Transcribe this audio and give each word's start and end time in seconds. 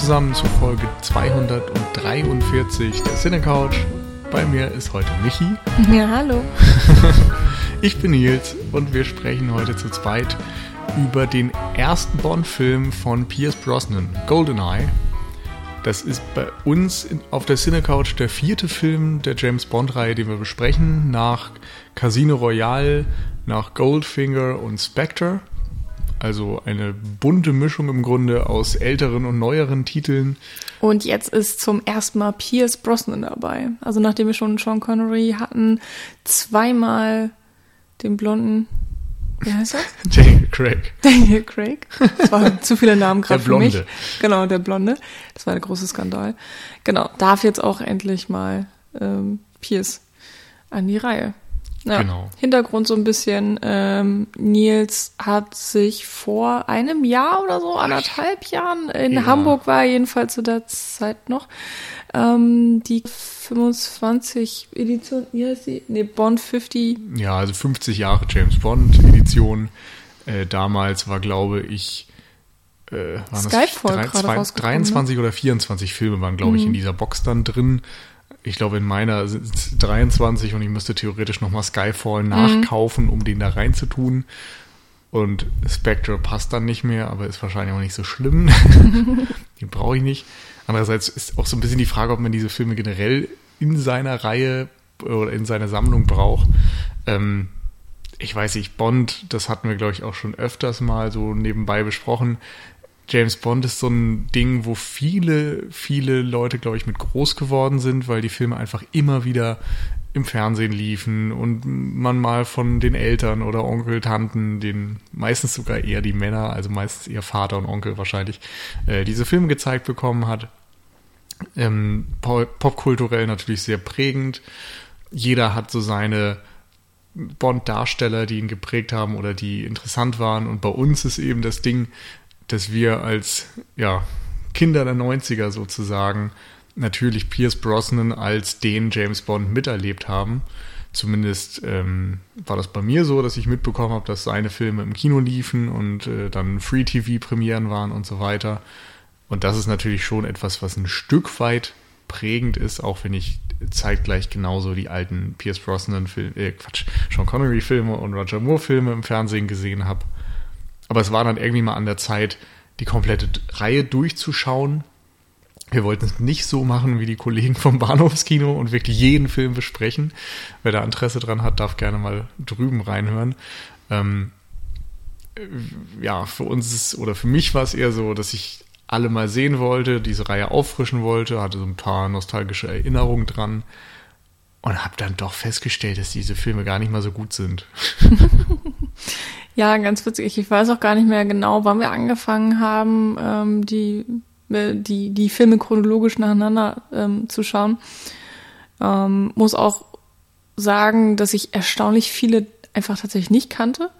zusammen 0.00 0.34
zu 0.34 0.44
Folge 0.60 0.86
243 1.00 3.02
der 3.02 3.16
Cine 3.16 3.40
Couch. 3.40 3.76
Bei 4.30 4.44
mir 4.44 4.70
ist 4.70 4.92
heute 4.92 5.08
Michi. 5.24 5.46
Ja, 5.90 6.08
hallo. 6.08 6.44
ich 7.80 7.96
bin 7.96 8.10
Nils 8.10 8.54
und 8.72 8.92
wir 8.92 9.04
sprechen 9.04 9.54
heute 9.54 9.74
zu 9.74 9.88
zweit 9.88 10.36
über 10.98 11.26
den 11.26 11.50
ersten 11.76 12.18
Bond-Film 12.18 12.92
von 12.92 13.26
Pierce 13.26 13.56
Brosnan, 13.56 14.10
GoldenEye. 14.26 14.90
Das 15.82 16.02
ist 16.02 16.22
bei 16.34 16.46
uns 16.64 17.08
auf 17.30 17.46
der 17.46 17.56
Cine 17.56 17.80
Couch 17.80 18.18
der 18.18 18.28
vierte 18.28 18.68
Film 18.68 19.22
der 19.22 19.34
James 19.34 19.64
Bond-Reihe, 19.64 20.14
den 20.14 20.28
wir 20.28 20.36
besprechen, 20.36 21.10
nach 21.10 21.52
Casino 21.94 22.36
Royale, 22.36 23.06
nach 23.46 23.72
Goldfinger 23.72 24.60
und 24.60 24.78
Spectre. 24.78 25.40
Also 26.18 26.62
eine 26.64 26.94
bunte 27.20 27.52
Mischung 27.52 27.88
im 27.88 28.02
Grunde 28.02 28.48
aus 28.48 28.74
älteren 28.74 29.26
und 29.26 29.38
neueren 29.38 29.84
Titeln. 29.84 30.36
Und 30.80 31.04
jetzt 31.04 31.28
ist 31.28 31.60
zum 31.60 31.82
ersten 31.84 32.18
Mal 32.18 32.32
Pierce 32.32 32.78
Brosnan 32.78 33.22
dabei. 33.22 33.68
Also 33.80 34.00
nachdem 34.00 34.26
wir 34.26 34.34
schon 34.34 34.58
Sean 34.58 34.80
Connery 34.80 35.36
hatten, 35.38 35.80
zweimal 36.24 37.30
den 38.02 38.16
blonden, 38.16 38.66
wie 39.40 39.52
heißt 39.52 39.74
er? 39.74 39.80
Daniel 40.14 40.48
Craig. 40.50 40.92
Daniel 41.02 41.42
Craig. 41.42 41.86
Das 42.18 42.32
waren 42.32 42.62
zu 42.62 42.76
viele 42.76 42.96
Namen 42.96 43.20
gerade 43.20 43.42
für 43.42 43.58
mich. 43.58 43.72
Der 43.72 43.80
Blonde. 43.80 43.92
Genau, 44.20 44.46
der 44.46 44.58
Blonde. 44.58 44.96
Das 45.34 45.46
war 45.46 45.54
ein 45.54 45.60
großer 45.60 45.86
Skandal. 45.86 46.34
Genau, 46.84 47.10
darf 47.18 47.44
jetzt 47.44 47.62
auch 47.62 47.80
endlich 47.80 48.28
mal 48.28 48.66
ähm, 48.98 49.40
Pierce 49.60 50.00
an 50.70 50.88
die 50.88 50.96
Reihe. 50.96 51.34
Ja, 51.86 52.02
Genau. 52.02 52.28
Hintergrund 52.36 52.86
so 52.88 52.94
ein 52.94 53.04
bisschen, 53.04 53.60
ähm, 53.62 54.26
Nils 54.36 55.14
hat 55.18 55.54
sich 55.54 56.06
vor 56.06 56.68
einem 56.68 57.04
Jahr 57.04 57.42
oder 57.44 57.60
so, 57.60 57.76
anderthalb 57.76 58.44
Jahren, 58.46 58.88
in 58.90 59.12
Ja. 59.12 59.24
Hamburg 59.26 59.66
war 59.66 59.84
er 59.84 59.90
jedenfalls 59.90 60.34
zu 60.34 60.42
der 60.42 60.66
Zeit 60.66 61.28
noch, 61.28 61.46
ähm, 62.12 62.82
die 62.82 63.02
25 63.06 64.68
Edition, 64.74 65.26
wie 65.32 65.46
heißt 65.46 65.66
die? 65.66 65.82
Nee, 65.88 66.02
Bond 66.02 66.40
50, 66.40 66.98
Ja, 67.16 67.36
also 67.38 67.52
50 67.54 67.98
Jahre 67.98 68.26
James 68.28 68.58
Bond 68.58 68.98
Edition. 69.04 69.68
Äh, 70.26 70.46
damals 70.46 71.06
war, 71.08 71.20
glaube 71.20 71.60
ich, 71.60 72.08
äh, 72.90 72.96
waren 73.16 73.24
das 73.32 73.44
Skyfall 73.44 74.08
zwei- 74.10 74.34
rausgekommen, 74.36 74.78
ne? 74.78 74.82
23 74.82 75.18
oder 75.18 75.32
24 75.32 75.94
Filme 75.94 76.20
waren, 76.20 76.36
glaube 76.36 76.56
ich, 76.56 76.62
Mhm. 76.62 76.68
in 76.68 76.72
dieser 76.74 76.92
Box 76.92 77.22
dann 77.22 77.44
drin. 77.44 77.82
Ich 78.46 78.56
glaube, 78.56 78.76
in 78.76 78.84
meiner 78.84 79.26
sind 79.26 79.52
es 79.54 79.76
23 79.76 80.54
und 80.54 80.62
ich 80.62 80.68
müsste 80.68 80.94
theoretisch 80.94 81.40
nochmal 81.40 81.64
Skyfall 81.64 82.22
Mhm. 82.22 82.28
nachkaufen, 82.28 83.08
um 83.08 83.24
den 83.24 83.40
da 83.40 83.48
reinzutun. 83.48 84.24
Und 85.10 85.46
Spectre 85.68 86.16
passt 86.18 86.52
dann 86.52 86.64
nicht 86.64 86.84
mehr, 86.84 87.10
aber 87.10 87.26
ist 87.26 87.42
wahrscheinlich 87.42 87.74
auch 87.74 87.80
nicht 87.80 87.94
so 87.94 88.04
schlimm. 88.04 88.48
den 89.60 89.68
brauche 89.68 89.96
ich 89.96 90.02
nicht. 90.02 90.26
Andererseits 90.68 91.08
ist 91.08 91.38
auch 91.38 91.46
so 91.46 91.56
ein 91.56 91.60
bisschen 91.60 91.78
die 91.78 91.86
Frage, 91.86 92.12
ob 92.12 92.20
man 92.20 92.32
diese 92.32 92.48
Filme 92.48 92.74
generell 92.76 93.28
in 93.58 93.76
seiner 93.76 94.22
Reihe 94.22 94.68
oder 95.02 95.32
in 95.32 95.44
seiner 95.44 95.66
Sammlung 95.68 96.06
braucht. 96.06 96.48
Ähm, 97.06 97.48
ich 98.18 98.34
weiß 98.34 98.54
nicht, 98.54 98.76
Bond, 98.76 99.26
das 99.32 99.48
hatten 99.48 99.68
wir, 99.68 99.76
glaube 99.76 99.92
ich, 99.92 100.02
auch 100.02 100.14
schon 100.14 100.34
öfters 100.36 100.80
mal 100.80 101.10
so 101.12 101.34
nebenbei 101.34 101.82
besprochen. 101.82 102.38
James 103.08 103.36
Bond 103.36 103.64
ist 103.64 103.78
so 103.78 103.88
ein 103.88 104.26
Ding, 104.34 104.64
wo 104.64 104.74
viele, 104.74 105.70
viele 105.70 106.22
Leute, 106.22 106.58
glaube 106.58 106.76
ich, 106.76 106.86
mit 106.86 106.98
groß 106.98 107.36
geworden 107.36 107.78
sind, 107.78 108.08
weil 108.08 108.20
die 108.20 108.28
Filme 108.28 108.56
einfach 108.56 108.82
immer 108.92 109.24
wieder 109.24 109.58
im 110.12 110.24
Fernsehen 110.24 110.72
liefen 110.72 111.30
und 111.30 111.64
man 111.66 112.18
mal 112.18 112.44
von 112.46 112.80
den 112.80 112.94
Eltern 112.94 113.42
oder 113.42 113.64
Onkel, 113.64 114.00
Tanten, 114.00 114.60
den 114.60 114.96
meistens 115.12 115.54
sogar 115.54 115.84
eher 115.84 116.00
die 116.00 116.14
Männer, 116.14 116.50
also 116.54 116.70
meistens 116.70 117.06
eher 117.06 117.22
Vater 117.22 117.58
und 117.58 117.66
Onkel 117.66 117.98
wahrscheinlich, 117.98 118.40
äh, 118.86 119.04
diese 119.04 119.26
Filme 119.26 119.46
gezeigt 119.46 119.86
bekommen 119.86 120.26
hat. 120.26 120.48
Ähm, 121.54 122.06
po- 122.22 122.46
popkulturell 122.46 123.26
natürlich 123.26 123.60
sehr 123.60 123.76
prägend. 123.76 124.40
Jeder 125.10 125.54
hat 125.54 125.70
so 125.70 125.80
seine 125.80 126.38
Bond-Darsteller, 127.14 128.24
die 128.24 128.38
ihn 128.38 128.48
geprägt 128.48 128.92
haben 128.92 129.16
oder 129.16 129.34
die 129.34 129.64
interessant 129.64 130.18
waren. 130.18 130.46
Und 130.46 130.62
bei 130.62 130.70
uns 130.70 131.04
ist 131.04 131.18
eben 131.18 131.42
das 131.42 131.60
Ding, 131.60 131.88
dass 132.48 132.72
wir 132.72 133.02
als 133.02 133.48
ja, 133.76 134.04
Kinder 134.54 134.84
der 134.84 134.94
90er 134.94 135.50
sozusagen 135.50 136.30
natürlich 136.74 137.30
Pierce 137.30 137.56
Brosnan 137.56 138.12
als 138.12 138.60
den 138.60 138.90
James 138.90 139.22
Bond 139.22 139.52
miterlebt 139.52 140.08
haben. 140.08 140.42
Zumindest 140.92 141.62
ähm, 141.64 142.20
war 142.36 142.56
das 142.56 142.68
bei 142.68 142.80
mir 142.80 143.04
so, 143.04 143.20
dass 143.20 143.36
ich 143.36 143.46
mitbekommen 143.46 143.92
habe, 143.92 144.06
dass 144.06 144.24
seine 144.24 144.48
Filme 144.48 144.82
im 144.82 144.94
Kino 144.94 145.18
liefen 145.18 145.68
und 145.68 146.06
äh, 146.06 146.30
dann 146.30 146.60
Free-TV-Premieren 146.60 147.68
waren 147.68 147.92
und 147.92 148.06
so 148.06 148.18
weiter. 148.18 148.62
Und 149.28 149.44
das 149.44 149.58
ist 149.58 149.66
natürlich 149.66 150.04
schon 150.04 150.24
etwas, 150.24 150.62
was 150.62 150.76
ein 150.76 150.86
Stück 150.86 151.40
weit 151.40 151.74
prägend 152.08 152.56
ist, 152.56 152.80
auch 152.80 153.04
wenn 153.04 153.12
ich 153.12 153.40
zeitgleich 153.70 154.30
genauso 154.30 154.74
die 154.74 154.88
alten 154.88 155.34
Pierce 155.36 155.58
Brosnan 155.58 156.06
Filme, 156.06 156.36
äh, 156.36 156.52
Quatsch, 156.52 156.84
Sean 157.14 157.26
Connery 157.26 157.60
Filme 157.60 157.96
und 157.96 158.14
Roger 158.14 158.40
Moore 158.40 158.58
Filme 158.58 158.92
im 158.92 159.02
Fernsehen 159.02 159.48
gesehen 159.48 159.84
habe. 159.84 160.00
Aber 160.88 161.00
es 161.00 161.12
war 161.12 161.24
dann 161.24 161.36
irgendwie 161.36 161.62
mal 161.62 161.74
an 161.74 161.86
der 161.86 161.96
Zeit, 161.96 162.38
die 162.80 162.84
komplette 162.84 163.28
Reihe 163.50 163.84
durchzuschauen. 163.84 164.84
Wir 165.70 165.82
wollten 165.82 166.04
es 166.04 166.20
nicht 166.20 166.46
so 166.46 166.64
machen 166.64 167.00
wie 167.00 167.06
die 167.06 167.16
Kollegen 167.16 167.54
vom 167.54 167.78
Bahnhofskino 167.78 168.52
und 168.52 168.72
wirklich 168.72 168.98
jeden 168.98 169.28
Film 169.28 169.54
besprechen. 169.54 170.12
Wer 170.62 170.72
da 170.72 170.84
Interesse 170.84 171.18
dran 171.18 171.42
hat, 171.42 171.60
darf 171.60 171.76
gerne 171.76 171.98
mal 171.98 172.28
drüben 172.38 172.80
reinhören. 172.80 173.34
Ähm, 173.90 174.30
äh, 175.34 175.46
ja, 176.00 176.26
für 176.26 176.44
uns 176.44 176.72
ist, 176.72 176.96
oder 176.96 177.14
für 177.14 177.26
mich 177.26 177.54
war 177.54 177.62
es 177.62 177.74
eher 177.74 177.92
so, 177.92 178.14
dass 178.14 178.32
ich 178.32 178.64
alle 178.86 179.08
mal 179.08 179.28
sehen 179.28 179.58
wollte, 179.58 180.00
diese 180.00 180.28
Reihe 180.28 180.50
auffrischen 180.50 181.02
wollte, 181.02 181.40
hatte 181.40 181.58
so 181.58 181.64
ein 181.64 181.74
paar 181.74 182.08
nostalgische 182.08 182.68
Erinnerungen 182.68 183.26
dran 183.26 183.64
und 184.62 184.84
habe 184.84 184.94
dann 184.96 185.16
doch 185.16 185.32
festgestellt, 185.32 185.98
dass 185.98 186.12
diese 186.12 186.36
Filme 186.36 186.64
gar 186.64 186.78
nicht 186.78 186.92
mal 186.92 187.02
so 187.02 187.10
gut 187.10 187.32
sind. 187.32 187.66
Ja, 189.56 189.78
ganz 189.78 190.04
witzig. 190.04 190.36
Ich 190.36 190.50
weiß 190.50 190.68
auch 190.68 190.80
gar 190.80 190.94
nicht 190.94 191.08
mehr 191.08 191.24
genau, 191.24 191.64
wann 191.64 191.80
wir 191.80 191.90
angefangen 191.90 192.60
haben, 192.60 193.16
ähm, 193.18 193.66
die, 193.66 194.04
äh, 194.50 194.74
die, 194.74 195.10
die 195.10 195.30
Filme 195.30 195.56
chronologisch 195.56 196.18
nacheinander 196.18 196.82
ähm, 196.92 197.28
zu 197.30 197.42
schauen. 197.42 197.78
Ähm, 198.82 199.32
muss 199.34 199.54
auch 199.54 199.86
sagen, 200.56 201.16
dass 201.16 201.32
ich 201.32 201.54
erstaunlich 201.54 202.12
viele 202.12 202.46
einfach 202.74 202.98
tatsächlich 202.98 203.30
nicht 203.30 203.48
kannte. 203.48 203.90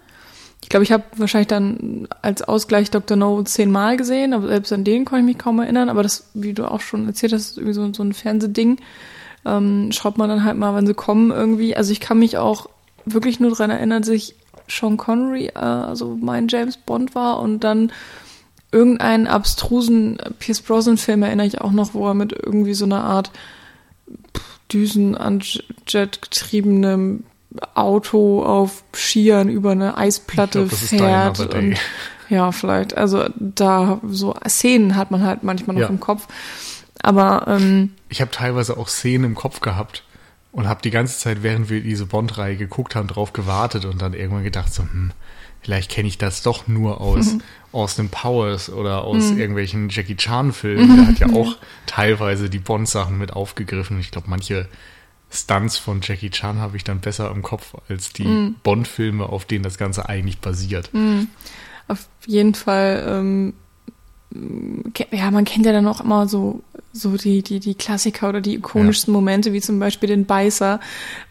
Ich 0.61 0.69
glaube, 0.69 0.83
ich 0.83 0.91
habe 0.91 1.03
wahrscheinlich 1.15 1.47
dann 1.47 2.07
als 2.21 2.43
Ausgleich 2.43 2.91
Dr. 2.91 3.17
No 3.17 3.41
zehnmal 3.41 3.97
gesehen, 3.97 4.33
aber 4.33 4.47
selbst 4.47 4.71
an 4.73 4.83
den 4.83 5.05
konnte 5.05 5.21
ich 5.21 5.35
mich 5.35 5.37
kaum 5.39 5.59
erinnern. 5.59 5.89
Aber 5.89 6.03
das, 6.03 6.29
wie 6.35 6.53
du 6.53 6.69
auch 6.69 6.81
schon 6.81 7.07
erzählt 7.07 7.33
hast, 7.33 7.51
ist 7.51 7.57
irgendwie 7.57 7.73
so, 7.73 7.93
so 7.93 8.03
ein 8.03 8.13
Fernsehding. 8.13 8.77
Ähm, 9.43 9.91
schaut 9.91 10.19
man 10.19 10.29
dann 10.29 10.43
halt 10.43 10.57
mal, 10.57 10.75
wenn 10.75 10.85
sie 10.85 10.93
kommen 10.93 11.31
irgendwie. 11.31 11.75
Also 11.75 11.91
ich 11.91 11.99
kann 11.99 12.19
mich 12.19 12.37
auch 12.37 12.69
wirklich 13.05 13.39
nur 13.39 13.51
dran 13.51 13.71
erinnern, 13.71 14.03
dass 14.03 14.09
ich 14.09 14.35
Sean 14.67 14.97
Connery, 14.97 15.47
äh, 15.47 15.59
also 15.59 16.17
mein 16.19 16.47
James 16.47 16.77
Bond 16.77 17.15
war 17.15 17.39
und 17.39 17.61
dann 17.61 17.91
irgendeinen 18.71 19.27
abstrusen 19.27 20.17
Pierce 20.39 20.61
Brosnan 20.61 20.97
Film 20.97 21.23
erinnere 21.23 21.47
ich 21.47 21.61
auch 21.61 21.71
noch, 21.71 21.93
wo 21.93 22.07
er 22.07 22.13
mit 22.13 22.33
irgendwie 22.33 22.73
so 22.73 22.85
einer 22.85 23.03
Art 23.03 23.31
Düsenjet 24.71 25.71
getriebenem 26.21 27.23
Auto 27.73 28.43
auf 28.43 28.83
Skiern 28.93 29.49
über 29.49 29.71
eine 29.71 29.97
Eisplatte 29.97 30.65
glaub, 30.65 30.77
fährt. 30.79 31.53
Und, 31.53 31.77
ja, 32.29 32.51
vielleicht. 32.51 32.97
Also 32.97 33.25
da 33.37 33.99
so 34.07 34.35
Szenen 34.47 34.95
hat 34.95 35.11
man 35.11 35.23
halt 35.23 35.43
manchmal 35.43 35.75
noch 35.75 35.83
Ja. 35.83 35.87
im 35.87 35.99
Kopf. 35.99 36.27
Aber 37.01 37.45
ähm, 37.47 37.93
Ich 38.09 38.21
habe 38.21 38.31
teilweise 38.31 38.77
auch 38.77 38.89
Szenen 38.89 39.23
im 39.25 39.35
Kopf 39.35 39.61
gehabt 39.61 40.03
und 40.51 40.67
habe 40.67 40.81
die 40.81 40.91
ganze 40.91 41.19
Zeit, 41.19 41.43
während 41.43 41.69
wir 41.69 41.81
diese 41.81 42.05
Bond-Reihe 42.05 42.57
geguckt 42.57 42.95
haben, 42.95 43.07
drauf 43.07 43.33
gewartet 43.33 43.85
und 43.85 44.01
dann 44.01 44.13
irgendwann 44.13 44.43
gedacht 44.43 44.73
so, 44.73 44.83
hm, 44.83 45.11
vielleicht 45.61 45.91
kenne 45.91 46.07
ich 46.07 46.17
das 46.17 46.41
doch 46.41 46.67
nur 46.67 47.01
aus 47.01 47.35
Austin 47.71 48.09
Powers 48.09 48.69
oder 48.69 49.03
aus 49.03 49.31
irgendwelchen 49.31 49.89
Jackie 49.89 50.15
Chan-Filmen. 50.15 50.95
Der 50.95 51.07
hat 51.07 51.19
ja 51.19 51.27
auch 51.35 51.57
teilweise 51.85 52.49
die 52.49 52.59
Bond-Sachen 52.59 53.17
mit 53.17 53.33
aufgegriffen. 53.33 53.99
Ich 53.99 54.11
glaube, 54.11 54.29
manche 54.29 54.67
Stunts 55.29 55.77
von 55.77 55.99
Jackie 56.01 56.29
Chan 56.29 56.59
habe 56.59 56.77
ich 56.77 56.83
dann 56.83 57.01
besser 57.01 57.29
im 57.31 57.41
Kopf 57.41 57.75
als 57.89 58.13
die 58.13 58.55
Bond-Filme, 58.63 59.27
auf 59.27 59.45
denen 59.45 59.63
das 59.63 59.77
Ganze 59.77 60.07
eigentlich 60.07 60.39
basiert. 60.39 60.89
Auf 61.89 62.07
jeden 62.25 62.53
Fall, 62.55 63.05
ähm, 63.07 63.53
ja, 65.11 65.31
man 65.31 65.45
kennt 65.45 65.65
ja 65.65 65.71
dann 65.71 65.87
auch 65.87 66.01
immer 66.01 66.27
so 66.27 66.61
so 66.97 67.15
die, 67.15 67.43
die, 67.43 67.59
die 67.59 67.75
Klassiker 67.75 68.29
oder 68.29 68.41
die 68.41 68.55
ikonischsten 68.55 69.13
ja. 69.13 69.19
Momente, 69.19 69.53
wie 69.53 69.61
zum 69.61 69.79
Beispiel 69.79 70.09
den 70.09 70.25
Beißer, 70.25 70.79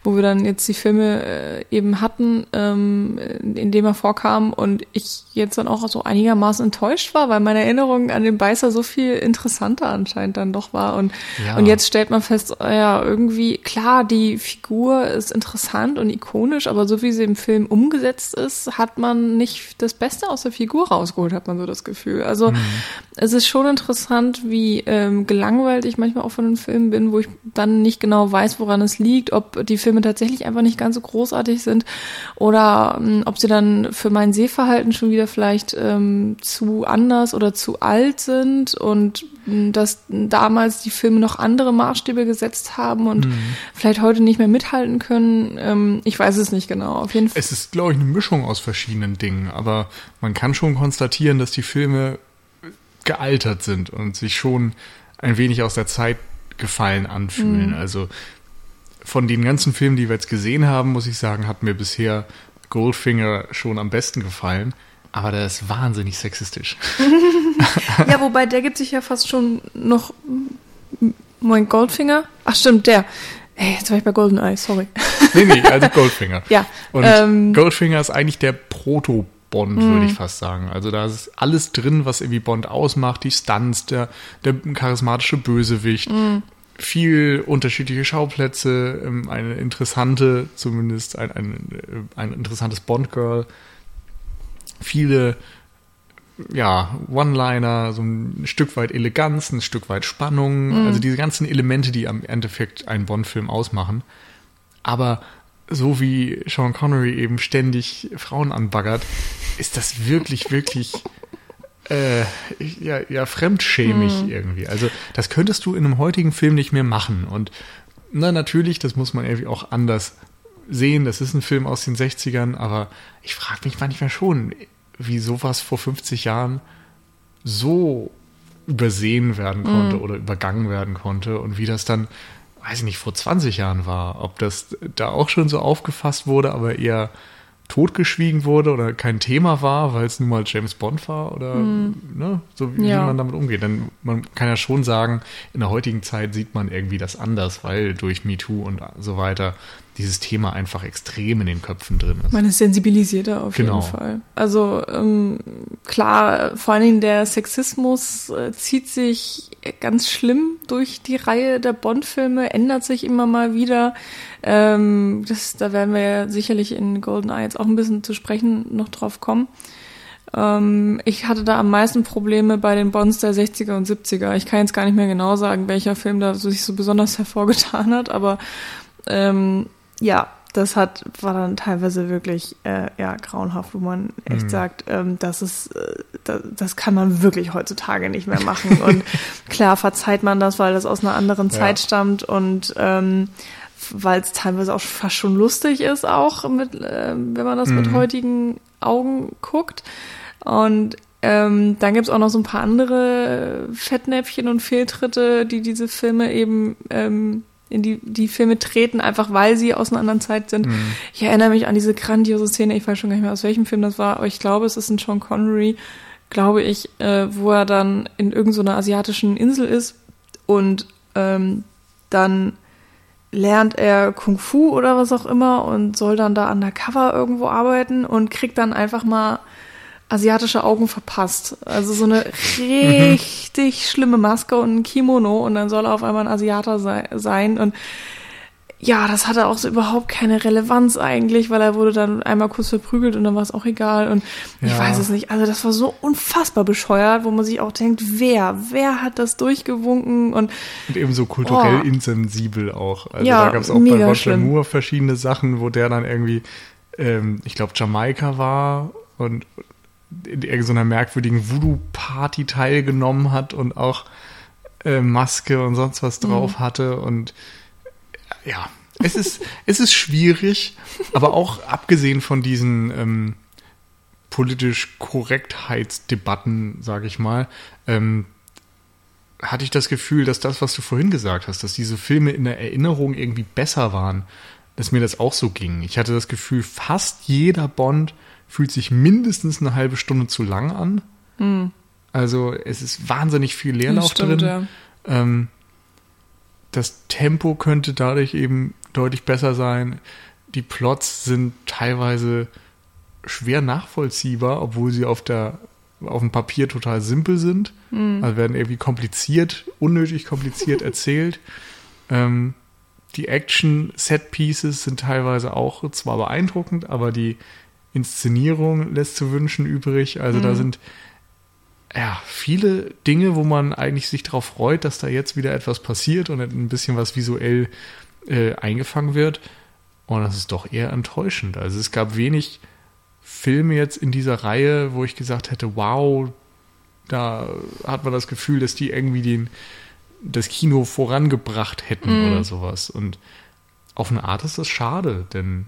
wo 0.03 0.15
wir 0.15 0.21
dann 0.21 0.45
jetzt 0.45 0.67
die 0.67 0.73
Filme 0.73 1.23
äh, 1.23 1.65
eben 1.71 2.01
hatten, 2.01 2.45
ähm, 2.53 3.19
in 3.41 3.71
dem 3.71 3.85
er 3.85 3.93
vorkam 3.93 4.53
und 4.53 4.83
ich 4.93 5.23
jetzt 5.33 5.57
dann 5.57 5.67
auch 5.67 5.87
so 5.87 6.03
einigermaßen 6.03 6.65
enttäuscht 6.65 7.13
war, 7.13 7.29
weil 7.29 7.39
meine 7.39 7.63
Erinnerung 7.63 8.11
an 8.11 8.23
den 8.23 8.37
Beißer 8.37 8.71
so 8.71 8.83
viel 8.83 9.15
interessanter 9.15 9.89
anscheinend 9.89 10.37
dann 10.37 10.53
doch 10.53 10.73
war. 10.73 10.95
Und, 10.95 11.11
ja. 11.45 11.57
und 11.57 11.65
jetzt 11.65 11.85
stellt 11.85 12.09
man 12.09 12.21
fest, 12.21 12.55
ja, 12.59 13.03
irgendwie, 13.03 13.57
klar, 13.57 14.03
die 14.03 14.37
Figur 14.37 15.05
ist 15.07 15.31
interessant 15.31 15.99
und 15.99 16.09
ikonisch, 16.09 16.67
aber 16.67 16.87
so 16.87 17.01
wie 17.01 17.11
sie 17.11 17.23
im 17.23 17.35
Film 17.35 17.65
umgesetzt 17.65 18.33
ist, 18.35 18.77
hat 18.77 18.97
man 18.97 19.37
nicht 19.37 19.81
das 19.81 19.93
Beste 19.93 20.29
aus 20.29 20.43
der 20.43 20.51
Figur 20.51 20.87
rausgeholt, 20.87 21.33
hat 21.33 21.47
man 21.47 21.57
so 21.57 21.65
das 21.65 21.83
Gefühl. 21.83 22.23
Also 22.23 22.51
mhm. 22.51 22.57
Es 23.15 23.33
ist 23.33 23.47
schon 23.47 23.65
interessant, 23.65 24.41
wie 24.45 24.81
ähm, 24.85 25.25
gelangweilt 25.25 25.85
ich 25.85 25.97
manchmal 25.97 26.23
auch 26.23 26.31
von 26.31 26.45
den 26.45 26.57
Filmen 26.57 26.91
bin, 26.91 27.11
wo 27.11 27.19
ich 27.19 27.27
dann 27.43 27.81
nicht 27.81 27.99
genau 27.99 28.31
weiß, 28.31 28.59
woran 28.59 28.81
es 28.81 28.99
liegt, 28.99 29.33
ob 29.33 29.65
die 29.65 29.79
Filme 29.79 30.01
tatsächlich 30.01 30.45
einfach 30.45 30.61
nicht 30.61 30.77
ganz 30.77 30.95
so 30.95 31.01
großartig 31.01 31.63
sind 31.63 31.83
oder 32.35 32.99
ähm, 32.99 33.23
ob 33.25 33.39
sie 33.39 33.47
dann 33.47 33.91
für 33.91 34.11
mein 34.11 34.33
Sehverhalten 34.33 34.93
schon 34.93 35.09
wieder 35.09 35.25
vielleicht 35.25 35.75
ähm, 35.79 36.37
zu 36.41 36.85
anders 36.85 37.33
oder 37.33 37.55
zu 37.55 37.79
alt 37.79 38.19
sind 38.19 38.75
und 38.75 39.25
ähm, 39.47 39.71
dass 39.71 40.03
damals 40.09 40.83
die 40.83 40.91
Filme 40.91 41.19
noch 41.19 41.39
andere 41.39 41.73
Maßstäbe 41.73 42.25
gesetzt 42.25 42.77
haben 42.77 43.07
und 43.07 43.25
mhm. 43.25 43.33
vielleicht 43.73 44.01
heute 44.01 44.21
nicht 44.21 44.37
mehr 44.37 44.47
mithalten 44.47 44.99
können. 44.99 45.57
Ähm, 45.59 46.01
ich 46.03 46.19
weiß 46.19 46.37
es 46.37 46.51
nicht 46.51 46.67
genau. 46.67 46.93
Auf 46.93 47.15
jeden 47.15 47.29
Fall. 47.29 47.39
Es 47.39 47.51
ist, 47.51 47.71
glaube 47.71 47.93
ich, 47.93 47.99
eine 47.99 48.07
Mischung 48.07 48.45
aus 48.45 48.59
verschiedenen 48.59 49.17
Dingen, 49.17 49.49
aber 49.49 49.89
man 50.21 50.35
kann 50.35 50.53
schon 50.53 50.75
konstatieren, 50.75 51.39
dass 51.39 51.51
die 51.51 51.63
Filme 51.63 52.19
gealtert 53.07 53.63
sind 53.63 53.89
und 53.89 54.15
sich 54.15 54.35
schon 54.37 54.73
ein 55.17 55.37
wenig 55.37 55.63
aus 55.63 55.73
der 55.73 55.87
Zeit 55.87 56.17
gefallen 56.57 57.07
anfühlen. 57.07 57.69
Mhm. 57.69 57.75
Also 57.77 58.07
von 59.03 59.27
den 59.27 59.43
ganzen 59.43 59.73
Filmen, 59.73 59.95
die 59.95 60.09
wir 60.09 60.15
jetzt 60.15 60.29
gesehen 60.29 60.67
haben, 60.67 60.91
muss 60.91 61.07
ich 61.07 61.17
sagen, 61.17 61.47
hat 61.47 61.63
mir 61.63 61.73
bisher 61.73 62.25
Goldfinger 62.69 63.45
schon 63.51 63.79
am 63.79 63.89
besten 63.89 64.21
gefallen. 64.21 64.73
Aber 65.11 65.31
der 65.31 65.45
ist 65.45 65.69
wahnsinnig 65.69 66.17
sexistisch. 66.17 66.77
ja, 68.07 68.19
wobei 68.19 68.45
der 68.45 68.61
gibt 68.61 68.77
sich 68.77 68.91
ja 68.91 69.01
fast 69.01 69.27
schon 69.27 69.61
noch. 69.73 70.13
Mein 71.39 71.69
Goldfinger? 71.69 72.25
Ach, 72.45 72.55
stimmt, 72.55 72.87
der. 72.87 73.05
Ey, 73.55 73.73
jetzt 73.79 73.89
war 73.89 73.97
ich 73.97 74.03
bei 74.03 74.11
Goldeneye, 74.11 74.55
sorry. 74.57 74.87
nee, 75.33 75.45
nee, 75.45 75.61
also 75.61 75.87
Goldfinger. 75.89 76.43
ja. 76.49 76.65
Und 76.91 77.05
ähm, 77.05 77.53
Goldfinger 77.53 77.99
ist 77.99 78.11
eigentlich 78.11 78.37
der 78.37 78.51
Proto- 78.53 79.25
Bond, 79.49 79.77
mhm. 79.77 79.93
würde 79.93 80.05
ich 80.05 80.13
fast 80.13 80.39
sagen. 80.39 80.69
Also 80.69 80.91
da 80.91 81.05
ist 81.05 81.31
alles 81.35 81.71
drin, 81.71 82.05
was 82.05 82.21
irgendwie 82.21 82.39
Bond 82.39 82.67
ausmacht, 82.67 83.23
die 83.23 83.31
Stunts, 83.31 83.85
der, 83.85 84.09
der 84.43 84.53
charismatische 84.73 85.37
Bösewicht, 85.37 86.09
mhm. 86.09 86.43
viel 86.77 87.43
unterschiedliche 87.45 88.05
Schauplätze, 88.05 89.01
ähm, 89.05 89.29
eine 89.29 89.55
interessante, 89.55 90.47
zumindest 90.55 91.17
ein, 91.17 91.31
ein, 91.31 91.53
äh, 91.71 92.19
ein 92.19 92.33
interessantes 92.33 92.79
Bond-Girl, 92.79 93.45
viele 94.81 95.37
ja, 96.53 96.95
One-Liner, 97.09 97.93
so 97.93 98.03
ein 98.03 98.43
Stück 98.45 98.75
weit 98.77 98.91
Eleganz, 98.91 99.51
ein 99.51 99.61
Stück 99.61 99.89
weit 99.89 100.05
Spannung, 100.05 100.69
mhm. 100.69 100.87
also 100.87 100.99
diese 100.99 101.17
ganzen 101.17 101.47
Elemente, 101.47 101.91
die 101.91 102.07
am 102.07 102.23
Endeffekt 102.23 102.87
einen 102.87 103.05
Bond-Film 103.05 103.49
ausmachen. 103.49 104.03
Aber 104.83 105.21
so 105.69 105.99
wie 105.99 106.43
Sean 106.47 106.73
Connery 106.73 107.13
eben 107.15 107.39
ständig 107.39 108.09
Frauen 108.15 108.51
anbaggert, 108.51 109.03
ist 109.57 109.77
das 109.77 110.05
wirklich, 110.07 110.51
wirklich 110.51 110.93
äh, 111.89 112.21
ja, 112.59 113.01
ja, 113.09 113.25
fremdschämig 113.25 114.23
mhm. 114.23 114.29
irgendwie. 114.29 114.67
Also 114.67 114.89
das 115.13 115.29
könntest 115.29 115.65
du 115.65 115.75
in 115.75 115.85
einem 115.85 115.97
heutigen 115.97 116.31
Film 116.31 116.55
nicht 116.55 116.71
mehr 116.71 116.83
machen. 116.83 117.25
Und 117.25 117.51
na 118.11 118.31
natürlich, 118.31 118.79
das 118.79 118.95
muss 118.95 119.13
man 119.13 119.25
irgendwie 119.25 119.47
auch 119.47 119.71
anders 119.71 120.15
sehen. 120.69 121.05
Das 121.05 121.21
ist 121.21 121.33
ein 121.33 121.41
Film 121.41 121.65
aus 121.65 121.85
den 121.85 121.95
60ern, 121.95 122.55
aber 122.55 122.89
ich 123.21 123.35
frage 123.35 123.61
mich 123.65 123.79
manchmal 123.79 124.09
schon, 124.09 124.53
wie 124.97 125.19
sowas 125.19 125.61
vor 125.61 125.77
50 125.77 126.25
Jahren 126.25 126.61
so 127.43 128.11
übersehen 128.67 129.37
werden 129.37 129.63
konnte 129.63 129.95
mhm. 129.95 130.01
oder 130.01 130.15
übergangen 130.15 130.69
werden 130.69 130.93
konnte 130.93 131.39
und 131.39 131.57
wie 131.57 131.65
das 131.65 131.85
dann 131.85 132.09
weiß 132.67 132.79
ich 132.79 132.83
nicht, 132.83 132.97
vor 132.97 133.13
20 133.13 133.57
Jahren 133.57 133.85
war, 133.85 134.21
ob 134.21 134.39
das 134.39 134.75
da 134.95 135.07
auch 135.07 135.29
schon 135.29 135.47
so 135.47 135.59
aufgefasst 135.59 136.27
wurde, 136.27 136.53
aber 136.53 136.77
eher 136.79 137.09
totgeschwiegen 137.69 138.45
wurde 138.45 138.71
oder 138.71 138.93
kein 138.93 139.19
Thema 139.19 139.61
war, 139.61 139.93
weil 139.93 140.05
es 140.05 140.19
nun 140.19 140.29
mal 140.29 140.43
James 140.45 140.73
Bond 140.73 141.07
war 141.09 141.33
oder 141.33 141.55
hm. 141.55 141.95
ne, 142.15 142.41
so 142.55 142.77
wie, 142.77 142.87
ja. 142.87 143.05
man 143.05 143.17
damit 143.17 143.35
umgeht. 143.35 143.61
Denn 143.61 143.89
man 144.03 144.25
kann 144.35 144.47
ja 144.47 144.55
schon 144.55 144.83
sagen, 144.83 145.21
in 145.53 145.59
der 145.59 145.69
heutigen 145.69 146.01
Zeit 146.01 146.33
sieht 146.33 146.55
man 146.55 146.69
irgendwie 146.69 146.97
das 146.97 147.17
anders, 147.17 147.63
weil 147.63 147.93
durch 147.93 148.23
MeToo 148.23 148.63
und 148.63 148.81
so 148.99 149.17
weiter 149.17 149.53
dieses 149.97 150.19
Thema 150.19 150.53
einfach 150.53 150.83
extrem 150.83 151.41
in 151.41 151.47
den 151.47 151.61
Köpfen 151.61 151.97
drin 151.97 152.21
ist. 152.23 152.31
Man 152.33 152.45
ist 152.45 152.57
sensibilisierter 152.57 153.43
auf 153.43 153.55
genau. 153.55 153.79
jeden 153.79 153.91
Fall. 153.91 154.21
Also 154.35 154.83
ähm, 154.87 155.39
klar, 155.85 156.55
vor 156.55 156.75
allen 156.75 156.83
Dingen 156.83 157.01
der 157.01 157.25
Sexismus 157.25 158.29
äh, 158.29 158.51
zieht 158.51 158.87
sich 158.87 159.51
ganz 159.79 160.09
schlimm 160.09 160.57
durch 160.67 161.01
die 161.01 161.15
Reihe 161.15 161.59
der 161.59 161.73
Bond-Filme, 161.73 162.53
ändert 162.53 162.83
sich 162.83 163.03
immer 163.03 163.25
mal 163.25 163.53
wieder. 163.53 163.93
Ähm, 164.43 165.25
das, 165.27 165.57
da 165.57 165.73
werden 165.73 165.93
wir 165.93 166.01
ja 166.01 166.29
sicherlich 166.29 166.73
in 166.73 167.01
GoldenEye 167.01 167.43
jetzt 167.43 167.59
auch 167.59 167.65
ein 167.65 167.75
bisschen 167.75 168.03
zu 168.03 168.13
sprechen 168.13 168.65
noch 168.71 168.89
drauf 168.89 169.19
kommen. 169.19 169.47
Ähm, 170.35 171.01
ich 171.05 171.27
hatte 171.27 171.43
da 171.43 171.59
am 171.59 171.69
meisten 171.69 172.03
Probleme 172.03 172.57
bei 172.57 172.75
den 172.75 172.91
Bonds 172.91 173.19
der 173.19 173.33
60er 173.33 173.77
und 173.77 173.87
70er. 173.87 174.35
Ich 174.35 174.45
kann 174.45 174.59
jetzt 174.59 174.73
gar 174.73 174.85
nicht 174.85 174.95
mehr 174.95 175.07
genau 175.07 175.35
sagen, 175.35 175.67
welcher 175.67 175.95
Film 175.95 176.19
da 176.19 176.33
sich 176.33 176.63
so 176.63 176.73
besonders 176.73 177.17
hervorgetan 177.17 177.93
hat, 177.93 178.09
aber 178.09 178.37
ähm, 179.07 179.67
ja, 179.99 180.27
das 180.53 180.75
hat, 180.75 181.03
war 181.21 181.33
dann 181.33 181.55
teilweise 181.55 182.09
wirklich 182.09 182.55
äh, 182.63 182.89
ja, 182.97 183.15
grauenhaft, 183.15 183.73
wo 183.73 183.77
man 183.79 184.09
echt 184.25 184.43
mhm. 184.43 184.49
sagt, 184.49 184.85
ähm, 184.87 185.19
das 185.19 185.41
ist, 185.41 185.67
äh, 185.75 186.03
das, 186.23 186.41
das 186.55 186.75
kann 186.75 186.95
man 186.95 187.21
wirklich 187.21 187.53
heutzutage 187.53 188.09
nicht 188.09 188.27
mehr 188.27 188.41
machen. 188.41 188.81
Und 188.81 189.03
klar 189.49 189.77
verzeiht 189.77 190.23
man 190.23 190.39
das, 190.39 190.57
weil 190.57 190.73
das 190.73 190.85
aus 190.85 191.01
einer 191.01 191.13
anderen 191.13 191.51
Zeit 191.51 191.79
ja. 191.79 191.85
stammt 191.85 192.23
und 192.23 192.73
ähm, 192.77 193.29
weil 193.91 194.21
es 194.21 194.31
teilweise 194.31 194.73
auch 194.73 194.81
fast 194.81 195.15
schon 195.15 195.35
lustig 195.35 195.81
ist, 195.81 196.07
auch 196.07 196.47
mit, 196.49 196.73
äh, 196.75 197.13
wenn 197.15 197.45
man 197.45 197.57
das 197.57 197.69
mhm. 197.69 197.75
mit 197.75 197.91
heutigen 197.91 198.59
Augen 198.79 199.35
guckt. 199.41 199.83
Und 200.43 200.95
ähm, 201.21 201.77
dann 201.79 201.93
gibt's 201.93 202.09
auch 202.09 202.19
noch 202.19 202.29
so 202.29 202.39
ein 202.39 202.43
paar 202.43 202.61
andere 202.61 203.69
Fettnäpfchen 203.73 204.47
und 204.47 204.61
Fehltritte, 204.61 205.45
die 205.45 205.61
diese 205.61 205.87
Filme 205.87 206.33
eben 206.33 206.77
ähm, 206.89 207.43
in 207.69 207.81
die, 207.81 207.99
die 208.01 208.27
Filme 208.27 208.59
treten, 208.59 209.01
einfach 209.01 209.31
weil 209.31 209.57
sie 209.57 209.73
aus 209.73 209.91
einer 209.91 209.99
anderen 209.99 210.21
Zeit 210.21 210.49
sind. 210.49 210.67
Mhm. 210.67 210.93
Ich 211.13 211.23
erinnere 211.23 211.49
mich 211.49 211.67
an 211.67 211.75
diese 211.75 211.93
grandiose 211.93 212.47
Szene, 212.47 212.75
ich 212.75 212.87
weiß 212.87 212.97
schon 212.97 213.09
gar 213.09 213.15
nicht 213.15 213.23
mehr, 213.23 213.33
aus 213.33 213.43
welchem 213.43 213.65
Film 213.65 213.81
das 213.81 213.99
war, 213.99 214.17
aber 214.17 214.27
ich 214.27 214.39
glaube, 214.39 214.65
es 214.65 214.77
ist 214.77 214.89
ein 214.89 214.97
Sean 214.97 215.19
Connery, 215.19 215.75
glaube 216.29 216.61
ich, 216.61 216.89
äh, 216.99 217.27
wo 217.35 217.51
er 217.51 217.65
dann 217.65 218.09
in 218.17 218.31
irgendeiner 218.31 218.73
so 218.73 218.77
asiatischen 218.77 219.37
Insel 219.37 219.67
ist 219.67 219.95
und 220.45 220.87
ähm, 221.15 221.63
dann 222.09 222.53
lernt 223.31 223.77
er 223.77 224.13
Kung 224.13 224.37
Fu 224.37 224.69
oder 224.69 224.97
was 224.97 225.11
auch 225.11 225.25
immer 225.25 225.65
und 225.65 225.97
soll 225.97 226.15
dann 226.15 226.33
da 226.33 226.51
undercover 226.51 227.13
irgendwo 227.13 227.47
arbeiten 227.47 228.05
und 228.05 228.31
kriegt 228.31 228.57
dann 228.57 228.73
einfach 228.73 229.03
mal 229.03 229.39
asiatische 230.09 230.63
Augen 230.63 230.87
verpasst. 230.87 231.57
Also 231.65 231.93
so 231.93 232.05
eine 232.05 232.25
richtig 232.57 233.89
schlimme 233.89 234.17
Maske 234.17 234.57
und 234.57 234.77
ein 234.77 234.83
Kimono 234.83 235.45
und 235.45 235.55
dann 235.55 235.69
soll 235.69 235.85
er 235.85 235.93
auf 235.93 236.03
einmal 236.03 236.25
ein 236.25 236.33
Asiater 236.33 236.79
sei, 236.79 237.07
sein 237.13 237.57
und 237.57 237.73
ja, 238.79 239.07
das 239.07 239.27
hatte 239.27 239.47
auch 239.47 239.57
so 239.57 239.67
überhaupt 239.67 240.07
keine 240.07 240.43
Relevanz 240.43 240.97
eigentlich, 240.97 241.49
weil 241.49 241.61
er 241.61 241.73
wurde 241.73 241.93
dann 241.93 242.21
einmal 242.21 242.47
kurz 242.47 242.69
verprügelt 242.69 243.15
und 243.15 243.23
dann 243.23 243.33
war 243.33 243.41
es 243.41 243.51
auch 243.51 243.65
egal 243.65 244.07
und 244.11 244.23
ich 244.61 244.71
ja. 244.71 244.77
weiß 244.77 244.99
es 244.99 245.09
nicht. 245.09 245.31
Also 245.31 245.47
das 245.47 245.65
war 245.65 245.71
so 245.71 245.95
unfassbar 246.01 246.63
bescheuert, 246.63 247.23
wo 247.23 247.31
man 247.31 247.43
sich 247.43 247.59
auch 247.59 247.71
denkt, 247.71 248.03
wer, 248.19 248.55
wer 248.69 249.01
hat 249.01 249.17
das 249.17 249.35
durchgewunken 249.35 250.33
und 250.33 250.51
und 250.89 250.97
eben 250.97 251.13
so 251.13 251.25
kulturell 251.25 251.81
oh. 251.81 251.87
insensibel 251.87 252.71
auch. 252.71 253.07
Also 253.11 253.25
ja, 253.25 253.45
da 253.45 253.51
gab 253.53 253.61
es 253.63 253.71
auch 253.71 253.79
bei 253.79 254.05
Roger 254.05 254.37
Moore 254.37 254.63
verschiedene 254.63 255.15
Sachen, 255.15 255.59
wo 255.59 255.69
der 255.71 255.89
dann 255.89 256.05
irgendwie, 256.05 256.43
ähm, 256.99 257.41
ich 257.45 257.55
glaube 257.55 257.73
Jamaika 257.75 258.37
war 258.37 258.91
und 259.17 259.47
in 260.25 260.41
irgendeiner 260.41 260.85
merkwürdigen 260.85 261.49
Voodoo-Party 261.49 262.45
teilgenommen 262.45 263.31
hat 263.31 263.53
und 263.53 263.75
auch 263.75 264.05
äh, 264.85 265.01
Maske 265.01 265.63
und 265.63 265.75
sonst 265.75 266.03
was 266.03 266.19
drauf 266.19 266.53
mhm. 266.53 266.59
hatte. 266.59 266.99
Und 266.99 267.33
ja, 268.45 268.69
es 268.99 269.15
ist, 269.15 269.41
es 269.65 269.79
ist 269.79 269.93
schwierig, 269.93 270.77
aber 271.13 271.33
auch 271.33 271.63
abgesehen 271.67 272.21
von 272.21 272.41
diesen 272.41 272.91
ähm, 272.91 273.35
politisch 274.29 274.97
Korrektheitsdebatten, 274.99 276.81
sage 276.81 277.07
ich 277.07 277.19
mal, 277.19 277.47
ähm, 277.85 278.25
hatte 279.41 279.63
ich 279.63 279.69
das 279.69 279.89
Gefühl, 279.89 280.25
dass 280.25 280.39
das, 280.39 280.61
was 280.61 280.73
du 280.73 280.81
vorhin 280.81 281.11
gesagt 281.11 281.47
hast, 281.47 281.63
dass 281.63 281.73
diese 281.73 281.97
Filme 281.97 282.31
in 282.31 282.45
der 282.45 282.59
Erinnerung 282.59 283.13
irgendwie 283.13 283.43
besser 283.43 283.93
waren, 283.93 284.23
dass 284.75 284.91
mir 284.91 284.99
das 284.99 285.19
auch 285.19 285.33
so 285.33 285.49
ging. 285.49 285.83
Ich 285.83 285.97
hatte 285.97 286.13
das 286.13 286.27
Gefühl, 286.27 286.63
fast 286.63 287.27
jeder 287.27 287.67
Bond 287.67 288.13
fühlt 288.47 288.71
sich 288.71 288.91
mindestens 288.91 289.61
eine 289.61 289.75
halbe 289.75 289.97
Stunde 289.97 290.27
zu 290.27 290.43
lang 290.43 290.71
an. 290.71 291.01
Mhm. 291.37 291.71
Also 292.13 292.53
es 292.53 292.81
ist 292.81 293.09
wahnsinnig 293.09 293.55
viel 293.55 293.75
Leerlauf 293.75 294.11
Stimmt, 294.11 294.41
drin. 294.41 294.47
Ja. 294.47 295.21
Ähm, 295.21 295.47
das 296.71 297.07
Tempo 297.07 297.55
könnte 297.55 297.93
dadurch 297.93 298.33
eben 298.33 298.73
deutlich 298.93 299.23
besser 299.23 299.53
sein. 299.53 299.99
Die 300.55 300.61
Plots 300.61 301.25
sind 301.25 301.53
teilweise 301.65 302.47
schwer 303.25 303.61
nachvollziehbar, 303.61 304.61
obwohl 304.61 304.91
sie 304.91 305.05
auf 305.05 305.21
der 305.21 305.59
auf 306.05 306.21
dem 306.21 306.31
Papier 306.31 306.69
total 306.69 307.01
simpel 307.01 307.37
sind. 307.37 307.73
Mhm. 307.89 308.23
Also 308.23 308.37
werden 308.37 308.55
irgendwie 308.55 308.77
kompliziert, 308.77 309.65
unnötig 309.79 310.25
kompliziert 310.25 310.81
erzählt. 310.83 311.39
Ähm, 312.09 312.53
die 313.15 313.27
Action-Set-Pieces 313.27 314.83
sind 314.83 314.99
teilweise 314.99 315.55
auch 315.55 315.89
zwar 315.91 316.17
beeindruckend, 316.17 316.89
aber 316.89 317.11
die 317.11 317.37
Inszenierung 317.93 318.93
lässt 318.93 319.15
zu 319.15 319.31
wünschen 319.31 319.65
übrig. 319.65 320.21
Also 320.21 320.39
mhm. 320.39 320.43
da 320.43 320.55
sind 320.55 320.79
ja 321.95 322.21
viele 322.25 322.93
Dinge, 323.05 323.35
wo 323.35 323.43
man 323.43 323.73
eigentlich 323.73 324.09
sich 324.09 324.23
darauf 324.23 324.45
freut, 324.45 324.85
dass 324.85 324.99
da 324.99 325.07
jetzt 325.07 325.35
wieder 325.35 325.53
etwas 325.53 325.81
passiert 325.81 326.29
und 326.29 326.41
ein 326.41 326.69
bisschen 326.69 326.97
was 326.97 327.15
visuell 327.15 327.69
äh, 328.27 328.53
eingefangen 328.55 329.13
wird. 329.13 329.39
Und 330.05 330.21
das 330.21 330.37
ist 330.37 330.51
doch 330.51 330.71
eher 330.71 330.91
enttäuschend. 330.91 331.57
Also 331.57 331.79
es 331.79 331.91
gab 331.91 332.15
wenig 332.15 332.59
Filme 333.21 333.75
jetzt 333.75 333.97
in 333.97 334.11
dieser 334.11 334.35
Reihe, 334.35 334.93
wo 334.93 335.03
ich 335.03 335.15
gesagt 335.15 335.51
hätte, 335.51 335.75
wow, 335.75 336.29
da 337.07 337.49
hat 337.85 338.03
man 338.03 338.13
das 338.13 338.27
Gefühl, 338.27 338.59
dass 338.59 338.75
die 338.75 338.89
irgendwie 338.89 339.21
den, 339.21 339.49
das 340.21 340.47
Kino 340.47 340.85
vorangebracht 340.85 341.89
hätten 341.89 342.09
mm. 342.09 342.31
oder 342.31 342.43
sowas. 342.43 342.89
Und 342.89 343.19
auf 343.95 344.11
eine 344.11 344.23
Art 344.23 344.43
ist 344.43 344.57
das 344.57 344.67
schade, 344.67 345.25
denn 345.33 345.65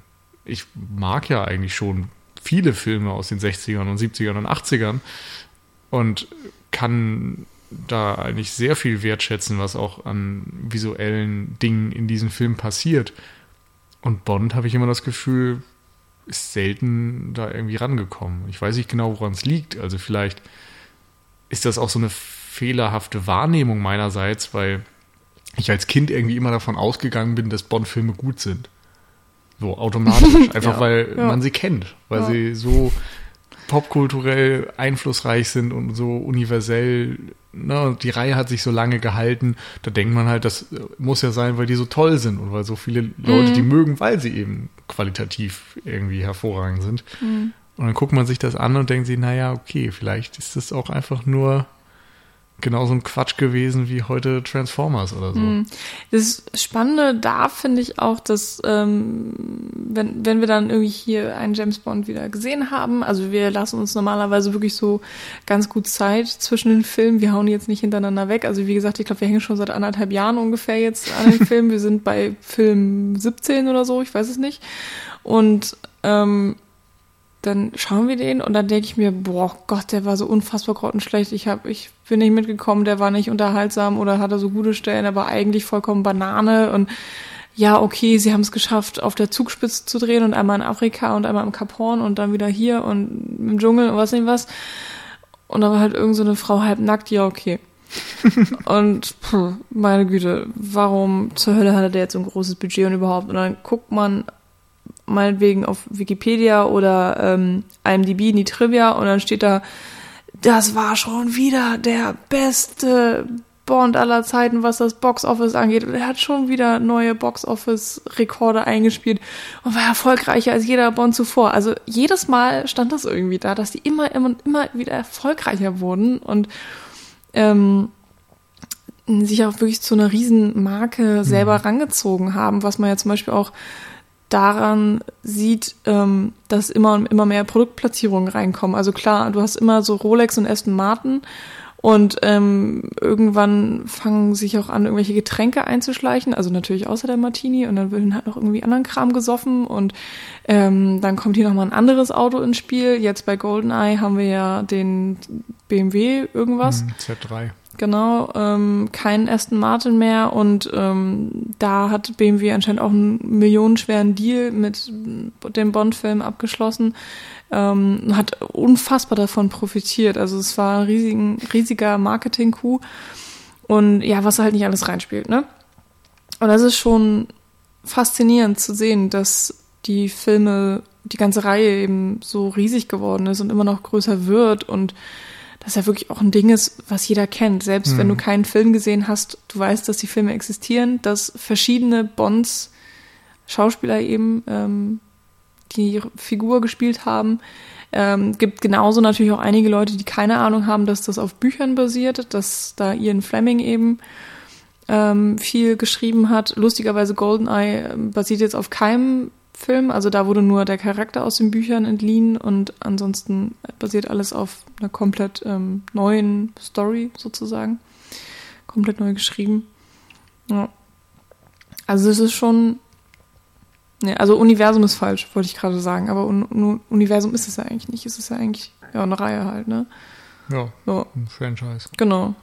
ich 0.50 0.65
mag 0.98 1.29
ja 1.29 1.44
eigentlich 1.44 1.75
schon 1.75 2.10
viele 2.41 2.74
Filme 2.74 3.12
aus 3.12 3.29
den 3.29 3.39
60ern 3.39 3.89
und 3.89 4.00
70ern 4.00 4.38
und 4.38 4.48
80ern 4.48 5.00
und 5.89 6.27
kann 6.72 7.46
da 7.70 8.15
eigentlich 8.15 8.51
sehr 8.51 8.75
viel 8.75 9.03
wertschätzen, 9.03 9.60
was 9.60 9.75
auch 9.75 10.06
an 10.06 10.44
visuellen 10.70 11.58
Dingen 11.60 11.91
in 11.91 12.08
diesem 12.08 12.29
Film 12.29 12.56
passiert. 12.56 13.13
Und 14.01 14.25
Bond 14.25 14.56
habe 14.56 14.68
ich 14.68 14.75
immer 14.75 14.88
das 14.88 15.03
Gefühl, 15.03 15.62
ist 16.25 16.53
selten 16.53 17.34
da 17.34 17.51
irgendwie 17.51 17.75
rangekommen. 17.75 18.48
Ich 18.50 18.62
weiß 18.62 18.77
nicht 18.77 18.89
genau, 18.89 19.20
woran 19.20 19.34
es 19.34 19.46
liegt. 19.46 19.77
Also 19.77 19.98
vielleicht 19.98 20.41
ist 21.50 21.65
das 21.65 21.77
auch 21.77 21.89
so 21.89 22.00
eine 22.00 22.10
fehlerhafte 22.10 23.27
Wahrnehmung 23.27 23.79
meinerseits, 23.79 24.53
weil 24.53 24.86
ich 25.58 25.72
als 25.72 25.88
Kind 25.88 26.12
irgendwie 26.12 26.38
immer 26.38 26.51
davon 26.51 26.75
ausgegangen 26.75 27.36
bin, 27.36 27.50
dass 27.50 27.63
Bond-Filme 27.63 28.13
gut 28.13 28.39
sind. 28.39 28.70
So 29.60 29.78
automatisch. 29.78 30.34
Einfach 30.54 30.75
ja, 30.75 30.80
weil 30.80 31.13
ja. 31.18 31.25
man 31.25 31.42
sie 31.42 31.51
kennt, 31.51 31.96
weil 32.08 32.22
ja. 32.22 32.28
sie 32.28 32.56
so 32.56 32.92
popkulturell 33.68 34.74
einflussreich 34.78 35.50
sind 35.50 35.72
und 35.72 35.96
so 35.96 36.18
universell. 36.18 37.20
Ne, 37.51 37.98
die 38.01 38.10
Reihe 38.10 38.36
hat 38.36 38.50
sich 38.50 38.63
so 38.63 38.72
lange 38.72 39.00
gehalten. 39.00 39.56
Da 39.82 39.92
denkt 39.92 40.13
man 40.13 40.28
halt, 40.28 40.46
das 40.46 40.68
muss 40.98 41.22
ja 41.22 41.32
sein, 41.32 41.58
weil 41.58 41.66
die 41.66 41.75
so 41.75 41.86
toll 41.86 42.18
sind 42.18 42.39
und 42.39 42.51
weil 42.51 42.63
so 42.63 42.75
viele 42.75 43.12
Leute 43.18 43.51
mhm. 43.51 43.54
die 43.54 43.62
mögen, 43.62 44.00
weil 44.00 44.20
sie 44.20 44.36
eben 44.36 44.70
qualitativ 44.88 45.80
irgendwie 45.86 46.24
hervorragend 46.24 46.84
sind. 46.84 47.04
Mhm. 47.22 47.54
Und 47.78 47.86
dann 47.86 47.94
guckt 47.94 48.12
man 48.12 48.25
sich 48.25 48.39
das 48.39 48.56
an 48.56 48.75
und 48.75 48.89
denkt 48.89 49.08
sich, 49.08 49.18
naja, 49.18 49.54
okay, 49.54 49.92
vielleicht 49.92 50.38
ist 50.38 50.56
das 50.56 50.74
auch 50.74 50.89
einfach 50.89 51.25
nur 51.25 51.66
genauso 52.62 52.94
ein 52.94 53.04
Quatsch 53.04 53.38
gewesen 53.38 53.89
wie 53.89 54.04
heute 54.04 54.44
Transformers 54.44 55.13
oder 55.13 55.34
so. 55.34 55.39
Hm. 55.39 55.66
Das 56.12 56.44
Spannende 56.54 57.16
da 57.16 57.50
finde 57.50 57.82
ich 57.82 58.00
auch, 58.00 58.20
dass 58.20 58.62
ähm, 58.66 59.34
wenn, 59.74 60.25
wenn 60.25 60.39
wir 60.39 60.48
dann 60.48 60.70
irgendwie 60.70 60.89
hier 60.89 61.38
einen 61.38 61.54
James 61.54 61.80
Bond 61.80 62.08
wieder 62.08 62.30
gesehen 62.30 62.72
haben, 62.72 63.04
also 63.04 63.32
wir 63.32 63.51
lassen 63.51 63.80
uns 63.80 63.96
normalerweise 63.96 64.54
wirklich 64.54 64.75
so 64.75 65.01
ganz 65.46 65.70
gut 65.70 65.88
Zeit 65.88 66.28
zwischen 66.28 66.70
den 66.70 66.84
Filmen, 66.84 67.22
wir 67.22 67.34
hauen 67.34 67.48
jetzt 67.48 67.68
nicht 67.68 67.82
hintereinander 67.82 68.30
weg. 68.30 68.46
Also 68.46 68.68
wie 68.68 68.74
gesagt, 68.74 69.00
ich 69.00 69.06
glaube, 69.06 69.22
wir 69.22 69.28
hängen 69.28 69.42
schon 69.42 69.58
seit 69.58 69.70
anderthalb 69.70 70.12
Jahren 70.12 70.38
ungefähr 70.38 70.80
jetzt 70.80 71.12
an 71.20 71.32
den 71.32 71.46
Filmen. 71.46 71.72
wir 71.72 71.80
sind 71.80 72.04
bei 72.04 72.36
Film 72.42 73.16
17 73.16 73.68
oder 73.68 73.86
so, 73.86 74.01
ich 74.01 74.13
weiß 74.13 74.30
es 74.30 74.38
nicht. 74.38 74.62
Und 75.24 75.78
ähm, 76.04 76.56
dann 77.41 77.72
schauen 77.75 78.08
wir 78.08 78.17
den 78.17 78.41
und 78.41 78.53
dann 78.53 78.67
denke 78.67 78.86
ich 78.86 78.98
mir, 78.98 79.12
boah 79.12 79.55
Gott, 79.67 79.91
der 79.91 80.03
war 80.03 80.17
so 80.17 80.25
unfassbar 80.25 80.75
grottenschlecht. 80.75 81.31
Ich 81.31 81.48
hab, 81.48 81.65
ich 81.65 81.89
bin 82.08 82.19
nicht 82.19 82.31
mitgekommen, 82.31 82.84
der 82.84 83.00
war 83.00 83.12
nicht 83.12 83.29
unterhaltsam 83.29 83.98
oder 83.98 84.19
hatte 84.19 84.39
so 84.39 84.50
gute 84.50 84.74
Stellen, 84.74 85.05
aber 85.05 85.27
eigentlich 85.27 85.63
vollkommen 85.65 86.03
Banane 86.03 86.72
und 86.72 86.89
ja, 87.55 87.81
okay, 87.81 88.17
sie 88.17 88.31
haben 88.31 88.41
es 88.41 88.53
geschafft, 88.53 89.03
auf 89.03 89.15
der 89.15 89.31
Zugspitze 89.31 89.86
zu 89.86 90.00
drehen 90.00 90.24
und 90.24 90.34
einmal 90.34 90.55
in 90.55 90.62
Afrika 90.62 91.15
und 91.15 91.25
einmal 91.25 91.43
im 91.43 91.51
Cap 91.51 91.77
Horn 91.77 92.00
und 92.00 92.17
dann 92.17 92.31
wieder 92.31 92.48
hier 92.48 92.86
und 92.86 93.38
im 93.38 93.60
Dschungel 93.60 93.89
und 93.89 93.98
was 93.98 94.13
nicht 94.13 94.25
was. 94.25 94.48
Und 95.48 95.62
dann 95.62 95.72
war 95.72 95.79
halt 95.79 95.93
irgend 95.93 96.15
so 96.15 96.24
eine 96.24 96.38
Frau 96.38 96.62
halb 96.62 96.79
nackt, 96.79 97.12
ja, 97.12 97.25
okay. 97.25 97.60
und 98.65 99.19
puh, 99.19 99.53
meine 99.72 100.05
Güte, 100.05 100.48
warum 100.55 101.36
zur 101.36 101.55
Hölle 101.55 101.75
hatte 101.75 101.89
der 101.89 102.03
jetzt 102.03 102.13
so 102.13 102.19
ein 102.19 102.27
großes 102.27 102.55
Budget 102.55 102.86
und 102.86 102.93
überhaupt? 102.93 103.27
Und 103.27 103.36
dann 103.36 103.58
guckt 103.63 103.91
man 103.91 104.24
meinetwegen 105.10 105.66
auf 105.66 105.80
Wikipedia 105.89 106.66
oder 106.66 107.18
ähm, 107.20 107.63
IMDb 107.84 108.30
in 108.30 108.38
die 108.38 108.44
Trivia 108.44 108.92
und 108.92 109.06
dann 109.06 109.20
steht 109.20 109.44
da, 109.44 109.62
das 110.42 110.75
war 110.75 110.96
schon 110.96 111.36
wieder 111.36 111.78
der 111.78 112.16
beste 112.30 113.28
Bond 113.70 113.96
aller 113.98 114.24
Zeiten, 114.24 114.63
was 114.63 114.78
das 114.78 114.96
Boxoffice 114.96 115.54
angeht. 115.54 115.84
Und 115.84 115.94
er 115.94 116.08
hat 116.08 116.20
schon 116.20 116.48
wieder 116.48 116.80
neue 116.80 117.13
Boxoffice-Rekorde 117.13 118.66
eingespielt 118.66 119.22
und 119.63 119.75
war 119.75 119.84
erfolgreicher 119.84 120.54
als 120.54 120.66
jeder 120.66 120.92
Bond 120.92 121.13
zuvor. 121.13 121.54
Also 121.54 121.75
jedes 121.86 122.28
Mal 122.28 122.68
stand 122.68 122.92
das 122.92 123.06
irgendwie 123.06 123.38
da, 123.38 123.54
dass 123.54 123.70
die 123.70 123.78
immer, 123.78 124.13
immer, 124.16 124.36
immer 124.44 124.70
wieder 124.74 124.94
erfolgreicher 124.94 125.80
wurden 125.82 126.18
und 126.18 126.48
ähm, 127.34 127.89
sich 129.08 129.46
auch 129.46 129.54
wirklich 129.54 129.82
zu 129.82 129.94
einer 129.94 130.12
Riesenmarke 130.12 131.24
selber 131.24 131.60
mhm. 131.60 131.63
rangezogen 131.63 132.34
haben, 132.34 132.63
was 132.63 132.80
man 132.80 132.89
ja 132.89 132.98
zum 132.98 133.10
Beispiel 133.10 133.34
auch 133.36 133.51
daran 134.29 135.01
sieht, 135.24 135.75
ähm, 135.86 136.33
dass 136.48 136.69
immer 136.69 136.93
und 136.93 137.07
immer 137.07 137.25
mehr 137.25 137.43
Produktplatzierungen 137.43 138.29
reinkommen. 138.29 138.75
Also 138.75 138.91
klar, 138.91 139.31
du 139.31 139.41
hast 139.41 139.55
immer 139.55 139.81
so 139.81 139.95
Rolex 139.95 140.38
und 140.38 140.48
Aston 140.48 140.74
Martin 140.74 141.21
und 141.81 142.17
ähm, 142.24 142.89
irgendwann 143.00 143.88
fangen 143.88 144.36
sich 144.36 144.57
auch 144.57 144.69
an, 144.69 144.83
irgendwelche 144.83 145.13
Getränke 145.13 145.65
einzuschleichen, 145.65 146.33
also 146.33 146.50
natürlich 146.50 146.88
außer 146.88 147.07
der 147.07 147.15
Martini 147.15 147.67
und 147.67 147.77
dann 147.77 147.91
wird 147.91 148.13
halt 148.13 148.27
noch 148.27 148.36
irgendwie 148.36 148.63
anderen 148.63 148.83
Kram 148.83 149.13
gesoffen 149.13 149.65
und 149.65 149.93
ähm, 150.48 151.00
dann 151.00 151.15
kommt 151.15 151.38
hier 151.38 151.48
nochmal 151.48 151.67
ein 151.67 151.74
anderes 151.74 152.12
Auto 152.12 152.39
ins 152.41 152.57
Spiel. 152.57 152.95
Jetzt 152.95 153.25
bei 153.25 153.38
GoldenEye 153.38 154.01
haben 154.01 154.17
wir 154.17 154.25
ja 154.25 154.63
den 154.63 155.17
BMW 155.69 156.27
irgendwas. 156.33 156.83
Mhm, 156.83 156.93
Z3. 157.00 157.51
Genau, 157.79 158.29
ähm, 158.36 158.89
kein 158.91 159.29
Aston 159.29 159.57
Martin 159.57 159.98
mehr 159.98 160.33
und 160.33 160.69
ähm, 160.74 161.31
da 161.59 161.89
hat 161.89 162.17
BMW 162.17 162.51
anscheinend 162.51 162.81
auch 162.81 162.89
einen 162.89 163.21
millionenschweren 163.24 164.15
Deal 164.15 164.51
mit 164.51 164.91
dem 165.55 165.71
Bond-Film 165.71 166.21
abgeschlossen. 166.21 166.93
Ähm, 167.51 168.17
hat 168.17 168.41
unfassbar 168.41 169.15
davon 169.15 169.48
profitiert. 169.48 170.17
Also 170.17 170.38
es 170.39 170.57
war 170.57 170.81
ein 170.81 170.88
riesigen, 170.88 171.38
riesiger 171.53 171.98
Marketing-Coup 171.98 172.81
und 173.67 174.01
ja, 174.01 174.25
was 174.25 174.39
halt 174.39 174.53
nicht 174.53 174.65
alles 174.65 174.89
reinspielt, 174.89 175.29
ne? 175.29 175.45
Und 176.41 176.50
das 176.50 176.62
ist 176.62 176.75
schon 176.75 177.27
faszinierend 177.86 178.59
zu 178.59 178.75
sehen, 178.75 179.09
dass 179.09 179.63
die 179.86 180.09
Filme, 180.09 180.83
die 181.05 181.17
ganze 181.17 181.45
Reihe 181.45 181.81
eben 181.81 182.19
so 182.21 182.50
riesig 182.50 182.89
geworden 182.89 183.27
ist 183.27 183.39
und 183.39 183.50
immer 183.50 183.63
noch 183.63 183.83
größer 183.83 184.27
wird 184.27 184.67
und 184.67 184.93
das 185.70 185.76
ja 185.76 185.86
wirklich 185.86 186.10
auch 186.10 186.22
ein 186.22 186.32
Ding 186.32 186.50
ist, 186.50 186.84
was 186.88 187.08
jeder 187.08 187.28
kennt. 187.28 187.64
Selbst 187.64 187.94
mhm. 187.94 187.98
wenn 188.00 188.08
du 188.08 188.14
mhm. 188.16 188.20
keinen 188.20 188.46
Film 188.46 188.74
gesehen 188.74 189.08
hast, 189.08 189.38
du 189.48 189.60
weißt, 189.60 189.88
dass 189.88 189.98
die 189.98 190.08
Filme 190.08 190.34
existieren, 190.34 191.00
dass 191.02 191.32
verschiedene 191.36 192.04
Bonds, 192.04 192.72
Schauspieler 193.46 194.00
eben, 194.00 194.44
ähm, 194.48 195.00
die 195.74 196.02
Figur 196.16 196.62
gespielt 196.62 197.06
haben. 197.06 197.40
Ähm, 197.92 198.38
gibt 198.38 198.62
genauso 198.62 199.02
natürlich 199.02 199.32
auch 199.32 199.40
einige 199.40 199.70
Leute, 199.70 199.96
die 199.96 200.04
keine 200.04 200.40
Ahnung 200.40 200.66
haben, 200.66 200.86
dass 200.86 201.02
das 201.02 201.20
auf 201.20 201.36
Büchern 201.36 201.76
basiert, 201.76 202.34
dass 202.34 202.74
da 202.76 202.94
Ian 202.94 203.22
Fleming 203.22 203.60
eben 203.60 204.00
ähm, 204.88 205.38
viel 205.38 205.78
geschrieben 205.78 206.30
hat. 206.30 206.56
Lustigerweise 206.56 207.14
Goldeneye 207.14 207.92
ähm, 207.94 208.12
basiert 208.12 208.42
jetzt 208.42 208.56
auf 208.56 208.72
keinem 208.72 209.30
Film. 209.60 209.92
Also 209.92 210.10
da 210.10 210.25
wurde 210.25 210.42
nur 210.42 210.63
der 210.63 210.78
Charakter 210.78 211.24
aus 211.25 211.36
den 211.36 211.51
Büchern 211.51 211.84
entliehen 211.84 212.38
und 212.38 212.74
ansonsten 212.80 213.56
basiert 213.78 214.10
alles 214.10 214.32
auf 214.32 214.63
einer 214.80 214.88
komplett 214.89 215.44
ähm, 215.46 215.84
neuen 215.92 216.54
Story 216.60 217.12
sozusagen. 217.18 217.80
Komplett 218.68 219.01
neu 219.01 219.13
geschrieben. 219.13 219.68
Ja. 220.50 220.70
Also 221.88 222.10
es 222.10 222.20
ist 222.20 222.34
schon. 222.34 222.80
Ne, 224.01 224.18
also 224.18 224.38
Universum 224.38 224.84
ist 224.84 224.96
falsch, 224.96 225.28
wollte 225.34 225.48
ich 225.48 225.56
gerade 225.56 225.80
sagen, 225.82 226.10
aber 226.10 226.25
Un 226.25 226.80
Universum 226.89 227.36
ist 227.36 227.50
es 227.50 227.58
ja 227.58 227.66
eigentlich 227.66 227.89
nicht. 227.89 228.06
Es 228.06 228.18
ist 228.18 228.30
ja 228.30 228.38
eigentlich 228.38 228.72
ja, 228.94 229.04
eine 229.04 229.20
Reihe 229.20 229.44
halt, 229.44 229.68
ne? 229.68 229.86
Ja, 230.50 230.70
so. 230.86 231.06
ein 231.16 231.28
Franchise. 231.28 231.89
Genau. 231.98 232.34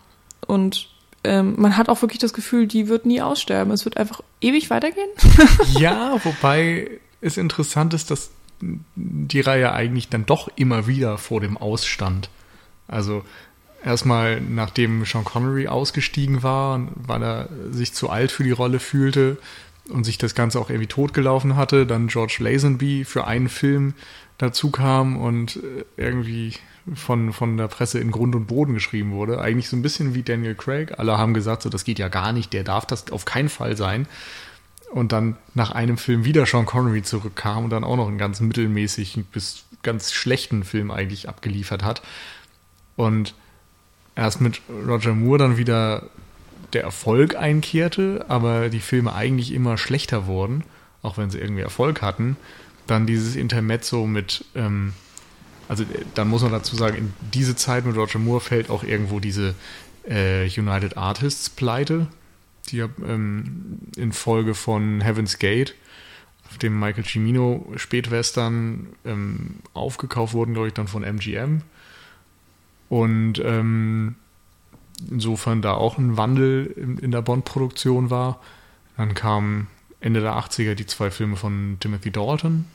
Und 0.47 0.91
ähm, 1.25 1.55
man 1.57 1.79
hat 1.79 1.89
auch 1.89 2.03
wirklich 2.03 2.21
das 2.21 2.35
Gefühl, 2.35 2.67
die 2.67 2.89
wird 2.89 3.07
nie 3.07 3.23
aussterben. 3.23 3.73
Es 3.73 3.87
wird 3.87 3.97
einfach 3.97 4.21
ewig 4.43 4.69
weitergehen. 4.69 5.09
ja, 5.79 6.23
wobei 6.23 7.01
es 7.21 7.37
interessant 7.37 7.95
ist, 7.95 8.11
dass 8.11 8.31
die 8.95 9.41
Reihe 9.41 9.73
eigentlich 9.73 10.09
dann 10.09 10.27
doch 10.27 10.49
immer 10.57 10.87
wieder 10.87 11.19
vor 11.19 11.41
dem 11.41 11.57
Ausstand. 11.57 12.31
Also 12.89 13.25
erstmal 13.85 14.41
nachdem 14.41 15.05
Sean 15.05 15.25
Connery 15.25 15.69
ausgestiegen 15.69 16.43
war, 16.43 16.89
weil 16.95 17.23
er 17.23 17.49
sich 17.71 17.93
zu 17.93 18.11
alt 18.11 18.33
für 18.33 18.45
die 18.45 18.51
Rolle 18.51 18.81
fühlte 18.81 19.39
und 19.89 20.05
sich 20.05 20.19
das 20.19 20.35
Ganze 20.35 20.59
auch 20.59 20.71
irgendwie 20.71 20.89
totgelaufen 20.89 21.57
hatte, 21.57 21.87
dann 21.87 22.09
George 22.09 22.39
Lazenby 22.41 23.05
für 23.05 23.27
einen 23.27 23.49
Film 23.49 23.95
dazu 24.39 24.71
kam 24.71 25.17
und 25.17 25.57
äh, 25.57 25.85
irgendwie 25.97 26.55
von, 26.95 27.33
von 27.33 27.57
der 27.57 27.69
Presse 27.69 27.99
in 27.99 28.11
Grund 28.11 28.35
und 28.35 28.47
Boden 28.47 28.75
geschrieben 28.75 29.13
wurde. 29.13 29.41
Eigentlich 29.41 29.69
so 29.69 29.77
ein 29.77 29.83
bisschen 29.83 30.15
wie 30.15 30.23
Daniel 30.23 30.55
Craig. 30.55 30.99
Alle 30.99 31.19
haben 31.19 31.35
gesagt, 31.35 31.63
so 31.63 31.69
das 31.69 31.85
geht 31.85 31.99
ja 31.99 32.09
gar 32.09 32.33
nicht, 32.33 32.53
der 32.53 32.65
darf 32.65 32.87
das 32.87 33.11
auf 33.11 33.25
keinen 33.25 33.49
Fall 33.49 33.77
sein. 33.77 34.07
Und 34.97 35.13
dann 35.13 35.37
nach 35.53 35.73
einem 35.73 35.99
Film 35.99 36.25
wieder 36.25 36.47
Sean 36.47 36.65
Connery 36.65 37.03
zurückkam 37.03 37.65
und 37.65 37.71
dann 37.71 37.85
auch 37.85 37.97
noch 37.97 38.09
einen 38.09 38.17
ganz 38.17 38.41
mittelmäßigen 38.41 39.25
bis 39.25 39.67
ganz 39.83 40.11
schlechten 40.11 40.65
Film 40.65 40.91
eigentlich 40.91 41.29
abgeliefert 41.29 41.85
hat. 41.85 42.01
Und 42.97 43.35
erst 44.15 44.41
mit 44.41 44.63
Roger 44.89 45.13
Moore 45.13 45.37
dann 45.37 45.59
wieder 45.59 46.09
der 46.73 46.83
Erfolg 46.83 47.37
einkehrte, 47.37 48.25
aber 48.29 48.71
die 48.71 48.81
Filme 48.81 49.15
eigentlich 49.15 49.53
immer 49.53 49.77
schlechter 49.77 50.27
wurden, 50.27 50.65
auch 51.03 51.19
wenn 51.19 51.29
sie 51.29 51.41
irgendwie 51.41 51.61
Erfolg 51.61 52.01
hatten. 52.01 52.39
Dann 52.87 53.07
dieses 53.07 53.37
Intermezzo 53.37 54.07
mit, 54.07 54.47
ähm, 54.55 54.95
also 55.69 55.83
äh, 55.83 56.07
dann 56.15 56.29
muss 56.29 56.41
man 56.41 56.53
dazu 56.53 56.75
sagen, 56.75 56.97
in 56.97 57.13
diese 57.35 57.55
Zeit 57.55 57.85
mit 57.85 57.97
Roger 57.97 58.19
Moore 58.19 58.41
fällt 58.41 58.71
auch 58.71 58.83
irgendwo 58.83 59.21
diese 59.21 59.55
äh, 60.09 60.47
United 60.47 60.97
Artists 60.97 61.51
Pleite, 61.51 62.07
die 62.67 62.79
ähm, 62.79 63.79
in 63.97 64.13
Folge 64.13 64.55
von 64.55 65.01
Heaven's 65.01 65.39
Gate, 65.39 65.75
auf 66.51 66.59
dem 66.59 66.79
Michael 66.79 67.05
Cimino 67.05 67.73
Spätwestern 67.77 68.89
ähm, 69.05 69.57
aufgekauft 69.75 70.35
wurden, 70.35 70.55
glaube 70.55 70.69
ich, 70.69 70.75
dann 70.75 70.89
von 70.89 71.03
MGM. 71.03 71.63
Und 72.89 73.41
ähm, 73.45 74.15
insofern 75.11 75.63
da 75.63 75.75
auch 75.75 75.99
ein 75.99 76.17
Wandel 76.17 76.67
in, 76.67 76.99
in 76.99 77.11
der 77.11 77.23
Bond-Produktion 77.23 78.11
war. 78.11 78.41
Dann 78.97 79.15
kamen 79.15 79.67
Ende 80.01 80.21
der 80.21 80.35
80er 80.35 80.75
die 80.75 80.87
zwei 80.87 81.11
Filme 81.11 81.37
von 81.37 81.79
Timothy 81.81 82.11
Dalton. 82.11 82.67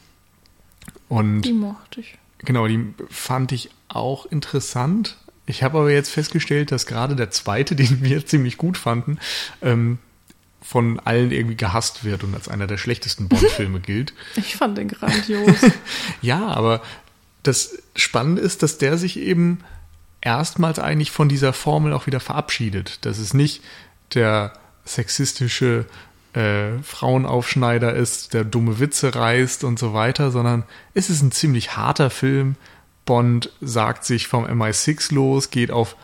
Und 1.08 1.42
die 1.44 1.54
mochte 1.54 2.02
ich. 2.02 2.18
Genau, 2.40 2.68
die 2.68 2.94
fand 3.10 3.52
ich 3.52 3.70
auch 3.88 4.26
interessant. 4.26 5.18
Ich 5.52 5.64
habe 5.64 5.78
aber 5.78 5.92
jetzt 5.92 6.10
festgestellt, 6.10 6.72
dass 6.72 6.86
gerade 6.86 7.16
der 7.16 7.30
zweite, 7.30 7.76
den 7.82 8.04
wir 8.04 8.26
ziemlich 8.26 8.58
gut 8.58 8.78
fanden, 8.78 9.20
ähm, 9.62 10.00
von 10.62 11.00
allen 11.00 11.32
irgendwie 11.32 11.58
gehasst 11.58 12.04
wird 12.04 12.24
und 12.24 12.34
als 12.34 12.48
einer 12.48 12.68
der 12.68 12.78
schlechtesten 12.78 13.28
Bond-Filme 13.28 13.80
gilt. 13.82 14.14
Ich 14.36 14.56
fand 14.56 14.78
den 14.78 14.88
grandios. 14.88 15.58
ja, 16.22 16.48
aber 16.48 16.82
das 17.44 17.78
Spannende 17.96 18.42
ist, 18.42 18.64
dass 18.64 18.78
der 18.78 18.98
sich 18.98 19.20
eben 19.20 19.60
erstmals 20.22 20.80
eigentlich 20.80 21.12
von 21.12 21.28
dieser 21.28 21.52
Formel 21.52 21.94
auch 21.94 22.06
wieder 22.06 22.20
verabschiedet. 22.20 23.06
Dass 23.06 23.18
es 23.18 23.34
nicht 23.34 23.64
der 24.14 24.54
sexistische 24.86 25.86
äh, 26.34 26.78
Frauenaufschneider 26.84 27.94
ist, 27.94 28.34
der 28.34 28.46
dumme 28.46 28.80
Witze 28.80 29.14
reißt 29.14 29.64
und 29.64 29.80
so 29.80 29.94
weiter, 29.94 30.32
sondern 30.32 30.64
es 30.94 31.10
ist 31.10 31.22
ein 31.22 31.32
ziemlich 31.32 31.76
harter 31.76 32.10
Film. 32.10 32.56
Bond 33.06 33.52
sagt 33.62 34.06
sich 34.06 34.28
vom 34.28 34.46
MI6 34.46 35.14
los, 35.14 35.50
geht 35.50 35.72
auf 35.72 35.96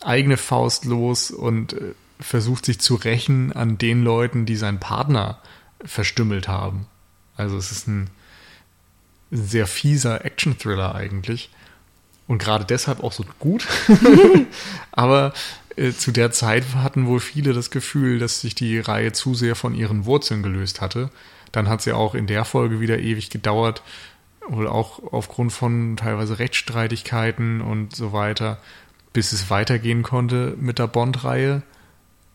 eigene 0.00 0.36
Faust 0.36 0.84
los 0.84 1.30
und 1.30 1.74
äh, 1.74 1.94
versucht 2.20 2.64
sich 2.64 2.80
zu 2.80 2.94
rächen 2.94 3.52
an 3.52 3.78
den 3.78 4.02
Leuten, 4.02 4.46
die 4.46 4.56
seinen 4.56 4.80
Partner 4.80 5.38
verstümmelt 5.84 6.48
haben. 6.48 6.86
Also 7.36 7.56
es 7.56 7.70
ist 7.70 7.86
ein 7.86 8.08
sehr 9.30 9.66
fieser 9.66 10.24
Action-Thriller 10.24 10.94
eigentlich. 10.94 11.50
Und 12.26 12.38
gerade 12.38 12.64
deshalb 12.64 13.04
auch 13.04 13.12
so 13.12 13.24
gut. 13.38 13.66
Aber 14.92 15.32
äh, 15.76 15.92
zu 15.92 16.10
der 16.10 16.32
Zeit 16.32 16.64
hatten 16.74 17.06
wohl 17.06 17.20
viele 17.20 17.52
das 17.52 17.70
Gefühl, 17.70 18.18
dass 18.18 18.40
sich 18.40 18.54
die 18.54 18.78
Reihe 18.78 19.12
zu 19.12 19.34
sehr 19.34 19.54
von 19.54 19.74
ihren 19.74 20.06
Wurzeln 20.06 20.42
gelöst 20.42 20.80
hatte. 20.80 21.10
Dann 21.52 21.68
hat 21.68 21.82
sie 21.82 21.92
auch 21.92 22.14
in 22.14 22.26
der 22.26 22.44
Folge 22.44 22.80
wieder 22.80 22.98
ewig 22.98 23.30
gedauert, 23.30 23.82
wohl 24.48 24.66
auch 24.66 25.12
aufgrund 25.12 25.52
von 25.52 25.96
teilweise 25.96 26.38
Rechtsstreitigkeiten 26.38 27.60
und 27.60 27.94
so 27.94 28.12
weiter, 28.12 28.58
bis 29.12 29.32
es 29.32 29.50
weitergehen 29.50 30.02
konnte 30.02 30.54
mit 30.58 30.78
der 30.78 30.86
Bond-Reihe. 30.86 31.62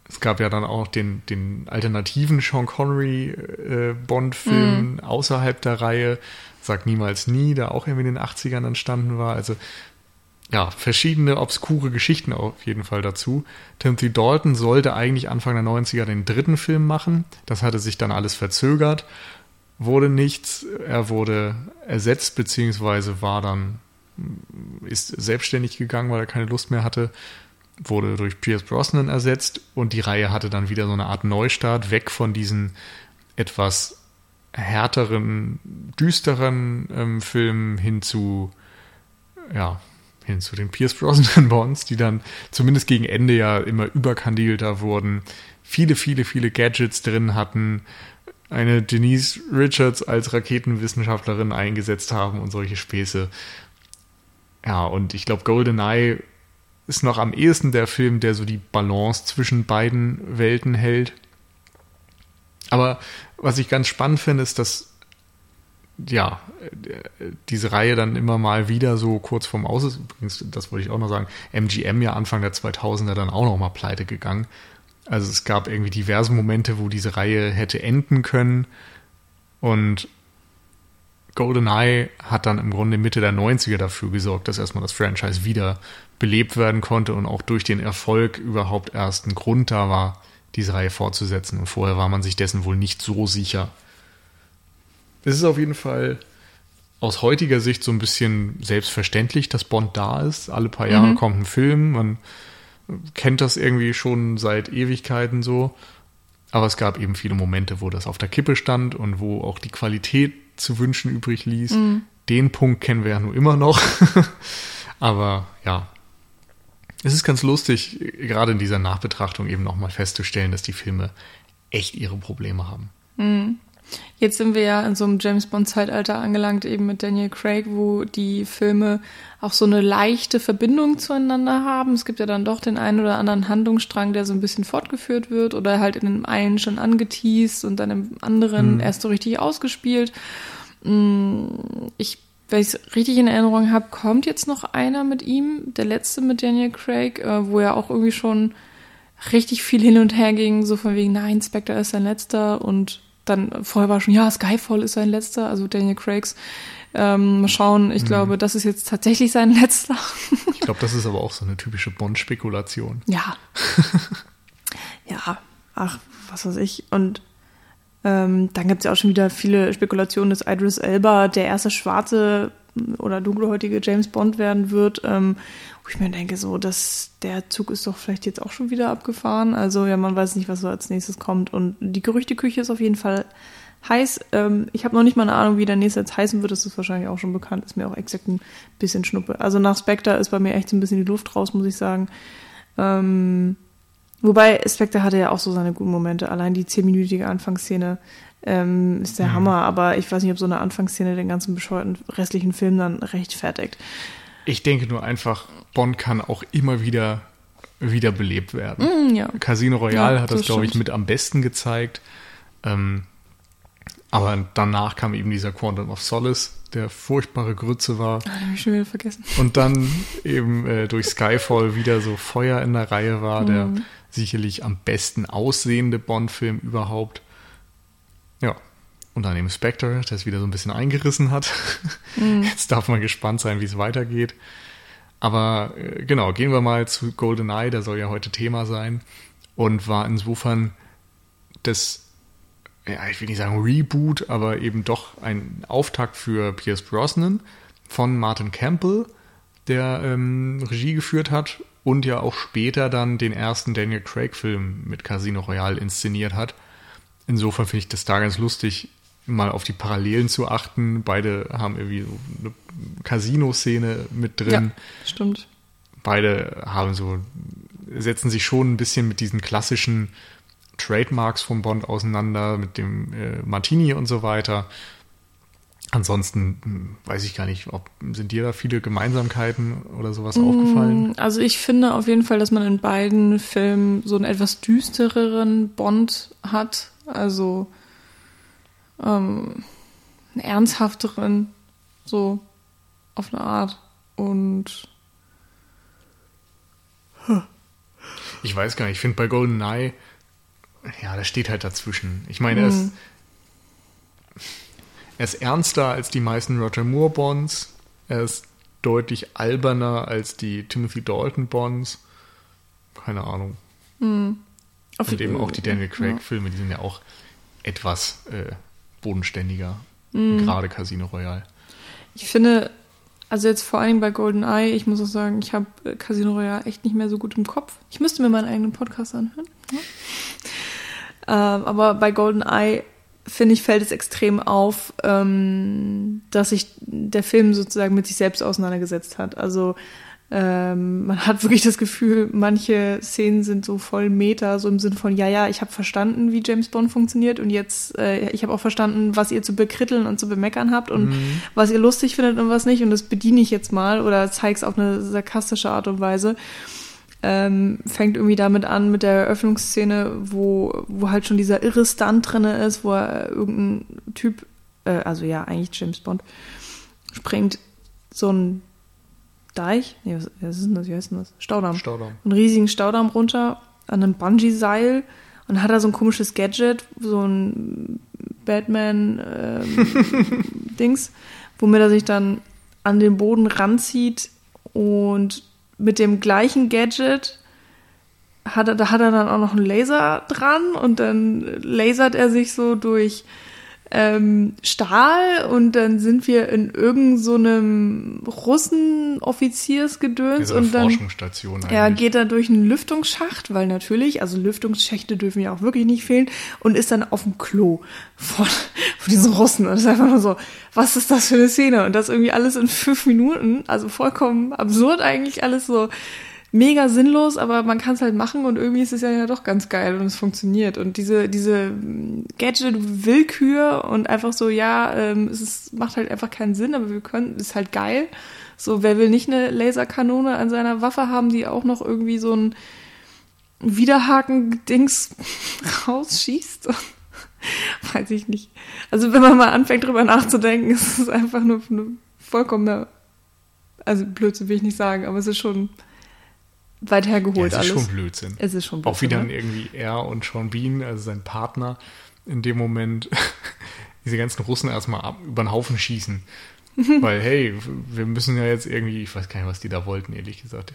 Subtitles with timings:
[0.10, 5.00] Es gab ja dann auch den, den alternativen Sean Connery äh, Bond-Film mm.
[5.02, 6.20] außerhalb der Reihe,
[6.62, 9.36] Sag niemals nie, der auch irgendwie in den 80ern entstanden war.
[9.36, 9.56] Also
[10.52, 13.46] ja, verschiedene obskure Geschichten auf jeden Fall dazu.
[13.80, 17.26] Timothy Dalton sollte eigentlich Anfang der 90er den dritten Film machen.
[17.48, 19.06] Das hatte sich dann alles verzögert,
[19.86, 20.64] wurde nichts.
[20.64, 23.80] Er wurde ersetzt, beziehungsweise war dann,
[24.86, 27.10] ist selbstständig gegangen, weil er keine Lust mehr hatte.
[27.84, 31.90] Wurde durch Pierce Brosnan ersetzt und die Reihe hatte dann wieder so eine Art Neustart,
[31.90, 32.74] weg von diesen
[33.36, 33.98] etwas
[34.54, 35.60] härteren,
[36.00, 38.52] düsteren ähm, Filmen hin zu,
[39.54, 39.82] ja,
[40.26, 45.24] hin zu den Pierce Brosnan Bonds, die dann zumindest gegen Ende ja immer überkandidelter wurden,
[45.64, 47.82] viele, viele, viele Gadgets drin hatten,
[48.52, 53.30] eine Denise Richards als Raketenwissenschaftlerin eingesetzt haben und solche Späße.
[54.66, 56.22] Ja, und ich glaube, GoldenEye
[56.86, 61.14] ist noch am ehesten der Film, der so die Balance zwischen beiden Welten hält.
[62.70, 63.00] Aber
[63.38, 64.92] was ich ganz spannend finde, ist, dass
[66.10, 66.40] ja,
[67.50, 69.98] diese Reihe dann immer mal wieder so kurz vorm Aus ist.
[69.98, 73.58] Übrigens, das wollte ich auch noch sagen, MGM ja Anfang der 2000er dann auch noch
[73.58, 74.48] mal pleite gegangen.
[75.06, 78.68] Also es gab irgendwie diverse Momente, wo diese Reihe hätte enden können
[79.60, 80.08] und
[81.36, 85.80] GoldenEye hat dann im Grunde Mitte der 90er dafür gesorgt, dass erstmal das Franchise wieder
[86.20, 90.22] belebt werden konnte und auch durch den Erfolg überhaupt erst ein Grund da war,
[90.56, 91.60] diese Reihe fortzusetzen.
[91.60, 93.70] Und vorher war man sich dessen wohl nicht so sicher.
[95.24, 96.20] Es ist auf jeden Fall
[97.00, 100.50] aus heutiger Sicht so ein bisschen selbstverständlich, dass Bond da ist.
[100.50, 101.16] Alle paar Jahre mhm.
[101.16, 101.92] kommt ein Film.
[101.92, 102.18] Man
[103.14, 105.76] kennt das irgendwie schon seit Ewigkeiten so.
[106.52, 109.58] Aber es gab eben viele Momente, wo das auf der Kippe stand und wo auch
[109.60, 111.72] die Qualität zu wünschen übrig ließ.
[111.72, 112.02] Mhm.
[112.30, 113.82] Den Punkt kennen wir ja nur immer noch.
[115.00, 115.88] Aber ja,
[117.04, 121.10] es ist ganz lustig, gerade in dieser Nachbetrachtung eben nochmal festzustellen, dass die Filme
[121.72, 122.90] echt ihre Probleme haben.
[123.18, 123.60] Mhm.
[124.18, 128.04] Jetzt sind wir ja in so einem James Bond-Zeitalter angelangt, eben mit Daniel Craig, wo
[128.04, 129.00] die Filme
[129.40, 131.94] auch so eine leichte Verbindung zueinander haben.
[131.94, 135.32] Es gibt ja dann doch den einen oder anderen Handlungsstrang, der so ein bisschen fortgeführt
[135.32, 138.80] wird oder halt in dem einen schon angeteased und dann im anderen mhm.
[138.80, 140.12] erst so richtig ausgespielt.
[140.84, 141.46] Mm,
[141.98, 142.20] ich
[142.52, 146.20] wenn ich es richtig in Erinnerung habe, kommt jetzt noch einer mit ihm, der letzte
[146.20, 148.54] mit Daniel Craig, äh, wo er auch irgendwie schon
[149.32, 153.02] richtig viel hin und her ging, so von wegen, nein, Spectre ist sein letzter und
[153.26, 156.36] dann vorher war schon, ja, Skyfall ist sein letzter, also Daniel Craigs
[156.94, 158.08] Ähm, mal schauen, ich Mhm.
[158.08, 159.96] glaube, das ist jetzt tatsächlich sein letzter.
[160.52, 163.02] Ich glaube, das ist aber auch so eine typische Bond-Spekulation.
[163.08, 163.38] Ja.
[165.06, 165.38] ja,
[165.76, 166.84] ach, was weiß ich.
[166.92, 167.22] Und
[168.04, 171.72] ähm, dann gibt es ja auch schon wieder viele Spekulationen, dass Idris Elba der erste
[171.72, 172.52] schwarze
[172.98, 175.02] oder dunkelhäutige James Bond werden wird.
[175.04, 175.36] Ähm,
[175.92, 179.54] ich mir denke, so, dass der Zug ist doch vielleicht jetzt auch schon wieder abgefahren.
[179.54, 181.54] Also ja, man weiß nicht, was so als nächstes kommt.
[181.54, 183.26] Und die Gerüchteküche ist auf jeden Fall
[183.88, 184.22] heiß.
[184.32, 186.52] Ähm, ich habe noch nicht mal eine Ahnung, wie der nächste jetzt heißen wird.
[186.52, 187.66] Das ist wahrscheinlich auch schon bekannt.
[187.66, 188.40] Ist mir auch exakt ein
[188.80, 189.40] bisschen Schnuppe.
[189.40, 191.76] Also nach Spectre ist bei mir echt so ein bisschen die Luft raus, muss ich
[191.76, 192.08] sagen.
[192.78, 193.56] Ähm,
[194.22, 196.30] wobei Spectre hatte ja auch so seine guten Momente.
[196.30, 197.98] Allein die zehnminütige Anfangsszene
[198.44, 199.34] ähm, ist der Mhm.
[199.34, 199.62] Hammer.
[199.64, 203.78] Aber ich weiß nicht, ob so eine Anfangsszene den ganzen bescheuerten restlichen Film dann rechtfertigt.
[204.46, 207.22] Ich denke nur einfach, Bond kann auch immer wieder
[207.80, 208.86] wiederbelebt werden.
[208.86, 209.28] Hm, ja.
[209.40, 212.02] Casino Royale Ja, hat das, das glaube ich, mit am besten gezeigt.
[212.64, 213.04] Ähm,
[214.12, 218.20] aber danach kam eben dieser Quantum of Solace, der furchtbare Grütze war.
[218.20, 219.24] Ah, den hab ich schon wieder vergessen.
[219.38, 219.90] Und dann
[220.24, 223.84] eben äh, durch Skyfall wieder so Feuer in der Reihe war, der Mhm.
[224.10, 227.22] sicherlich am besten aussehende Bond-Film überhaupt.
[228.42, 228.56] Ja.
[229.14, 231.52] Und dann eben Spectre, der es wieder so ein bisschen eingerissen hat.
[232.18, 232.44] Mhm.
[232.44, 234.36] Jetzt darf man gespannt sein, wie es weitergeht.
[235.22, 239.00] Aber äh, genau, gehen wir mal zu GoldenEye, der soll ja heute Thema sein.
[239.56, 240.74] Und war insofern
[241.64, 242.10] das,
[242.86, 247.40] ja, ich will nicht sagen Reboot, aber eben doch ein Auftakt für Pierce Brosnan
[247.88, 249.06] von Martin Campbell,
[249.68, 255.04] der ähm, Regie geführt hat und ja auch später dann den ersten Daniel Craig-Film mit
[255.04, 256.56] Casino Royale inszeniert hat.
[257.28, 258.90] Insofern finde ich das da ganz lustig,
[259.32, 261.04] mal auf die Parallelen zu achten.
[261.04, 262.54] Beide haben irgendwie so eine
[263.04, 264.72] Casino-Szene mit drin.
[264.76, 265.48] Ja, stimmt.
[266.04, 267.20] Beide haben so,
[267.96, 270.10] setzen sich schon ein bisschen mit diesen klassischen
[270.78, 274.68] Trademarks von Bond auseinander, mit dem äh, Martini und so weiter.
[275.92, 281.18] Ansonsten hm, weiß ich gar nicht, ob sind dir da viele Gemeinsamkeiten oder sowas aufgefallen?
[281.18, 285.70] Also ich finde auf jeden Fall, dass man in beiden Filmen so einen etwas düstereren
[285.70, 286.92] Bond hat.
[287.06, 287.68] Also
[289.04, 289.64] ähm,
[290.34, 291.54] einen ernsthafteren,
[292.06, 292.40] so
[293.16, 293.80] auf eine Art.
[294.16, 294.88] Und
[298.44, 299.94] Ich weiß gar nicht, ich finde bei GoldenEye,
[301.02, 302.26] ja, das steht halt dazwischen.
[302.28, 302.92] Ich meine, er, ist, Mhm.
[305.20, 307.74] er ist ernster als die meisten Roger Moore Bonds.
[308.08, 308.46] Er ist
[308.82, 312.00] deutlich alberner als die Timothy Dalton Bonds.
[313.06, 313.58] Keine Ahnung.
[314.98, 315.88] auf Und eben auch die Daniel.
[315.88, 317.02] Craig-Filme, die sind ja auch
[317.62, 318.52] etwas äh,
[319.02, 319.78] bodenständiger.
[320.14, 320.40] Mhm.
[320.40, 321.44] Gerade Casino Royale.
[322.16, 322.72] Ich finde,
[323.30, 326.66] also jetzt vor allem bei GoldenEye, ich muss auch sagen, ich habe äh, Casino Royale
[326.66, 327.76] echt nicht mehr so gut im Kopf.
[327.90, 329.48] Ich müsste mir meinen eigenen Podcast anhören.
[329.72, 329.78] Ja.
[331.28, 332.84] Ähm, aber bei GoldenEye,
[333.26, 338.44] finde ich, fällt es extrem auf, ähm, dass sich der Film sozusagen mit sich selbst
[338.44, 339.38] auseinandergesetzt hat.
[339.38, 339.76] Also
[340.34, 344.94] ähm, man hat wirklich das Gefühl, manche Szenen sind so voll Meta, so im Sinn
[344.94, 348.54] von, ja, ja, ich habe verstanden, wie James Bond funktioniert und jetzt, äh, ich habe
[348.54, 351.14] auch verstanden, was ihr zu bekritteln und zu bemeckern habt und
[351.54, 354.64] was ihr lustig findet und was nicht und das bediene ich jetzt mal oder zeig's
[354.64, 356.38] auf eine sarkastische Art und Weise.
[357.24, 362.32] Ähm, fängt irgendwie damit an mit der Eröffnungsszene, wo, wo halt schon dieser irre Stunt
[362.32, 364.46] drinne ist, wo er irgendein Typ,
[364.86, 366.24] äh, also ja, eigentlich James Bond,
[367.14, 367.60] springt
[368.12, 368.62] so ein
[369.54, 371.34] Deich, nee, was, was ist denn das, wie heißt denn das?
[371.40, 371.76] Staudamm.
[371.76, 372.14] Staudamm.
[372.24, 375.04] einen riesigen Staudamm runter an einem Bungee-Seil
[375.48, 378.00] und dann hat er so ein komisches Gadget, so ein
[378.46, 381.12] Batman-Dings,
[381.60, 382.42] womit er sich dann
[382.84, 384.30] an den Boden ranzieht
[384.74, 385.44] und
[385.78, 387.40] mit dem gleichen Gadget
[388.46, 392.30] hat er, da hat er dann auch noch einen Laser dran und dann lasert er
[392.30, 393.24] sich so durch
[393.92, 401.84] ähm, Stahl und dann sind wir in irgendeinem so einem Russen-Offiziersgedöns und dann Forschungsstation er
[401.84, 402.00] eigentlich.
[402.00, 406.30] geht da durch einen Lüftungsschacht, weil natürlich, also Lüftungsschächte dürfen ja auch wirklich nicht fehlen,
[406.62, 407.82] und ist dann auf dem Klo
[408.16, 409.66] von, von diesen Russen.
[409.66, 410.38] Und das ist einfach nur so,
[410.74, 411.86] was ist das für eine Szene?
[411.86, 415.90] Und das irgendwie alles in fünf Minuten, also vollkommen absurd eigentlich, alles so
[416.52, 419.44] mega sinnlos, aber man kann es halt machen und irgendwie ist es ja, ja doch
[419.44, 420.78] ganz geil und es funktioniert.
[420.78, 421.72] Und diese, diese
[422.38, 427.00] Gadget-Willkür und einfach so, ja, ähm, es ist, macht halt einfach keinen Sinn, aber wir
[427.00, 428.08] können, ist halt geil.
[428.58, 432.36] So, wer will nicht eine Laserkanone an seiner Waffe haben, die auch noch irgendwie so
[432.36, 432.54] ein
[433.62, 435.16] Widerhaken-Dings
[435.88, 436.68] rausschießt?
[437.94, 438.52] Weiß ich nicht.
[438.92, 441.86] Also wenn man mal anfängt drüber nachzudenken, ist es einfach nur eine
[442.20, 442.88] vollkommene,
[443.86, 445.70] also Blödsinn will ich nicht sagen, aber es ist schon
[446.82, 447.84] weit Ja, hergeholt es ist alles.
[447.86, 448.34] schon Blödsinn.
[448.38, 449.34] es ist schon Auch wie dann ne?
[449.36, 451.78] irgendwie er und Sean Bean, also sein Partner,
[452.26, 453.10] in dem Moment
[454.06, 456.24] diese ganzen Russen erstmal ab, über den Haufen schießen.
[457.02, 457.54] Weil, hey,
[457.88, 460.74] wir müssen ja jetzt irgendwie, ich weiß gar nicht, was die da wollten, ehrlich gesagt.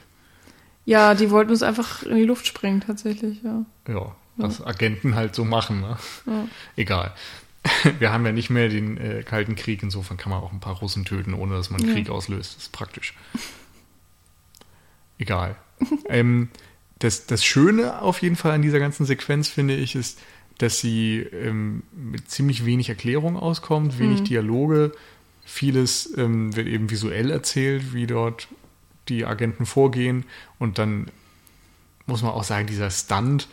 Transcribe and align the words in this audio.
Ja, 0.84 1.14
die 1.14 1.30
wollten 1.30 1.50
uns 1.50 1.62
einfach 1.62 2.02
in 2.04 2.16
die 2.16 2.24
Luft 2.24 2.46
springen, 2.46 2.80
tatsächlich, 2.80 3.42
ja. 3.42 3.64
Ja, 3.88 4.14
was 4.36 4.64
Agenten 4.64 5.14
halt 5.16 5.34
so 5.34 5.44
machen, 5.44 5.80
ne? 5.80 5.96
Ja. 6.26 6.46
Egal. 6.76 7.12
Wir 7.98 8.12
haben 8.12 8.24
ja 8.26 8.30
nicht 8.32 8.50
mehr 8.50 8.68
den 8.68 8.96
äh, 8.98 9.22
Kalten 9.24 9.56
Krieg, 9.56 9.82
insofern 9.82 10.18
kann 10.18 10.30
man 10.30 10.40
auch 10.42 10.52
ein 10.52 10.60
paar 10.60 10.76
Russen 10.76 11.04
töten, 11.04 11.34
ohne 11.34 11.54
dass 11.56 11.70
man 11.70 11.80
Ja. 11.84 11.92
Krieg 11.94 12.10
auslöst. 12.10 12.54
Das 12.56 12.62
ist 12.64 12.72
praktisch. 12.72 13.14
Egal. 15.18 15.56
Ähm, 16.08 16.48
das, 16.98 17.26
das 17.26 17.44
Schöne 17.44 18.00
auf 18.00 18.22
jeden 18.22 18.36
Fall 18.36 18.52
an 18.52 18.62
dieser 18.62 18.78
ganzen 18.78 19.04
Sequenz, 19.04 19.48
finde 19.48 19.74
ich, 19.74 19.94
ist, 19.94 20.20
dass 20.58 20.80
sie 20.80 21.18
ähm, 21.18 21.82
mit 21.92 22.30
ziemlich 22.30 22.64
wenig 22.64 22.88
Erklärung 22.88 23.36
auskommt, 23.36 23.98
wenig 23.98 24.22
Dialoge. 24.22 24.92
Vieles 25.44 26.16
ähm, 26.16 26.56
wird 26.56 26.66
eben 26.66 26.90
visuell 26.90 27.30
erzählt, 27.30 27.92
wie 27.92 28.06
dort 28.06 28.48
die 29.08 29.26
Agenten 29.26 29.66
vorgehen. 29.66 30.24
Und 30.58 30.78
dann 30.78 31.06
muss 32.06 32.22
man 32.22 32.32
auch 32.32 32.44
sagen, 32.44 32.66
dieser 32.66 32.90
Stunt 32.90 33.48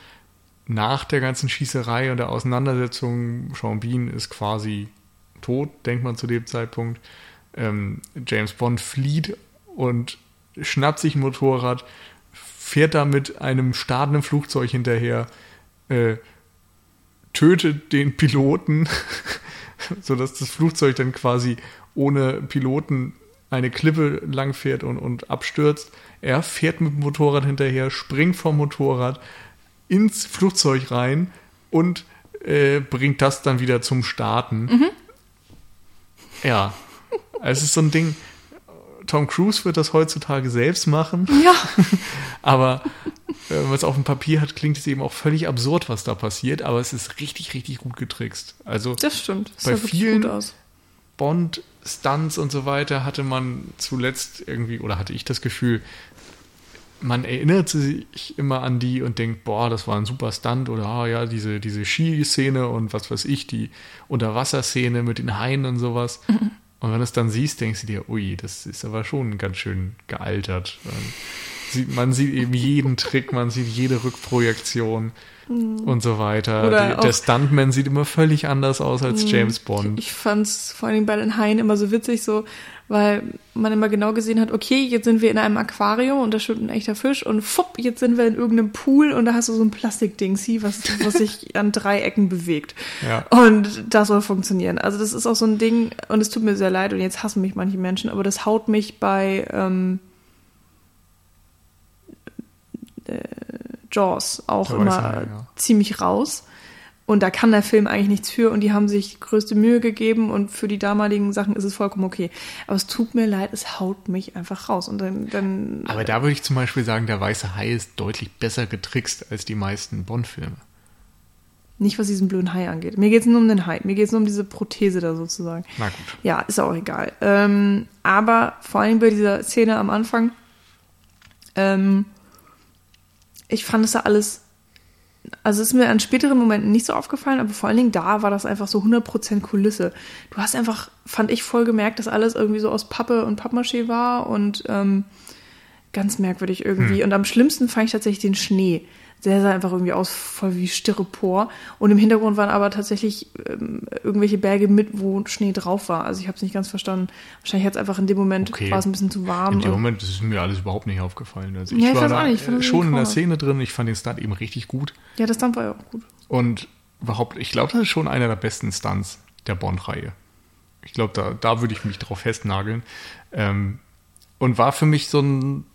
nach 0.66 1.04
der 1.04 1.20
ganzen 1.20 1.50
Schießerei 1.50 2.12
und 2.12 2.18
der 2.18 2.30
Auseinandersetzung, 2.30 3.54
Sean 3.54 3.82
Bean 3.82 4.08
ist 4.08 4.30
quasi 4.30 4.88
tot, 5.42 5.70
denkt 5.86 6.04
man 6.04 6.16
zu 6.16 6.26
dem 6.26 6.46
Zeitpunkt. 6.46 7.02
Ähm, 7.56 8.02
James 8.26 8.54
Bond 8.54 8.80
flieht 8.80 9.38
und 9.76 10.18
schnappt 10.60 11.00
sich 11.00 11.16
ein 11.16 11.20
Motorrad, 11.20 11.84
fährt 12.74 12.96
da 12.96 13.06
mit 13.06 13.40
einem 13.40 13.76
startenden 13.76 14.24
Flugzeug 14.24 14.72
hinterher, 14.72 15.28
äh, 15.90 16.16
tötet 17.32 17.94
den 17.94 18.18
Piloten, 18.18 18.90
sodass 20.02 20.34
das 20.34 20.50
Flugzeug 20.50 20.96
dann 20.96 21.12
quasi 21.12 21.58
ohne 21.94 22.42
Piloten 22.42 23.14
eine 23.52 23.70
Klippe 23.70 24.24
lang 24.26 24.56
fährt 24.56 24.84
und, 24.84 24.98
und 24.98 25.30
abstürzt. 25.30 25.92
Er 26.22 26.42
fährt 26.42 26.82
mit 26.82 26.94
dem 26.94 27.02
Motorrad 27.02 27.46
hinterher, 27.46 27.92
springt 27.92 28.36
vom 28.36 28.58
Motorrad 28.58 29.22
ins 29.88 30.26
Flugzeug 30.26 30.90
rein 30.90 31.32
und 31.70 32.06
äh, 32.44 32.80
bringt 32.80 33.22
das 33.22 33.44
dann 33.44 33.60
wieder 33.60 33.84
zum 33.84 34.02
Starten. 34.02 34.68
Ja, 36.42 36.74
es 37.44 37.62
ist 37.62 37.76
so 37.76 37.82
ein 37.82 37.92
Ding. 37.92 38.16
Tom 39.14 39.28
Cruise 39.28 39.64
wird 39.64 39.78
das 39.78 39.94
heutzutage 39.94 40.50
selbst 40.50 40.88
machen, 40.88 41.28
Ja, 41.46 41.54
aber 42.42 42.82
äh, 43.52 43.72
es 43.72 43.84
auf 43.84 43.94
dem 43.94 44.04
Papier 44.04 44.42
hat, 44.42 44.56
klingt 44.56 44.76
es 44.76 44.88
eben 44.88 45.04
auch 45.04 45.12
völlig 45.12 45.48
absurd, 45.48 45.88
was 45.88 46.04
da 46.04 46.16
passiert, 46.16 46.64
aber 46.64 46.80
es 46.80 46.94
ist 46.94 47.20
richtig, 47.20 47.54
richtig 47.54 47.78
gut 47.78 47.96
getrickst. 47.96 48.56
Also 48.66 48.96
das 48.96 49.20
stimmt. 49.20 49.52
Das 49.56 49.66
Bei 49.66 49.78
vielen-. 49.78 50.28
Bond-Stunts 51.18 52.40
und 52.40 52.52
so 52.52 52.66
weiter 52.66 53.06
hatte 53.06 53.22
man 53.22 53.66
zuletzt 53.78 54.46
irgendwie, 54.48 54.80
oder 54.80 54.98
hatte 54.98 55.14
ich 55.14 55.24
das 55.24 55.42
Gefühl, 55.42 55.84
man 57.00 57.24
erinnert 57.24 57.70
sich 57.70 58.36
immer 58.40 58.64
an 58.64 58.80
die 58.80 59.04
und 59.04 59.20
denkt, 59.20 59.44
boah, 59.44 59.70
das 59.70 59.88
war 59.88 59.96
ein 59.96 60.06
super 60.06 60.32
Stunt 60.32 60.70
oder 60.70 60.88
ah 60.88 61.06
ja, 61.06 61.28
diese, 61.28 61.60
diese 61.60 61.86
Skiszene 61.86 62.68
und 62.68 62.94
was 62.94 63.12
weiß 63.12 63.26
ich, 63.26 63.46
die 63.46 63.70
Unterwasserszene 64.08 65.04
mit 65.04 65.20
den 65.20 65.38
Haien 65.38 65.66
und 65.66 65.78
sowas. 65.78 66.22
Und 66.84 66.92
wenn 66.92 66.98
du 66.98 67.04
es 67.06 67.14
dann 67.14 67.30
siehst, 67.30 67.62
denkst 67.62 67.80
du 67.82 67.88
dir, 67.88 68.10
ui, 68.10 68.36
das 68.36 68.66
ist 68.66 68.84
aber 68.84 69.06
schon 69.06 69.38
ganz 69.38 69.56
schön 69.56 69.96
gealtert. 70.08 70.80
Man 71.88 72.12
sieht, 72.12 72.34
eben 72.34 72.54
jeden 72.54 72.98
Trick, 72.98 73.32
man 73.32 73.50
sieht 73.52 73.70
jede 73.70 74.04
Rückprojektion 74.04 75.14
und 75.48 76.04
so 76.04 76.20
weiter. 76.20 76.68
Oder 76.68 76.96
Die, 76.96 77.02
der 77.02 77.14
Stuntman 77.14 77.72
sieht 77.72 77.88
immer 77.88 78.04
völlig 78.04 78.48
anders 78.50 78.82
aus 78.82 79.02
als 79.02 79.32
James 79.32 79.60
Bond. 79.60 79.98
Ich 79.98 80.12
fand 80.12 80.46
es 80.46 80.74
vor 80.74 80.90
allem 80.90 81.06
bei 81.06 81.16
den 81.16 81.38
Haien 81.38 81.58
immer 81.58 81.78
so 81.78 81.90
witzig, 81.90 82.22
so, 82.22 82.44
weil 82.88 83.24
man 83.54 83.72
immer 83.72 83.90
genau 83.90 84.14
gesehen 84.14 84.40
hat, 84.40 84.52
okay, 84.52 84.84
jetzt 84.84 85.06
sind 85.06 85.22
wir 85.22 85.32
in 85.32 85.38
einem 85.38 85.58
Aquarium 85.58 86.20
und 86.20 86.34
da 86.34 86.40
schwimmt 86.40 86.64
ein 86.64 86.70
echter 86.70 86.96
Fisch 86.96 87.26
und 87.26 87.42
fupp, 87.42 87.78
jetzt 87.78 88.00
sind 88.00 88.18
wir 88.18 88.28
in 88.28 88.36
irgendeinem 88.36 88.72
Pool 88.72 89.12
und 89.12 89.26
da 89.26 89.34
hast 89.34 89.50
du 89.50 89.54
so 89.54 89.64
ein 89.64 89.72
Plastikding, 89.72 90.38
sie, 90.38 90.64
was, 90.64 90.82
was 91.04 91.14
sich 91.14 91.56
an 91.56 91.72
drei 91.72 92.02
Ecken 92.02 92.30
bewegt. 92.30 92.76
Ja. 93.08 93.26
Und 93.30 93.86
das 93.90 94.10
soll 94.10 94.22
funktionieren. 94.22 94.78
Also 94.78 94.98
das 94.98 95.14
ist 95.14 95.26
auch 95.26 95.36
so 95.36 95.46
ein 95.46 95.58
Ding, 95.58 95.92
und 96.10 96.22
es 96.22 96.30
tut 96.30 96.44
mir 96.44 96.56
sehr 96.56 96.70
leid, 96.70 96.94
und 96.94 97.00
jetzt 97.00 97.24
hassen 97.24 97.42
mich 97.42 97.56
manche 97.56 97.78
Menschen, 97.78 98.10
aber 98.10 98.24
das 98.24 98.46
haut 98.46 98.68
mich 98.68 99.00
bei 99.00 99.48
ähm, 99.52 100.00
äh, 103.06 103.20
Jaws 103.92 104.44
auch 104.48 104.72
immer 104.72 104.86
man, 104.86 105.14
ja. 105.14 105.48
ziemlich 105.56 106.02
raus. 106.02 106.44
Und 107.06 107.22
da 107.22 107.30
kann 107.30 107.52
der 107.52 107.64
Film 107.64 107.86
eigentlich 107.86 108.08
nichts 108.08 108.30
für 108.30 108.50
und 108.50 108.62
die 108.62 108.72
haben 108.72 108.88
sich 108.88 109.20
größte 109.20 109.56
Mühe 109.56 109.82
gegeben 109.82 110.32
und 110.32 110.52
für 110.52 110.70
die 110.70 110.80
damaligen 110.80 111.34
Sachen 111.34 111.56
ist 111.56 111.66
es 111.66 111.76
vollkommen 111.76 112.06
okay. 112.06 112.30
Aber 112.66 112.78
es 112.78 112.88
tut 112.88 113.14
mir 113.14 113.26
leid, 113.26 113.50
es 113.52 113.80
haut 113.82 114.08
mich 114.08 114.38
einfach 114.38 114.70
raus. 114.70 114.88
Und 114.88 115.00
dann, 115.00 115.30
dann 115.30 115.84
Aber 115.88 116.06
da 116.06 116.22
würde 116.22 116.32
ich 116.32 116.44
zum 116.44 116.56
Beispiel 116.56 116.86
sagen, 116.86 117.06
der 117.06 117.20
weiße 117.20 117.58
Hai 117.58 117.72
ist 117.72 117.92
deutlich 117.98 118.32
besser 118.32 118.68
getrickst 118.68 119.32
als 119.32 119.44
die 119.44 119.56
meisten 119.56 120.06
Bond-Filme. 120.06 120.56
nicht, 121.78 122.00
was 122.00 122.08
diesen 122.08 122.30
blöden 122.30 122.54
Hai 122.54 122.70
angeht. 122.70 122.98
Mir 122.98 123.10
geht 123.10 123.22
es 123.22 123.26
nur 123.26 123.42
um 123.42 123.50
den 123.50 123.66
Hai. 123.66 123.82
Mir 123.84 123.96
geht 123.96 124.06
es 124.06 124.12
nur 124.14 124.22
um 124.22 124.26
diese 124.26 124.46
Prothese 124.46 125.02
da 125.02 125.14
sozusagen. 125.16 125.66
Na 125.78 125.88
gut. 125.88 125.96
Ja, 126.24 126.40
ist 126.42 126.60
auch 126.60 126.74
egal. 126.74 127.12
Ähm, 127.20 127.88
aber 128.04 128.54
vor 128.62 128.80
allem 128.80 129.00
bei 129.00 129.10
dieser 129.10 129.44
Szene 129.44 129.76
am 129.76 129.90
Anfang, 129.90 130.32
ähm, 131.56 132.06
ich 133.50 133.66
fand 133.66 133.84
es 133.84 133.92
da 133.92 134.00
alles, 134.02 134.43
also 135.44 135.62
ist 135.62 135.74
mir 135.74 135.90
an 135.90 136.00
späteren 136.00 136.38
Momenten 136.38 136.72
nicht 136.72 136.86
so 136.86 136.94
aufgefallen, 136.94 137.40
aber 137.40 137.50
vor 137.50 137.70
allen 137.70 137.78
Dingen 137.78 137.92
da 137.92 138.22
war 138.22 138.30
das 138.30 138.46
einfach 138.46 138.68
so 138.68 138.80
100% 138.80 139.42
Kulisse. 139.42 139.94
Du 140.32 140.38
hast 140.38 140.56
einfach, 140.56 140.92
fand 141.06 141.32
ich 141.32 141.44
voll 141.44 141.66
gemerkt, 141.66 142.00
dass 142.00 142.08
alles 142.08 142.36
irgendwie 142.36 142.60
so 142.60 142.70
aus 142.70 142.90
Pappe 142.90 143.26
und 143.26 143.40
Pappmaché 143.40 143.88
war 143.88 144.28
und 144.28 144.64
ähm, 144.68 145.06
ganz 145.94 146.20
merkwürdig 146.20 146.66
irgendwie. 146.66 147.04
Und 147.04 147.14
am 147.14 147.24
schlimmsten 147.24 147.70
fand 147.70 147.86
ich 147.86 147.92
tatsächlich 147.92 148.22
den 148.22 148.36
Schnee. 148.36 148.86
Der 149.26 149.42
sah 149.42 149.52
einfach 149.52 149.72
irgendwie 149.72 149.94
aus 149.94 150.10
voll 150.10 150.56
wie 150.56 150.68
Styropor. 150.68 151.50
Und 151.80 151.92
im 151.92 151.98
Hintergrund 151.98 152.36
waren 152.38 152.50
aber 152.50 152.70
tatsächlich 152.72 153.28
ähm, 153.48 153.82
irgendwelche 154.04 154.38
Berge 154.38 154.68
mit, 154.68 154.90
wo 154.94 155.24
Schnee 155.26 155.54
drauf 155.54 155.88
war. 155.90 156.04
Also 156.06 156.20
ich 156.22 156.28
habe 156.28 156.36
es 156.36 156.42
nicht 156.42 156.54
ganz 156.54 156.68
verstanden. 156.68 157.08
Wahrscheinlich 157.42 157.66
hat 157.66 157.74
es 157.74 157.78
einfach 157.78 158.00
in 158.00 158.08
dem 158.08 158.18
Moment 158.18 158.50
Okay. 158.52 158.70
war 158.72 158.80
es 158.80 158.86
ein 158.86 158.92
bisschen 158.92 159.12
zu 159.12 159.26
warm. 159.28 159.54
In 159.56 159.60
dem 159.62 159.72
Moment 159.72 160.02
das 160.02 160.10
ist 160.10 160.22
mir 160.22 160.42
alles 160.42 160.60
überhaupt 160.60 160.88
nicht 160.88 161.00
aufgefallen. 161.00 161.56
Also 161.56 161.76
Ja, 161.76 161.90
ich 161.90 161.96
war 161.96 162.10
da 162.10 162.28
nicht, 162.28 162.48
ich 162.48 162.68
schon 162.68 162.88
in 162.88 162.94
der. 162.96 163.06
Szene 163.06 163.38
drin. 163.38 163.62
Ich 163.62 163.72
fand 163.72 163.88
den 163.88 163.96
Stunt 163.96 164.20
eben 164.20 164.34
richtig 164.34 164.68
gut. 164.68 164.94
ja, 165.18 165.26
das 165.26 165.38
Dampf 165.38 165.56
war 165.56 165.64
ja 165.64 165.72
auch 165.72 165.92
gut. 165.92 166.02
Und 166.28 166.68
überhaupt, 167.02 167.38
ich 167.38 167.52
glaube, 167.52 167.72
das 167.72 167.82
ist 167.84 167.88
schon 167.90 168.08
einer 168.08 168.28
der 168.28 168.36
besten 168.36 168.72
Stunts 168.72 169.20
der 169.48 169.56
Bond-Reihe. 169.56 170.12
Ich 170.86 170.94
glaube, 170.94 171.14
da, 171.14 171.34
da 171.40 171.62
würde 171.62 171.74
ich 171.74 171.86
mich 171.86 171.98
drauf 171.98 172.20
festnageln. 172.20 172.84
Ähm, 173.32 173.80
und 174.38 174.58
war 174.58 174.72
für 174.74 174.86
mich 174.86 175.08
so 175.08 175.20
ein, 175.22 175.66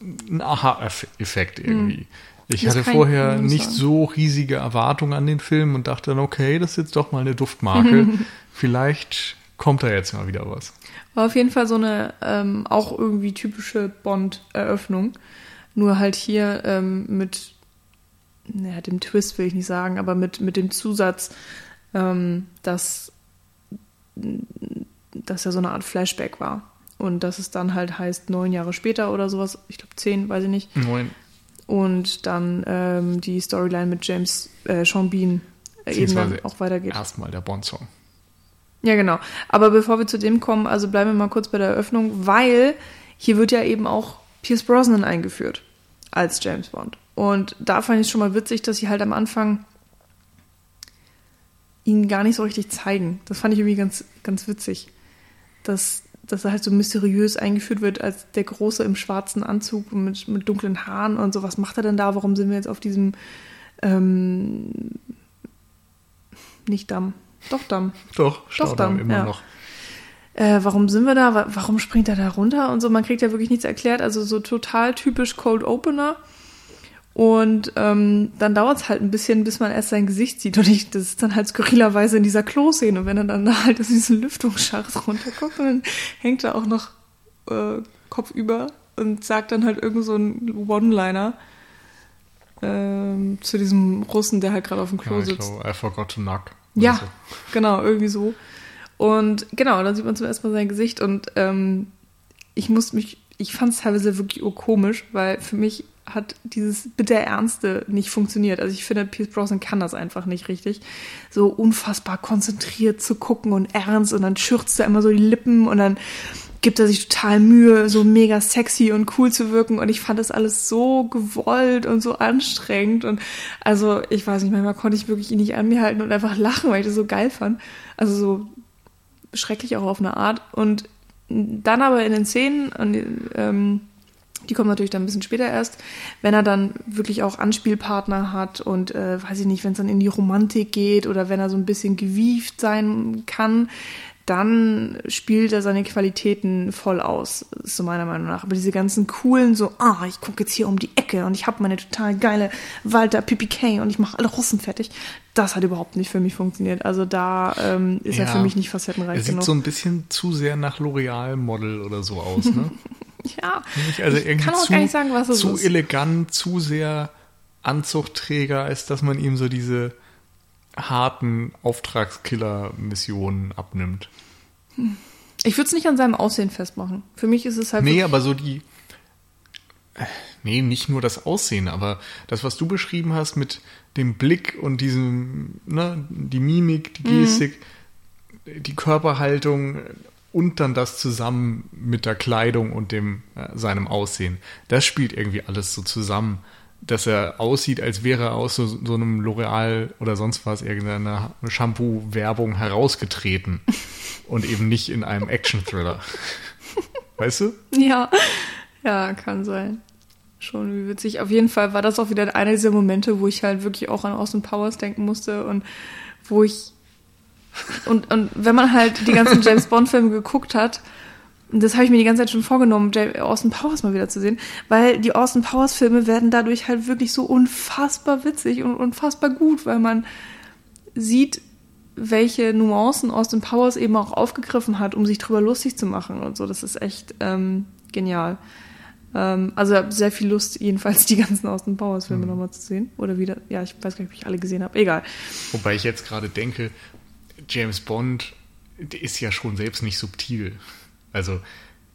ein 0.00 0.40
Aha-Effekt 0.40 1.58
irgendwie. 1.58 2.06
Ich. 2.48 2.62
Das 2.62 2.76
hatte 2.76 2.90
vorher 2.90 3.38
nicht 3.38 3.70
so 3.70 4.04
riesige 4.04 4.56
Erwartungen 4.56 5.12
an 5.12 5.26
den 5.26 5.40
Film 5.40 5.74
und 5.74 5.86
dachte 5.86 6.10
dann, 6.10 6.18
okay, 6.18 6.58
das 6.58 6.72
ist 6.72 6.76
jetzt 6.76 6.96
doch 6.96 7.12
mal 7.12 7.20
eine 7.20 7.34
Duftmarke. 7.34 8.06
Vielleicht 8.52 9.36
kommt 9.56 9.82
da 9.82 9.88
jetzt 9.88 10.12
mal 10.12 10.26
wieder 10.26 10.50
was. 10.50 10.72
War 11.14 11.26
auf 11.26 11.36
jeden 11.36 11.50
Fall 11.50 11.66
so 11.66 11.76
eine 11.76 12.14
ähm, 12.20 12.66
auch 12.66 12.96
irgendwie 12.96 13.32
typische 13.32 13.88
Bond-Eröffnung. 14.02 15.12
Nur 15.74 15.98
halt 15.98 16.16
hier 16.16 16.62
ähm, 16.64 17.06
mit, 17.08 17.54
naja, 18.46 18.80
dem 18.80 19.00
Twist 19.00 19.38
will 19.38 19.46
ich 19.46 19.54
nicht 19.54 19.66
sagen, 19.66 19.98
aber 19.98 20.14
mit, 20.14 20.40
mit 20.40 20.56
dem 20.56 20.70
Zusatz, 20.70 21.34
ähm, 21.94 22.46
dass 22.62 23.10
dass 25.14 25.44
ja 25.44 25.52
so 25.52 25.58
eine 25.58 25.70
Art 25.70 25.84
Flashback 25.84 26.40
war. 26.40 26.62
Und 26.98 27.20
dass 27.20 27.38
es 27.38 27.50
dann 27.50 27.74
halt 27.74 27.98
heißt, 27.98 28.30
neun 28.30 28.52
Jahre 28.52 28.72
später 28.72 29.12
oder 29.12 29.28
sowas, 29.28 29.58
ich 29.68 29.78
glaube 29.78 29.96
zehn, 29.96 30.28
weiß 30.28 30.44
ich 30.44 30.50
nicht. 30.50 30.76
Neun. 30.76 31.10
Und 31.66 32.26
dann 32.26 32.62
ähm, 32.66 33.20
die 33.20 33.40
Storyline 33.40 33.86
mit 33.86 34.06
James, 34.06 34.50
äh, 34.64 34.84
Sean 34.84 35.10
Bean 35.10 35.40
äh, 35.86 35.94
eben 35.94 36.14
dann 36.14 36.38
auch 36.42 36.60
weitergeht. 36.60 36.94
Erstmal 36.94 37.30
der 37.30 37.40
Bond-Song. 37.40 37.88
Ja, 38.82 38.96
genau. 38.96 39.18
Aber 39.48 39.70
bevor 39.70 39.98
wir 39.98 40.06
zu 40.06 40.18
dem 40.18 40.40
kommen, 40.40 40.66
also 40.66 40.88
bleiben 40.88 41.10
wir 41.10 41.14
mal 41.14 41.28
kurz 41.28 41.48
bei 41.48 41.58
der 41.58 41.68
Eröffnung, 41.68 42.26
weil 42.26 42.74
hier 43.16 43.38
wird 43.38 43.50
ja 43.50 43.62
eben 43.62 43.86
auch 43.86 44.18
Pierce 44.42 44.62
Brosnan 44.62 45.04
eingeführt 45.04 45.62
als 46.10 46.42
James 46.44 46.68
Bond. 46.68 46.98
Und 47.14 47.56
da 47.58 47.80
fand 47.80 48.00
ich 48.00 48.06
es 48.06 48.10
schon 48.10 48.18
mal 48.18 48.34
witzig, 48.34 48.62
dass 48.62 48.78
sie 48.78 48.88
halt 48.88 49.00
am 49.00 49.12
Anfang 49.12 49.64
ihn 51.84 52.08
gar 52.08 52.24
nicht 52.24 52.36
so 52.36 52.42
richtig 52.42 52.70
zeigen. 52.70 53.20
Das 53.24 53.38
fand 53.38 53.54
ich 53.54 53.60
irgendwie 53.60 53.76
ganz, 53.76 54.04
ganz 54.22 54.48
witzig. 54.48 54.88
Dass, 55.62 56.02
dass 56.26 56.44
er 56.44 56.50
halt 56.52 56.64
so 56.64 56.70
mysteriös 56.70 57.36
eingeführt 57.36 57.80
wird 57.80 58.00
als 58.00 58.30
der 58.32 58.44
Große 58.44 58.82
im 58.84 58.96
schwarzen 58.96 59.42
Anzug 59.42 59.92
mit, 59.92 60.26
mit 60.28 60.48
dunklen 60.48 60.86
Haaren 60.86 61.16
und 61.16 61.34
so. 61.34 61.42
Was 61.42 61.58
macht 61.58 61.76
er 61.76 61.82
denn 61.82 61.96
da? 61.96 62.14
Warum 62.14 62.36
sind 62.36 62.48
wir 62.48 62.56
jetzt 62.56 62.68
auf 62.68 62.80
diesem 62.80 63.12
ähm, 63.82 64.70
nicht 66.68 66.90
Damm? 66.90 67.12
Doch 67.50 67.62
Damm. 67.68 67.92
Doch, 68.16 68.42
Staudamm 68.50 68.96
dann, 68.96 68.98
immer 69.00 69.14
ja. 69.14 69.24
noch. 69.24 69.42
äh, 70.34 70.60
warum 70.62 70.88
sind 70.88 71.04
wir 71.04 71.14
da, 71.14 71.34
Wa- 71.34 71.46
warum 71.48 71.78
springt 71.78 72.08
er 72.08 72.16
da 72.16 72.28
runter 72.28 72.72
und 72.72 72.80
so, 72.80 72.88
man 72.88 73.04
kriegt 73.04 73.20
ja 73.22 73.30
wirklich 73.30 73.50
nichts 73.50 73.64
erklärt, 73.64 74.00
also 74.00 74.22
so 74.22 74.40
total 74.40 74.94
typisch 74.94 75.36
Cold 75.36 75.62
Opener 75.62 76.16
Und 77.14 77.72
ähm, 77.76 78.32
dann 78.40 78.56
dauert 78.56 78.78
es 78.78 78.88
halt 78.88 79.00
ein 79.00 79.12
bisschen, 79.12 79.44
bis 79.44 79.60
man 79.60 79.70
erst 79.70 79.90
sein 79.90 80.04
Gesicht 80.06 80.40
sieht. 80.40 80.58
Und 80.58 80.66
ich, 80.66 80.90
das 80.90 81.02
ist 81.02 81.22
dann 81.22 81.36
halt 81.36 81.46
skurrilerweise 81.46 82.16
in 82.16 82.24
dieser 82.24 82.42
Kloszene. 82.42 83.00
Und 83.00 83.06
wenn 83.06 83.16
er 83.16 83.24
dann 83.24 83.44
da 83.44 83.64
halt 83.64 83.80
aus 83.80 83.86
diesem 83.86 84.20
Lüftungsschacht 84.20 85.06
runterguckt, 85.06 85.58
und 85.60 85.64
dann 85.64 85.82
hängt 86.20 86.42
er 86.42 86.56
auch 86.56 86.66
noch 86.66 86.90
äh, 87.48 87.82
kopfüber 88.10 88.66
und 88.96 89.24
sagt 89.24 89.52
dann 89.52 89.64
halt 89.64 89.80
irgend 89.80 90.04
so 90.04 90.16
ein 90.16 90.66
One-Liner 90.68 91.34
ähm, 92.62 93.38
zu 93.40 93.58
diesem 93.58 94.02
Russen, 94.04 94.40
der 94.40 94.52
halt 94.52 94.64
gerade 94.66 94.82
auf 94.82 94.90
dem 94.90 94.98
Klo 94.98 95.18
Ja, 95.18 95.24
sitzt. 95.24 95.38
glaube, 95.38 95.68
I 95.68 95.72
forgot 95.72 96.08
to 96.14 96.20
knock. 96.20 96.50
Ja, 96.74 96.94
so. 96.96 97.06
genau, 97.52 97.82
irgendwie 97.82 98.08
so. 98.08 98.34
Und 98.96 99.46
genau, 99.52 99.82
dann 99.82 99.94
sieht 99.94 100.04
man 100.04 100.16
zum 100.16 100.26
ersten 100.26 100.48
Mal 100.48 100.52
sein 100.52 100.68
Gesicht 100.68 101.00
und 101.00 101.28
ähm, 101.36 101.88
ich 102.54 102.68
muss 102.68 102.92
mich, 102.92 103.18
ich 103.38 103.52
fand 103.52 103.72
es 103.72 103.80
teilweise 103.80 104.18
wirklich 104.18 104.42
urkomisch, 104.42 105.04
weil 105.12 105.40
für 105.40 105.56
mich 105.56 105.84
hat 106.06 106.34
dieses 106.44 106.88
bitter 106.96 107.16
Ernste 107.16 107.84
nicht 107.88 108.10
funktioniert. 108.10 108.60
Also 108.60 108.74
ich 108.74 108.84
finde, 108.84 109.04
Pierce 109.04 109.30
Brosnan 109.30 109.60
kann 109.60 109.80
das 109.80 109.94
einfach 109.94 110.26
nicht 110.26 110.48
richtig. 110.48 110.80
So 111.30 111.46
unfassbar 111.46 112.18
konzentriert 112.18 113.00
zu 113.00 113.14
gucken 113.14 113.52
und 113.52 113.74
ernst 113.74 114.12
und 114.12 114.22
dann 114.22 114.36
schürzt 114.36 114.78
er 114.80 114.86
immer 114.86 115.02
so 115.02 115.10
die 115.10 115.16
Lippen 115.16 115.66
und 115.66 115.78
dann 115.78 115.96
gibt 116.60 116.78
er 116.78 116.86
sich 116.86 117.08
total 117.08 117.40
Mühe, 117.40 117.90
so 117.90 118.04
mega 118.04 118.40
sexy 118.40 118.90
und 118.92 119.18
cool 119.18 119.30
zu 119.30 119.50
wirken 119.50 119.78
und 119.78 119.90
ich 119.90 120.00
fand 120.00 120.18
das 120.18 120.30
alles 120.30 120.66
so 120.68 121.04
gewollt 121.04 121.84
und 121.84 122.00
so 122.00 122.18
anstrengend 122.18 123.04
und 123.04 123.20
also 123.60 124.00
ich 124.08 124.26
weiß 124.26 124.42
nicht, 124.42 124.52
manchmal 124.52 124.72
konnte 124.72 124.96
ich 124.96 125.06
wirklich 125.06 125.30
ihn 125.30 125.38
nicht 125.38 125.56
an 125.56 125.68
mir 125.68 125.82
halten 125.82 126.00
und 126.00 126.10
einfach 126.10 126.38
lachen, 126.38 126.70
weil 126.70 126.80
ich 126.80 126.86
das 126.86 126.94
so 126.94 127.04
geil 127.04 127.28
fand. 127.28 127.60
Also 127.98 128.14
so 128.16 128.46
schrecklich 129.34 129.76
auch 129.76 129.82
auf 129.82 130.00
eine 130.00 130.16
Art 130.16 130.40
und 130.52 130.84
dann 131.28 131.82
aber 131.82 132.04
in 132.04 132.12
den 132.12 132.26
Szenen, 132.26 132.70
und, 132.72 132.96
ähm, 133.34 133.80
die 134.48 134.54
kommen 134.54 134.68
natürlich 134.68 134.90
dann 134.90 135.02
ein 135.02 135.06
bisschen 135.06 135.22
später 135.22 135.46
erst, 135.46 135.78
wenn 136.22 136.34
er 136.34 136.42
dann 136.42 136.74
wirklich 136.86 137.22
auch 137.22 137.38
Anspielpartner 137.38 138.32
hat 138.32 138.60
und 138.60 138.94
äh, 138.94 139.22
weiß 139.22 139.40
ich 139.40 139.46
nicht, 139.46 139.64
wenn 139.64 139.72
es 139.72 139.78
dann 139.78 139.88
in 139.88 140.00
die 140.00 140.06
Romantik 140.06 140.72
geht 140.72 141.06
oder 141.06 141.28
wenn 141.28 141.40
er 141.40 141.50
so 141.50 141.56
ein 141.56 141.66
bisschen 141.66 141.96
gewieft 141.96 142.60
sein 142.60 143.24
kann, 143.26 143.68
dann 144.26 144.98
spielt 145.06 145.52
er 145.52 145.60
seine 145.60 145.84
Qualitäten 145.84 146.72
voll 146.72 147.00
aus, 147.00 147.44
so 147.62 147.82
meiner 147.82 148.06
Meinung 148.06 148.26
nach. 148.26 148.42
Aber 148.44 148.54
diese 148.54 148.70
ganzen 148.70 149.06
coolen, 149.06 149.54
so, 149.54 149.72
ah, 149.78 150.04
ich 150.08 150.20
gucke 150.20 150.44
jetzt 150.44 150.54
hier 150.54 150.66
um 150.66 150.78
die 150.78 150.88
Ecke 150.96 151.26
und 151.26 151.34
ich 151.34 151.46
habe 151.46 151.62
meine 151.62 151.76
total 151.76 152.14
geile 152.16 152.50
Walter 152.84 153.20
PPK 153.20 153.80
und 153.82 153.90
ich 153.90 153.98
mache 153.98 154.18
alle 154.18 154.28
Russen 154.28 154.60
fertig, 154.60 154.90
das 155.34 155.56
hat 155.56 155.64
überhaupt 155.64 155.96
nicht 155.96 156.10
für 156.10 156.20
mich 156.20 156.34
funktioniert. 156.34 156.84
Also 156.86 157.04
da 157.04 157.54
ähm, 157.58 158.00
ist 158.04 158.18
er 158.18 158.26
Ja. 158.26 158.32
für 158.32 158.38
mich 158.40 158.56
nicht 158.56 158.68
Er 158.68 158.72
facettenreich 158.72 159.18
sieht 159.20 159.28
genug. 159.30 159.44
so 159.44 159.52
ein 159.52 159.62
bisschen 159.62 160.04
zu 160.08 160.32
sehr 160.32 160.56
nach 160.56 160.78
L'Oreal-Model 160.80 161.82
oder 161.82 162.02
so 162.02 162.20
aus, 162.20 162.46
ne? 162.46 162.70
ja? 163.42 163.62
Also 164.02 164.16
ich 164.16 164.38
kann 164.38 164.54
auch 164.54 164.64
zu, 164.64 164.72
gar 164.72 164.78
nicht 164.80 164.92
sagen, 164.92 165.10
was 165.12 165.28
es 165.28 165.40
zu 165.40 165.54
ist. 165.54 165.64
elegant, 165.64 166.32
zu 166.32 166.60
sehr 166.60 167.10
Anzuchtträger, 167.62 168.62
als 168.64 168.86
dass 168.86 169.02
man 169.02 169.18
ihm 169.18 169.36
so 169.36 169.48
diese 169.48 169.92
harten 170.76 171.52
Auftragskiller-Missionen 171.62 173.52
abnimmt. 173.56 174.08
Ich 175.44 175.56
würde 175.56 175.66
es 175.68 175.72
nicht 175.72 175.86
an 175.86 175.96
seinem 175.96 176.14
Aussehen 176.14 176.50
festmachen. 176.50 177.02
Für 177.16 177.26
mich 177.26 177.46
ist 177.46 177.56
es 177.56 177.72
halt 177.72 177.84
Nee, 177.84 178.02
aber 178.02 178.20
so 178.20 178.34
die. 178.34 178.62
Nee, 180.42 180.60
nicht 180.60 180.88
nur 180.88 181.00
das 181.00 181.24
Aussehen, 181.24 181.68
aber 181.68 182.00
das, 182.26 182.42
was 182.42 182.56
du 182.56 182.66
beschrieben 182.66 183.12
hast 183.12 183.36
mit 183.36 183.60
dem 183.96 184.14
Blick 184.14 184.58
und 184.60 184.80
diesem, 184.80 185.60
ne, 185.66 186.04
die 186.10 186.40
Mimik, 186.40 186.94
die 186.94 187.08
Mhm. 187.08 187.20
Gestik, 187.20 187.60
die 188.44 188.74
Körperhaltung 188.74 189.78
und 190.32 190.58
dann 190.58 190.74
das 190.74 190.98
zusammen 190.98 191.68
mit 191.70 192.06
der 192.06 192.16
Kleidung 192.16 192.72
und 192.72 192.90
dem 192.90 193.22
äh, 193.36 193.56
seinem 193.56 193.86
Aussehen. 193.86 194.38
Das 194.66 194.84
spielt 194.84 195.12
irgendwie 195.12 195.42
alles 195.42 195.72
so 195.72 195.82
zusammen, 195.82 196.38
dass 196.86 197.06
er 197.06 197.40
aussieht, 197.40 197.80
als 197.80 198.04
wäre 198.04 198.24
er 198.24 198.34
aus 198.34 198.56
so, 198.56 198.66
so 198.66 198.94
einem 198.94 199.20
L'Oreal 199.20 199.90
oder 200.00 200.16
sonst 200.16 200.46
was 200.46 200.62
irgendeiner 200.62 201.32
Shampoo-Werbung 201.46 202.56
herausgetreten 202.56 203.60
und 204.28 204.44
eben 204.44 204.68
nicht 204.68 204.90
in 204.90 205.04
einem 205.04 205.28
Action-Thriller. 205.28 206.00
Weißt 207.16 207.40
du? 207.40 207.52
Ja, 207.76 208.10
ja, 208.82 209.14
kann 209.14 209.44
sein. 209.44 209.80
Schon 210.38 210.74
wie 210.74 210.88
witzig. 210.88 211.20
Auf 211.20 211.30
jeden 211.30 211.48
Fall 211.48 211.72
war 211.72 211.80
das 211.80 211.98
auch 211.98 212.10
wieder 212.10 212.34
einer 212.34 212.50
dieser 212.50 212.70
Momente, 212.70 213.20
wo 213.20 213.28
ich 213.28 213.42
halt 213.44 213.62
wirklich 213.62 213.88
auch 213.88 214.04
an 214.04 214.12
Austin 214.12 214.42
Powers 214.42 214.76
denken 214.76 215.04
musste 215.04 215.44
und 215.46 215.64
wo 216.28 216.42
ich 216.42 216.72
und, 217.86 218.12
und 218.12 218.30
wenn 218.34 218.54
man 218.54 218.72
halt 218.72 219.06
die 219.06 219.12
ganzen 219.12 219.40
James 219.42 219.66
Bond 219.66 219.88
Filme 219.88 220.10
geguckt 220.10 220.54
hat, 220.54 220.80
und 221.54 221.62
das 221.62 221.74
habe 221.74 221.84
ich 221.84 221.90
mir 221.92 221.98
die 221.98 222.04
ganze 222.04 222.22
Zeit 222.22 222.30
schon 222.30 222.42
vorgenommen, 222.42 222.90
Austin 223.20 223.50
Powers 223.52 223.84
mal 223.84 223.94
wieder 223.94 224.08
zu 224.08 224.18
sehen, 224.18 224.40
weil 224.68 224.98
die 224.98 225.14
Austin 225.14 225.42
Powers 225.42 225.72
Filme 225.72 226.08
werden 226.08 226.32
dadurch 226.32 226.66
halt 226.66 226.88
wirklich 226.88 227.12
so 227.12 227.22
unfassbar 227.22 228.24
witzig 228.24 228.64
und 228.64 228.74
unfassbar 228.74 229.30
gut, 229.30 229.64
weil 229.64 229.78
man 229.78 230.04
sieht, 230.96 231.40
welche 231.94 232.52
Nuancen 232.52 233.12
Austin 233.12 233.40
Powers 233.40 233.76
eben 233.76 233.94
auch 233.94 234.12
aufgegriffen 234.12 234.80
hat, 234.80 234.96
um 234.96 235.06
sich 235.06 235.18
drüber 235.18 235.40
lustig 235.40 235.76
zu 235.78 235.86
machen 235.86 236.24
und 236.24 236.36
so. 236.36 236.48
Das 236.48 236.64
ist 236.64 236.82
echt 236.82 237.14
ähm, 237.20 237.66
genial. 237.92 238.36
Ähm, 239.14 239.52
also 239.54 239.76
sehr 239.90 240.10
viel 240.10 240.26
Lust, 240.26 240.60
jedenfalls 240.60 241.06
die 241.06 241.18
ganzen 241.18 241.46
Austin 241.46 241.76
Powers 241.76 242.08
Filme 242.08 242.26
nochmal 242.26 242.50
zu 242.50 242.62
sehen. 242.62 242.90
Oder 242.96 243.16
wieder, 243.16 243.36
ja, 243.48 243.62
ich 243.62 243.76
weiß 243.80 243.94
gar 243.94 244.02
nicht, 244.02 244.12
ob 244.12 244.18
ich 244.18 244.26
alle 244.26 244.38
gesehen 244.38 244.64
habe. 244.64 244.76
Egal. 244.76 245.04
Wobei 245.52 245.76
ich 245.76 245.84
jetzt 245.84 246.04
gerade 246.04 246.28
denke, 246.28 246.72
James 247.48 247.78
Bond 247.78 248.32
ist 248.76 249.20
ja 249.20 249.30
schon 249.30 249.56
selbst 249.56 249.84
nicht 249.84 249.98
subtil. 249.98 250.58
Also 251.14 251.40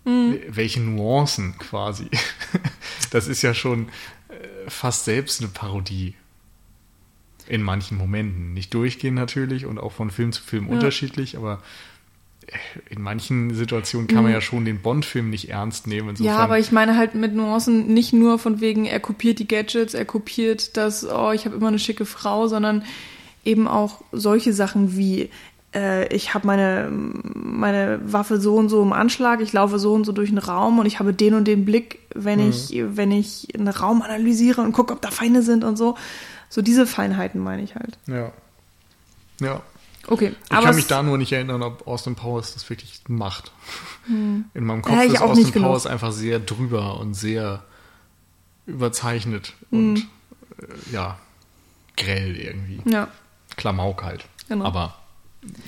welche 0.06 0.80
Nuancen 0.82 1.56
quasi. 1.60 2.08
Das 3.12 3.28
ist 3.28 3.42
ja 3.42 3.54
schon 3.56 3.90
äh, 4.30 4.70
fast 4.70 5.06
selbst 5.06 5.42
eine 5.42 5.50
Parodie. 5.50 6.14
In 7.48 7.64
manchen 7.64 7.98
Momenten. 7.98 8.54
Nicht 8.54 8.74
durchgehend 8.74 9.16
natürlich 9.16 9.66
und 9.66 9.80
auch 9.80 9.92
von 9.92 10.12
Film 10.12 10.32
zu 10.32 10.42
Film 10.44 10.68
Ja. 10.68 10.74
unterschiedlich, 10.74 11.36
aber 11.38 11.62
äh, 12.48 12.54
in 12.94 13.02
manchen 13.02 13.54
Situationen 13.56 14.08
kann 14.08 14.24
man 14.24 14.32
ja 14.32 14.42
schon 14.42 14.66
den 14.66 14.82
Bond-Film 14.82 15.30
nicht 15.32 15.50
ernst 15.50 15.88
nehmen. 15.88 16.10
Insofern, 16.10 16.36
Ja, 16.36 16.40
aber 16.40 16.60
ich 16.60 16.72
meine 16.72 16.98
halt 16.98 17.16
mit 17.16 17.34
Nuancen 17.36 17.94
nicht 17.94 18.14
nur 18.14 18.38
von 18.40 18.62
wegen, 18.62 18.86
er 18.86 19.00
kopiert 19.00 19.40
die 19.40 19.48
Gadgets, 19.48 19.94
er 19.96 20.06
kopiert 20.06 20.78
das, 20.78 21.04
oh, 21.06 21.32
ich 21.32 21.46
habe 21.46 21.56
immer 21.56 21.68
eine 21.70 21.80
schicke 21.80 22.06
Frau, 22.06 22.48
sondern 22.48 22.84
eben 23.44 23.68
auch 23.68 24.02
solche 24.12 24.54
Sachen 24.54 24.96
wie, 24.98 25.22
äh, 25.24 25.30
ich 26.10 26.34
habe 26.34 26.48
meine, 26.48 26.90
meine 26.92 28.00
Waffe 28.04 28.40
so 28.42 28.56
und 28.56 28.70
so 28.70 28.82
im 28.82 28.92
Anschlag, 28.92 29.40
ich 29.42 29.54
laufe 29.54 29.78
so 29.78 29.94
und 29.94 30.04
so 30.04 30.12
durch 30.12 30.30
einen 30.30 30.40
Raum 30.40 30.80
und 30.80 30.86
ich 30.88 30.98
habe 31.00 31.14
den 31.14 31.36
und 31.36 31.46
den 31.48 31.64
Blick, 31.66 32.00
wenn 32.16 32.40
ich, 32.50 32.74
wenn 32.96 33.12
ich 33.12 33.48
einen 33.54 33.68
Raum 33.68 34.02
analysiere 34.02 34.62
und 34.62 34.72
gucke, 34.72 34.94
ob 34.94 35.02
da 35.02 35.12
Feinde 35.12 35.44
sind 35.44 35.64
und 35.64 35.78
so. 35.78 35.96
So 36.50 36.64
diese 36.64 36.88
Feinheiten 36.88 37.40
meine 37.40 37.62
ich 37.62 37.76
halt. 37.76 37.98
ja. 38.08 38.32
Ja, 39.42 39.62
Okay, 40.08 40.34
Ich 40.46 40.52
aber 40.52 40.66
kann 40.66 40.76
mich 40.76 40.88
da 40.88 41.04
nur 41.04 41.18
nicht 41.20 41.32
erinnern, 41.32 41.62
ob 41.62 41.88
Austin 41.88 42.16
Powers 42.16 42.54
das 42.56 42.68
wirklich 42.70 43.02
macht. 43.08 43.52
In 44.08 44.46
meinem 44.56 44.82
Kopf 44.82 44.96
Ja, 44.96 45.04
ist 45.04 45.22
auch 45.22 45.30
Austin 45.30 45.44
nicht 45.44 45.54
genug. 45.54 45.68
Powers 45.70 45.86
einfach 45.86 46.12
sehr 46.12 46.40
drüber 46.40 47.00
und 47.00 47.14
sehr 47.14 47.64
überzeichnet 48.66 49.54
und 49.72 49.94
Mhm. 49.94 50.08
äh, 50.62 50.94
ja, 50.94 51.20
grell 51.96 52.36
irgendwie. 52.36 52.82
ja, 52.86 53.08
Klamauk 53.56 54.04
halt. 54.04 54.26
Genau. 54.48 54.66
Aber 54.66 54.96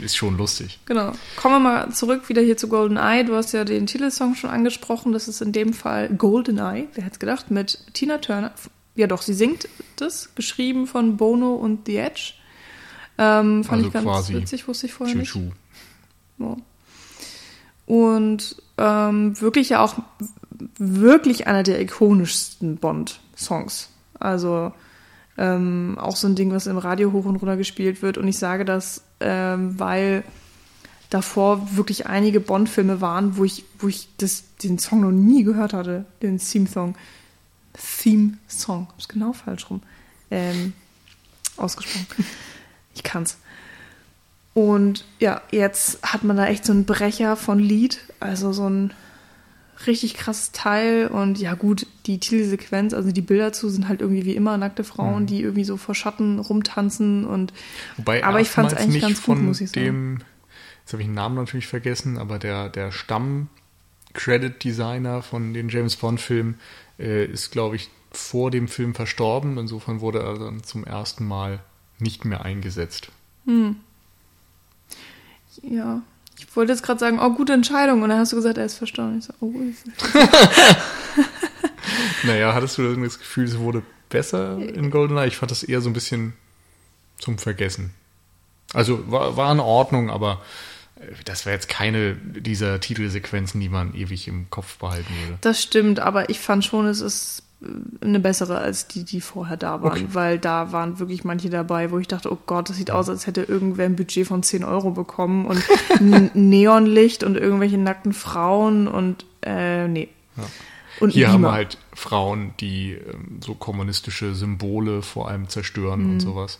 ist 0.01 0.17
schon 0.17 0.38
lustig. 0.38 0.79
Genau. 0.86 1.13
Kommen 1.38 1.55
wir 1.55 1.60
mal 1.60 1.91
zurück 1.91 2.27
wieder 2.29 2.41
hier 2.41 2.57
zu 2.57 2.67
GoldenEye. 2.67 3.23
Du 3.23 3.36
hast 3.36 3.53
ja 3.53 3.63
den 3.63 3.88
Titelsong 3.88 4.36
schon 4.36 4.49
angesprochen. 4.49 5.13
Das 5.13 5.27
ist 5.27 5.41
in 5.41 5.51
dem 5.51 5.73
Fall 5.73 6.10
GoldenEye, 6.10 6.88
wer 6.93 7.03
hätte 7.03 7.13
es 7.13 7.19
gedacht, 7.19 7.51
mit 7.51 7.79
Tina 7.93 8.17
Turner. 8.17 8.51
Ja 8.95 9.07
doch, 9.07 9.21
sie 9.21 9.34
singt 9.34 9.69
das, 9.95 10.36
geschrieben 10.36 10.88
von 10.88 11.15
Bono 11.15 11.55
und 11.55 11.86
The 11.86 11.97
Edge. 11.97 12.34
Ähm, 13.17 13.63
fand 13.63 13.86
Also 13.86 13.88
ich 13.88 13.93
ganz 13.93 14.29
witzig, 14.29 14.67
wusste 14.67 14.88
ich 14.88 14.93
vorher 14.93 15.15
nicht. 15.15 15.31
Chuchu. 15.31 15.51
Ja. 16.39 16.57
Und 17.86 18.55
ähm, 18.77 19.39
wirklich 19.39 19.69
ja 19.69 19.81
auch 19.81 19.95
wirklich 20.77 21.47
einer 21.47 21.63
der 21.63 21.81
ikonischsten 21.81 22.77
Bond-Songs. 22.77 23.89
Also 24.19 24.73
ähm, 25.41 25.97
auch 25.99 26.15
so 26.15 26.27
ein 26.27 26.36
Ding, 26.36 26.51
was 26.51 26.67
im 26.67 26.77
Radio 26.77 27.12
hoch 27.13 27.25
und 27.25 27.38
runter 27.38 27.58
gespielt 27.58 28.04
wird. 28.04 28.19
Und 28.19 28.27
ich 28.27 28.38
sage 28.38 28.63
das, 28.63 29.01
ähm, 29.19 29.80
weil 29.80 30.23
davor 31.10 31.75
wirklich 31.75 32.06
einige 32.06 32.39
Bond-Filme 32.39 33.01
waren, 33.01 33.38
wo 33.38 33.43
ich, 33.43 33.65
wo 33.80 33.88
ich 33.88 34.08
das, 34.17 34.43
den 34.63 34.77
Song 34.77 35.01
noch 35.01 35.12
nie 35.12 35.43
gehört 35.43 35.73
hatte, 35.73 36.06
den 36.21 36.38
Theme-Song. 36.38 36.95
Theme-Song, 37.73 38.88
ist 38.99 39.10
genau 39.10 39.34
falsch 39.34 39.67
rum. 39.69 39.82
Ähm, 40.30 40.73
ausgesprochen. 41.58 42.25
Ich 42.93 43.04
kann's. 43.04 43.38
Und 44.54 45.06
ja, 45.19 45.41
jetzt 45.49 46.04
hat 46.04 46.25
man 46.25 46.36
da 46.36 46.45
echt 46.47 46.65
so 46.65 46.73
einen 46.73 46.84
Brecher 46.84 47.38
von 47.38 47.58
Lied, 47.58 48.01
also 48.19 48.51
so 48.51 48.69
ein 48.69 48.91
richtig 49.88 50.15
krasses 50.15 50.52
Teil. 50.52 51.08
Und 51.08 51.40
ja, 51.40 51.54
gut, 51.54 51.88
die 52.06 52.19
Titelsequenz, 52.19 52.94
also 52.94 53.12
die 53.12 53.21
Bilder 53.21 53.54
zu, 53.54 53.69
sind 53.69 53.88
halt 53.88 54.02
irgendwie 54.02 54.25
wie 54.25 54.36
immer 54.36 54.58
nackte 54.58 54.84
Frauen, 54.84 55.25
die 55.25 55.42
irgendwie 55.42 55.63
so 55.63 55.77
vor 55.77 55.96
Schatten 55.96 56.38
rumtanzen 56.40 57.25
und 57.25 57.54
Wobei 57.98 58.23
Aber 58.23 58.40
ich 58.40 58.50
fand's 58.50 58.73
erstmals 58.73 58.94
eigentlich 58.94 59.04
nicht 59.04 59.15
ganz 59.15 59.25
gut, 59.25 59.38
von 59.38 59.46
muss 59.46 59.62
ich 59.62 59.69
sagen. 59.69 59.86
dem, 59.86 60.17
jetzt 60.84 60.94
habe 60.94 61.04
ich 61.04 61.08
den 61.08 61.15
Namen 61.15 61.36
natürlich 61.36 61.67
vergessen, 61.67 62.17
aber 62.17 62.40
der, 62.40 62.69
der 62.69 62.92
Stamm-Credit-Designer 62.92 65.21
von 65.21 65.54
den 65.54 65.69
James 65.69 65.96
Bond-Filmen 65.96 66.60
äh, 67.00 67.25
ist, 67.25 67.52
glaube 67.52 67.75
ich, 67.75 67.90
vor 68.12 68.52
dem 68.52 68.67
Film 68.67 68.94
verstorben. 68.94 69.58
Insofern 69.58 70.02
wurde 70.02 70.19
er 70.19 70.38
dann 70.38 70.63
zum 70.63 70.84
ersten 70.84 71.25
Mal 71.25 71.62
nicht 72.00 72.25
mehr 72.25 72.44
eingesetzt. 72.44 73.12
Hm. 73.46 73.77
Ja. 75.62 76.02
Ich 76.48 76.56
wollte 76.56 76.73
jetzt 76.73 76.83
gerade 76.83 77.00
sagen, 77.00 77.19
oh, 77.21 77.29
gute 77.31 77.54
Entscheidung. 77.54 78.02
Und 78.02 78.10
dann 78.10 78.19
hast 78.19 78.31
du 78.31 78.35
gesagt, 78.35 78.58
er 78.58 78.65
ist 78.65 78.75
verstorben. 78.75 79.19
Ich 79.19 79.25
so, 79.25 79.33
oh, 79.39 79.54
ist 79.62 79.85
naja, 82.23 82.54
hattest 82.54 82.77
du 82.77 82.96
das 82.96 83.19
Gefühl, 83.19 83.46
es 83.46 83.58
wurde 83.58 83.83
besser 84.10 84.58
in 84.58 84.92
GoldenEye? 84.92 85.27
Ich 85.27 85.37
fand 85.37 85.52
das 85.52 85.63
eher 85.63 85.81
so 85.81 85.89
ein 85.89 85.94
bisschen 85.94 86.33
zum 87.19 87.37
Vergessen. 87.37 87.94
Also 88.73 89.12
war, 89.12 89.37
war 89.37 89.52
in 89.52 89.60
Ordnung, 89.60 90.10
aber 90.10 90.42
das 91.25 91.46
wäre 91.46 91.56
jetzt 91.56 91.69
keine 91.69 92.15
dieser 92.15 92.79
Titelsequenzen, 92.79 93.60
die 93.60 93.69
man 93.69 93.94
ewig 93.94 94.27
im 94.27 94.50
Kopf 94.50 94.77
behalten 94.77 95.13
würde. 95.21 95.37
Das 95.42 95.62
stimmt, 95.62 96.00
aber 96.00 96.29
ich 96.29 96.39
fand 96.39 96.65
schon, 96.65 96.87
es 96.87 97.02
ist 97.02 97.44
eine 98.01 98.19
bessere 98.19 98.57
als 98.57 98.87
die, 98.87 99.03
die 99.03 99.21
vorher 99.21 99.57
da 99.57 99.83
waren, 99.83 99.91
okay. 99.91 100.07
weil 100.13 100.39
da 100.39 100.71
waren 100.71 100.99
wirklich 100.99 101.23
manche 101.23 101.49
dabei, 101.49 101.91
wo 101.91 101.99
ich 101.99 102.07
dachte, 102.07 102.31
oh 102.31 102.37
Gott, 102.45 102.69
das 102.69 102.77
sieht 102.77 102.89
aus, 102.89 103.07
als 103.07 103.27
hätte 103.27 103.43
irgendwer 103.43 103.85
ein 103.85 103.95
Budget 103.95 104.27
von 104.27 104.41
10 104.41 104.63
Euro 104.63 104.91
bekommen 104.91 105.45
und 105.45 105.63
Neonlicht 106.33 107.23
und 107.23 107.37
irgendwelche 107.37 107.77
nackten 107.77 108.13
Frauen 108.13 108.87
und 108.87 109.25
äh, 109.43 109.87
nee. 109.87 110.09
Ja. 110.37 110.43
Und 110.99 111.12
Hier 111.12 111.31
haben 111.31 111.41
wir 111.41 111.51
halt 111.51 111.77
Frauen, 111.93 112.53
die 112.59 112.93
ähm, 112.93 113.39
so 113.43 113.55
kommunistische 113.55 114.35
Symbole 114.35 115.01
vor 115.01 115.29
allem 115.29 115.47
zerstören 115.49 116.03
mhm. 116.03 116.09
und 116.12 116.19
sowas. 116.19 116.59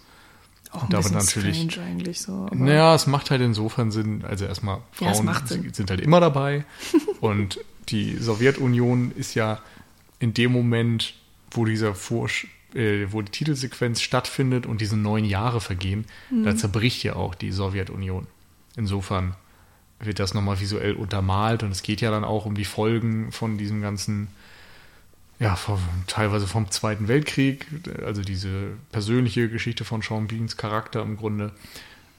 Auch 0.72 0.84
und 0.84 0.94
damit 0.94 1.12
natürlich. 1.12 1.80
eigentlich 1.80 2.22
so. 2.22 2.48
Naja, 2.54 2.96
es 2.96 3.06
macht 3.06 3.30
halt 3.30 3.42
insofern 3.42 3.92
Sinn. 3.92 4.24
Also 4.28 4.46
erstmal 4.46 4.80
Frauen 4.92 5.28
ja, 5.28 5.74
sind 5.74 5.90
halt 5.90 6.00
immer 6.00 6.20
dabei 6.20 6.64
und 7.20 7.60
die 7.90 8.16
Sowjetunion 8.18 9.12
ist 9.16 9.36
ja 9.36 9.60
in 10.22 10.34
dem 10.34 10.54
Moment, 10.54 11.16
wo 11.52 11.66
dieser 11.66 11.94
Vorsch 11.94 12.48
äh, 12.74 13.12
wo 13.12 13.22
die 13.22 13.32
Titelsequenz 13.32 14.02
stattfindet 14.02 14.66
und 14.66 14.80
diese 14.80 14.96
neun 14.96 15.26
Jahre 15.26 15.60
vergehen, 15.60 16.06
mhm. 16.30 16.44
da 16.46 16.56
zerbricht 16.56 17.04
ja 17.04 17.18
auch 17.18 17.36
die 17.36 17.52
Sowjetunion. 17.52 18.28
Insofern 18.78 19.36
wird 20.00 20.20
das 20.20 20.34
nochmal 20.34 20.62
visuell 20.62 20.94
untermalt 20.94 21.64
und 21.64 21.72
es 21.72 21.84
geht 21.84 22.00
ja 22.00 22.12
dann 22.12 22.24
auch 22.24 22.46
um 22.46 22.56
die 22.56 22.64
Folgen 22.64 23.32
von 23.34 23.58
diesem 23.58 23.82
ganzen, 23.82 24.30
ja, 25.40 25.56
vom, 25.56 25.80
teilweise 26.08 26.48
vom 26.48 26.72
Zweiten 26.72 27.08
Weltkrieg, 27.08 27.68
also 28.06 28.22
diese 28.22 28.70
persönliche 28.92 29.50
Geschichte 29.50 29.84
von 29.84 30.02
Sean 30.02 30.28
Beans 30.28 30.56
Charakter 30.56 31.02
im 31.02 31.18
Grunde 31.18 31.52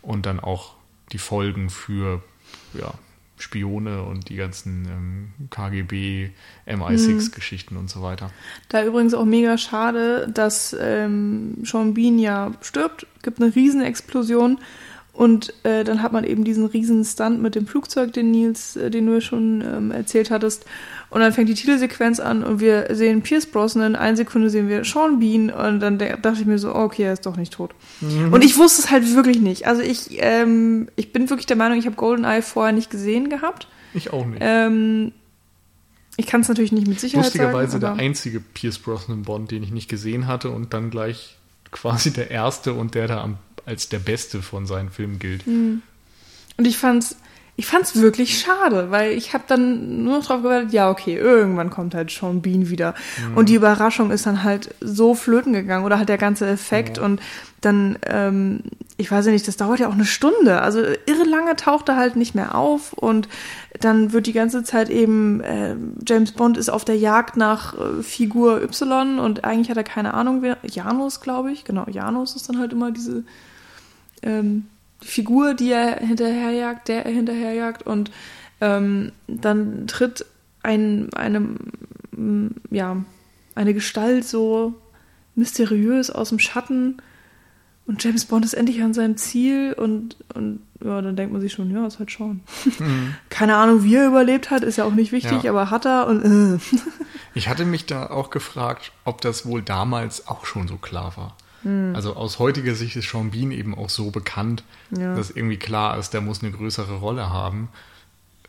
und 0.02 0.26
dann 0.26 0.38
auch 0.38 0.74
die 1.12 1.18
Folgen 1.18 1.70
für, 1.70 2.22
ja, 2.74 2.92
Spione 3.42 4.02
und 4.02 4.28
die 4.28 4.36
ganzen 4.36 4.86
ähm, 4.86 5.48
KGB, 5.50 6.30
MI6-Geschichten 6.66 7.74
hm. 7.74 7.82
und 7.82 7.90
so 7.90 8.02
weiter. 8.02 8.30
Da 8.68 8.84
übrigens 8.84 9.14
auch 9.14 9.24
mega 9.24 9.58
schade, 9.58 10.28
dass 10.32 10.76
ähm, 10.78 11.58
Sean 11.64 11.94
Bean 11.94 12.18
ja 12.18 12.52
stirbt, 12.60 13.06
gibt 13.22 13.40
eine 13.40 13.54
Riesenexplosion 13.54 14.58
und 15.12 15.52
äh, 15.64 15.84
dann 15.84 16.02
hat 16.02 16.12
man 16.12 16.24
eben 16.24 16.42
diesen 16.42 16.64
riesen 16.64 17.04
Stunt 17.04 17.42
mit 17.42 17.54
dem 17.54 17.66
Flugzeug, 17.66 18.14
den 18.14 18.30
Nils, 18.30 18.76
äh, 18.76 18.90
den 18.90 19.06
du 19.06 19.14
ja 19.14 19.20
schon 19.20 19.60
ähm, 19.60 19.90
erzählt 19.90 20.30
hattest. 20.30 20.64
Und 21.10 21.20
dann 21.20 21.34
fängt 21.34 21.50
die 21.50 21.54
Titelsequenz 21.54 22.18
an 22.18 22.42
und 22.42 22.60
wir 22.60 22.86
sehen 22.96 23.20
Pierce 23.20 23.44
Brosnan, 23.44 23.94
eine 23.94 24.16
Sekunde 24.16 24.48
sehen 24.48 24.70
wir 24.70 24.84
Sean 24.84 25.20
Bean 25.20 25.50
und 25.50 25.80
dann 25.80 25.98
dachte 25.98 26.40
ich 26.40 26.46
mir 26.46 26.58
so, 26.58 26.74
okay, 26.74 27.02
er 27.02 27.12
ist 27.12 27.26
doch 27.26 27.36
nicht 27.36 27.52
tot. 27.52 27.74
Mhm. 28.00 28.32
Und 28.32 28.42
ich 28.42 28.56
wusste 28.56 28.82
es 28.82 28.90
halt 28.90 29.14
wirklich 29.14 29.40
nicht. 29.40 29.66
Also 29.66 29.82
ich, 29.82 30.16
ähm, 30.22 30.88
ich 30.96 31.12
bin 31.12 31.28
wirklich 31.28 31.44
der 31.46 31.56
Meinung, 31.56 31.78
ich 31.78 31.84
habe 31.84 31.96
GoldenEye 31.96 32.40
vorher 32.40 32.72
nicht 32.72 32.90
gesehen 32.90 33.28
gehabt. 33.28 33.68
Ich 33.92 34.14
auch 34.14 34.24
nicht. 34.24 34.38
Ähm, 34.40 35.12
ich 36.16 36.26
kann 36.26 36.40
es 36.40 36.48
natürlich 36.48 36.72
nicht 36.72 36.86
mit 36.86 36.98
Sicherheit 36.98 37.26
Lustigerweise 37.26 37.52
sagen. 37.52 37.64
Lustigerweise 37.64 37.96
der 37.96 38.06
einzige 38.06 38.40
Pierce 38.40 38.78
Brosnan 38.78 39.22
Bond, 39.22 39.50
den 39.50 39.62
ich 39.62 39.70
nicht 39.70 39.90
gesehen 39.90 40.26
hatte 40.26 40.48
und 40.48 40.72
dann 40.72 40.88
gleich 40.88 41.36
quasi 41.70 42.12
der 42.12 42.30
erste 42.30 42.72
und 42.72 42.94
der 42.94 43.08
da 43.08 43.22
am, 43.22 43.36
als 43.66 43.88
der 43.88 43.98
beste 43.98 44.42
von 44.42 44.66
seinen 44.66 44.90
Filmen 44.90 45.18
gilt. 45.18 45.46
Mhm. 45.46 45.82
Und 46.56 46.66
ich 46.66 46.78
fand's 46.78 47.16
ich 47.54 47.66
fand's 47.66 47.96
wirklich 47.96 48.38
schade, 48.38 48.90
weil 48.90 49.12
ich 49.12 49.34
habe 49.34 49.44
dann 49.46 50.04
nur 50.04 50.18
noch 50.18 50.26
drauf 50.26 50.42
gewartet, 50.42 50.72
ja, 50.72 50.90
okay, 50.90 51.16
irgendwann 51.16 51.68
kommt 51.68 51.94
halt 51.94 52.10
Sean 52.10 52.40
Bean 52.40 52.70
wieder. 52.70 52.94
Mhm. 53.18 53.36
Und 53.36 53.50
die 53.50 53.54
Überraschung 53.54 54.10
ist 54.10 54.24
dann 54.24 54.42
halt 54.42 54.74
so 54.80 55.14
flöten 55.14 55.52
gegangen 55.52 55.84
oder 55.84 55.98
halt 55.98 56.08
der 56.08 56.18
ganze 56.18 56.46
Effekt 56.46 56.96
ja. 56.96 57.04
und 57.04 57.20
dann, 57.60 57.98
ähm, 58.06 58.62
ich 58.96 59.10
weiß 59.10 59.26
ja 59.26 59.32
nicht, 59.32 59.46
das 59.46 59.58
dauert 59.58 59.80
ja 59.80 59.88
auch 59.88 59.92
eine 59.92 60.06
Stunde. 60.06 60.62
Also 60.62 60.80
irre 60.80 61.24
lange 61.28 61.54
taucht 61.54 61.90
er 61.90 61.96
halt 61.96 62.16
nicht 62.16 62.34
mehr 62.34 62.54
auf 62.54 62.94
und 62.94 63.28
dann 63.78 64.12
wird 64.12 64.26
die 64.26 64.32
ganze 64.32 64.64
Zeit 64.64 64.88
eben, 64.88 65.40
äh, 65.42 65.76
James 66.06 66.32
Bond 66.32 66.56
ist 66.56 66.70
auf 66.70 66.86
der 66.86 66.96
Jagd 66.96 67.36
nach 67.36 67.74
äh, 67.74 68.02
Figur 68.02 68.62
Y 68.62 69.18
und 69.18 69.44
eigentlich 69.44 69.68
hat 69.68 69.76
er 69.76 69.84
keine 69.84 70.14
Ahnung, 70.14 70.40
wer, 70.40 70.56
Janus, 70.62 71.20
glaube 71.20 71.52
ich, 71.52 71.64
genau, 71.64 71.84
Janus 71.88 72.34
ist 72.34 72.48
dann 72.48 72.58
halt 72.58 72.72
immer 72.72 72.90
diese, 72.90 73.24
ähm, 74.22 74.66
Figur, 75.00 75.54
die 75.54 75.72
er 75.72 75.96
hinterherjagt, 75.98 76.88
der 76.88 77.06
er 77.06 77.12
hinterherjagt 77.12 77.82
und 77.84 78.10
ähm, 78.60 79.12
dann 79.26 79.86
tritt 79.86 80.24
ein, 80.62 81.12
eine, 81.14 81.40
mm, 82.12 82.48
ja, 82.70 83.04
eine 83.54 83.74
Gestalt 83.74 84.24
so 84.24 84.74
mysteriös 85.34 86.10
aus 86.10 86.28
dem 86.28 86.38
Schatten 86.38 87.02
und 87.86 88.02
James 88.02 88.26
Bond 88.26 88.44
ist 88.44 88.54
endlich 88.54 88.82
an 88.82 88.94
seinem 88.94 89.16
Ziel 89.16 89.72
und, 89.72 90.16
und 90.34 90.60
ja, 90.84 91.02
dann 91.02 91.16
denkt 91.16 91.32
man 91.32 91.40
sich 91.40 91.52
schon, 91.52 91.70
ja, 91.70 91.86
ist 91.86 91.98
halt 91.98 92.12
schon. 92.12 92.40
Mhm. 92.78 93.14
Keine 93.28 93.56
Ahnung, 93.56 93.82
wie 93.82 93.96
er 93.96 94.06
überlebt 94.06 94.50
hat, 94.50 94.62
ist 94.62 94.76
ja 94.76 94.84
auch 94.84 94.94
nicht 94.94 95.10
wichtig, 95.10 95.42
ja. 95.42 95.50
aber 95.50 95.70
hat 95.70 95.84
er 95.84 96.06
und 96.06 96.24
äh. 96.24 96.58
Ich 97.34 97.48
hatte 97.48 97.64
mich 97.64 97.86
da 97.86 98.06
auch 98.06 98.30
gefragt, 98.30 98.92
ob 99.04 99.20
das 99.20 99.46
wohl 99.46 99.62
damals 99.62 100.28
auch 100.28 100.44
schon 100.46 100.68
so 100.68 100.76
klar 100.76 101.16
war. 101.16 101.36
Mhm. 101.62 101.94
Also 101.94 102.14
aus 102.14 102.38
heutiger 102.38 102.74
Sicht 102.74 102.96
ist 102.96 103.10
Sean 103.10 103.30
Bean 103.30 103.50
eben 103.50 103.74
auch 103.76 103.90
so 103.90 104.10
bekannt, 104.10 104.64
ja. 104.90 105.14
dass 105.14 105.30
irgendwie 105.30 105.58
klar 105.58 105.98
ist, 105.98 106.10
der 106.10 106.20
muss 106.20 106.42
eine 106.42 106.52
größere 106.52 106.96
Rolle 106.96 107.30
haben. 107.30 107.68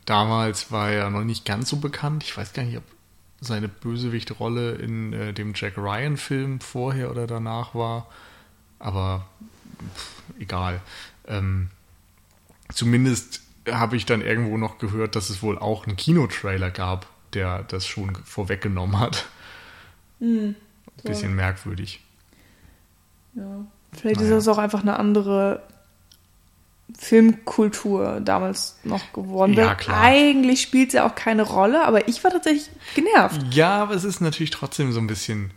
Damals 0.06 0.72
war 0.72 0.92
er 0.92 1.10
noch 1.10 1.24
nicht 1.24 1.46
ganz 1.46 1.70
so 1.70 1.78
bekannt. 1.78 2.24
Ich 2.24 2.36
weiß 2.36 2.54
gar 2.54 2.64
nicht, 2.64 2.78
ob 2.78 2.84
seine 3.40 3.68
Bösewichtrolle 3.68 4.74
in 4.74 5.14
äh, 5.14 5.34
dem 5.34 5.54
Jack 5.56 5.78
Ryan-Film 5.78 6.60
vorher 6.60 7.12
oder 7.12 7.28
danach 7.28 7.76
war. 7.76 8.08
Aber 8.80 9.26
pff, 9.96 10.22
egal. 10.40 10.82
Ähm, 11.28 11.70
zumindest 12.74 13.42
habe 13.70 13.96
ich 13.96 14.06
dann 14.06 14.22
irgendwo 14.22 14.58
noch 14.58 14.78
gehört, 14.78 15.16
dass 15.16 15.30
es 15.30 15.42
wohl 15.42 15.58
auch 15.58 15.88
einen 15.88 15.96
Kinotrailer 15.96 16.72
gab, 16.72 17.08
der 17.34 17.64
das 17.64 17.88
schon 17.88 18.16
vorweggenommen 18.26 19.00
hat. 19.00 19.26
Mhm. 20.20 20.56
Ein 20.98 21.04
bisschen 21.04 21.36
merkwürdig. 21.36 22.03
Ja. 23.36 23.66
Vielleicht 23.92 24.22
naja. 24.22 24.38
ist 24.38 24.48
das 24.48 24.48
auch 24.48 24.58
einfach 24.58 24.82
eine 24.82 24.98
andere 24.98 25.62
Filmkultur 26.98 28.22
damals 28.22 28.78
noch 28.84 29.14
geworden. 29.14 29.54
Ja, 29.54 29.76
klar. 29.76 30.02
Eigentlich 30.02 30.62
spielt 30.62 30.92
sie 30.92 30.98
ja 30.98 31.08
auch 31.08 31.16
keine 31.16 31.44
Rolle, 31.44 31.86
aber 31.86 32.08
ich 32.08 32.24
war 32.24 32.32
tatsächlich 32.32 32.70
genervt. 32.96 33.42
Ja, 33.52 33.82
aber 33.82 33.96
es 33.96 34.04
ist 34.04 34.22
natürlich 34.22 34.52
trotzdem 34.52 34.92
so 34.92 35.00
ein 35.00 35.08
bisschen 35.08 35.52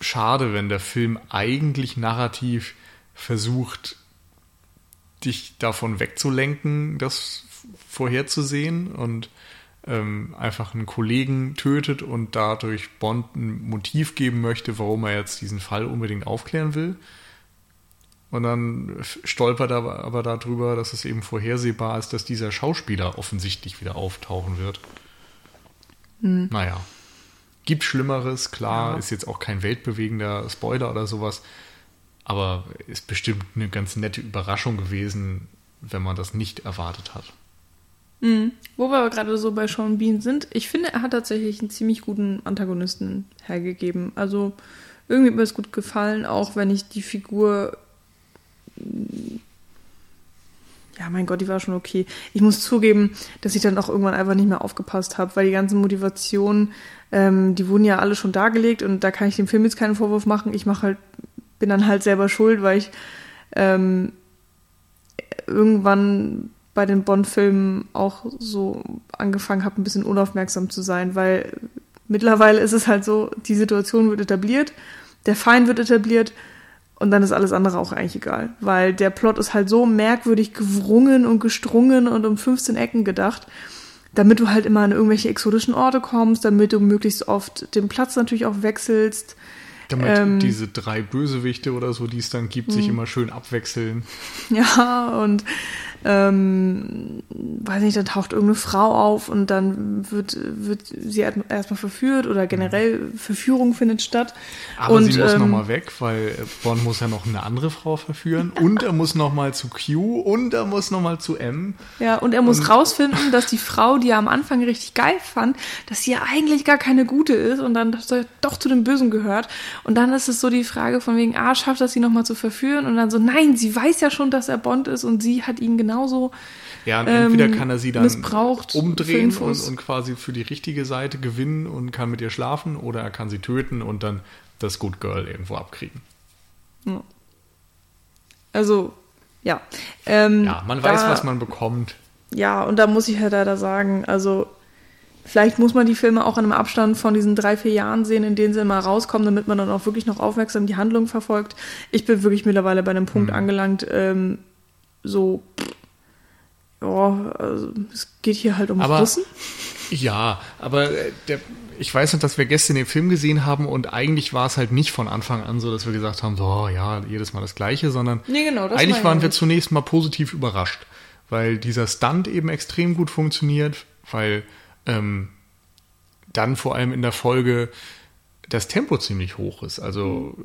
schade, 0.00 0.52
wenn 0.52 0.68
der 0.68 0.80
Film 0.80 1.18
eigentlich 1.30 1.96
narrativ 1.96 2.74
versucht, 3.14 3.96
dich 5.24 5.56
davon 5.58 5.98
wegzulenken, 6.00 6.98
das 6.98 7.44
vorherzusehen 7.88 8.92
und 8.92 9.30
ähm, 9.86 10.34
einfach 10.38 10.74
einen 10.74 10.86
Kollegen 10.86 11.54
tötet 11.54 12.02
und 12.02 12.34
dadurch 12.34 12.90
Bond 12.98 13.36
ein 13.36 13.68
Motiv 13.68 14.14
geben 14.14 14.40
möchte, 14.40 14.78
warum 14.78 15.04
er 15.04 15.16
jetzt 15.16 15.40
diesen 15.40 15.60
Fall 15.60 15.84
unbedingt 15.84 16.26
aufklären 16.26 16.74
will. 16.74 16.96
Und 18.30 18.42
dann 18.42 18.96
stolpert 19.02 19.70
er 19.70 20.04
aber 20.04 20.22
darüber, 20.22 20.74
dass 20.74 20.92
es 20.92 21.04
eben 21.04 21.22
vorhersehbar 21.22 21.98
ist, 21.98 22.12
dass 22.12 22.24
dieser 22.24 22.50
Schauspieler 22.50 23.18
offensichtlich 23.18 23.80
wieder 23.80 23.96
auftauchen 23.96 24.58
wird. 24.58 24.80
Hm. 26.20 26.48
Naja. 26.50 26.80
Gibt 27.64 27.82
Schlimmeres, 27.82 28.50
klar, 28.50 28.92
ja. 28.92 28.98
ist 28.98 29.10
jetzt 29.10 29.26
auch 29.26 29.38
kein 29.38 29.62
weltbewegender 29.62 30.48
Spoiler 30.50 30.90
oder 30.90 31.06
sowas. 31.06 31.42
Aber 32.24 32.64
ist 32.88 33.06
bestimmt 33.06 33.44
eine 33.54 33.68
ganz 33.68 33.94
nette 33.96 34.20
Überraschung 34.20 34.76
gewesen, 34.76 35.48
wenn 35.80 36.02
man 36.02 36.16
das 36.16 36.34
nicht 36.34 36.60
erwartet 36.60 37.14
hat. 37.14 37.32
Mhm. 38.26 38.52
Wo 38.76 38.88
wir 38.90 38.98
aber 38.98 39.10
gerade 39.10 39.38
so 39.38 39.52
bei 39.52 39.66
Sean 39.66 39.98
Bean 39.98 40.20
sind, 40.20 40.48
ich 40.52 40.68
finde, 40.68 40.92
er 40.92 41.02
hat 41.02 41.12
tatsächlich 41.12 41.60
einen 41.60 41.70
ziemlich 41.70 42.00
guten 42.00 42.40
Antagonisten 42.44 43.24
hergegeben. 43.44 44.12
Also 44.16 44.52
irgendwie 45.08 45.30
hat 45.30 45.36
mir 45.36 45.42
das 45.42 45.54
gut 45.54 45.72
gefallen, 45.72 46.26
auch 46.26 46.56
wenn 46.56 46.70
ich 46.70 46.88
die 46.88 47.02
Figur. 47.02 47.78
Ja, 50.98 51.08
mein 51.10 51.26
Gott, 51.26 51.40
die 51.40 51.48
war 51.48 51.60
schon 51.60 51.74
okay. 51.74 52.04
Ich 52.34 52.42
muss 52.42 52.62
zugeben, 52.62 53.16
dass 53.42 53.54
ich 53.54 53.62
dann 53.62 53.78
auch 53.78 53.88
irgendwann 53.88 54.14
einfach 54.14 54.34
nicht 54.34 54.48
mehr 54.48 54.64
aufgepasst 54.64 55.18
habe, 55.18 55.36
weil 55.36 55.46
die 55.46 55.52
ganzen 55.52 55.80
Motivationen, 55.80 56.72
ähm, 57.12 57.54
die 57.54 57.68
wurden 57.68 57.84
ja 57.84 57.98
alle 57.98 58.16
schon 58.16 58.32
dargelegt 58.32 58.82
und 58.82 59.04
da 59.04 59.10
kann 59.10 59.28
ich 59.28 59.36
dem 59.36 59.46
Film 59.46 59.64
jetzt 59.64 59.76
keinen 59.76 59.94
Vorwurf 59.94 60.26
machen. 60.26 60.52
Ich 60.52 60.66
mache 60.66 60.82
halt, 60.82 60.98
bin 61.58 61.68
dann 61.68 61.86
halt 61.86 62.02
selber 62.02 62.28
schuld, 62.28 62.62
weil 62.62 62.78
ich 62.78 62.90
ähm, 63.54 64.12
irgendwann 65.46 66.50
bei 66.76 66.86
den 66.86 67.02
Bond-Filmen 67.02 67.88
auch 67.94 68.26
so 68.38 68.84
angefangen 69.16 69.64
habe, 69.64 69.80
ein 69.80 69.84
bisschen 69.84 70.04
unaufmerksam 70.04 70.70
zu 70.70 70.82
sein, 70.82 71.16
weil 71.16 71.52
mittlerweile 72.06 72.60
ist 72.60 72.74
es 72.74 72.86
halt 72.86 73.04
so, 73.04 73.30
die 73.46 73.56
Situation 73.56 74.10
wird 74.10 74.20
etabliert, 74.20 74.72
der 75.24 75.34
Feind 75.34 75.66
wird 75.66 75.80
etabliert 75.80 76.34
und 76.96 77.10
dann 77.10 77.22
ist 77.22 77.32
alles 77.32 77.52
andere 77.52 77.78
auch 77.78 77.92
eigentlich 77.92 78.16
egal, 78.16 78.50
weil 78.60 78.92
der 78.92 79.10
Plot 79.10 79.38
ist 79.38 79.54
halt 79.54 79.70
so 79.70 79.86
merkwürdig 79.86 80.52
gewrungen 80.52 81.26
und 81.26 81.40
gestrungen 81.40 82.06
und 82.08 82.26
um 82.26 82.36
15 82.36 82.76
Ecken 82.76 83.04
gedacht, 83.04 83.46
damit 84.14 84.38
du 84.38 84.48
halt 84.48 84.66
immer 84.66 84.80
an 84.80 84.92
irgendwelche 84.92 85.30
exotischen 85.30 85.72
Orte 85.72 86.00
kommst, 86.00 86.44
damit 86.44 86.74
du 86.74 86.80
möglichst 86.80 87.26
oft 87.26 87.74
den 87.74 87.88
Platz 87.88 88.16
natürlich 88.16 88.44
auch 88.44 88.62
wechselst. 88.62 89.34
Damit 89.88 90.18
ähm, 90.18 90.40
diese 90.40 90.68
drei 90.68 91.00
Bösewichte 91.00 91.72
oder 91.72 91.92
so, 91.92 92.06
die 92.06 92.18
es 92.18 92.28
dann 92.28 92.48
gibt, 92.48 92.72
sich 92.72 92.86
hm. 92.86 92.94
immer 92.94 93.06
schön 93.06 93.30
abwechseln. 93.30 94.02
Ja, 94.50 95.20
und 95.22 95.44
ähm, 96.04 97.22
weiß 97.28 97.82
nicht, 97.82 97.96
dann 97.96 98.04
taucht 98.04 98.32
irgendeine 98.32 98.56
Frau 98.56 98.94
auf 98.94 99.28
und 99.28 99.48
dann 99.48 100.10
wird, 100.10 100.36
wird 100.40 100.82
sie 100.86 101.20
erstmal 101.20 101.76
verführt 101.76 102.26
oder 102.26 102.46
generell 102.46 102.98
mhm. 102.98 103.18
Verführung 103.18 103.74
findet 103.74 104.02
statt. 104.02 104.34
Aber 104.78 104.94
und, 104.94 105.12
sie 105.12 105.20
muss 105.20 105.32
ähm, 105.32 105.40
nochmal 105.40 105.68
weg, 105.68 105.92
weil 106.00 106.34
Bond 106.62 106.84
muss 106.84 107.00
ja 107.00 107.08
noch 107.08 107.26
eine 107.26 107.42
andere 107.42 107.70
Frau 107.70 107.96
verführen 107.96 108.52
und 108.60 108.82
er 108.82 108.92
muss 108.92 109.14
nochmal 109.14 109.54
zu 109.54 109.68
Q 109.68 110.20
und 110.20 110.54
er 110.54 110.64
muss 110.64 110.90
nochmal 110.90 111.18
zu 111.18 111.36
M. 111.36 111.74
Ja, 111.98 112.16
und 112.16 112.34
er 112.34 112.42
muss 112.42 112.60
und, 112.60 112.68
rausfinden, 112.68 113.32
dass 113.32 113.46
die 113.46 113.58
Frau, 113.58 113.98
die 113.98 114.10
er 114.10 114.18
am 114.18 114.28
Anfang 114.28 114.62
richtig 114.62 114.94
geil 114.94 115.16
fand, 115.22 115.56
dass 115.86 116.02
sie 116.02 116.12
ja 116.12 116.20
eigentlich 116.30 116.64
gar 116.64 116.78
keine 116.78 117.04
gute 117.04 117.34
ist 117.34 117.60
und 117.60 117.74
dann 117.74 117.96
doch 118.40 118.56
zu 118.56 118.68
den 118.68 118.84
Bösen 118.84 119.10
gehört. 119.10 119.48
Und 119.84 119.96
dann 119.96 120.12
ist 120.12 120.28
es 120.28 120.40
so 120.40 120.50
die 120.50 120.64
Frage 120.64 121.00
von 121.00 121.16
wegen, 121.16 121.36
ah, 121.36 121.54
schafft 121.54 121.80
das 121.80 121.92
sie 121.92 122.00
nochmal 122.00 122.24
zu 122.24 122.34
verführen? 122.34 122.86
Und 122.86 122.96
dann 122.96 123.10
so, 123.10 123.18
nein, 123.18 123.56
sie 123.56 123.74
weiß 123.74 124.00
ja 124.00 124.10
schon, 124.10 124.30
dass 124.30 124.48
er 124.48 124.58
Bond 124.58 124.88
ist 124.88 125.04
und 125.04 125.22
sie 125.22 125.42
hat 125.42 125.60
ihn 125.60 125.76
genau 125.78 125.85
genauso 125.86 126.32
ja, 126.84 127.00
und 127.00 127.08
entweder 127.08 127.46
ähm, 127.46 127.58
kann 127.58 127.70
er 127.70 127.78
sie 127.78 127.92
dann 127.92 128.08
umdrehen 128.74 129.36
und, 129.36 129.60
und, 129.60 129.76
quasi 129.76 130.14
für 130.14 130.32
die 130.32 130.42
richtige 130.42 130.84
Seite 130.84 131.18
gewinnen 131.18 131.66
und 131.66 131.90
kann 131.90 132.10
mit 132.10 132.20
ihr 132.20 132.30
schlafen, 132.30 132.76
oder 132.76 133.00
er 133.00 133.10
kann 133.10 133.28
sie 133.28 133.38
töten 133.38 133.82
und 133.82 134.02
dann 134.02 134.20
das 134.58 134.78
Good 134.78 135.00
Girl 135.00 135.26
irgendwo 135.26 135.56
abkriegen. 135.56 136.00
Ja. 136.84 137.02
Also, 138.52 138.94
ja. 139.42 139.60
Ähm, 140.06 140.44
ja, 140.44 140.62
man 140.66 140.82
weiß, 140.82 141.02
was 141.08 141.24
man 141.24 141.38
bekommt. 141.38 141.96
Ja, 142.32 142.62
und 142.62 142.78
da 142.78 142.86
muss 142.86 143.08
ich 143.08 143.18
halt 143.20 143.32
leider 143.32 143.56
sagen, 143.56 144.04
also 144.06 144.46
vielleicht 145.24 145.58
muss 145.58 145.74
man 145.74 145.86
die 145.86 145.94
Filme 145.94 146.24
auch 146.24 146.38
in 146.38 146.44
einem 146.44 146.52
Abstand 146.52 146.96
von 146.96 147.14
diesen 147.14 147.34
drei, 147.34 147.56
vier 147.56 147.72
Jahren 147.72 148.04
sehen, 148.04 148.24
in 148.24 148.36
denen 148.36 148.54
sie 148.54 148.60
immer 148.60 148.78
rauskommen, 148.78 149.26
damit 149.26 149.48
man 149.48 149.58
dann 149.58 149.70
auch 149.70 149.84
wirklich 149.86 150.06
noch 150.06 150.20
aufmerksam 150.20 150.66
die 150.66 150.76
Handlung 150.76 151.06
verfolgt. 151.08 151.56
Ich 151.90 152.04
bin 152.04 152.22
wirklich 152.22 152.46
mittlerweile 152.46 152.82
bei 152.82 152.92
einem 152.92 153.06
Punkt 153.06 153.30
mhm. 153.30 153.36
angelangt, 153.36 153.86
ähm, 153.90 154.38
so, 155.02 155.42
ja, 156.82 157.32
also 157.38 157.72
es 157.92 158.08
geht 158.22 158.36
hier 158.36 158.58
halt 158.58 158.70
um 158.70 158.80
aber, 158.80 159.00
Russen. 159.00 159.24
Ja, 159.90 160.40
aber 160.58 160.90
äh, 160.90 161.12
der, 161.28 161.40
ich 161.78 161.94
weiß 161.94 162.12
noch, 162.12 162.20
dass 162.20 162.38
wir 162.38 162.46
gestern 162.46 162.76
den 162.76 162.86
Film 162.86 163.08
gesehen 163.08 163.46
haben 163.46 163.66
und 163.66 163.92
eigentlich 163.92 164.32
war 164.32 164.46
es 164.46 164.56
halt 164.56 164.72
nicht 164.72 164.92
von 164.92 165.08
Anfang 165.08 165.42
an 165.42 165.60
so, 165.60 165.70
dass 165.70 165.86
wir 165.86 165.92
gesagt 165.92 166.22
haben, 166.22 166.36
so, 166.36 166.68
ja, 166.68 167.02
jedes 167.08 167.32
Mal 167.32 167.40
das 167.40 167.54
Gleiche, 167.54 167.90
sondern 167.90 168.20
nee, 168.26 168.44
genau, 168.44 168.66
eigentlich 168.68 169.04
waren 169.04 169.22
wir 169.22 169.30
zunächst 169.30 169.72
mal 169.72 169.80
positiv 169.80 170.32
überrascht, 170.32 170.86
weil 171.28 171.58
dieser 171.58 171.86
Stunt 171.86 172.28
eben 172.28 172.48
extrem 172.48 172.94
gut 172.94 173.10
funktioniert, 173.10 173.84
weil 174.10 174.42
ähm, 174.86 175.30
dann 176.32 176.56
vor 176.56 176.74
allem 176.74 176.92
in 176.92 177.02
der 177.02 177.12
Folge 177.12 177.70
das 178.48 178.68
Tempo 178.68 178.98
ziemlich 178.98 179.38
hoch 179.38 179.62
ist. 179.62 179.80
Also 179.80 180.36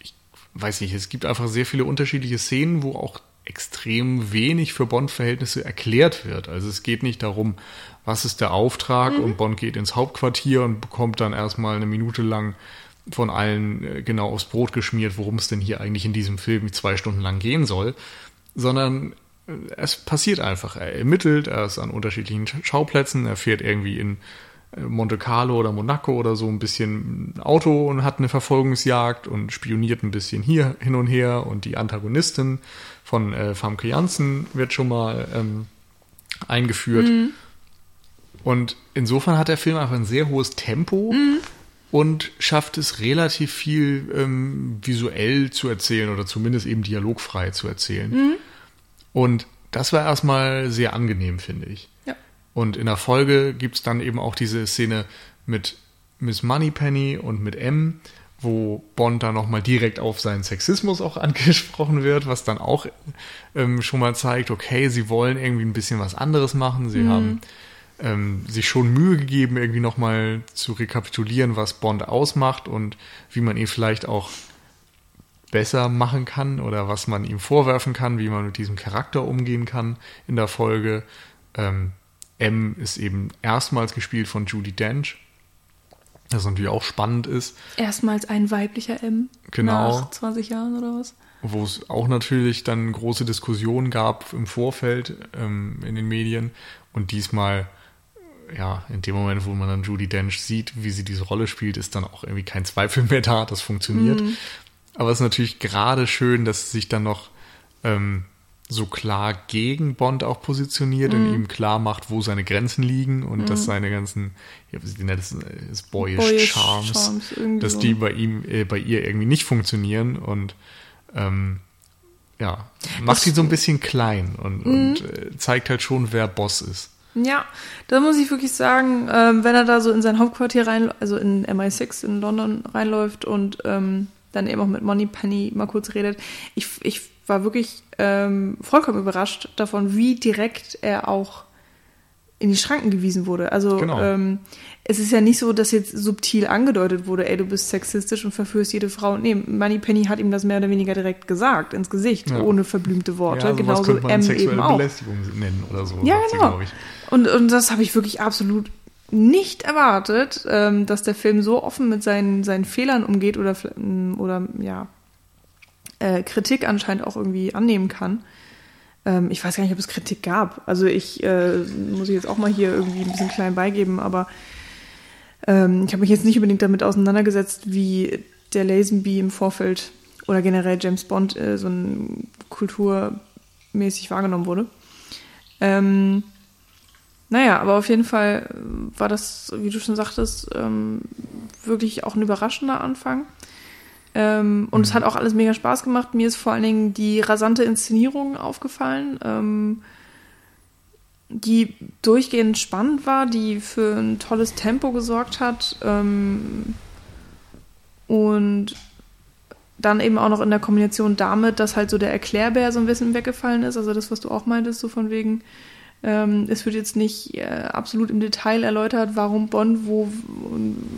ich 0.00 0.14
weiß 0.54 0.80
nicht, 0.80 0.92
es 0.92 1.08
gibt 1.08 1.24
einfach 1.24 1.48
sehr 1.48 1.66
viele 1.66 1.84
unterschiedliche 1.84 2.38
Szenen, 2.38 2.82
wo 2.82 2.92
auch 2.94 3.20
extrem 3.46 4.32
wenig 4.32 4.74
für 4.74 4.86
Bond-Verhältnisse 4.86 5.64
erklärt 5.64 6.26
wird. 6.26 6.48
Also 6.48 6.68
es 6.68 6.82
geht 6.82 7.02
nicht 7.02 7.22
darum, 7.22 7.54
was 8.04 8.24
ist 8.24 8.40
der 8.40 8.52
Auftrag 8.52 9.16
mhm. 9.16 9.24
und 9.24 9.36
Bond 9.36 9.56
geht 9.56 9.76
ins 9.76 9.96
Hauptquartier 9.96 10.62
und 10.62 10.80
bekommt 10.80 11.20
dann 11.20 11.32
erstmal 11.32 11.76
eine 11.76 11.86
Minute 11.86 12.22
lang 12.22 12.54
von 13.10 13.30
allen 13.30 13.84
äh, 13.84 14.02
genau 14.02 14.28
aufs 14.28 14.44
Brot 14.44 14.72
geschmiert, 14.72 15.16
worum 15.16 15.36
es 15.36 15.48
denn 15.48 15.60
hier 15.60 15.80
eigentlich 15.80 16.04
in 16.04 16.12
diesem 16.12 16.38
Film 16.38 16.72
zwei 16.72 16.96
Stunden 16.96 17.20
lang 17.20 17.38
gehen 17.38 17.64
soll, 17.64 17.94
sondern 18.56 19.14
äh, 19.46 19.52
es 19.76 19.96
passiert 19.96 20.40
einfach. 20.40 20.76
Er 20.76 20.96
ermittelt, 20.96 21.46
er 21.46 21.64
ist 21.64 21.78
an 21.78 21.90
unterschiedlichen 21.90 22.46
Schauplätzen, 22.64 23.26
er 23.26 23.36
fährt 23.36 23.62
irgendwie 23.62 23.98
in 23.98 24.18
Monte 24.76 25.16
Carlo 25.16 25.56
oder 25.56 25.72
Monaco 25.72 26.12
oder 26.12 26.36
so 26.36 26.48
ein 26.48 26.58
bisschen 26.58 27.34
Auto 27.40 27.88
und 27.88 28.04
hat 28.04 28.18
eine 28.18 28.28
Verfolgungsjagd 28.28 29.26
und 29.26 29.52
spioniert 29.52 30.02
ein 30.02 30.10
bisschen 30.10 30.42
hier 30.42 30.76
hin 30.80 30.94
und 30.94 31.06
her 31.06 31.46
und 31.46 31.64
die 31.64 31.76
Antagonistin 31.76 32.58
von 33.04 33.32
äh, 33.32 33.54
Famke 33.54 33.88
Janssen 33.88 34.46
wird 34.52 34.72
schon 34.72 34.88
mal 34.88 35.28
ähm, 35.34 35.66
eingeführt. 36.48 37.06
Mhm. 37.06 37.30
Und 38.44 38.76
insofern 38.94 39.38
hat 39.38 39.48
der 39.48 39.56
Film 39.56 39.76
einfach 39.76 39.94
ein 39.94 40.04
sehr 40.04 40.28
hohes 40.28 40.50
Tempo 40.50 41.12
mhm. 41.12 41.38
und 41.90 42.30
schafft 42.38 42.78
es 42.78 43.00
relativ 43.00 43.52
viel 43.52 44.12
ähm, 44.14 44.78
visuell 44.84 45.50
zu 45.50 45.68
erzählen 45.68 46.10
oder 46.10 46.26
zumindest 46.26 46.66
eben 46.66 46.82
dialogfrei 46.82 47.50
zu 47.50 47.66
erzählen. 47.66 48.10
Mhm. 48.10 48.34
Und 49.12 49.46
das 49.70 49.92
war 49.92 50.04
erstmal 50.04 50.70
sehr 50.70 50.92
angenehm, 50.92 51.38
finde 51.38 51.66
ich. 51.66 51.88
Und 52.56 52.78
in 52.78 52.86
der 52.86 52.96
Folge 52.96 53.52
gibt 53.52 53.74
es 53.74 53.82
dann 53.82 54.00
eben 54.00 54.18
auch 54.18 54.34
diese 54.34 54.66
Szene 54.66 55.04
mit 55.44 55.76
Miss 56.20 56.42
Moneypenny 56.42 57.18
und 57.18 57.42
mit 57.42 57.54
M, 57.54 58.00
wo 58.40 58.82
Bond 58.96 59.22
dann 59.22 59.34
nochmal 59.34 59.60
direkt 59.60 60.00
auf 60.00 60.20
seinen 60.20 60.42
Sexismus 60.42 61.02
auch 61.02 61.16
angesprochen 61.18 62.02
wird, 62.02 62.26
was 62.26 62.44
dann 62.44 62.56
auch 62.56 62.86
ähm, 63.54 63.82
schon 63.82 64.00
mal 64.00 64.14
zeigt, 64.14 64.50
okay, 64.50 64.88
sie 64.88 65.10
wollen 65.10 65.36
irgendwie 65.36 65.66
ein 65.66 65.74
bisschen 65.74 66.00
was 66.00 66.14
anderes 66.14 66.54
machen, 66.54 66.88
sie 66.88 67.00
mhm. 67.00 67.08
haben 67.10 67.40
ähm, 67.98 68.46
sich 68.48 68.66
schon 68.66 68.90
Mühe 68.90 69.18
gegeben, 69.18 69.58
irgendwie 69.58 69.80
nochmal 69.80 70.40
zu 70.54 70.72
rekapitulieren, 70.72 71.56
was 71.56 71.74
Bond 71.74 72.08
ausmacht 72.08 72.68
und 72.68 72.96
wie 73.30 73.42
man 73.42 73.58
ihn 73.58 73.66
vielleicht 73.66 74.08
auch 74.08 74.30
besser 75.50 75.90
machen 75.90 76.24
kann 76.24 76.58
oder 76.60 76.88
was 76.88 77.06
man 77.06 77.24
ihm 77.24 77.38
vorwerfen 77.38 77.92
kann, 77.92 78.18
wie 78.18 78.30
man 78.30 78.46
mit 78.46 78.56
diesem 78.56 78.76
Charakter 78.76 79.24
umgehen 79.24 79.66
kann 79.66 79.98
in 80.26 80.36
der 80.36 80.48
Folge. 80.48 81.02
Ähm, 81.54 81.92
M 82.38 82.76
ist 82.78 82.98
eben 82.98 83.28
erstmals 83.42 83.94
gespielt 83.94 84.28
von 84.28 84.46
Judy 84.46 84.72
Dench 84.72 85.16
das 86.28 86.44
natürlich 86.44 86.70
auch 86.70 86.82
spannend 86.82 87.26
ist. 87.26 87.56
Erstmals 87.76 88.28
ein 88.28 88.50
weiblicher 88.50 89.02
M 89.02 89.28
genau. 89.50 90.00
nach 90.00 90.10
20 90.10 90.48
Jahren 90.48 90.76
oder 90.76 90.98
was? 90.98 91.14
Wo 91.42 91.62
es 91.62 91.88
auch 91.88 92.08
natürlich 92.08 92.64
dann 92.64 92.90
große 92.92 93.24
Diskussionen 93.24 93.90
gab 93.90 94.32
im 94.32 94.46
Vorfeld 94.46 95.14
ähm, 95.34 95.80
in 95.84 95.94
den 95.94 96.08
Medien. 96.08 96.50
Und 96.92 97.12
diesmal, 97.12 97.68
ja, 98.56 98.84
in 98.88 99.02
dem 99.02 99.14
Moment, 99.14 99.44
wo 99.44 99.50
man 99.50 99.68
dann 99.68 99.82
Judy 99.82 100.08
Dench 100.08 100.40
sieht, 100.40 100.72
wie 100.82 100.90
sie 100.90 101.04
diese 101.04 101.24
Rolle 101.24 101.46
spielt, 101.46 101.76
ist 101.76 101.94
dann 101.94 102.04
auch 102.04 102.24
irgendwie 102.24 102.42
kein 102.42 102.64
Zweifel 102.64 103.04
mehr 103.04 103.20
da, 103.20 103.44
das 103.44 103.60
funktioniert. 103.60 104.20
Mhm. 104.20 104.36
Aber 104.94 105.10
es 105.10 105.18
ist 105.18 105.22
natürlich 105.22 105.58
gerade 105.58 106.06
schön, 106.06 106.44
dass 106.44 106.72
sich 106.72 106.88
dann 106.88 107.02
noch 107.02 107.28
ähm, 107.84 108.24
so 108.68 108.86
klar 108.86 109.34
gegen 109.46 109.94
Bond 109.94 110.24
auch 110.24 110.42
positioniert 110.42 111.12
mhm. 111.12 111.26
und 111.26 111.34
ihm 111.34 111.48
klar 111.48 111.78
macht, 111.78 112.10
wo 112.10 112.20
seine 112.20 112.42
Grenzen 112.42 112.82
liegen 112.82 113.22
und 113.22 113.40
mhm. 113.40 113.46
dass 113.46 113.64
seine 113.64 113.90
ganzen, 113.90 114.32
ja, 114.72 114.82
wie 114.82 114.86
sie 114.86 115.04
nennt 115.04 115.20
es, 115.20 115.32
ist 115.70 115.90
boyish, 115.90 116.18
boyish 116.18 116.52
Charms, 116.52 116.92
Charms 116.92 117.60
dass 117.60 117.74
so. 117.74 117.80
die 117.80 117.94
bei 117.94 118.10
ihm, 118.10 118.44
äh, 118.48 118.64
bei 118.64 118.78
ihr 118.78 119.04
irgendwie 119.04 119.26
nicht 119.26 119.44
funktionieren 119.44 120.16
und 120.16 120.56
ähm, 121.14 121.60
ja, 122.38 122.70
macht 123.02 123.18
das, 123.18 123.26
ihn 123.26 123.34
so 123.34 123.42
ein 123.42 123.48
bisschen 123.48 123.80
klein 123.80 124.34
und, 124.36 124.66
mhm. 124.66 124.72
und 124.72 125.00
äh, 125.02 125.36
zeigt 125.36 125.70
halt 125.70 125.82
schon, 125.82 126.12
wer 126.12 126.26
Boss 126.26 126.60
ist. 126.60 126.90
Ja, 127.14 127.46
da 127.88 128.00
muss 128.00 128.18
ich 128.18 128.30
wirklich 128.30 128.52
sagen, 128.52 129.08
ähm, 129.10 129.42
wenn 129.42 129.54
er 129.54 129.64
da 129.64 129.80
so 129.80 129.90
in 129.90 130.02
sein 130.02 130.18
Hauptquartier 130.18 130.66
rein, 130.66 130.92
also 131.00 131.16
in 131.16 131.46
MI6 131.46 132.04
in 132.04 132.20
London 132.20 132.62
reinläuft 132.74 133.24
und 133.24 133.58
ähm, 133.64 134.08
dann 134.32 134.46
eben 134.48 134.60
auch 134.60 134.66
mit 134.66 134.82
Money 134.82 135.06
Penny 135.06 135.50
mal 135.54 135.66
kurz 135.66 135.94
redet, 135.94 136.18
ich, 136.54 136.66
ich 136.82 137.00
war 137.26 137.42
wirklich 137.42 137.82
ähm, 137.98 138.56
vollkommen 138.60 138.98
überrascht 138.98 139.48
davon, 139.56 139.96
wie 139.96 140.14
direkt 140.16 140.78
er 140.82 141.08
auch 141.08 141.44
in 142.38 142.50
die 142.50 142.56
Schranken 142.56 142.90
gewiesen 142.90 143.26
wurde. 143.26 143.52
Also 143.52 143.78
genau. 143.78 144.00
ähm, 144.00 144.40
es 144.84 144.98
ist 144.98 145.10
ja 145.10 145.20
nicht 145.20 145.38
so, 145.38 145.52
dass 145.52 145.70
jetzt 145.70 145.96
subtil 145.96 146.46
angedeutet 146.46 147.06
wurde, 147.06 147.28
ey, 147.28 147.36
du 147.36 147.46
bist 147.46 147.70
sexistisch 147.70 148.24
und 148.24 148.32
verführst 148.32 148.72
jede 148.74 148.90
Frau. 148.90 149.16
Nee, 149.16 149.34
Moneypenny 149.34 150.04
hat 150.04 150.18
ihm 150.18 150.30
das 150.30 150.44
mehr 150.44 150.58
oder 150.58 150.68
weniger 150.68 150.92
direkt 150.92 151.26
gesagt, 151.26 151.72
ins 151.72 151.88
Gesicht, 151.88 152.30
ja. 152.30 152.40
ohne 152.40 152.64
verblümte 152.64 153.16
Worte. 153.16 153.46
Ja, 153.46 153.52
Genauso 153.52 153.96
M 153.96 154.30
eben 154.30 154.60
auch. 154.60 154.76
Belästigung 154.76 155.16
nennen 155.38 155.64
oder 155.70 155.86
so. 155.86 155.98
Ja, 156.02 156.16
genau. 156.30 156.60
Sie, 156.60 156.66
und, 157.10 157.26
und 157.26 157.48
das 157.50 157.70
habe 157.70 157.82
ich 157.82 157.94
wirklich 157.94 158.20
absolut 158.20 158.70
nicht 159.10 159.62
erwartet, 159.62 160.44
ähm, 160.48 160.84
dass 160.84 161.02
der 161.02 161.14
Film 161.14 161.40
so 161.40 161.62
offen 161.62 161.88
mit 161.88 162.02
seinen, 162.02 162.44
seinen 162.44 162.64
Fehlern 162.64 163.04
umgeht 163.04 163.38
oder, 163.38 163.56
oder 164.18 164.46
ja, 164.58 164.88
äh, 165.98 166.22
Kritik 166.22 166.68
anscheinend 166.68 167.06
auch 167.06 167.16
irgendwie 167.16 167.54
annehmen 167.54 167.88
kann. 167.88 168.22
Ähm, 169.04 169.30
ich 169.30 169.42
weiß 169.42 169.56
gar 169.56 169.62
nicht, 169.62 169.72
ob 169.72 169.78
es 169.78 169.88
Kritik 169.88 170.22
gab. 170.22 170.62
Also 170.66 170.86
ich 170.86 171.22
äh, 171.22 171.58
muss 171.92 172.08
ich 172.08 172.14
jetzt 172.14 172.26
auch 172.26 172.38
mal 172.38 172.52
hier 172.52 172.72
irgendwie 172.72 173.02
ein 173.02 173.10
bisschen 173.10 173.28
klein 173.28 173.54
beigeben, 173.54 174.00
aber 174.00 174.26
ähm, 175.46 175.84
ich 175.86 175.92
habe 175.92 176.00
mich 176.00 176.10
jetzt 176.10 176.24
nicht 176.24 176.36
unbedingt 176.36 176.62
damit 176.62 176.82
auseinandergesetzt, 176.82 177.72
wie 177.72 178.24
der 178.52 178.64
Lazenby 178.64 179.18
im 179.18 179.30
Vorfeld 179.30 179.92
oder 180.26 180.42
generell 180.42 180.78
James 180.80 181.04
Bond 181.04 181.36
äh, 181.36 181.56
so 181.56 181.68
ein 181.68 182.28
kulturmäßig 182.48 184.10
wahrgenommen 184.10 184.46
wurde. 184.46 184.66
Ähm, 185.60 186.24
naja, 187.28 187.60
aber 187.60 187.74
auf 187.74 187.88
jeden 187.88 188.04
Fall 188.04 188.48
war 188.96 189.08
das, 189.08 189.52
wie 189.56 189.70
du 189.70 189.80
schon 189.80 189.96
sagtest, 189.96 190.48
ähm, 190.54 191.02
wirklich 191.64 192.04
auch 192.04 192.14
ein 192.14 192.22
überraschender 192.22 192.80
Anfang. 192.80 193.26
Ähm, 194.18 194.68
und 194.70 194.80
mhm. 194.80 194.84
es 194.84 194.94
hat 194.94 195.02
auch 195.02 195.14
alles 195.14 195.34
mega 195.34 195.52
Spaß 195.52 195.82
gemacht. 195.82 196.14
Mir 196.14 196.26
ist 196.26 196.36
vor 196.36 196.54
allen 196.54 196.62
Dingen 196.62 196.94
die 196.94 197.20
rasante 197.20 197.64
Inszenierung 197.64 198.38
aufgefallen, 198.38 199.20
ähm, 199.22 199.82
die 201.28 201.74
durchgehend 202.00 202.56
spannend 202.56 203.04
war, 203.04 203.26
die 203.26 203.60
für 203.60 203.98
ein 203.98 204.18
tolles 204.18 204.54
Tempo 204.54 204.92
gesorgt 204.92 205.38
hat. 205.38 205.76
Ähm, 205.82 206.74
und 208.06 208.74
dann 209.76 210.00
eben 210.00 210.16
auch 210.16 210.30
noch 210.30 210.40
in 210.40 210.48
der 210.48 210.60
Kombination 210.60 211.16
damit, 211.16 211.60
dass 211.60 211.76
halt 211.76 211.90
so 211.90 211.98
der 211.98 212.10
Erklärbär 212.10 212.72
so 212.72 212.78
ein 212.80 212.86
bisschen 212.86 213.12
weggefallen 213.12 213.64
ist. 213.64 213.76
Also 213.76 213.92
das, 213.92 214.10
was 214.10 214.20
du 214.20 214.30
auch 214.30 214.46
meintest, 214.46 214.80
so 214.80 214.88
von 214.88 215.10
wegen, 215.10 215.42
ähm, 216.06 216.46
es 216.48 216.64
wird 216.64 216.76
jetzt 216.76 216.94
nicht 216.94 217.34
äh, 217.34 217.42
absolut 217.42 218.10
im 218.10 218.20
Detail 218.20 218.62
erläutert, 218.62 219.10
warum 219.14 219.48
Bond 219.48 219.86
wo, 219.86 220.08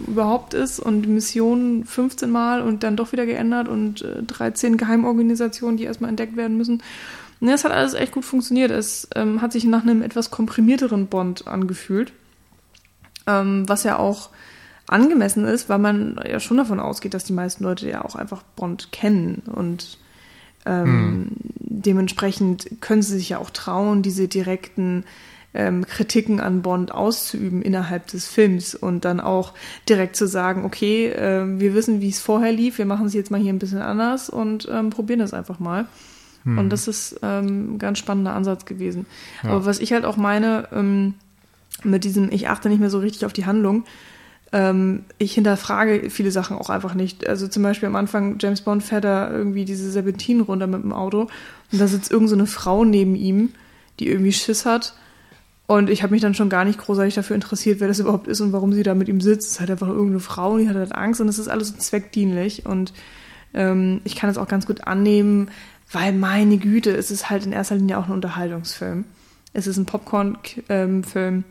überhaupt 0.07 0.53
ist 0.53 0.79
und 0.79 1.09
Mission 1.09 1.87
15 1.87 2.31
Mal 2.31 2.61
und 2.61 2.83
dann 2.83 2.95
doch 2.95 3.11
wieder 3.13 3.25
geändert 3.25 3.69
und 3.69 4.03
äh, 4.03 4.23
13 4.23 4.77
Geheimorganisationen, 4.77 5.79
die 5.79 5.85
erstmal 5.85 6.11
entdeckt 6.11 6.37
werden 6.37 6.59
müssen. 6.59 6.83
Ne, 7.41 7.55
es 7.55 7.65
hat 7.65 7.73
alles 7.73 7.95
echt 7.95 8.13
gut 8.13 8.27
funktioniert. 8.27 8.71
Es 8.71 9.09
ähm, 9.15 9.41
hat 9.41 9.53
sich 9.53 9.65
nach 9.65 9.83
einem 9.83 10.03
etwas 10.03 10.31
komprimierteren 10.31 11.07
Bond 11.07 11.49
angefühlt, 11.49 12.13
ähm, 13.27 13.67
was 13.67 13.85
ja 13.85 13.99
auch 13.99 14.29
angemessen 14.89 15.47
ist, 15.47 15.71
weil 15.71 15.79
man 15.79 16.21
ja 16.29 16.39
schon 16.39 16.59
davon 16.59 16.81
ausgeht, 16.81 17.15
dass 17.15 17.25
die 17.25 17.33
meisten 17.33 17.65
Leute 17.65 17.89
ja 17.89 18.05
auch 18.05 18.15
einfach 18.15 18.43
Bond 18.57 18.93
kennen 18.93 19.43
und 19.47 19.97
ähm, 20.69 20.85
hm. 20.85 21.27
dementsprechend 21.59 22.81
können 22.81 23.03
sie 23.03 23.17
sich 23.17 23.31
ja 23.31 23.39
auch 23.39 23.51
trauen, 23.51 24.03
diese 24.03 24.29
direkten 24.29 25.05
ähm, 25.55 25.87
Kritiken 25.87 26.41
an 26.41 26.63
Bond 26.63 26.93
auszuüben 26.93 27.63
innerhalb 27.63 28.07
des 28.09 28.27
Films 28.29 28.75
und 28.75 29.05
dann 29.05 29.21
auch 29.21 29.55
direkt 29.89 30.15
zu 30.15 30.27
sagen, 30.27 30.65
okay, 30.65 31.07
äh, 31.07 31.45
wir 31.59 31.75
wissen, 31.75 32.01
wie 32.01 32.11
es 32.11 32.21
vorher 32.21 32.53
lief, 32.53 32.79
wir 32.79 32.85
machen 32.85 33.07
es 33.07 33.15
jetzt 33.15 33.31
mal 33.31 33.41
hier 33.41 33.53
ein 33.53 33.59
bisschen 33.59 33.81
anders 33.81 34.29
und 34.29 34.69
ähm, 34.71 34.91
probieren 34.91 35.21
das 35.21 35.33
einfach 35.33 35.59
mal. 35.59 35.87
Hm. 36.45 36.59
Und 36.59 36.71
das 36.71 36.87
ist 36.87 37.19
ähm, 37.23 37.75
ein 37.75 37.79
ganz 37.79 37.99
spannender 37.99 38.35
Ansatz 38.35 38.67
gewesen. 38.67 39.07
Ja. 39.43 39.51
Aber 39.51 39.65
was 39.65 39.81
ich 39.81 39.93
halt 39.93 40.05
auch 40.05 40.17
meine, 40.17 40.69
ähm, 40.73 41.15
mit 41.83 42.05
diesem, 42.05 42.31
ich 42.31 42.49
achte 42.49 42.69
nicht 42.69 42.81
mehr 42.81 42.91
so 42.91 42.99
richtig 42.99 43.25
auf 43.25 43.33
die 43.33 43.47
Handlung, 43.47 43.85
ähm, 44.53 45.05
ich 45.19 45.35
hinterfrage 45.35 46.11
viele 46.11 46.31
Sachen 46.31 46.57
auch 46.57 46.71
einfach 46.71 46.95
nicht. 46.95 47.29
Also 47.29 47.49
zum 47.49 47.63
Beispiel 47.63 47.89
am 47.89 47.97
Anfang, 47.97 48.39
James 48.41 48.63
Bond 48.63 48.83
fährt 48.83 49.05
da 49.05 49.31
irgendwie 49.31 49.65
diese 49.65 49.91
Serpentinen 49.91 50.43
runter 50.43 50.67
mit 50.67 50.83
dem 50.83 50.93
Auto 50.93 51.29
und 51.73 51.81
da 51.81 51.87
sitzt 51.87 52.11
irgend 52.11 52.31
so 52.31 52.37
eine 52.37 52.47
Frau 52.47 52.85
neben 52.85 53.15
ihm, 53.15 53.51
die 54.01 54.09
irgendwie 54.09 54.33
Schiss 54.33 54.65
hat. 54.65 54.95
Und 55.67 55.91
ich 55.91 56.03
habe 56.03 56.13
mich 56.13 56.23
dann 56.23 56.33
schon 56.33 56.49
gar 56.49 56.65
nicht 56.65 56.79
großartig 56.79 57.15
dafür 57.15 57.35
interessiert, 57.35 57.81
wer 57.81 57.89
das 57.89 57.99
überhaupt 57.99 58.27
ist 58.27 58.41
und 58.41 58.55
warum 58.55 58.73
sie 58.73 58.83
da 58.83 58.95
mit 58.95 59.09
ihm 59.09 59.21
sitzt. 59.21 59.49
Es 59.49 59.53
ist 59.55 59.61
halt 59.61 59.71
einfach 59.71 59.89
irgendeine 59.89 60.21
Frau 60.21 60.53
und 60.53 60.61
die 60.61 60.69
hat 60.69 60.77
halt 60.77 60.95
Angst 60.95 61.21
und 61.21 61.29
es 61.29 61.39
ist 61.39 61.49
alles 61.49 61.69
so 61.69 61.77
zweckdienlich. 61.77 62.65
Und 62.65 62.95
ähm, 63.53 64.01
ich 64.05 64.17
kann 64.17 64.31
es 64.31 64.39
auch 64.39 64.49
ganz 64.49 64.65
gut 64.65 64.87
annehmen, 64.87 65.51
weil 65.93 66.15
meine 66.15 66.57
Güte, 66.57 66.97
es 66.97 67.11
ist 67.11 67.29
halt 67.29 67.45
in 67.45 67.53
erster 67.53 67.77
Linie 67.77 67.99
auch 67.99 68.07
ein 68.07 68.13
Unterhaltungsfilm. 68.13 69.05
Es 69.53 69.67
ist 69.67 69.77
ein 69.77 69.85
Popcorn-Film. 69.85 71.45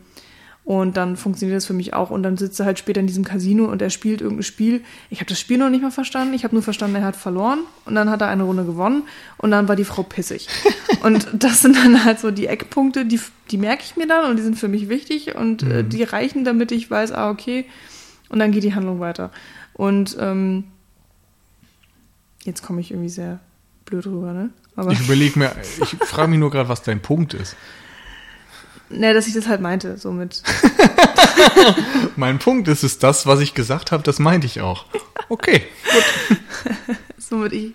Und 0.68 0.98
dann 0.98 1.16
funktioniert 1.16 1.56
das 1.56 1.64
für 1.64 1.72
mich 1.72 1.94
auch. 1.94 2.10
Und 2.10 2.22
dann 2.22 2.36
sitzt 2.36 2.60
er 2.60 2.66
halt 2.66 2.78
später 2.78 3.00
in 3.00 3.06
diesem 3.06 3.24
Casino 3.24 3.64
und 3.64 3.80
er 3.80 3.88
spielt 3.88 4.20
irgendein 4.20 4.42
Spiel. 4.42 4.82
Ich 5.08 5.20
habe 5.20 5.30
das 5.30 5.40
Spiel 5.40 5.56
noch 5.56 5.70
nicht 5.70 5.80
mal 5.80 5.90
verstanden. 5.90 6.34
Ich 6.34 6.44
habe 6.44 6.54
nur 6.54 6.62
verstanden, 6.62 6.96
er 6.96 7.04
hat 7.04 7.16
verloren. 7.16 7.60
Und 7.86 7.94
dann 7.94 8.10
hat 8.10 8.20
er 8.20 8.28
eine 8.28 8.42
Runde 8.42 8.66
gewonnen. 8.66 9.04
Und 9.38 9.50
dann 9.50 9.66
war 9.66 9.76
die 9.76 9.86
Frau 9.86 10.02
pissig. 10.02 10.46
und 11.02 11.26
das 11.32 11.62
sind 11.62 11.74
dann 11.74 12.04
halt 12.04 12.20
so 12.20 12.30
die 12.30 12.48
Eckpunkte, 12.48 13.06
die, 13.06 13.18
die 13.50 13.56
merke 13.56 13.82
ich 13.82 13.96
mir 13.96 14.06
dann 14.06 14.30
und 14.30 14.36
die 14.36 14.42
sind 14.42 14.58
für 14.58 14.68
mich 14.68 14.90
wichtig. 14.90 15.36
Und 15.36 15.62
äh, 15.62 15.84
mhm. 15.84 15.88
die 15.88 16.02
reichen, 16.02 16.44
damit 16.44 16.70
ich 16.70 16.90
weiß, 16.90 17.12
ah, 17.12 17.30
okay. 17.30 17.64
Und 18.28 18.38
dann 18.38 18.52
geht 18.52 18.62
die 18.62 18.74
Handlung 18.74 19.00
weiter. 19.00 19.30
Und 19.72 20.18
ähm, 20.20 20.64
jetzt 22.44 22.62
komme 22.62 22.82
ich 22.82 22.90
irgendwie 22.90 23.08
sehr 23.08 23.40
blöd 23.86 24.04
rüber, 24.04 24.34
ne? 24.34 24.50
Aber 24.76 24.92
ich 24.92 25.00
überlege 25.00 25.38
mir, 25.38 25.50
ich 25.62 25.96
frage 26.06 26.28
mich 26.28 26.38
nur 26.38 26.50
gerade, 26.50 26.68
was 26.68 26.82
dein 26.82 27.00
Punkt 27.00 27.32
ist. 27.32 27.56
Ne, 28.90 29.12
dass 29.12 29.26
ich 29.26 29.34
das 29.34 29.48
halt 29.48 29.60
meinte, 29.60 29.98
somit. 29.98 30.42
mein 32.16 32.38
Punkt 32.38 32.68
ist, 32.68 32.84
ist 32.84 33.02
das, 33.02 33.26
was 33.26 33.40
ich 33.40 33.54
gesagt 33.54 33.92
habe, 33.92 34.02
das 34.02 34.18
meinte 34.18 34.46
ich 34.46 34.60
auch. 34.60 34.86
Okay, 35.28 35.62
gut. 35.92 36.96
somit 37.18 37.52
ich, 37.52 37.74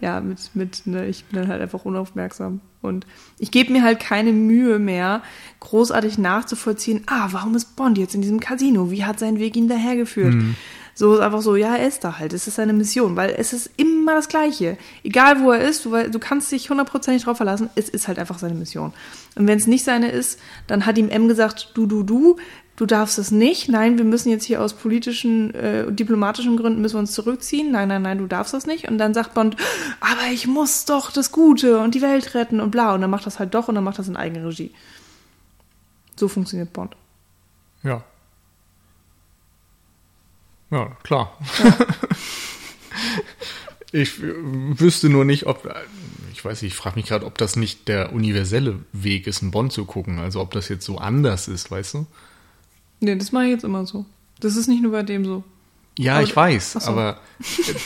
ja, 0.00 0.20
mit, 0.20 0.38
mit, 0.54 0.86
ne, 0.86 1.06
ich 1.06 1.24
bin 1.24 1.40
dann 1.40 1.48
halt 1.48 1.62
einfach 1.62 1.84
unaufmerksam. 1.86 2.60
Und 2.82 3.06
ich 3.38 3.50
gebe 3.50 3.72
mir 3.72 3.82
halt 3.82 4.00
keine 4.00 4.32
Mühe 4.32 4.78
mehr, 4.78 5.22
großartig 5.60 6.18
nachzuvollziehen, 6.18 7.04
ah, 7.06 7.28
warum 7.30 7.54
ist 7.54 7.76
Bond 7.76 7.96
jetzt 7.96 8.14
in 8.14 8.20
diesem 8.20 8.40
Casino? 8.40 8.90
Wie 8.90 9.04
hat 9.04 9.18
sein 9.18 9.38
Weg 9.38 9.56
ihn 9.56 9.68
dahergeführt? 9.68 10.34
Mhm. 10.34 10.56
So 10.94 11.14
ist 11.14 11.20
einfach 11.20 11.42
so, 11.42 11.56
ja, 11.56 11.76
er 11.76 11.88
ist 11.88 12.04
da 12.04 12.18
halt. 12.18 12.32
Es 12.32 12.46
ist 12.46 12.54
seine 12.54 12.72
Mission, 12.72 13.16
weil 13.16 13.34
es 13.36 13.52
ist 13.52 13.70
immer 13.76 14.14
das 14.14 14.28
Gleiche. 14.28 14.78
Egal 15.02 15.42
wo 15.42 15.50
er 15.50 15.60
ist, 15.60 15.84
du, 15.84 15.90
du 15.90 16.18
kannst 16.20 16.52
dich 16.52 16.70
hundertprozentig 16.70 17.24
drauf 17.24 17.36
verlassen, 17.36 17.68
es 17.74 17.88
ist 17.88 18.06
halt 18.06 18.18
einfach 18.18 18.38
seine 18.38 18.54
Mission. 18.54 18.92
Und 19.34 19.48
wenn 19.48 19.58
es 19.58 19.66
nicht 19.66 19.84
seine 19.84 20.10
ist, 20.10 20.38
dann 20.68 20.86
hat 20.86 20.96
ihm 20.96 21.08
M 21.08 21.26
gesagt, 21.26 21.72
du, 21.74 21.86
du, 21.86 22.04
du, 22.04 22.36
du 22.76 22.86
darfst 22.86 23.18
es 23.18 23.32
nicht. 23.32 23.68
Nein, 23.68 23.98
wir 23.98 24.04
müssen 24.04 24.30
jetzt 24.30 24.44
hier 24.44 24.62
aus 24.62 24.74
politischen, 24.74 25.52
äh, 25.54 25.90
diplomatischen 25.90 26.56
Gründen 26.56 26.80
müssen 26.80 26.94
wir 26.94 27.00
uns 27.00 27.12
zurückziehen. 27.12 27.72
Nein, 27.72 27.88
nein, 27.88 28.02
nein, 28.02 28.18
du 28.18 28.26
darfst 28.28 28.54
das 28.54 28.66
nicht. 28.66 28.88
Und 28.88 28.98
dann 28.98 29.14
sagt 29.14 29.34
Bond, 29.34 29.56
aber 30.00 30.32
ich 30.32 30.46
muss 30.46 30.84
doch 30.84 31.10
das 31.10 31.32
Gute 31.32 31.78
und 31.80 31.96
die 31.96 32.02
Welt 32.02 32.34
retten 32.34 32.60
und 32.60 32.70
bla. 32.70 32.94
Und 32.94 33.00
dann 33.00 33.10
macht 33.10 33.26
das 33.26 33.40
halt 33.40 33.54
doch 33.54 33.66
und 33.66 33.74
dann 33.74 33.84
macht 33.84 33.98
das 33.98 34.06
in 34.06 34.16
Eigenregie. 34.16 34.72
So 36.14 36.28
funktioniert 36.28 36.72
Bond. 36.72 36.94
Ja. 37.82 38.04
Ja, 40.74 40.90
klar. 41.04 41.38
Ja. 41.62 41.76
ich 43.92 44.20
wüsste 44.20 45.08
nur 45.08 45.24
nicht, 45.24 45.46
ob, 45.46 45.72
ich 46.32 46.44
weiß 46.44 46.62
nicht, 46.62 46.72
ich 46.72 46.76
frage 46.76 46.96
mich 46.96 47.06
gerade, 47.06 47.24
ob 47.26 47.38
das 47.38 47.54
nicht 47.54 47.86
der 47.86 48.12
universelle 48.12 48.80
Weg 48.92 49.28
ist, 49.28 49.40
einen 49.40 49.52
Bond 49.52 49.72
zu 49.72 49.84
gucken. 49.84 50.18
Also 50.18 50.40
ob 50.40 50.50
das 50.50 50.68
jetzt 50.68 50.84
so 50.84 50.98
anders 50.98 51.46
ist, 51.46 51.70
weißt 51.70 51.94
du? 51.94 52.06
Nee, 52.98 53.14
das 53.14 53.30
mache 53.30 53.44
ich 53.44 53.50
jetzt 53.50 53.62
immer 53.62 53.86
so. 53.86 54.04
Das 54.40 54.56
ist 54.56 54.66
nicht 54.66 54.82
nur 54.82 54.90
bei 54.90 55.04
dem 55.04 55.24
so. 55.24 55.44
Ja, 55.96 56.14
aber, 56.14 56.24
ich 56.24 56.34
weiß, 56.34 56.72
so. 56.72 56.90
aber 56.90 57.20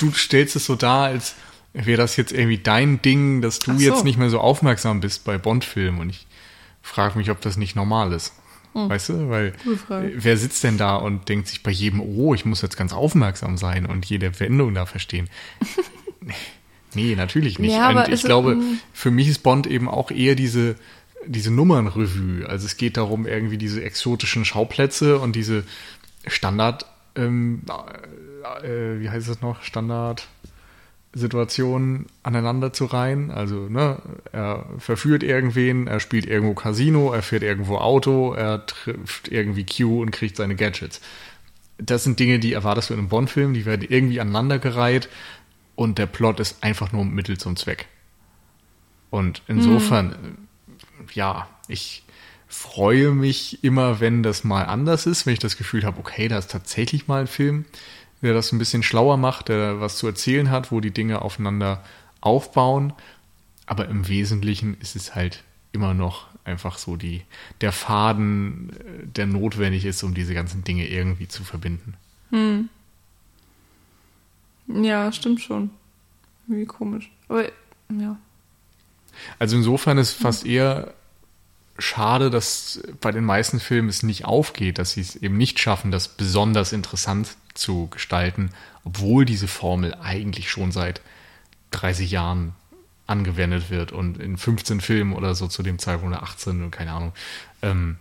du 0.01 0.11
stellst 0.13 0.57
es 0.57 0.65
so 0.65 0.75
dar, 0.75 1.09
als 1.09 1.35
wäre 1.75 1.99
das 1.99 2.17
jetzt 2.17 2.33
irgendwie 2.33 2.57
dein 2.57 3.03
Ding, 3.03 3.43
dass 3.43 3.59
du 3.59 3.75
so. 3.75 3.79
jetzt 3.79 4.03
nicht 4.03 4.19
mehr 4.19 4.31
so 4.31 4.41
aufmerksam 4.41 5.01
bist 5.01 5.25
bei 5.25 5.37
Bond-Filmen. 5.37 6.01
Und 6.01 6.09
ich 6.09 6.27
frage 6.81 7.19
mich, 7.19 7.31
ob 7.31 7.43
das 7.43 7.59
nicht 7.59 7.77
normal 7.77 8.15
ist. 8.15 8.33
Hm. 8.79 8.91
Weißt 8.91 9.09
du? 9.09 9.29
Weil 9.29 9.53
wer 10.15 10.37
sitzt 10.37 10.63
denn 10.65 10.79
da 10.79 10.97
und 10.97 11.29
denkt 11.29 11.49
sich 11.49 11.63
bei 11.63 11.71
jedem, 11.71 12.01
oh, 12.01 12.35
ich 12.35 12.45
muss 12.45 12.63
jetzt 12.63 12.77
ganz 12.77 12.93
aufmerksam 12.93 13.57
sein 13.57 13.87
und 13.87 14.07
jede 14.07 14.39
Wendung 14.41 14.75
da 14.75 14.87
verstehen? 14.87 15.29
nee, 16.95 17.15
natürlich 17.15 17.59
nicht. 17.59 17.73
Ja, 17.73 17.91
und 17.91 18.13
ich 18.13 18.23
glaube, 18.23 18.53
hm. 18.53 18.79
für 18.93 19.11
mich 19.11 19.29
ist 19.29 19.43
Bond 19.43 19.67
eben 19.67 19.89
auch 19.89 20.11
eher 20.11 20.35
diese, 20.35 20.77
diese 21.27 21.51
Nummernrevue. 21.51 22.47
Also 22.49 22.67
es 22.67 22.77
geht 22.77 22.97
darum, 22.97 23.27
irgendwie 23.27 23.59
diese 23.59 23.83
exotischen 23.83 24.45
Schauplätze 24.45 25.19
und 25.19 25.35
diese 25.35 25.65
Standard, 26.27 26.87
ähm, 27.17 27.63
äh, 28.63 29.01
wie 29.01 29.11
heißt 29.11 29.29
es 29.29 29.41
noch? 29.41 29.63
Standard 29.63 30.29
Situationen 31.19 32.07
aneinander 32.23 32.73
zu 32.73 32.87
reihen. 32.87 33.31
Also, 33.31 33.69
ne, 33.69 34.01
er 34.33 34.67
verführt 34.79 35.23
irgendwen, 35.23 35.87
er 35.87 36.01
spielt 36.01 36.27
irgendwo 36.27 36.55
Casino, 36.55 37.13
er 37.13 37.23
fährt 37.23 37.43
irgendwo 37.43 37.77
Auto, 37.77 38.33
er 38.33 38.67
trifft 38.67 39.29
irgendwie 39.29 39.67
Q 39.67 40.03
und 40.03 40.11
kriegt 40.11 40.37
seine 40.37 40.57
Gadgets. 40.57 41.01
Das 41.79 42.05
sind 42.05 42.19
Dinge, 42.19 42.39
die 42.39 42.53
erwartest 42.53 42.91
du 42.91 42.95
in 42.95 43.01
einem 43.01 43.09
Bond-Film, 43.09 43.55
die 43.55 43.67
werden 43.67 43.87
irgendwie 43.89 44.21
aneinandergereiht 44.21 45.09
und 45.77 45.99
der 45.99 46.07
Plot 46.07 46.41
ist 46.41 46.63
einfach 46.65 46.93
nur 46.93 47.05
Mittel 47.05 47.39
zum 47.39 47.57
Zweck. 47.57 47.87
Und 49.11 49.43
insofern, 49.47 50.13
hm. 50.13 51.07
ja, 51.15 51.49
ich 51.69 52.03
freue 52.49 53.13
mich 53.13 53.63
immer, 53.63 54.01
wenn 54.01 54.23
das 54.23 54.43
mal 54.43 54.65
anders 54.65 55.07
ist, 55.07 55.27
wenn 55.27 55.35
ich 55.35 55.39
das 55.39 55.57
Gefühl 55.57 55.85
habe, 55.85 56.01
okay, 56.01 56.29
da 56.29 56.39
ist 56.39 56.51
tatsächlich 56.51 57.07
mal 57.07 57.21
ein 57.21 57.27
Film, 57.27 57.67
der 58.23 58.35
das 58.35 58.53
ein 58.53 58.59
bisschen 58.59 58.83
schlauer 58.83 59.17
macht, 59.17 59.49
der 59.49 59.81
was 59.81 59.97
zu 59.97 60.07
erzählen 60.07 60.51
hat, 60.51 60.73
wo 60.73 60.81
die 60.81 60.91
Dinge 60.91 61.23
aufeinander 61.23 61.85
aufbauen. 62.21 62.93
Aber 63.67 63.89
im 63.89 64.09
Wesentlichen 64.09 64.77
ist 64.81 64.97
es 64.97 65.15
halt 65.15 65.45
immer 65.73 65.95
noch 65.95 66.27
einfach 66.45 66.79
so 66.79 66.97
die, 66.97 67.23
der 67.61 67.73
Faden, 67.73 68.71
äh, 68.71 69.07
der 69.07 69.27
notwendig 69.27 69.85
ist, 69.85 70.03
um 70.03 70.15
diese 70.15 70.35
ganzen 70.35 70.65
Dinge 70.65 70.89
irgendwie 70.89 71.29
zu 71.29 71.45
verbinden. 71.45 71.95
Hm. 72.31 72.69
Ja, 74.69 75.13
stimmt 75.13 75.41
schon. 75.41 75.71
Wie 76.47 76.65
komisch. 76.65 77.11
Aber 77.29 77.45
ja. 77.91 78.17
Also 79.39 79.57
insofern 79.57 79.99
ist 79.99 80.13
fast 80.13 80.47
eher 80.47 80.95
schade, 81.79 82.31
dass 82.31 82.81
bei 83.01 83.13
den 83.13 83.25
meisten 83.25 83.61
Filmen 83.61 83.89
es 83.89 84.03
nicht 84.03 84.25
aufgeht, 84.25 84.79
dass 84.79 84.93
sie 84.93 85.01
es 85.01 85.17
eben 85.17 85.37
nicht 85.37 85.59
schaffen, 85.61 85.91
das 85.91 86.09
besonders 86.09 86.73
interessant 86.73 87.37
zu 87.55 87.89
gestalten, 87.89 88.51
obwohl 88.85 89.25
diese 89.25 89.49
Formel 89.49 89.95
eigentlich 89.95 90.51
schon 90.51 90.73
seit 90.73 91.01
30 91.71 92.11
Jahren 92.11 92.55
angewendet 93.07 93.71
wird 93.71 93.93
und 93.93 94.19
in 94.19 94.37
15 94.37 94.81
Filmen 94.81 95.13
oder 95.13 95.35
so 95.35 95.49
zu 95.49 95.63
dem 95.63 95.79
Zeitpunkt 95.79 96.15
oder 96.15 96.23
18 96.23 96.71
keine 96.71 96.93
Ahnung. 96.93 97.13
Ähm, 97.63 97.97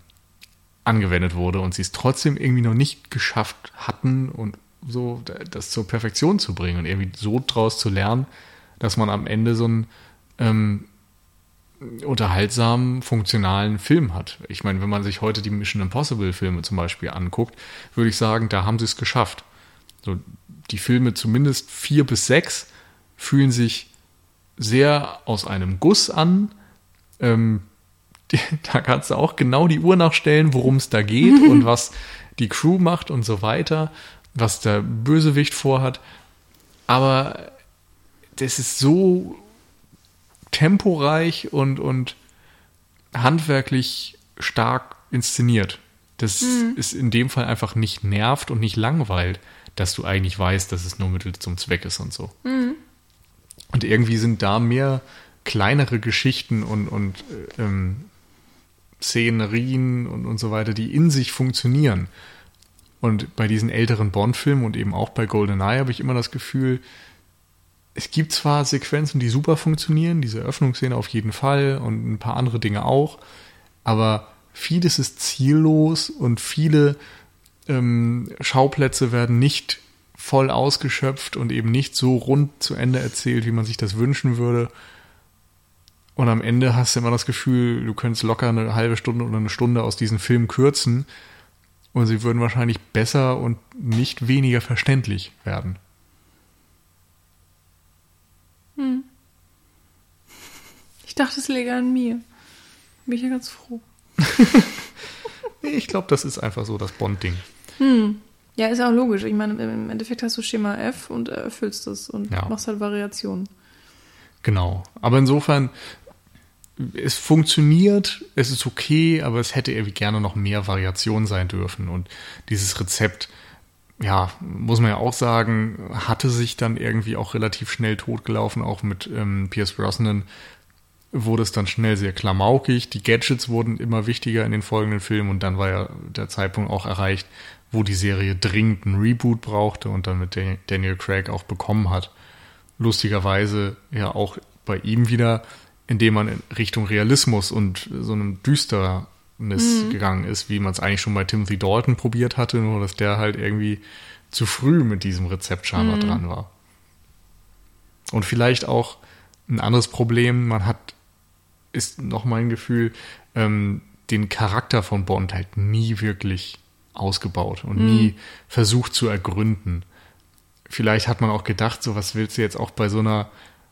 angewendet 0.88 1.36
wurde 1.36 1.60
und 1.60 1.74
sie 1.74 1.82
es 1.82 1.92
trotzdem 1.92 2.38
irgendwie 2.38 2.62
noch 2.62 2.74
nicht 2.74 3.12
geschafft 3.12 3.74
hatten 3.76 4.30
und 4.30 4.58
so 4.88 5.22
das 5.52 5.70
zur 5.70 5.86
Perfektion 5.86 6.40
zu 6.40 6.56
bringen 6.56 6.80
und 6.80 6.86
irgendwie 6.86 7.12
so 7.16 7.44
draus 7.46 7.78
zu 7.78 7.90
lernen, 7.90 8.26
dass 8.80 8.96
man 8.96 9.10
am 9.10 9.28
Ende 9.28 9.56
so 9.56 9.66
einen 9.66 9.88
ähm, 10.40 10.86
unterhaltsamen, 11.80 13.02
funktionalen 13.02 13.78
Film 13.78 14.14
hat. 14.14 14.40
Ich 14.48 14.64
meine, 14.64 14.82
wenn 14.82 14.90
man 14.90 15.04
sich 15.04 15.22
heute 15.22 15.42
die 15.42 15.50
Mission 15.50 15.82
Impossible 15.82 16.34
Filme 16.34 16.62
zum 16.64 16.78
Beispiel 16.78 17.10
anguckt, 17.10 17.56
würde 17.94 18.10
ich 18.10 18.18
sagen, 18.18 18.50
da 18.50 18.66
haben 18.66 18.80
sie 18.80 18.86
es 18.86 18.96
geschafft. 18.96 19.44
So, 20.04 20.18
die 20.72 20.80
Filme 20.80 21.14
zumindest 21.14 21.70
vier 21.70 22.06
bis 22.06 22.26
sechs 22.26 22.68
fühlen 23.16 23.52
sich 23.52 23.92
sehr 24.58 25.20
aus 25.26 25.46
einem 25.46 25.80
Guss 25.80 26.10
an. 26.10 26.52
Ähm, 27.20 27.62
da 28.74 28.82
kannst 28.82 29.12
du 29.12 29.16
auch 29.16 29.36
genau 29.36 29.68
die 29.68 29.80
Uhr 29.80 29.96
nachstellen, 29.96 30.54
worum 30.54 30.78
es 30.78 30.90
da 30.90 31.04
geht 31.04 31.42
und 31.50 31.66
was 31.66 31.92
die 32.40 32.50
Crew 32.50 32.80
macht 32.80 33.12
und 33.12 33.24
so 33.24 33.42
weiter, 33.42 33.92
was 34.34 34.60
der 34.60 34.82
Bösewicht 34.82 35.54
vorhat. 35.54 36.00
Aber 36.88 37.52
das 38.36 38.60
ist 38.60 38.80
so 38.80 39.36
temporeich 40.52 41.54
und, 41.54 41.80
und 41.80 42.16
handwerklich 43.14 44.18
stark 44.40 44.96
inszeniert. 45.12 45.80
Das 46.18 46.42
mhm. 46.42 46.74
ist 46.76 46.94
in 46.94 47.12
dem 47.12 47.30
Fall 47.30 47.46
einfach 47.46 47.76
nicht 47.76 48.04
nervt 48.04 48.52
und 48.52 48.60
nicht 48.60 48.76
langweilt, 48.76 49.40
dass 49.76 49.94
du 49.94 50.04
eigentlich 50.04 50.38
weißt, 50.38 50.72
dass 50.72 50.86
es 50.86 51.00
nur 51.00 51.10
Mittel 51.10 51.34
zum 51.34 51.58
Zweck 51.58 51.86
ist 51.86 52.00
und 52.00 52.12
so. 52.12 52.32
Mhm. 52.44 52.76
Und 53.72 53.84
irgendwie 53.84 54.18
sind 54.18 54.42
da 54.42 54.60
mehr 54.60 55.02
kleinere 55.44 56.00
Geschichten 56.00 56.64
und, 56.64 56.88
und 56.88 57.24
ähm, 57.58 58.06
Szenerien 59.02 60.08
und, 60.08 60.26
und 60.26 60.40
so 60.40 60.52
weiter, 60.52 60.74
die 60.74 60.94
in 60.94 61.12
sich 61.12 61.32
funktionieren. 61.32 62.08
Und 63.00 63.36
bei 63.36 63.48
diesen 63.48 63.70
älteren 63.70 64.12
Bond-Filmen 64.12 64.66
und 64.66 64.76
eben 64.76 64.94
auch 64.94 65.10
bei 65.10 65.28
GoldenEye 65.28 65.80
habe 65.80 65.92
ich 65.92 66.00
immer 66.00 66.16
das 66.16 66.32
Gefühl, 66.32 66.82
es 67.98 68.12
gibt 68.12 68.32
zwar 68.32 68.64
Sequenzen, 68.64 69.20
die 69.20 69.28
super 69.28 69.58
funktionieren, 69.58 70.22
diese 70.22 70.40
Öffnungsszene 70.40 70.96
auf 70.96 71.08
jeden 71.08 71.32
Fall 71.32 71.82
und 71.84 72.14
ein 72.14 72.20
paar 72.20 72.38
andere 72.38 72.60
Dinge 72.60 72.86
auch, 72.86 73.18
aber 73.84 74.28
vieles 74.54 75.00
ist 75.00 75.20
ziellos 75.20 76.12
und 76.12 76.40
viele 76.40 76.96
ähm, 77.68 78.30
Schauplätze 78.40 79.12
werden 79.12 79.40
nicht 79.40 79.80
voll 80.16 80.52
ausgeschöpft 80.52 81.38
und 81.38 81.52
eben 81.52 81.72
nicht 81.72 81.96
so 81.96 82.18
rund 82.18 82.52
zu 82.62 82.76
Ende 82.76 83.00
erzählt, 83.00 83.48
wie 83.48 83.52
man 83.52 83.66
sich 83.66 83.78
das 83.78 83.98
wünschen 83.98 84.38
würde. 84.38 84.70
Und 86.14 86.30
am 86.30 86.42
Ende 86.42 86.76
hast 86.76 86.96
du 86.96 87.00
immer 87.00 87.12
das 87.12 87.26
Gefühl, 87.26 87.84
du 87.84 87.96
könntest 87.96 88.24
locker 88.24 88.50
eine 88.50 88.76
halbe 88.76 88.98
Stunde 88.98 89.26
oder 89.26 89.38
eine 89.38 89.50
Stunde 89.50 89.82
aus 89.82 89.96
diesem 89.96 90.20
Film 90.20 90.48
kürzen 90.48 91.08
und 91.94 92.06
sie 92.06 92.22
würden 92.22 92.42
wahrscheinlich 92.42 92.80
besser 92.80 93.38
und 93.38 93.58
nicht 93.74 94.28
weniger 94.28 94.62
verständlich 94.62 95.32
werden. 95.44 95.80
Hm. 98.78 99.04
Ich 101.06 101.16
dachte, 101.16 101.40
es 101.40 101.48
läge 101.48 101.76
an 101.76 101.92
mir. 101.92 102.20
Bin 103.06 103.16
ich 103.16 103.22
ja 103.22 103.30
ganz 103.30 103.50
froh. 103.50 103.82
ich 105.62 105.88
glaube, 105.88 106.08
das 106.10 106.26
ist 106.26 106.38
einfach 106.40 106.66
so 106.66 106.78
das 106.78 106.92
Bond-Ding. 106.94 107.36
Hm. 107.78 108.22
Ja, 108.56 108.68
ist 108.68 108.80
ja 108.80 108.90
auch 108.90 108.94
logisch. 108.94 109.24
Ich 109.24 109.34
meine, 109.34 109.54
im 109.54 109.90
Endeffekt 109.90 110.24
hast 110.24 110.38
du 110.38 110.42
Schema 110.42 110.76
F 110.76 111.10
und 111.10 111.30
erfüllst 111.30 111.86
das 111.88 112.10
und 112.10 112.32
ja. 112.32 112.48
machst 112.50 112.68
halt 112.68 112.80
Variationen. 112.80 113.48
Genau. 114.42 114.84
Aber 115.02 115.20
insofern, 115.20 115.70
es 116.94 117.16
funktioniert, 117.16 118.26
es 118.36 118.50
ist 118.50 118.66
okay, 118.66 119.22
aber 119.22 119.40
es 119.40 119.56
hätte 119.56 119.72
irgendwie 119.72 119.92
gerne 119.92 120.22
noch 120.22 120.36
mehr 120.36 120.68
Variation 120.68 121.28
sein 121.28 121.48
dürfen. 121.48 121.88
Und 121.88 122.10
dieses 122.50 122.80
Rezept, 122.80 123.30
ja, 124.00 124.30
muss 124.40 124.80
man 124.80 124.92
ja 124.92 124.98
auch 124.98 125.14
sagen, 125.14 125.90
hatte 125.94 126.30
sich 126.30 126.56
dann 126.58 126.78
irgendwie 126.78 127.16
auch 127.16 127.34
relativ 127.34 127.72
schnell 127.72 127.98
totgelaufen, 127.98 128.62
auch 128.62 128.84
mit 128.84 129.10
ähm, 129.14 129.48
Pierce 129.50 129.74
Brosnan 129.74 130.24
wurde 131.12 131.42
es 131.42 131.52
dann 131.52 131.68
schnell 131.68 131.98
sehr 131.98 132.12
klamaukig. 132.12 132.90
Die 132.90 133.02
Gadgets 133.02 133.50
wurden 133.50 133.78
immer 133.78 134.08
wichtiger 134.08 134.46
in 134.46 134.52
den 134.52 134.62
folgenden 134.62 135.00
Filmen 135.00 135.30
und 135.30 135.42
dann 135.42 135.58
war 135.58 135.70
ja 135.70 135.90
der 136.10 136.30
Zeitpunkt 136.30 136.70
auch 136.70 136.86
erreicht, 136.86 137.28
wo 137.72 137.82
die 137.82 137.96
Serie 137.96 138.36
dringend 138.36 138.86
einen 138.86 139.00
Reboot 139.00 139.42
brauchte 139.42 139.90
und 139.90 140.06
dann 140.06 140.20
mit 140.20 140.38
Daniel 140.68 140.96
Craig 140.96 141.30
auch 141.30 141.44
bekommen 141.44 141.90
hat. 141.90 142.12
Lustigerweise 142.78 143.78
ja 143.90 144.14
auch 144.14 144.38
bei 144.66 144.78
ihm 144.78 145.10
wieder 145.10 145.44
indem 145.88 146.14
man 146.14 146.28
in 146.28 146.44
Richtung 146.56 146.86
Realismus 146.86 147.52
und 147.52 147.90
so 148.02 148.14
einem 148.14 148.44
Düsternis 148.44 149.08
mhm. 149.86 149.90
gegangen 149.92 150.24
ist, 150.26 150.50
wie 150.50 150.60
man 150.60 150.72
es 150.72 150.80
eigentlich 150.80 151.02
schon 151.02 151.14
bei 151.14 151.24
Timothy 151.24 151.58
Dalton 151.58 151.96
probiert 151.96 152.38
hatte, 152.38 152.58
nur 152.58 152.80
dass 152.80 152.96
der 152.96 153.18
halt 153.18 153.36
irgendwie 153.36 153.80
zu 154.32 154.46
früh 154.46 154.84
mit 154.84 155.04
diesem 155.04 155.28
Rezept 155.28 155.68
scheinbar 155.68 155.98
mhm. 155.98 156.02
dran 156.02 156.30
war. 156.30 156.52
Und 158.12 158.26
vielleicht 158.26 158.68
auch 158.68 158.98
ein 159.50 159.60
anderes 159.60 159.88
Problem, 159.88 160.48
man 160.48 160.66
hat, 160.66 160.94
ist 161.72 162.02
noch 162.02 162.26
mein 162.26 162.50
Gefühl, 162.50 162.94
ähm, 163.36 163.82
den 164.10 164.30
Charakter 164.30 164.84
von 164.84 165.06
Bond 165.06 165.34
halt 165.34 165.58
nie 165.58 166.00
wirklich 166.00 166.60
ausgebaut 166.94 167.64
und 167.64 167.80
mhm. 167.80 167.86
nie 167.86 168.16
versucht 168.48 168.94
zu 168.94 169.08
ergründen. 169.08 169.84
Vielleicht 170.70 171.08
hat 171.08 171.22
man 171.22 171.30
auch 171.30 171.44
gedacht, 171.44 171.84
so 171.84 171.96
was 171.96 172.16
willst 172.16 172.38
du 172.38 172.42
jetzt 172.42 172.58
auch 172.58 172.72
bei 172.72 172.90
so 172.90 173.00
einer 173.00 173.30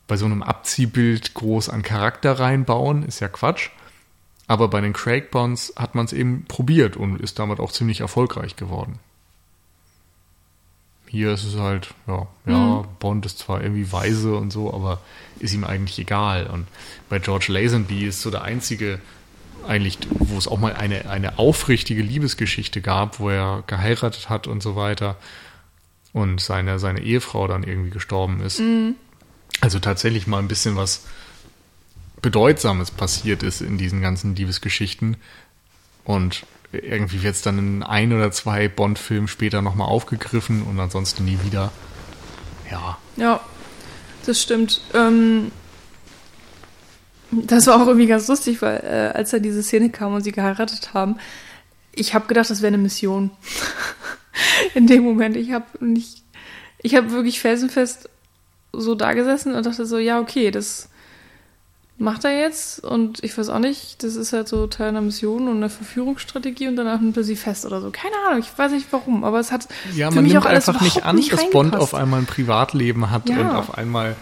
bei 0.08 0.18
so 0.18 0.26
einem 0.26 0.44
Abziehbild 0.44 1.34
groß 1.34 1.70
an 1.70 1.82
Charakter 1.82 2.40
reinbauen, 2.40 3.04
ist 3.04 3.22
ja 3.22 3.28
Quatsch. 3.28 3.72
Aber 4.48 4.68
bei 4.68 4.82
den 4.82 4.94
Craig 4.94 5.32
Bonds 5.32 5.74
hat 5.76 5.96
man 5.96 6.06
es 6.06 6.14
eben 6.14 6.46
probiert 6.48 6.98
und 6.98 7.20
ist 7.20 7.40
damit 7.40 7.60
auch 7.60 7.72
ziemlich 7.72 8.02
erfolgreich 8.02 8.56
geworden. 8.56 9.00
Hier 11.08 11.32
ist 11.32 11.44
es 11.44 11.58
halt, 11.58 11.94
ja, 12.08 12.28
ja, 12.46 12.58
mhm. 12.58 12.86
Bond 13.00 13.26
ist 13.26 13.40
zwar 13.40 13.62
irgendwie 13.62 13.92
weise 13.92 14.36
und 14.36 14.52
so, 14.52 14.74
aber 14.74 15.00
ist 15.40 15.54
ihm 15.54 15.64
eigentlich 15.64 15.98
egal. 15.98 16.48
Und 16.48 16.68
bei 17.10 17.20
George 17.20 17.48
Lazenby 17.50 18.06
ist 18.06 18.22
so 18.22 18.32
der 18.32 18.44
einzige, 18.44 19.00
eigentlich, 19.68 19.98
wo 20.10 20.38
es 20.38 20.48
auch 20.48 20.60
mal 20.60 20.74
eine, 20.74 21.10
eine 21.10 21.40
aufrichtige 21.40 22.02
Liebesgeschichte 22.02 22.82
gab, 22.82 23.20
wo 23.20 23.30
er 23.30 23.64
geheiratet 23.66 24.30
hat 24.30 24.48
und 24.48 24.62
so 24.62 24.76
weiter 24.76 25.16
und 26.14 26.40
seine, 26.40 26.80
seine 26.80 27.02
Ehefrau 27.02 27.48
dann 27.48 27.64
irgendwie 27.64 27.92
gestorben 27.92 28.42
ist. 28.42 28.60
Mhm. 28.60 28.96
Also 29.62 29.80
tatsächlich 29.80 30.28
mal 30.28 30.40
ein 30.40 30.48
bisschen 30.48 30.76
was 30.76 31.06
Bedeutsames 32.26 32.90
passiert 32.90 33.44
ist 33.44 33.62
in 33.62 33.78
diesen 33.78 34.02
ganzen 34.02 34.36
Liebesgeschichten. 34.36 35.18
Und 36.04 36.44
irgendwie 36.72 37.22
wird 37.22 37.36
es 37.36 37.44
dann 37.44 37.60
in 37.60 37.84
ein 37.84 38.12
oder 38.12 38.32
zwei 38.32 38.68
Bond-Filmen 38.68 39.28
später 39.28 39.62
nochmal 39.62 39.88
aufgegriffen 39.88 40.64
und 40.64 40.80
ansonsten 40.80 41.24
nie 41.24 41.38
wieder. 41.46 41.72
Ja. 42.72 42.98
Ja, 43.16 43.42
das 44.26 44.42
stimmt. 44.42 44.82
Ähm, 44.96 45.52
das 47.30 47.68
war 47.68 47.76
auch 47.80 47.86
irgendwie 47.86 48.08
ganz 48.08 48.28
lustig, 48.28 48.60
weil 48.64 48.78
äh, 48.78 49.16
als 49.16 49.30
da 49.30 49.38
diese 49.38 49.62
Szene 49.62 49.92
kam 49.92 50.16
und 50.16 50.24
sie 50.24 50.32
geheiratet 50.32 50.96
haben, 50.96 51.18
ich 51.94 52.16
habe 52.16 52.26
gedacht, 52.26 52.50
das 52.50 52.64
wäre 52.64 52.74
eine 52.74 52.80
Mission. 52.80 53.30
in 54.74 54.88
dem 54.88 55.04
Moment. 55.04 55.38
Ich 55.38 55.52
habe 55.52 55.66
nicht, 55.80 56.24
ich 56.82 56.96
habe 56.96 57.12
wirklich 57.12 57.40
felsenfest 57.40 58.10
so 58.74 58.96
da 58.96 59.14
gesessen 59.14 59.54
und 59.54 59.64
dachte 59.68 59.86
so, 59.86 60.00
ja, 60.00 60.20
okay, 60.20 60.50
das 60.50 60.90
macht 61.98 62.26
er 62.26 62.38
jetzt 62.38 62.84
und 62.84 63.24
ich 63.24 63.38
weiß 63.38 63.50
auch 63.50 63.60
nicht, 63.60 64.04
das 64.04 64.16
ist 64.16 64.34
halt 64.34 64.48
so 64.48 64.68
Teil 64.68 64.90
einer 64.90 65.02
Mission 65.02 65.48
und 65.48 65.58
einer 65.58 65.70
Verführungsstrategie 65.70 66.68
und 66.68 66.76
danach 66.76 67.00
nimmt 67.00 67.16
er 67.16 67.24
sie 67.24 67.36
fest 67.36 67.66
oder 67.66 67.80
so. 67.82 67.90
Keine 67.92 68.16
Ahnung, 68.28 68.40
ich 68.40 68.58
weiß 68.58 68.72
nicht 68.72 68.88
warum, 68.92 69.24
aber 69.24 69.40
es 69.40 69.52
hat 69.52 69.68
ja, 69.94 70.12
man 70.12 70.26
nimmt 70.26 70.46
einfach 70.46 70.82
nicht 70.82 71.04
an, 71.04 71.16
nicht 71.16 71.32
dass 71.32 71.50
Bond 71.50 71.76
auf 71.76 71.94
einmal 71.94 72.20
ein 72.20 72.26
Privatleben 72.26 73.12
hat 73.12 73.30
ja. 73.30 73.40
und 73.40 73.48
auf 73.48 73.78
einmal 73.78 74.16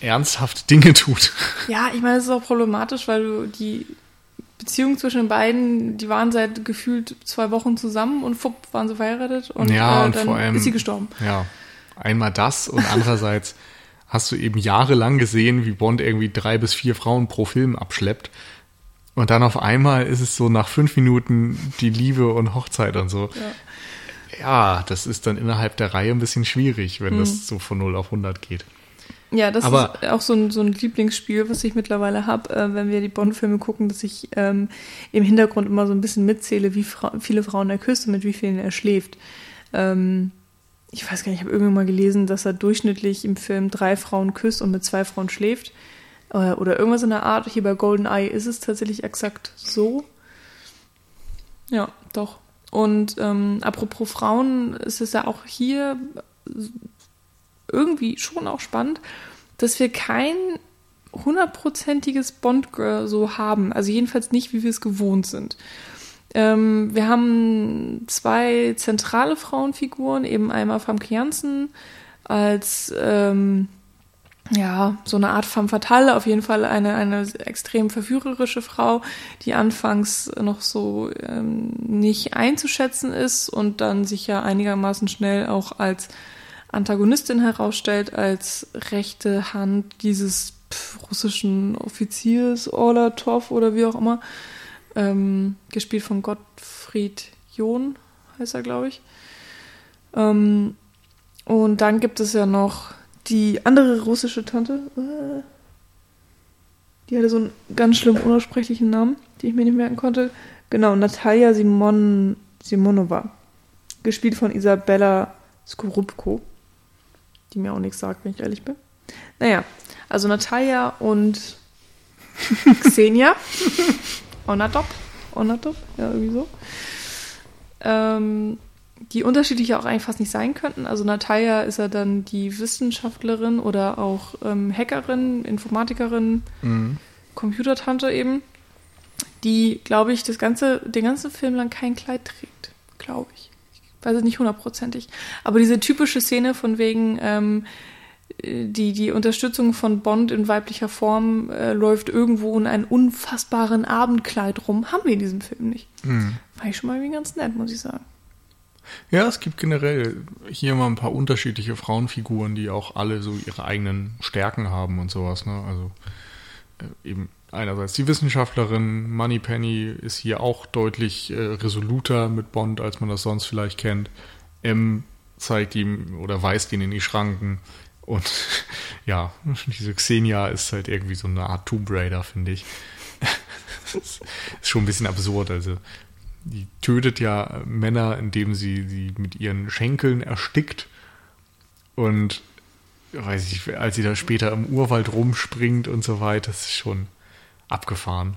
ernsthaft 0.00 0.70
Dinge 0.70 0.92
tut. 0.92 1.32
Ja, 1.68 1.88
ich 1.94 2.02
meine, 2.02 2.18
es 2.18 2.24
ist 2.24 2.30
auch 2.30 2.42
problematisch, 2.42 3.08
weil 3.08 3.22
du 3.22 3.46
die 3.46 3.86
Beziehung 4.58 4.98
zwischen 4.98 5.22
den 5.22 5.28
beiden, 5.28 5.96
die 5.96 6.10
waren 6.10 6.30
seit 6.30 6.64
gefühlt 6.64 7.16
zwei 7.24 7.50
Wochen 7.50 7.78
zusammen 7.78 8.22
und 8.22 8.34
fupp 8.34 8.54
waren 8.72 8.88
sie 8.88 8.96
verheiratet 8.96 9.50
und, 9.50 9.70
ja, 9.70 10.02
äh, 10.02 10.06
und 10.06 10.16
dann 10.16 10.26
vor 10.26 10.36
allem, 10.36 10.56
ist 10.56 10.64
sie 10.64 10.72
gestorben. 10.72 11.08
Ja, 11.24 11.46
Einmal 11.96 12.32
das 12.32 12.68
und 12.68 12.84
andererseits 12.92 13.54
hast 14.14 14.30
du 14.30 14.36
eben 14.36 14.60
jahrelang 14.60 15.18
gesehen, 15.18 15.66
wie 15.66 15.72
Bond 15.72 16.00
irgendwie 16.00 16.30
drei 16.32 16.56
bis 16.56 16.72
vier 16.72 16.94
Frauen 16.94 17.26
pro 17.26 17.44
Film 17.44 17.74
abschleppt. 17.74 18.30
Und 19.16 19.30
dann 19.30 19.42
auf 19.42 19.60
einmal 19.60 20.06
ist 20.06 20.20
es 20.20 20.36
so 20.36 20.48
nach 20.48 20.68
fünf 20.68 20.96
Minuten 20.96 21.58
die 21.80 21.90
Liebe 21.90 22.32
und 22.32 22.54
Hochzeit 22.54 22.96
und 22.96 23.08
so. 23.08 23.28
Ja, 23.34 24.38
ja 24.38 24.84
das 24.86 25.08
ist 25.08 25.26
dann 25.26 25.36
innerhalb 25.36 25.76
der 25.76 25.94
Reihe 25.94 26.12
ein 26.12 26.20
bisschen 26.20 26.44
schwierig, 26.44 27.00
wenn 27.00 27.14
hm. 27.14 27.18
das 27.18 27.48
so 27.48 27.58
von 27.58 27.78
0 27.78 27.96
auf 27.96 28.06
100 28.06 28.40
geht. 28.40 28.64
Ja, 29.32 29.50
das 29.50 29.64
Aber, 29.64 29.94
ist 30.00 30.08
auch 30.08 30.20
so 30.20 30.32
ein, 30.32 30.52
so 30.52 30.60
ein 30.60 30.70
Lieblingsspiel, 30.70 31.50
was 31.50 31.64
ich 31.64 31.74
mittlerweile 31.74 32.24
habe, 32.24 32.54
äh, 32.54 32.72
wenn 32.72 32.90
wir 32.90 33.00
die 33.00 33.08
Bond-Filme 33.08 33.58
gucken, 33.58 33.88
dass 33.88 34.04
ich 34.04 34.28
ähm, 34.36 34.68
im 35.10 35.24
Hintergrund 35.24 35.66
immer 35.66 35.88
so 35.88 35.92
ein 35.92 36.00
bisschen 36.00 36.24
mitzähle, 36.24 36.76
wie 36.76 36.84
Fra 36.84 37.14
viele 37.18 37.42
Frauen 37.42 37.68
er 37.68 37.78
küsst 37.78 38.06
und 38.06 38.12
mit 38.12 38.22
wie 38.22 38.32
vielen 38.32 38.60
er 38.60 38.70
schläft. 38.70 39.18
Ähm, 39.72 40.30
ich 40.94 41.10
weiß 41.10 41.24
gar 41.24 41.30
nicht, 41.30 41.40
ich 41.40 41.44
habe 41.44 41.52
irgendwann 41.52 41.74
mal 41.74 41.86
gelesen, 41.86 42.26
dass 42.26 42.46
er 42.46 42.52
durchschnittlich 42.52 43.24
im 43.24 43.36
Film 43.36 43.68
drei 43.68 43.96
Frauen 43.96 44.32
küsst 44.32 44.62
und 44.62 44.70
mit 44.70 44.84
zwei 44.84 45.04
Frauen 45.04 45.28
schläft. 45.28 45.72
Äh, 46.30 46.52
oder 46.52 46.78
irgendwas 46.78 47.02
in 47.02 47.10
der 47.10 47.24
Art. 47.24 47.48
Hier 47.48 47.64
bei 47.64 47.74
GoldenEye 47.74 48.28
ist 48.28 48.46
es 48.46 48.60
tatsächlich 48.60 49.02
exakt 49.02 49.52
so. 49.56 50.04
Ja, 51.68 51.88
doch. 52.12 52.38
Und 52.70 53.16
ähm, 53.18 53.58
apropos 53.62 54.10
Frauen, 54.10 54.74
ist 54.74 55.00
es 55.00 55.12
ja 55.12 55.26
auch 55.26 55.44
hier 55.44 55.96
irgendwie 57.72 58.16
schon 58.18 58.46
auch 58.46 58.60
spannend, 58.60 59.00
dass 59.58 59.80
wir 59.80 59.88
kein 59.88 60.36
hundertprozentiges 61.12 62.32
Bond-Girl 62.32 63.08
so 63.08 63.36
haben. 63.36 63.72
Also 63.72 63.90
jedenfalls 63.90 64.30
nicht, 64.30 64.52
wie 64.52 64.62
wir 64.62 64.70
es 64.70 64.80
gewohnt 64.80 65.26
sind. 65.26 65.56
Ähm, 66.34 66.94
wir 66.94 67.08
haben 67.08 68.04
zwei 68.08 68.74
zentrale 68.76 69.36
Frauenfiguren, 69.36 70.24
eben 70.24 70.50
einmal 70.50 70.80
Famke 70.80 71.14
Janssen 71.14 71.70
als 72.24 72.92
ähm, 72.98 73.68
ja, 74.50 74.98
so 75.04 75.16
eine 75.16 75.30
Art 75.30 75.46
femme 75.46 75.68
fatale, 75.68 76.16
auf 76.16 76.26
jeden 76.26 76.42
Fall 76.42 76.64
eine, 76.64 76.94
eine 76.94 77.26
extrem 77.38 77.88
verführerische 77.88 78.60
Frau, 78.60 79.00
die 79.42 79.54
anfangs 79.54 80.30
noch 80.40 80.60
so 80.60 81.10
ähm, 81.22 81.70
nicht 81.78 82.34
einzuschätzen 82.34 83.12
ist 83.12 83.48
und 83.48 83.80
dann 83.80 84.04
sich 84.04 84.26
ja 84.26 84.42
einigermaßen 84.42 85.08
schnell 85.08 85.46
auch 85.46 85.78
als 85.78 86.08
Antagonistin 86.70 87.40
herausstellt, 87.40 88.14
als 88.14 88.66
rechte 88.74 89.54
Hand 89.54 90.02
dieses 90.02 90.54
russischen 91.08 91.76
Offiziers 91.76 92.70
Orlatov 92.70 93.50
oder 93.50 93.74
wie 93.74 93.86
auch 93.86 93.94
immer, 93.94 94.20
ähm, 94.96 95.56
gespielt 95.70 96.02
von 96.02 96.22
Gottfried 96.22 97.30
John, 97.54 97.96
heißt 98.38 98.54
er, 98.54 98.62
glaube 98.62 98.88
ich. 98.88 99.00
Ähm, 100.14 100.76
und 101.44 101.80
dann 101.80 102.00
gibt 102.00 102.20
es 102.20 102.32
ja 102.32 102.46
noch 102.46 102.94
die 103.26 103.64
andere 103.64 104.02
russische 104.02 104.44
Tante, 104.44 104.80
äh, 104.96 105.42
die 107.10 107.18
hatte 107.18 107.28
so 107.28 107.36
einen 107.36 107.52
ganz 107.76 107.98
schlimm 107.98 108.16
unaussprechlichen 108.16 108.90
Namen, 108.90 109.16
den 109.42 109.50
ich 109.50 109.54
mir 109.54 109.64
nicht 109.64 109.76
merken 109.76 109.96
konnte. 109.96 110.30
Genau, 110.70 110.96
Natalia 110.96 111.52
Simon, 111.52 112.36
Simonova. 112.62 113.30
Gespielt 114.02 114.34
von 114.34 114.50
Isabella 114.50 115.34
Skorupko. 115.66 116.40
Die 117.52 117.58
mir 117.58 117.72
auch 117.72 117.78
nichts 117.78 117.98
sagt, 117.98 118.24
wenn 118.24 118.32
ich 118.32 118.40
ehrlich 118.40 118.62
bin. 118.62 118.74
Naja, 119.38 119.64
also 120.08 120.28
Natalia 120.28 120.94
und 120.98 121.58
Xenia. 122.80 123.36
Onatop. 124.46 124.86
Onatop, 125.34 125.76
ja, 125.96 126.10
irgendwie 126.10 126.32
so. 126.32 126.48
Ähm, 127.80 128.58
die 129.12 129.24
unterschiedlich 129.24 129.74
auch 129.74 129.84
eigentlich 129.84 130.02
fast 130.02 130.20
nicht 130.20 130.30
sein 130.30 130.54
könnten. 130.54 130.86
Also 130.86 131.04
Natalia 131.04 131.62
ist 131.62 131.78
ja 131.78 131.88
dann 131.88 132.24
die 132.24 132.58
Wissenschaftlerin 132.58 133.58
oder 133.58 133.98
auch 133.98 134.34
ähm, 134.44 134.72
Hackerin, 134.76 135.44
Informatikerin, 135.44 136.42
mhm. 136.62 136.98
Computertante 137.34 138.10
eben, 138.10 138.42
die, 139.42 139.80
glaube 139.84 140.12
ich, 140.12 140.22
das 140.22 140.38
ganze, 140.38 140.80
den 140.84 141.04
ganzen 141.04 141.30
Film 141.30 141.54
lang 141.54 141.70
kein 141.70 141.94
Kleid 141.94 142.24
trägt, 142.24 142.72
glaube 142.98 143.30
ich. 143.34 143.50
Ich 143.74 144.06
weiß 144.06 144.16
es 144.16 144.22
nicht 144.22 144.38
hundertprozentig. 144.38 145.08
Aber 145.42 145.58
diese 145.58 145.80
typische 145.80 146.20
Szene 146.20 146.54
von 146.54 146.78
wegen, 146.78 147.18
ähm, 147.20 147.66
die, 148.42 148.92
die 148.92 149.10
Unterstützung 149.10 149.72
von 149.72 150.00
Bond 150.00 150.30
in 150.30 150.48
weiblicher 150.48 150.88
Form 150.88 151.50
äh, 151.50 151.72
läuft 151.72 152.08
irgendwo 152.08 152.58
in 152.58 152.66
einem 152.66 152.84
unfassbaren 152.84 153.84
Abendkleid 153.84 154.68
rum, 154.68 154.92
haben 154.92 155.04
wir 155.04 155.12
in 155.12 155.18
diesem 155.18 155.40
Film 155.40 155.70
nicht. 155.70 155.88
Mhm. 156.04 156.36
War 156.56 156.66
ich 156.66 156.76
schon 156.76 156.88
mal 156.88 156.96
irgendwie 156.96 157.14
ganz 157.14 157.36
nett, 157.36 157.56
muss 157.56 157.72
ich 157.72 157.80
sagen. 157.80 158.04
Ja, 159.10 159.26
es 159.26 159.40
gibt 159.40 159.56
generell 159.56 160.16
hier 160.48 160.74
mal 160.74 160.86
ein 160.86 160.96
paar 160.96 161.14
unterschiedliche 161.14 161.74
Frauenfiguren, 161.74 162.54
die 162.54 162.68
auch 162.68 162.96
alle 162.96 163.22
so 163.22 163.34
ihre 163.46 163.64
eigenen 163.64 164.14
Stärken 164.20 164.68
haben 164.68 164.98
und 164.98 165.10
sowas. 165.10 165.46
Ne? 165.46 165.62
Also 165.66 165.90
äh, 166.78 167.08
eben 167.08 167.28
einerseits 167.50 167.94
die 167.94 168.06
Wissenschaftlerin, 168.06 169.10
Moneypenny 169.10 169.84
ist 169.84 170.18
hier 170.18 170.40
auch 170.40 170.66
deutlich 170.66 171.30
äh, 171.30 171.36
resoluter 171.36 172.28
mit 172.28 172.52
Bond, 172.52 172.80
als 172.80 173.00
man 173.00 173.08
das 173.08 173.22
sonst 173.22 173.46
vielleicht 173.46 173.78
kennt. 173.78 174.10
M 174.62 175.04
zeigt 175.36 175.74
ihm 175.74 176.18
oder 176.20 176.42
weist 176.42 176.72
ihn 176.72 176.80
in 176.80 176.90
die 176.90 177.00
Schranken. 177.00 177.58
Und 178.06 178.30
ja, 179.06 179.32
diese 179.66 179.94
Xenia 179.94 180.48
ist 180.48 180.72
halt 180.72 180.88
irgendwie 180.88 181.14
so 181.14 181.28
eine 181.28 181.48
Art 181.48 181.66
Tomb 181.66 181.90
Raider, 181.90 182.22
finde 182.22 182.52
ich. 182.52 182.64
ist 183.94 184.22
schon 184.62 184.82
ein 184.82 184.86
bisschen 184.86 185.06
absurd. 185.06 185.50
Also 185.50 185.76
die 186.44 186.66
tötet 186.80 187.20
ja 187.20 187.62
Männer, 187.64 188.18
indem 188.18 188.54
sie 188.54 188.88
sie 188.88 189.12
mit 189.16 189.36
ihren 189.36 189.70
Schenkeln 189.70 190.22
erstickt. 190.22 190.88
Und 191.94 192.42
weiß 193.12 193.52
ich, 193.52 193.78
als 193.78 193.96
sie 193.96 194.02
da 194.02 194.16
später 194.16 194.52
im 194.52 194.66
Urwald 194.66 195.12
rumspringt 195.12 195.88
und 195.88 196.04
so 196.04 196.20
weiter, 196.20 196.50
das 196.50 196.62
ist 196.62 196.72
schon 196.72 197.06
abgefahren. 197.68 198.36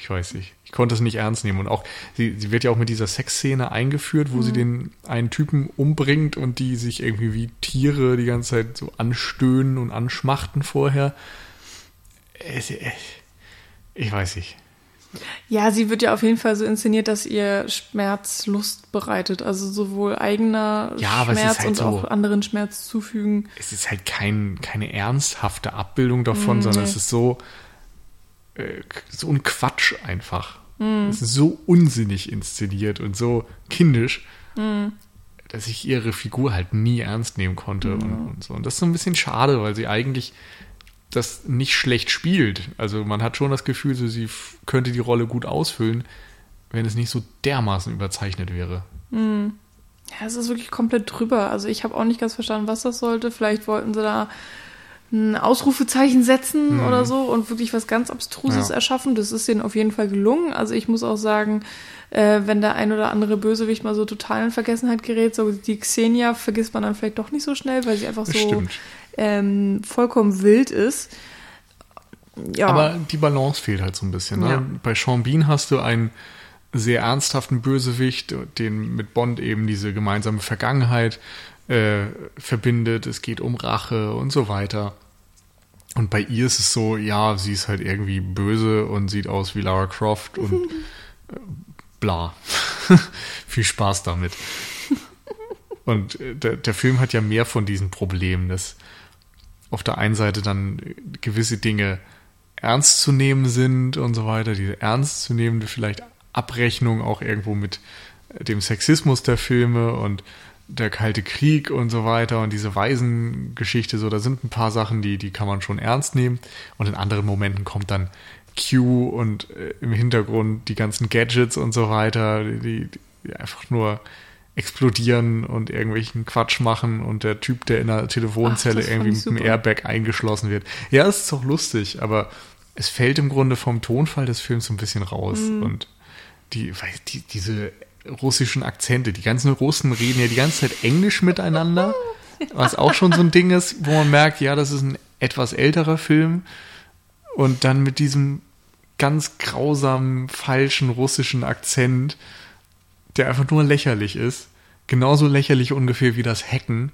Ich 0.00 0.08
weiß 0.08 0.32
nicht. 0.32 0.54
Ich 0.64 0.72
konnte 0.72 0.94
es 0.94 1.02
nicht 1.02 1.16
ernst 1.16 1.44
nehmen. 1.44 1.60
Und 1.60 1.68
auch, 1.68 1.84
sie, 2.16 2.34
sie 2.38 2.50
wird 2.50 2.64
ja 2.64 2.70
auch 2.70 2.76
mit 2.76 2.88
dieser 2.88 3.06
Sexszene 3.06 3.70
eingeführt, 3.70 4.32
wo 4.32 4.38
mhm. 4.38 4.42
sie 4.42 4.52
den 4.52 4.92
einen 5.06 5.28
Typen 5.28 5.68
umbringt 5.76 6.38
und 6.38 6.58
die 6.58 6.76
sich 6.76 7.02
irgendwie 7.02 7.34
wie 7.34 7.50
Tiere 7.60 8.16
die 8.16 8.24
ganze 8.24 8.50
Zeit 8.50 8.78
so 8.78 8.92
anstöhnen 8.96 9.76
und 9.76 9.90
anschmachten 9.90 10.62
vorher. 10.62 11.14
Ich 13.94 14.10
weiß 14.10 14.36
nicht. 14.36 14.56
Ja, 15.48 15.70
sie 15.70 15.90
wird 15.90 16.00
ja 16.00 16.14
auf 16.14 16.22
jeden 16.22 16.38
Fall 16.38 16.56
so 16.56 16.64
inszeniert, 16.64 17.06
dass 17.06 17.26
ihr 17.26 17.68
Schmerz 17.68 18.46
Lust 18.46 18.92
bereitet. 18.92 19.42
Also 19.42 19.70
sowohl 19.70 20.16
eigener 20.16 20.94
ja, 20.96 21.24
Schmerz 21.24 21.58
halt 21.58 21.68
und 21.68 21.76
so, 21.76 21.84
auch 21.84 22.04
anderen 22.04 22.42
Schmerz 22.42 22.86
zufügen. 22.86 23.50
Es 23.58 23.72
ist 23.72 23.90
halt 23.90 24.06
kein, 24.06 24.58
keine 24.62 24.94
ernsthafte 24.94 25.74
Abbildung 25.74 26.24
davon, 26.24 26.60
mm, 26.60 26.62
sondern 26.62 26.84
nee. 26.84 26.88
es 26.88 26.96
ist 26.96 27.10
so, 27.10 27.36
äh, 28.54 28.80
so 29.08 29.28
ein 29.30 29.42
Quatsch 29.42 29.94
einfach. 30.04 30.58
Mm. 30.78 31.08
Es 31.08 31.22
ist 31.22 31.34
so 31.34 31.58
unsinnig 31.66 32.32
inszeniert 32.32 33.00
und 33.00 33.16
so 33.16 33.46
kindisch, 33.68 34.26
mm. 34.56 34.88
dass 35.48 35.66
ich 35.66 35.86
ihre 35.86 36.12
Figur 36.12 36.52
halt 36.52 36.72
nie 36.72 37.00
ernst 37.00 37.38
nehmen 37.38 37.56
konnte 37.56 37.94
und, 37.94 38.02
und 38.02 38.44
so. 38.44 38.54
Und 38.54 38.66
das 38.66 38.74
ist 38.74 38.80
so 38.80 38.86
ein 38.86 38.92
bisschen 38.92 39.14
schade, 39.14 39.60
weil 39.62 39.74
sie 39.74 39.86
eigentlich 39.86 40.32
das 41.10 41.44
nicht 41.46 41.74
schlecht 41.74 42.10
spielt. 42.10 42.62
Also 42.78 43.04
man 43.04 43.22
hat 43.22 43.36
schon 43.36 43.50
das 43.50 43.64
Gefühl, 43.64 43.94
so 43.94 44.06
sie 44.06 44.28
könnte 44.66 44.92
die 44.92 45.00
Rolle 45.00 45.26
gut 45.26 45.44
ausfüllen, 45.44 46.04
wenn 46.70 46.86
es 46.86 46.94
nicht 46.94 47.10
so 47.10 47.22
dermaßen 47.44 47.92
überzeichnet 47.92 48.52
wäre. 48.52 48.84
Mhm. 49.10 49.54
Ja, 50.18 50.26
es 50.26 50.34
ist 50.34 50.48
wirklich 50.48 50.70
komplett 50.70 51.10
drüber. 51.12 51.50
Also 51.50 51.68
ich 51.68 51.84
habe 51.84 51.94
auch 51.94 52.04
nicht 52.04 52.20
ganz 52.20 52.34
verstanden, 52.34 52.68
was 52.68 52.82
das 52.82 52.98
sollte. 52.98 53.30
Vielleicht 53.30 53.66
wollten 53.66 53.94
sie 53.94 54.02
da 54.02 54.28
ein 55.12 55.36
Ausrufezeichen 55.36 56.22
setzen 56.22 56.76
mhm. 56.76 56.86
oder 56.86 57.04
so 57.04 57.22
und 57.22 57.50
wirklich 57.50 57.72
was 57.72 57.86
ganz 57.86 58.10
Abstruses 58.10 58.68
ja. 58.68 58.76
erschaffen. 58.76 59.14
Das 59.14 59.32
ist 59.32 59.48
ihnen 59.48 59.60
auf 59.60 59.74
jeden 59.74 59.90
Fall 59.90 60.08
gelungen. 60.08 60.52
Also 60.52 60.74
ich 60.74 60.86
muss 60.86 61.02
auch 61.02 61.16
sagen, 61.16 61.62
äh, 62.10 62.40
wenn 62.44 62.60
der 62.60 62.76
ein 62.76 62.92
oder 62.92 63.10
andere 63.10 63.36
Bösewicht 63.36 63.82
mal 63.82 63.94
so 63.94 64.04
total 64.04 64.44
in 64.44 64.50
Vergessenheit 64.50 65.02
gerät, 65.02 65.34
so 65.34 65.50
die 65.50 65.78
Xenia 65.78 66.34
vergisst 66.34 66.74
man 66.74 66.84
dann 66.84 66.94
vielleicht 66.94 67.18
doch 67.18 67.32
nicht 67.32 67.42
so 67.42 67.54
schnell, 67.54 67.84
weil 67.86 67.96
sie 67.96 68.06
einfach 68.06 68.26
so 68.26 68.62
ähm, 69.16 69.82
vollkommen 69.84 70.42
wild 70.42 70.70
ist. 70.70 71.10
Ja. 72.54 72.68
Aber 72.68 72.98
die 73.10 73.16
Balance 73.16 73.60
fehlt 73.60 73.82
halt 73.82 73.96
so 73.96 74.06
ein 74.06 74.12
bisschen. 74.12 74.40
Ne? 74.40 74.50
Ja. 74.50 74.62
Bei 74.82 74.94
Sean 74.94 75.24
Bean 75.24 75.46
hast 75.46 75.70
du 75.70 75.80
einen 75.80 76.10
sehr 76.72 77.00
ernsthaften 77.00 77.62
Bösewicht, 77.62 78.34
den 78.58 78.94
mit 78.94 79.12
Bond 79.12 79.40
eben 79.40 79.66
diese 79.66 79.92
gemeinsame 79.92 80.38
Vergangenheit 80.38 81.18
äh, 81.70 82.06
verbindet. 82.36 83.06
Es 83.06 83.22
geht 83.22 83.40
um 83.40 83.54
Rache 83.54 84.12
und 84.12 84.32
so 84.32 84.48
weiter. 84.48 84.94
Und 85.94 86.10
bei 86.10 86.20
ihr 86.20 86.46
ist 86.46 86.58
es 86.58 86.72
so, 86.72 86.96
ja, 86.96 87.38
sie 87.38 87.52
ist 87.52 87.68
halt 87.68 87.80
irgendwie 87.80 88.20
böse 88.20 88.86
und 88.86 89.08
sieht 89.08 89.28
aus 89.28 89.54
wie 89.54 89.60
Lara 89.60 89.86
Croft 89.86 90.36
und 90.36 90.52
äh, 91.28 91.36
bla. 92.00 92.34
Viel 93.46 93.64
Spaß 93.64 94.02
damit. 94.02 94.32
Und 95.84 96.20
äh, 96.20 96.34
der, 96.34 96.56
der 96.56 96.74
Film 96.74 96.98
hat 96.98 97.12
ja 97.12 97.20
mehr 97.20 97.44
von 97.44 97.66
diesen 97.66 97.90
Problemen, 97.90 98.48
dass 98.48 98.76
auf 99.70 99.84
der 99.84 99.98
einen 99.98 100.16
Seite 100.16 100.42
dann 100.42 100.80
gewisse 101.20 101.58
Dinge 101.58 102.00
ernst 102.56 103.00
zu 103.00 103.12
nehmen 103.12 103.48
sind 103.48 103.96
und 103.96 104.14
so 104.14 104.26
weiter, 104.26 104.54
diese 104.54 104.80
ernstzunehmende 104.82 105.68
vielleicht 105.68 106.02
Abrechnung 106.32 107.00
auch 107.00 107.22
irgendwo 107.22 107.54
mit 107.54 107.80
dem 108.38 108.60
Sexismus 108.60 109.22
der 109.22 109.36
Filme 109.36 109.92
und 109.92 110.22
der 110.70 110.90
Kalte 110.90 111.22
Krieg 111.22 111.70
und 111.70 111.90
so 111.90 112.04
weiter 112.04 112.42
und 112.42 112.52
diese 112.52 112.74
Waisengeschichte, 112.74 113.98
so, 113.98 114.08
da 114.08 114.18
sind 114.18 114.44
ein 114.44 114.48
paar 114.48 114.70
Sachen, 114.70 115.02
die, 115.02 115.18
die 115.18 115.30
kann 115.30 115.46
man 115.46 115.62
schon 115.62 115.78
ernst 115.78 116.14
nehmen 116.14 116.38
und 116.78 116.86
in 116.86 116.94
anderen 116.94 117.26
Momenten 117.26 117.64
kommt 117.64 117.90
dann 117.90 118.08
Q 118.56 119.08
und 119.08 119.50
äh, 119.50 119.74
im 119.80 119.92
Hintergrund 119.92 120.68
die 120.68 120.74
ganzen 120.74 121.08
Gadgets 121.08 121.56
und 121.56 121.72
so 121.72 121.90
weiter, 121.90 122.44
die, 122.44 122.88
die 123.24 123.36
einfach 123.36 123.70
nur 123.70 124.00
explodieren 124.56 125.44
und 125.44 125.70
irgendwelchen 125.70 126.26
Quatsch 126.26 126.60
machen 126.60 127.02
und 127.02 127.24
der 127.24 127.40
Typ, 127.40 127.66
der 127.66 127.80
in 127.80 127.86
der 127.86 128.08
Telefonzelle 128.08 128.82
Ach, 128.84 128.88
irgendwie 128.88 129.10
mit 129.10 129.26
einem 129.26 129.36
Airbag 129.38 129.86
eingeschlossen 129.86 130.50
wird. 130.50 130.64
Ja, 130.90 131.06
es 131.06 131.20
ist 131.20 131.32
doch 131.32 131.44
lustig, 131.44 132.02
aber 132.02 132.30
es 132.74 132.88
fällt 132.88 133.18
im 133.18 133.28
Grunde 133.28 133.56
vom 133.56 133.80
Tonfall 133.80 134.26
des 134.26 134.40
Films 134.40 134.66
so 134.66 134.74
ein 134.74 134.76
bisschen 134.76 135.02
raus 135.02 135.38
mhm. 135.38 135.62
und 135.62 135.88
die, 136.52 136.72
die, 137.08 137.20
diese 137.20 137.72
russischen 138.08 138.62
Akzente, 138.62 139.12
die 139.12 139.22
ganzen 139.22 139.52
Russen 139.52 139.92
reden 139.92 140.20
ja 140.20 140.26
die 140.26 140.36
ganze 140.36 140.68
Zeit 140.68 140.84
Englisch 140.84 141.22
miteinander, 141.22 141.94
was 142.54 142.74
auch 142.74 142.94
schon 142.94 143.12
so 143.12 143.20
ein 143.20 143.30
Ding 143.30 143.50
ist, 143.50 143.84
wo 143.86 143.92
man 143.92 144.10
merkt, 144.10 144.40
ja, 144.40 144.54
das 144.54 144.70
ist 144.70 144.82
ein 144.82 144.98
etwas 145.18 145.52
älterer 145.52 145.98
Film 145.98 146.42
und 147.36 147.64
dann 147.64 147.82
mit 147.82 147.98
diesem 147.98 148.42
ganz 148.98 149.38
grausamen, 149.38 150.28
falschen 150.28 150.90
russischen 150.90 151.44
Akzent, 151.44 152.16
der 153.16 153.28
einfach 153.28 153.50
nur 153.50 153.64
lächerlich 153.64 154.16
ist. 154.16 154.48
Genauso 154.90 155.28
lächerlich 155.28 155.72
ungefähr 155.72 156.16
wie 156.16 156.24
das 156.24 156.50
Hacken. 156.50 156.90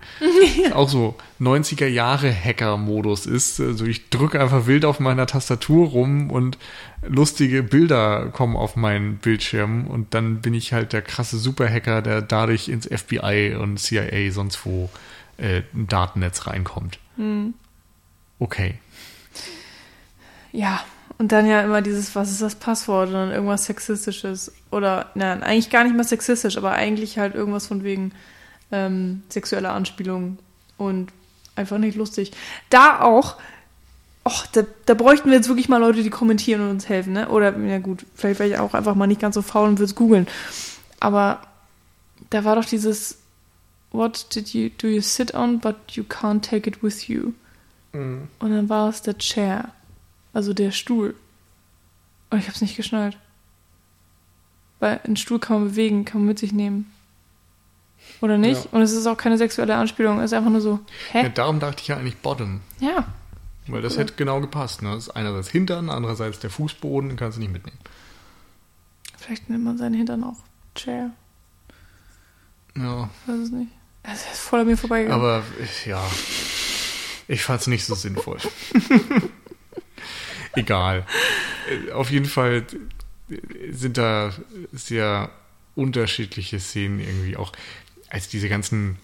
ja. 0.62 0.74
Auch 0.74 0.90
so 0.90 1.14
90er 1.40 1.86
Jahre 1.86 2.30
Hacker-Modus 2.30 3.24
ist. 3.24 3.58
Also 3.58 3.86
ich 3.86 4.10
drücke 4.10 4.38
einfach 4.38 4.66
wild 4.66 4.84
auf 4.84 5.00
meiner 5.00 5.26
Tastatur 5.26 5.88
rum 5.88 6.30
und 6.30 6.58
lustige 7.00 7.62
Bilder 7.62 8.26
kommen 8.26 8.54
auf 8.54 8.76
meinen 8.76 9.16
Bildschirm 9.16 9.86
und 9.86 10.12
dann 10.12 10.42
bin 10.42 10.52
ich 10.52 10.74
halt 10.74 10.92
der 10.92 11.00
krasse 11.00 11.38
Superhacker, 11.38 12.02
der 12.02 12.20
dadurch 12.20 12.68
ins 12.68 12.86
FBI 12.86 13.56
und 13.58 13.78
CIA 13.78 14.30
sonst 14.30 14.66
wo 14.66 14.90
äh, 15.38 15.62
ein 15.72 15.86
Datennetz 15.86 16.46
reinkommt. 16.46 16.98
Mhm. 17.16 17.54
Okay. 18.38 18.74
Ja, 20.52 20.84
und 21.18 21.32
dann 21.32 21.46
ja 21.46 21.62
immer 21.62 21.80
dieses, 21.80 22.14
was 22.14 22.30
ist 22.30 22.42
das 22.42 22.54
Passwort? 22.54 23.08
Und 23.08 23.14
dann 23.14 23.30
irgendwas 23.30 23.64
Sexistisches. 23.64 24.52
Oder, 24.70 25.10
nein, 25.14 25.42
eigentlich 25.42 25.70
gar 25.70 25.84
nicht 25.84 25.96
mehr 25.96 26.04
sexistisch, 26.04 26.58
aber 26.58 26.72
eigentlich 26.72 27.18
halt 27.18 27.34
irgendwas 27.34 27.66
von 27.66 27.84
wegen 27.84 28.12
ähm, 28.70 29.22
sexueller 29.28 29.72
Anspielung 29.72 30.38
und 30.76 31.12
einfach 31.54 31.78
nicht 31.78 31.96
lustig. 31.96 32.32
Da 32.68 33.00
auch, 33.00 33.36
och, 34.24 34.46
da, 34.52 34.62
da 34.84 34.94
bräuchten 34.94 35.30
wir 35.30 35.36
jetzt 35.36 35.48
wirklich 35.48 35.70
mal 35.70 35.78
Leute, 35.78 36.02
die 36.02 36.10
kommentieren 36.10 36.60
und 36.60 36.70
uns 36.70 36.88
helfen, 36.88 37.14
ne? 37.14 37.28
Oder, 37.30 37.56
ja 37.58 37.78
gut, 37.78 38.04
vielleicht 38.14 38.38
wäre 38.40 38.50
ich 38.50 38.58
auch 38.58 38.74
einfach 38.74 38.94
mal 38.94 39.06
nicht 39.06 39.20
ganz 39.20 39.36
so 39.36 39.42
faul 39.42 39.68
und 39.68 39.78
würde 39.78 39.90
es 39.90 39.94
googeln. 39.94 40.26
Aber 41.00 41.40
da 42.28 42.44
war 42.44 42.56
doch 42.56 42.64
dieses, 42.66 43.18
what 43.90 44.26
did 44.34 44.48
you, 44.52 44.68
do 44.76 44.88
you 44.88 45.00
sit 45.00 45.32
on, 45.34 45.60
but 45.60 45.76
you 45.92 46.02
can't 46.02 46.42
take 46.42 46.68
it 46.68 46.82
with 46.82 47.08
you? 47.08 47.32
Mhm. 47.92 48.28
Und 48.38 48.50
dann 48.50 48.68
war 48.68 48.90
es 48.90 49.00
der 49.00 49.16
Chair. 49.16 49.70
Also 50.36 50.52
der 50.52 50.70
Stuhl. 50.70 51.14
Und 52.28 52.38
ich 52.38 52.46
hab's 52.46 52.60
nicht 52.60 52.76
geschnallt. 52.76 53.16
Weil 54.80 55.00
einen 55.02 55.16
Stuhl 55.16 55.38
kann 55.38 55.60
man 55.60 55.70
bewegen, 55.70 56.04
kann 56.04 56.20
man 56.20 56.28
mit 56.28 56.38
sich 56.38 56.52
nehmen. 56.52 56.92
Oder 58.20 58.36
nicht? 58.36 58.64
Ja. 58.64 58.70
Und 58.72 58.82
es 58.82 58.92
ist 58.92 59.06
auch 59.06 59.16
keine 59.16 59.38
sexuelle 59.38 59.74
Anspielung, 59.74 60.18
es 60.18 60.26
ist 60.26 60.32
einfach 60.34 60.50
nur 60.50 60.60
so, 60.60 60.80
hä? 61.12 61.22
Ja, 61.22 61.28
darum 61.30 61.58
dachte 61.58 61.80
ich 61.80 61.88
ja 61.88 61.96
eigentlich 61.96 62.18
Bottom. 62.18 62.60
Ja. 62.80 63.06
Weil 63.66 63.80
das 63.80 63.94
cool. 63.94 64.00
hätte 64.00 64.12
genau 64.16 64.42
gepasst. 64.42 64.82
Ne? 64.82 64.90
Das 64.90 65.04
ist 65.04 65.16
einerseits 65.16 65.48
Hintern, 65.48 65.88
andererseits 65.88 66.38
der 66.38 66.50
Fußboden, 66.50 67.08
den 67.08 67.16
kannst 67.16 67.38
du 67.38 67.40
nicht 67.40 67.54
mitnehmen. 67.54 67.78
Vielleicht 69.16 69.48
nimmt 69.48 69.64
man 69.64 69.78
seinen 69.78 69.94
Hintern 69.94 70.22
auch 70.22 70.36
Chair. 70.74 71.12
Ja. 72.76 73.08
Ich 73.22 73.32
weiß 73.32 73.38
es 73.38 73.50
nicht. 73.52 73.72
Es 74.02 74.20
ist 74.20 74.40
voll 74.40 74.60
an 74.60 74.66
mir 74.66 74.76
vorbeigegangen. 74.76 75.18
Aber 75.18 75.42
ja, 75.86 76.04
ich 77.26 77.42
fand 77.42 77.62
es 77.62 77.68
nicht 77.68 77.86
so 77.86 77.94
sinnvoll. 77.94 78.36
Egal. 80.56 81.06
Auf 81.94 82.10
jeden 82.10 82.26
Fall 82.26 82.64
sind 83.70 83.98
da 83.98 84.32
sehr 84.72 85.30
unterschiedliche 85.74 86.60
Szenen 86.60 87.00
irgendwie 87.00 87.36
auch, 87.36 87.52
als 88.08 88.28
diese 88.28 88.48
ganzen 88.48 88.96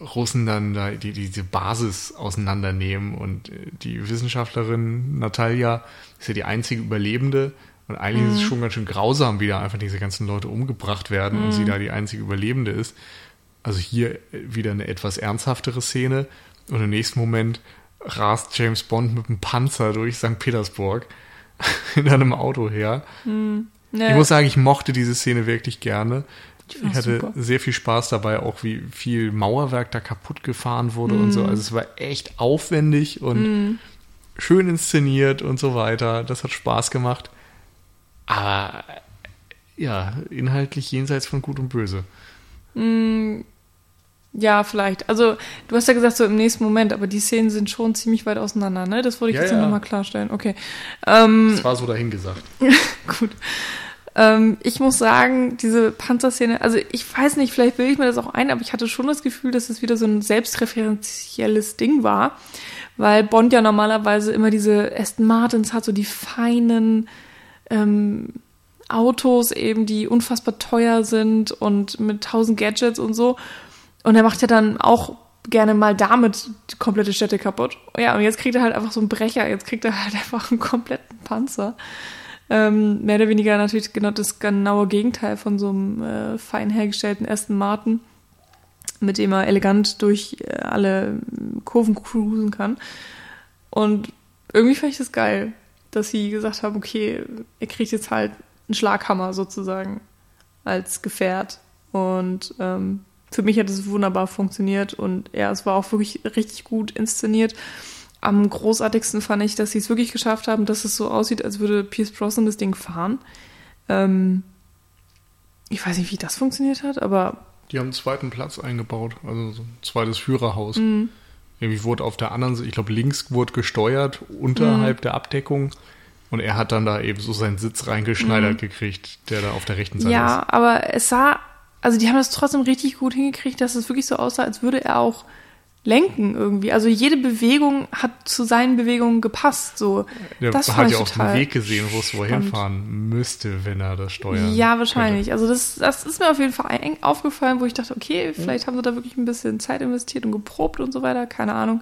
Russen 0.00 0.46
dann 0.46 0.72
da 0.72 0.92
die, 0.92 1.12
diese 1.12 1.44
Basis 1.44 2.12
auseinandernehmen 2.12 3.14
und 3.14 3.50
äh, 3.50 3.66
die 3.82 4.08
Wissenschaftlerin 4.08 5.18
Natalia 5.18 5.84
ist 6.18 6.28
ja 6.28 6.34
die 6.34 6.44
einzige 6.44 6.80
Überlebende 6.80 7.52
und 7.86 7.96
eigentlich 7.96 8.24
mhm. 8.24 8.30
ist 8.30 8.36
es 8.36 8.44
mhm. 8.44 8.48
schon 8.48 8.60
ganz 8.62 8.72
schön 8.74 8.84
grausam, 8.86 9.40
wie 9.40 9.48
da 9.48 9.60
einfach 9.60 9.78
diese 9.78 9.98
ganzen 9.98 10.26
Leute 10.26 10.48
umgebracht 10.48 11.10
werden 11.10 11.38
mhm. 11.38 11.44
und 11.46 11.52
sie 11.52 11.62
mhm. 11.62 11.66
da 11.66 11.78
die 11.78 11.90
einzige 11.90 12.22
Überlebende 12.22 12.70
ist. 12.70 12.96
Also 13.62 13.78
hier 13.78 14.18
wieder 14.32 14.70
eine 14.70 14.88
etwas 14.88 15.18
ernsthaftere 15.18 15.82
Szene 15.82 16.26
und 16.70 16.82
im 16.82 16.88
nächsten 16.88 17.20
Moment 17.20 17.60
rast 18.00 18.56
James 18.58 18.82
Bond 18.82 19.14
mit 19.14 19.28
einem 19.28 19.38
Panzer 19.38 19.92
durch 19.92 20.16
St. 20.16 20.38
Petersburg 20.38 21.06
in 21.96 22.08
einem 22.08 22.32
Auto 22.32 22.70
her. 22.70 23.02
Mm, 23.24 23.60
ne. 23.92 24.08
Ich 24.08 24.14
muss 24.14 24.28
sagen, 24.28 24.46
ich 24.46 24.56
mochte 24.56 24.92
diese 24.92 25.14
Szene 25.14 25.46
wirklich 25.46 25.80
gerne. 25.80 26.24
Ich 26.68 26.94
hatte 26.94 27.20
super. 27.20 27.32
sehr 27.34 27.58
viel 27.58 27.72
Spaß 27.72 28.10
dabei, 28.10 28.38
auch 28.38 28.62
wie 28.62 28.80
viel 28.92 29.32
Mauerwerk 29.32 29.90
da 29.90 29.98
kaputt 29.98 30.44
gefahren 30.44 30.94
wurde 30.94 31.14
mm. 31.14 31.22
und 31.22 31.32
so. 31.32 31.44
Also 31.44 31.60
es 31.60 31.72
war 31.72 31.86
echt 31.96 32.38
aufwendig 32.38 33.22
und 33.22 33.72
mm. 33.72 33.78
schön 34.38 34.68
inszeniert 34.68 35.42
und 35.42 35.58
so 35.58 35.74
weiter. 35.74 36.22
Das 36.22 36.44
hat 36.44 36.52
Spaß 36.52 36.90
gemacht. 36.90 37.30
Aber 38.26 38.84
ja, 39.76 40.12
inhaltlich 40.30 40.92
jenseits 40.92 41.26
von 41.26 41.42
Gut 41.42 41.58
und 41.58 41.70
Böse. 41.70 42.04
Ja, 44.32 44.62
vielleicht. 44.62 45.08
Also, 45.08 45.36
du 45.66 45.76
hast 45.76 45.88
ja 45.88 45.94
gesagt, 45.94 46.16
so 46.16 46.24
im 46.24 46.36
nächsten 46.36 46.62
Moment, 46.62 46.92
aber 46.92 47.06
die 47.06 47.18
Szenen 47.18 47.50
sind 47.50 47.68
schon 47.68 47.94
ziemlich 47.96 48.26
weit 48.26 48.38
auseinander, 48.38 48.86
ne? 48.86 49.02
Das 49.02 49.20
wollte 49.20 49.32
ich 49.32 49.36
ja, 49.36 49.42
jetzt 49.42 49.52
ja. 49.52 49.60
nochmal 49.60 49.80
klarstellen. 49.80 50.30
Okay. 50.30 50.54
Ähm, 51.06 51.50
das 51.52 51.64
war 51.64 51.74
so 51.74 51.86
dahingesagt. 51.86 52.42
gut. 53.18 53.30
Ähm, 54.14 54.56
ich 54.62 54.80
muss 54.80 54.98
sagen, 54.98 55.56
diese 55.56 55.92
Panzerszene, 55.92 56.60
also 56.60 56.78
ich 56.90 57.16
weiß 57.16 57.36
nicht, 57.36 57.52
vielleicht 57.52 57.78
will 57.78 57.90
ich 57.90 57.98
mir 57.98 58.06
das 58.06 58.18
auch 58.18 58.34
ein, 58.34 58.50
aber 58.50 58.60
ich 58.60 58.72
hatte 58.72 58.88
schon 58.88 59.06
das 59.06 59.22
Gefühl, 59.22 59.50
dass 59.50 59.70
es 59.70 59.82
wieder 59.82 59.96
so 59.96 60.04
ein 60.04 60.20
selbstreferenzielles 60.20 61.76
Ding 61.76 62.02
war, 62.02 62.36
weil 62.96 63.22
Bond 63.24 63.52
ja 63.52 63.62
normalerweise 63.62 64.32
immer 64.32 64.50
diese 64.50 64.92
Aston 64.96 65.26
Martins 65.26 65.72
hat, 65.72 65.84
so 65.84 65.92
die 65.92 66.04
feinen 66.04 67.08
ähm, 67.70 68.34
Autos 68.88 69.52
eben, 69.52 69.86
die 69.86 70.08
unfassbar 70.08 70.58
teuer 70.58 71.04
sind 71.04 71.52
und 71.52 72.00
mit 72.00 72.22
tausend 72.24 72.58
Gadgets 72.58 72.98
und 72.98 73.14
so. 73.14 73.36
Und 74.02 74.16
er 74.16 74.22
macht 74.22 74.40
ja 74.40 74.48
dann 74.48 74.80
auch 74.80 75.16
gerne 75.48 75.74
mal 75.74 75.94
damit 75.94 76.48
die 76.70 76.76
komplette 76.76 77.12
Städte 77.12 77.38
kaputt. 77.38 77.76
Ja, 77.98 78.14
und 78.14 78.22
jetzt 78.22 78.38
kriegt 78.38 78.54
er 78.54 78.62
halt 78.62 78.74
einfach 78.74 78.92
so 78.92 79.00
einen 79.00 79.08
Brecher, 79.08 79.48
jetzt 79.48 79.66
kriegt 79.66 79.84
er 79.84 80.04
halt 80.04 80.14
einfach 80.20 80.50
einen 80.50 80.60
kompletten 80.60 81.18
Panzer. 81.24 81.76
Ähm, 82.48 83.04
mehr 83.04 83.16
oder 83.16 83.28
weniger 83.28 83.56
natürlich 83.58 83.92
genau 83.92 84.10
das 84.10 84.40
genaue 84.40 84.88
Gegenteil 84.88 85.36
von 85.36 85.58
so 85.58 85.70
einem 85.70 86.02
äh, 86.02 86.38
fein 86.38 86.68
hergestellten 86.68 87.28
Aston 87.28 87.56
Martin, 87.56 88.00
mit 88.98 89.18
dem 89.18 89.32
er 89.32 89.46
elegant 89.46 90.02
durch 90.02 90.36
äh, 90.40 90.56
alle 90.62 91.20
Kurven 91.64 91.94
cruisen 91.94 92.50
kann. 92.50 92.76
Und 93.70 94.12
irgendwie 94.52 94.74
fand 94.74 94.92
ich 94.92 94.98
das 94.98 95.12
geil, 95.12 95.52
dass 95.92 96.10
sie 96.10 96.30
gesagt 96.30 96.64
haben, 96.64 96.76
okay, 96.76 97.22
er 97.60 97.66
kriegt 97.68 97.92
jetzt 97.92 98.10
halt 98.10 98.32
einen 98.66 98.74
Schlaghammer 98.74 99.32
sozusagen 99.32 100.00
als 100.64 101.02
Gefährt. 101.02 101.60
Und 101.92 102.54
ähm, 102.58 103.04
für 103.30 103.42
mich 103.42 103.58
hat 103.58 103.70
es 103.70 103.86
wunderbar 103.86 104.26
funktioniert 104.26 104.94
und 104.94 105.30
ja, 105.32 105.50
es 105.50 105.64
war 105.66 105.74
auch 105.74 105.90
wirklich 105.92 106.20
richtig 106.24 106.64
gut 106.64 106.90
inszeniert. 106.90 107.54
Am 108.20 108.48
großartigsten 108.48 109.22
fand 109.22 109.42
ich, 109.42 109.54
dass 109.54 109.70
sie 109.70 109.78
es 109.78 109.88
wirklich 109.88 110.12
geschafft 110.12 110.48
haben, 110.48 110.66
dass 110.66 110.84
es 110.84 110.96
so 110.96 111.10
aussieht, 111.10 111.44
als 111.44 111.58
würde 111.58 111.84
Pierce 111.84 112.10
Brosnan 112.10 112.46
das 112.46 112.56
Ding 112.56 112.74
fahren. 112.74 113.18
Ähm, 113.88 114.42
ich 115.68 115.84
weiß 115.84 115.96
nicht, 115.98 116.10
wie 116.10 116.16
das 116.16 116.36
funktioniert 116.36 116.82
hat, 116.82 117.00
aber. 117.00 117.38
Die 117.70 117.78
haben 117.78 117.86
einen 117.86 117.92
zweiten 117.92 118.30
Platz 118.30 118.58
eingebaut, 118.58 119.14
also 119.24 119.52
so 119.52 119.62
ein 119.62 119.78
zweites 119.82 120.18
Führerhaus. 120.18 120.76
Mhm. 120.76 121.08
Irgendwie 121.60 121.84
wurde 121.84 122.04
auf 122.04 122.16
der 122.16 122.32
anderen 122.32 122.56
Seite, 122.56 122.68
ich 122.68 122.74
glaube, 122.74 122.92
links 122.92 123.30
wurde 123.30 123.52
gesteuert, 123.52 124.20
unterhalb 124.40 124.98
mhm. 124.98 125.02
der 125.02 125.14
Abdeckung. 125.14 125.70
Und 126.30 126.40
er 126.40 126.56
hat 126.56 126.72
dann 126.72 126.86
da 126.86 127.00
eben 127.00 127.20
so 127.20 127.32
seinen 127.32 127.58
Sitz 127.58 127.86
reingeschneidert 127.86 128.54
mhm. 128.54 128.58
gekriegt, 128.58 129.30
der 129.30 129.42
da 129.42 129.52
auf 129.52 129.64
der 129.64 129.76
rechten 129.76 130.00
Seite 130.00 130.12
ja, 130.12 130.26
ist. 130.26 130.32
Ja, 130.32 130.46
aber 130.48 130.94
es 130.94 131.08
sah 131.08 131.40
also 131.82 131.98
die 131.98 132.08
haben 132.08 132.16
das 132.16 132.30
trotzdem 132.30 132.62
richtig 132.62 132.98
gut 132.98 133.14
hingekriegt, 133.14 133.60
dass 133.60 133.74
es 133.74 133.88
wirklich 133.88 134.06
so 134.06 134.16
aussah, 134.16 134.44
als 134.44 134.62
würde 134.62 134.84
er 134.84 134.98
auch 134.98 135.24
lenken 135.82 136.34
irgendwie. 136.34 136.72
Also 136.72 136.88
jede 136.88 137.16
Bewegung 137.16 137.88
hat 137.90 138.10
zu 138.26 138.44
seinen 138.44 138.76
Bewegungen 138.76 139.20
gepasst. 139.22 139.78
So, 139.78 140.04
der 140.40 140.50
das 140.50 140.76
hat 140.76 140.90
ja 140.90 140.98
auch 140.98 141.08
den 141.08 141.32
Weg 141.32 141.52
gesehen, 141.52 141.86
wo 141.92 142.00
es 142.00 142.14
wohin 142.14 142.42
fahren 142.42 143.08
müsste, 143.08 143.64
wenn 143.64 143.80
er 143.80 143.96
das 143.96 144.12
steuert. 144.12 144.54
Ja, 144.54 144.78
wahrscheinlich. 144.78 145.28
Könnte. 145.28 145.42
Also 145.42 145.48
das, 145.48 145.76
das 145.76 146.04
ist 146.04 146.20
mir 146.20 146.30
auf 146.30 146.38
jeden 146.38 146.52
Fall 146.52 146.78
aufgefallen, 147.00 147.60
wo 147.60 147.64
ich 147.64 147.72
dachte, 147.72 147.96
okay, 147.96 148.32
vielleicht 148.34 148.66
haben 148.66 148.76
sie 148.76 148.82
da 148.82 148.94
wirklich 148.94 149.16
ein 149.16 149.24
bisschen 149.24 149.58
Zeit 149.58 149.80
investiert 149.80 150.26
und 150.26 150.32
geprobt 150.32 150.80
und 150.80 150.92
so 150.92 151.00
weiter. 151.00 151.26
Keine 151.26 151.54
Ahnung. 151.54 151.80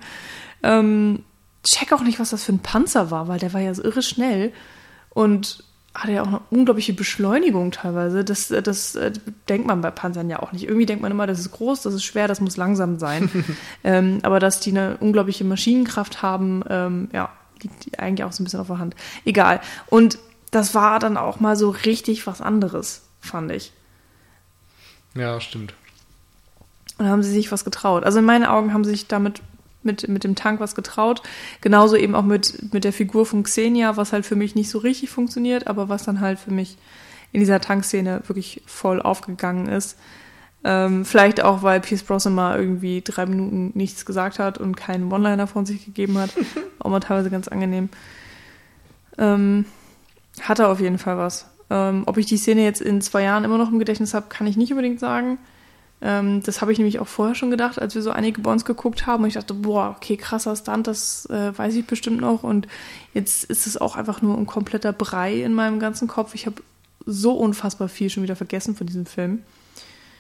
Ähm, 0.63 1.25
check 1.65 1.93
auch 1.93 2.03
nicht, 2.03 2.21
was 2.21 2.31
das 2.31 2.45
für 2.45 2.53
ein 2.53 2.61
Panzer 2.61 3.11
war, 3.11 3.27
weil 3.27 3.41
der 3.41 3.53
war 3.53 3.61
ja 3.61 3.75
so 3.75 3.83
irre 3.83 4.03
schnell. 4.03 4.53
Und 5.11 5.65
hat 5.95 6.11
ja 6.11 6.23
auch 6.23 6.29
eine 6.29 6.41
unglaubliche 6.51 6.93
Beschleunigung 6.93 7.71
teilweise. 7.73 8.25
Das, 8.25 8.49
das, 8.49 8.63
das 8.63 8.95
äh, 8.95 9.13
denkt 9.49 9.67
man 9.67 9.81
bei 9.81 9.91
Panzern 9.91 10.31
ja 10.31 10.41
auch 10.41 10.53
nicht. 10.53 10.65
Irgendwie 10.65 10.87
denkt 10.87 11.03
man 11.03 11.11
immer, 11.11 11.27
das 11.27 11.41
ist 11.41 11.51
groß, 11.51 11.83
das 11.83 11.95
ist 11.95 12.05
schwer, 12.05 12.29
das 12.29 12.41
muss 12.41 12.57
langsam 12.57 12.99
sein. 12.99 13.31
ähm, 13.85 14.21
aber 14.23 14.39
dass 14.39 14.61
die 14.61 14.71
eine 14.71 14.97
unglaubliche 14.99 15.45
Maschinenkraft 15.45 16.23
haben, 16.23 16.63
ähm, 16.69 17.09
ja, 17.13 17.31
liegt 17.63 17.99
eigentlich 17.99 18.25
auch 18.25 18.33
so 18.33 18.43
ein 18.43 18.45
bisschen 18.45 18.61
auf 18.61 18.69
der 18.69 18.79
Hand. 18.79 18.95
Egal. 19.25 19.61
Und 19.87 20.19
das 20.51 20.75
war 20.75 20.99
dann 20.99 21.17
auch 21.17 21.41
mal 21.41 21.57
so 21.57 21.71
richtig 21.71 22.27
was 22.27 22.41
anderes, 22.41 23.03
fand 23.21 23.51
ich. 23.51 23.73
Ja, 25.15 25.41
stimmt. 25.41 25.75
Und 26.99 27.05
da 27.07 27.11
haben 27.11 27.23
sie 27.23 27.33
sich 27.33 27.51
was 27.53 27.65
getraut. 27.65 28.05
Also 28.05 28.19
in 28.19 28.25
meinen 28.25 28.45
Augen 28.45 28.73
haben 28.73 28.85
sie 28.85 28.91
sich 28.91 29.09
damit 29.09 29.43
mit, 29.89 30.07
mit 30.07 30.23
dem 30.23 30.37
Tank 30.37 30.61
was 30.61 30.77
getraut. 30.77 31.23
Genauso 31.61 31.97
eben 31.97 32.15
auch 32.15 32.23
mit, 32.23 32.73
mit 32.73 32.85
der 32.85 32.93
Figur 32.93 33.27
von 33.27 33.43
Xenia, 33.43 33.97
was 33.97 34.13
halt 34.13 34.25
für 34.25 34.37
mich 34.37 34.55
nicht 34.55 34.71
so 34.71 34.79
richtig 34.79 35.11
funktioniert, 35.11 35.67
aber 35.67 35.89
was 35.89 36.05
dann 36.05 36.21
halt 36.21 36.39
für 36.39 36.53
mich 36.53 36.79
in 37.33 37.41
dieser 37.41 37.61
Tankszene 37.61 38.23
wirklich 38.29 38.63
voll 38.67 39.03
aufgegangen 39.03 39.69
ist. 39.69 39.99
Ähm, 40.65 41.05
vielleicht 41.05 41.43
auch, 41.43 41.63
weil 41.63 41.81
Pierce 41.81 42.03
Brosnan 42.03 42.35
mal 42.35 42.59
irgendwie 42.59 43.03
drei 43.03 43.27
Minuten 43.27 43.73
nichts 43.75 44.05
gesagt 44.05 44.39
hat 44.39 44.59
und 44.59 44.77
keinen 44.77 45.13
One-Liner 45.13 45.47
von 45.47 45.67
sich 45.67 45.85
gegeben 45.85 46.19
hat. 46.19 46.31
auch 46.79 46.91
mal 46.91 47.01
teilweise 47.01 47.31
ganz 47.31 47.49
angenehm. 47.49 47.89
Ähm, 49.19 49.67
Hatte 50.41 50.69
auf 50.69 50.81
jeden 50.81 50.99
Fall 50.99 51.17
was. 51.17 51.47
Ähm, 51.71 52.05
ob 52.07 52.17
ich 52.17 52.27
die 52.27 52.39
Szene 52.39 52.63
jetzt 52.63 52.81
in 52.81 53.01
zwei 53.01 53.23
Jahren 53.23 53.45
immer 53.45 53.59
noch 53.59 53.71
im 53.71 53.79
Gedächtnis 53.79 54.15
habe, 54.15 54.27
kann 54.29 54.47
ich 54.47 54.57
nicht 54.57 54.73
unbedingt 54.73 55.01
sagen. 55.01 55.39
Ähm, 56.01 56.43
das 56.43 56.61
habe 56.61 56.73
ich 56.73 56.79
nämlich 56.79 57.01
auch 57.01 57.09
vorher 57.09 57.35
schon 57.35 57.51
gedacht, 57.51 57.81
als 57.81 57.95
wir 57.95 58.03
so 58.03 58.11
einige 58.11 58.41
Bonds 58.41 58.65
geguckt 58.65 59.07
haben. 59.07 59.25
Und 59.25 59.29
ich 59.29 59.35
dachte, 59.35 59.55
boah, 59.55 59.95
okay, 59.97 60.17
krasser 60.17 60.55
Stunt, 60.55 60.87
das 60.87 61.27
äh, 61.27 61.57
weiß 61.57 61.75
ich 61.75 61.87
bestimmt 61.87 62.21
noch. 62.21 62.43
Und 62.43 62.69
jetzt 63.15 63.45
ist 63.45 63.67
es 63.67 63.77
auch 63.77 63.97
einfach 63.97 64.23
nur 64.23 64.37
ein 64.37 64.47
kompletter 64.47 64.93
Brei 64.93 65.43
in 65.43 65.55
meinem 65.55 65.81
ganzen 65.81 66.07
Kopf. 66.09 66.35
Ich 66.35 66.47
habe 66.47 66.63
so 67.05 67.33
unfassbar 67.33 67.89
viel 67.89 68.11
schon 68.11 68.23
wieder 68.23 68.37
vergessen 68.37 68.77
von 68.77 68.87
diesem 68.87 69.07
Film. 69.07 69.43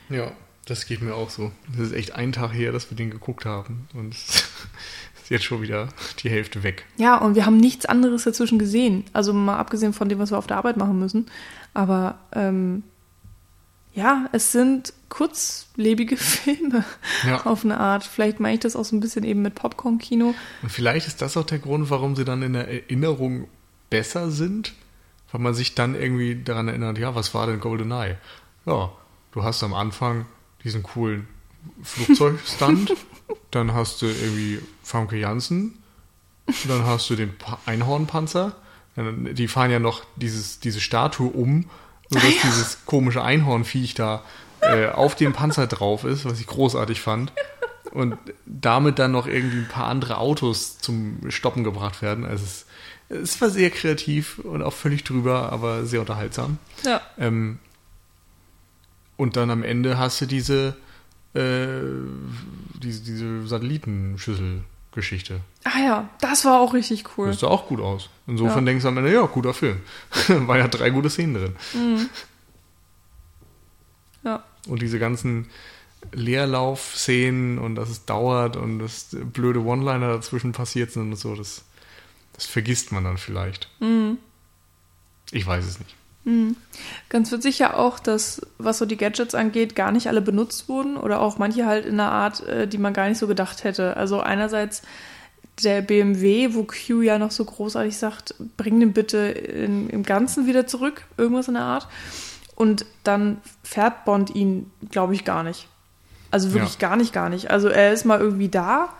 Ja, 0.09 0.33
das 0.64 0.87
geht 0.87 1.03
mir 1.03 1.14
auch 1.14 1.31
so. 1.31 1.53
Das 1.70 1.89
ist 1.89 1.93
echt 1.93 2.14
ein 2.14 2.33
Tag 2.33 2.53
her, 2.53 2.72
dass 2.72 2.91
wir 2.91 2.97
den 2.97 3.11
geguckt 3.11 3.45
haben. 3.45 3.89
Und 3.95 4.14
es 4.14 4.29
ist 5.22 5.31
jetzt 5.31 5.45
schon 5.45 5.62
wieder 5.62 5.89
die 6.22 6.31
Hälfte 6.31 6.62
weg. 6.62 6.87
Ja, 6.97 7.16
und 7.18 7.37
wir 7.37 7.47
haben 7.47 7.57
nichts 7.57 7.87
anderes 7.87 8.24
dazwischen 8.24 8.59
gesehen. 8.59 9.05
Also 9.12 9.33
mal 9.33 9.59
abgesehen 9.59 9.93
von 9.93 10.09
dem, 10.09 10.18
was 10.18 10.33
wir 10.33 10.39
auf 10.39 10.47
der 10.47 10.57
Arbeit 10.57 10.76
machen 10.76 10.99
müssen. 10.99 11.26
Aber 11.72 12.18
ähm, 12.33 12.83
ja, 13.99 14.28
es 14.32 14.53
sind 14.53 14.92
kurzlebige 15.09 16.16
Filme 16.16 16.84
Ja. 17.26 17.44
auf 17.46 17.64
eine 17.64 17.78
Art. 17.78 18.05
Vielleicht 18.05 18.38
meine 18.40 18.55
ich 18.55 18.61
das 18.61 18.76
auch 18.76 18.84
so 18.84 18.94
ein 18.94 19.01
bisschen 19.01 19.24
eben 19.24 19.42
mit 19.42 19.55
Popcorn-Kino. 19.57 20.34
Und 20.62 20.68
vielleicht 20.72 21.07
ist 21.09 21.20
das 21.20 21.36
auch 21.36 21.44
der 21.46 21.59
Grund, 21.59 21.90
warum 21.90 22.14
sie 22.14 22.24
dann 22.24 22.42
in 22.42 22.53
der 22.53 22.68
Erinnerung 22.68 23.49
besser 23.90 24.30
sind, 24.30 24.74
weil 25.32 25.40
man 25.40 25.55
sich 25.55 25.74
dann 25.74 25.94
irgendwie 25.94 26.40
daran 26.42 26.68
erinnert, 26.68 26.99
ja, 26.99 27.14
was 27.14 27.34
war 27.34 27.46
denn 27.46 27.59
GoldenEye? 27.59 28.16
Ja, 28.66 28.92
du 29.32 29.42
hast 29.42 29.62
am 29.64 29.74
Anfang 29.74 30.26
diesen 30.62 30.82
coolen 30.84 31.26
Flugzeugstand, 31.82 32.94
dann 33.51 33.74
hast 33.74 34.01
du 34.03 34.07
irgendwie 34.07 34.61
Famke 34.82 35.16
Janssen, 35.16 35.74
dann 36.68 36.84
hast 36.86 37.11
du 37.11 37.16
den 37.16 37.36
pa 37.36 37.59
Einhornpanzer, 37.66 38.55
die 38.96 39.49
fahren 39.49 39.70
ja 39.70 39.78
noch 39.80 40.03
dieses, 40.16 40.61
diese 40.61 40.80
Statue 40.80 41.28
um, 41.30 41.66
sodass 42.09 42.41
dieses 42.43 42.79
komische 42.87 43.23
Einhornviech 43.23 43.95
da 43.95 44.23
äh, 44.61 44.87
auf 44.89 45.15
dem 45.15 45.33
Panzer 45.33 45.67
drauf 45.67 46.05
ist, 46.05 46.25
was 46.25 46.41
ich 46.41 46.47
großartig 46.47 47.01
fand 47.01 47.33
und 47.93 48.17
damit 48.47 48.99
dann 48.99 49.13
noch 49.13 49.27
irgendwie 49.27 49.59
ein 49.59 49.69
paar 49.69 49.87
andere 49.87 50.19
Autos 50.19 50.79
zum 50.79 51.31
Stoppen 51.31 51.65
gebracht 51.65 52.03
werden. 52.03 52.25
Also 52.25 52.45
es, 52.45 52.67
es 53.09 53.41
war 53.41 53.51
sehr 53.51 53.71
kreativ 53.71 54.39
und 54.39 54.63
auch 54.63 54.73
völlig 54.73 55.05
drüber, 55.05 55.53
aber 55.53 55.87
sehr 55.87 56.01
unterhaltsam. 56.01 56.59
Ja. 56.85 57.01
Ähm, 57.19 57.59
und 59.17 59.37
dann 59.37 59.51
am 59.51 59.63
Ende 59.63 59.99
hast 59.99 60.21
du 60.21 60.27
diese, 60.27 60.77
äh, 61.35 61.81
diese, 62.81 63.03
diese 63.03 63.47
Satellitenschüssel-Geschichte. 65.03 65.40
Ah 65.64 65.78
ja, 65.78 66.09
das 66.20 66.44
war 66.44 66.61
auch 66.61 66.74
richtig 66.74 67.05
cool. 67.16 67.28
Das 67.28 67.40
sah 67.40 67.49
auch 67.49 67.66
gut 67.66 67.80
aus. 67.80 68.09
Insofern 68.26 68.64
Ja. 68.66 68.72
denkst 68.72 68.82
du 68.82 68.88
am 68.88 68.99
Ende, 68.99 69.12
ja, 69.12 69.22
guter 69.26 69.55
Film. 69.55 69.80
War 70.28 70.59
ja 70.59 70.68
drei 70.68 70.90
gute 70.90 71.11
Szenen 71.11 71.34
drin. 71.34 72.09
Ja. 74.24 74.42
Und 74.66 74.82
diese 74.82 74.99
ganzen 74.99 75.49
Leerlauf-Szenen 76.12 77.59
und 77.59 77.74
dass 77.74 77.88
es 77.88 78.05
dauert 78.05 78.57
und 78.57 78.78
dass 78.78 79.09
blöde 79.32 79.61
One-Liner 79.62 80.09
dazwischen 80.12 80.53
passiert 80.53 80.92
sind 80.92 81.11
und 81.11 81.16
so, 81.16 81.34
das, 81.34 81.64
das 82.34 82.46
vergisst 82.46 82.92
man 82.92 83.05
dann 83.05 83.18
vielleicht. 83.18 83.68
Ich 85.32 85.46
weiß 85.46 85.64
es 85.64 85.78
nicht. 85.78 85.94
Ganz 87.09 87.33
witzig 87.33 87.59
ja 87.59 87.75
auch, 87.75 87.99
dass, 87.99 88.43
was 88.59 88.77
so 88.79 88.85
die 88.85 88.99
Gadgets 88.99 89.35
angeht, 89.35 89.75
gar 89.75 89.93
nicht 89.93 90.09
alle 90.09 90.21
benutzt 90.21 90.69
wurden 90.69 90.99
oder 90.99 91.21
auch 91.21 91.39
manche 91.39 91.64
halt 91.64 91.87
in 91.87 91.99
einer 91.99 92.11
Art, 92.12 92.47
äh, 92.47 92.69
die 92.69 92.77
man 92.77 92.93
gar 92.93 93.09
nicht 93.09 93.16
so 93.19 93.27
gedacht 93.27 93.64
hätte. 93.64 93.97
Also 93.97 94.21
einerseits 94.21 94.83
der 95.64 95.81
BMW, 95.81 96.55
wo 96.55 96.64
Q 96.64 97.01
ja 97.03 97.19
noch 97.19 97.31
so 97.31 97.45
großartig 97.45 97.97
sagt, 97.97 98.35
bring 98.57 98.79
den 98.79 98.93
bitte 98.93 99.19
in, 99.19 99.89
im 99.89 100.03
Ganzen 100.03 100.47
wieder 100.47 100.66
zurück, 100.66 101.05
irgendwas 101.16 101.49
in 101.49 101.55
der 101.55 101.62
Art. 101.64 101.89
Und 102.55 102.85
dann 103.05 103.39
fährt 103.62 104.05
Bond 104.05 104.35
ihn, 104.35 104.71
glaube 104.91 105.14
ich, 105.14 105.25
gar 105.25 105.43
nicht. 105.43 105.66
Also 106.31 106.53
wirklich 106.53 106.75
Ja. 106.75 106.89
gar 106.89 106.97
nicht, 106.97 107.12
gar 107.12 107.29
nicht. 107.31 107.51
Also 107.51 107.69
er 107.69 107.93
ist 107.93 108.05
mal 108.05 108.21
irgendwie 108.21 108.49
da, 108.49 108.91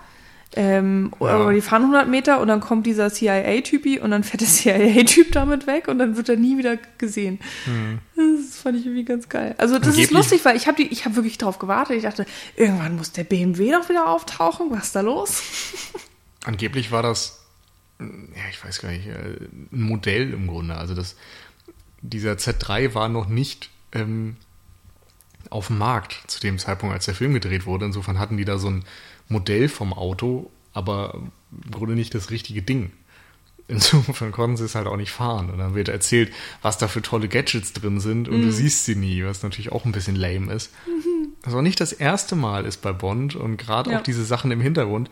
ähm, 0.57 1.13
Ja. 1.21 1.27
aber 1.29 1.53
die 1.53 1.61
fahren 1.61 1.83
100 1.83 2.09
Meter 2.09 2.41
und 2.41 2.49
dann 2.49 2.61
kommt 2.61 2.87
dieser 2.87 3.13
CIA-Typi 3.13 4.01
und 4.01 4.11
dann 4.11 4.25
fährt 4.25 4.41
der 4.41 4.49
CIA-Typ 5.05 5.33
damit 5.33 5.67
weg 5.67 5.89
und 5.89 5.99
dann 5.99 6.17
wird 6.17 6.29
er 6.29 6.37
nie 6.37 6.57
wieder 6.59 6.79
gesehen. 6.97 7.39
Das 8.17 8.59
fand 8.63 8.79
ich 8.79 8.87
irgendwie 8.87 9.05
ganz 9.05 9.29
geil. 9.29 9.55
Also 9.59 9.79
das 9.79 9.89
ist 9.89 9.95
Angeblich- 9.95 10.11
lustig, 10.11 10.45
weil 10.45 10.57
ich 10.57 10.67
habe 10.67 10.83
ich 10.83 11.05
hab 11.05 11.15
wirklich 11.17 11.39
drauf 11.39 11.59
gewartet. 11.59 11.97
Ich 11.97 12.03
dachte, 12.05 12.25
irgendwann 12.57 12.97
muss 12.97 13.13
der 13.13 13.25
BMW 13.25 13.73
doch 13.73 13.89
wieder 13.89 14.09
auftauchen. 14.09 14.69
Was 14.71 14.85
ist 14.87 14.97
da 14.97 15.01
los? 15.03 15.43
Angeblich 16.45 16.91
war 16.93 17.03
das, 17.03 17.45
ja, 18.01 18.07
ich 18.51 18.65
weiß 18.65 18.81
gar 18.81 18.91
nicht, 18.91 19.07
äh, 19.07 19.13
ein 19.73 19.83
Modell 19.83 20.33
im 20.33 20.47
Grunde. 20.47 20.77
Also 20.77 20.95
das, 20.95 21.15
dieser 22.01 22.33
Z3 22.35 22.95
war 22.95 23.09
noch 23.09 23.29
nicht 23.29 23.71
ähm, 23.93 24.37
auf 25.51 25.67
dem 25.67 25.79
Markt 25.79 26.23
zu 26.27 26.41
dem 26.41 26.59
Zeitpunkt, 26.59 26.95
als 26.95 27.05
der 27.07 27.15
Film 27.15 27.35
gedreht 27.35 27.67
wurde. 27.67 27.85
Insofern 27.87 28.19
hatten 28.19 28.37
die 28.37 28.45
da 28.45 28.57
so 28.59 28.69
ein 28.71 28.85
Modell 29.29 29.69
vom 29.69 29.93
Auto, 29.93 30.51
aber 30.73 31.15
im 31.65 31.71
Grunde 31.71 31.95
nicht 31.95 32.15
das 32.15 32.31
richtige 32.31 32.63
Ding. 32.63 32.91
Insofern 33.71 34.33
konnten 34.33 34.57
sie 34.57 34.65
es 34.65 34.75
halt 34.75 34.87
auch 34.87 34.97
nicht 34.97 35.11
fahren. 35.11 35.51
Und 35.51 35.59
dann 35.59 35.75
wird 35.75 35.89
erzählt, 35.89 36.33
was 36.63 36.79
da 36.79 36.89
für 36.89 37.03
tolle 37.03 37.29
Gadgets 37.29 37.75
drin 37.75 38.01
sind 38.01 38.29
und 38.29 38.41
du 38.41 38.51
siehst 38.51 38.87
sie 38.87 38.97
nie, 38.97 39.23
was 39.25 39.43
natürlich 39.43 39.73
auch 39.73 39.85
ein 39.85 39.93
bisschen 39.93 40.17
lame 40.17 40.51
ist. 40.53 40.73
Das 41.43 41.53
auch 41.55 41.61
nicht 41.63 41.79
das 41.81 41.93
erste 41.93 42.35
Mal 42.35 42.65
ist 42.65 42.81
bei 42.81 42.93
Bond 42.93 43.37
und 43.37 43.59
gerade 43.59 43.91
Ja. 43.93 43.99
auch 43.99 44.03
diese 44.03 44.25
Sachen 44.25 44.51
im 44.51 44.61
Hintergrund. 44.63 45.11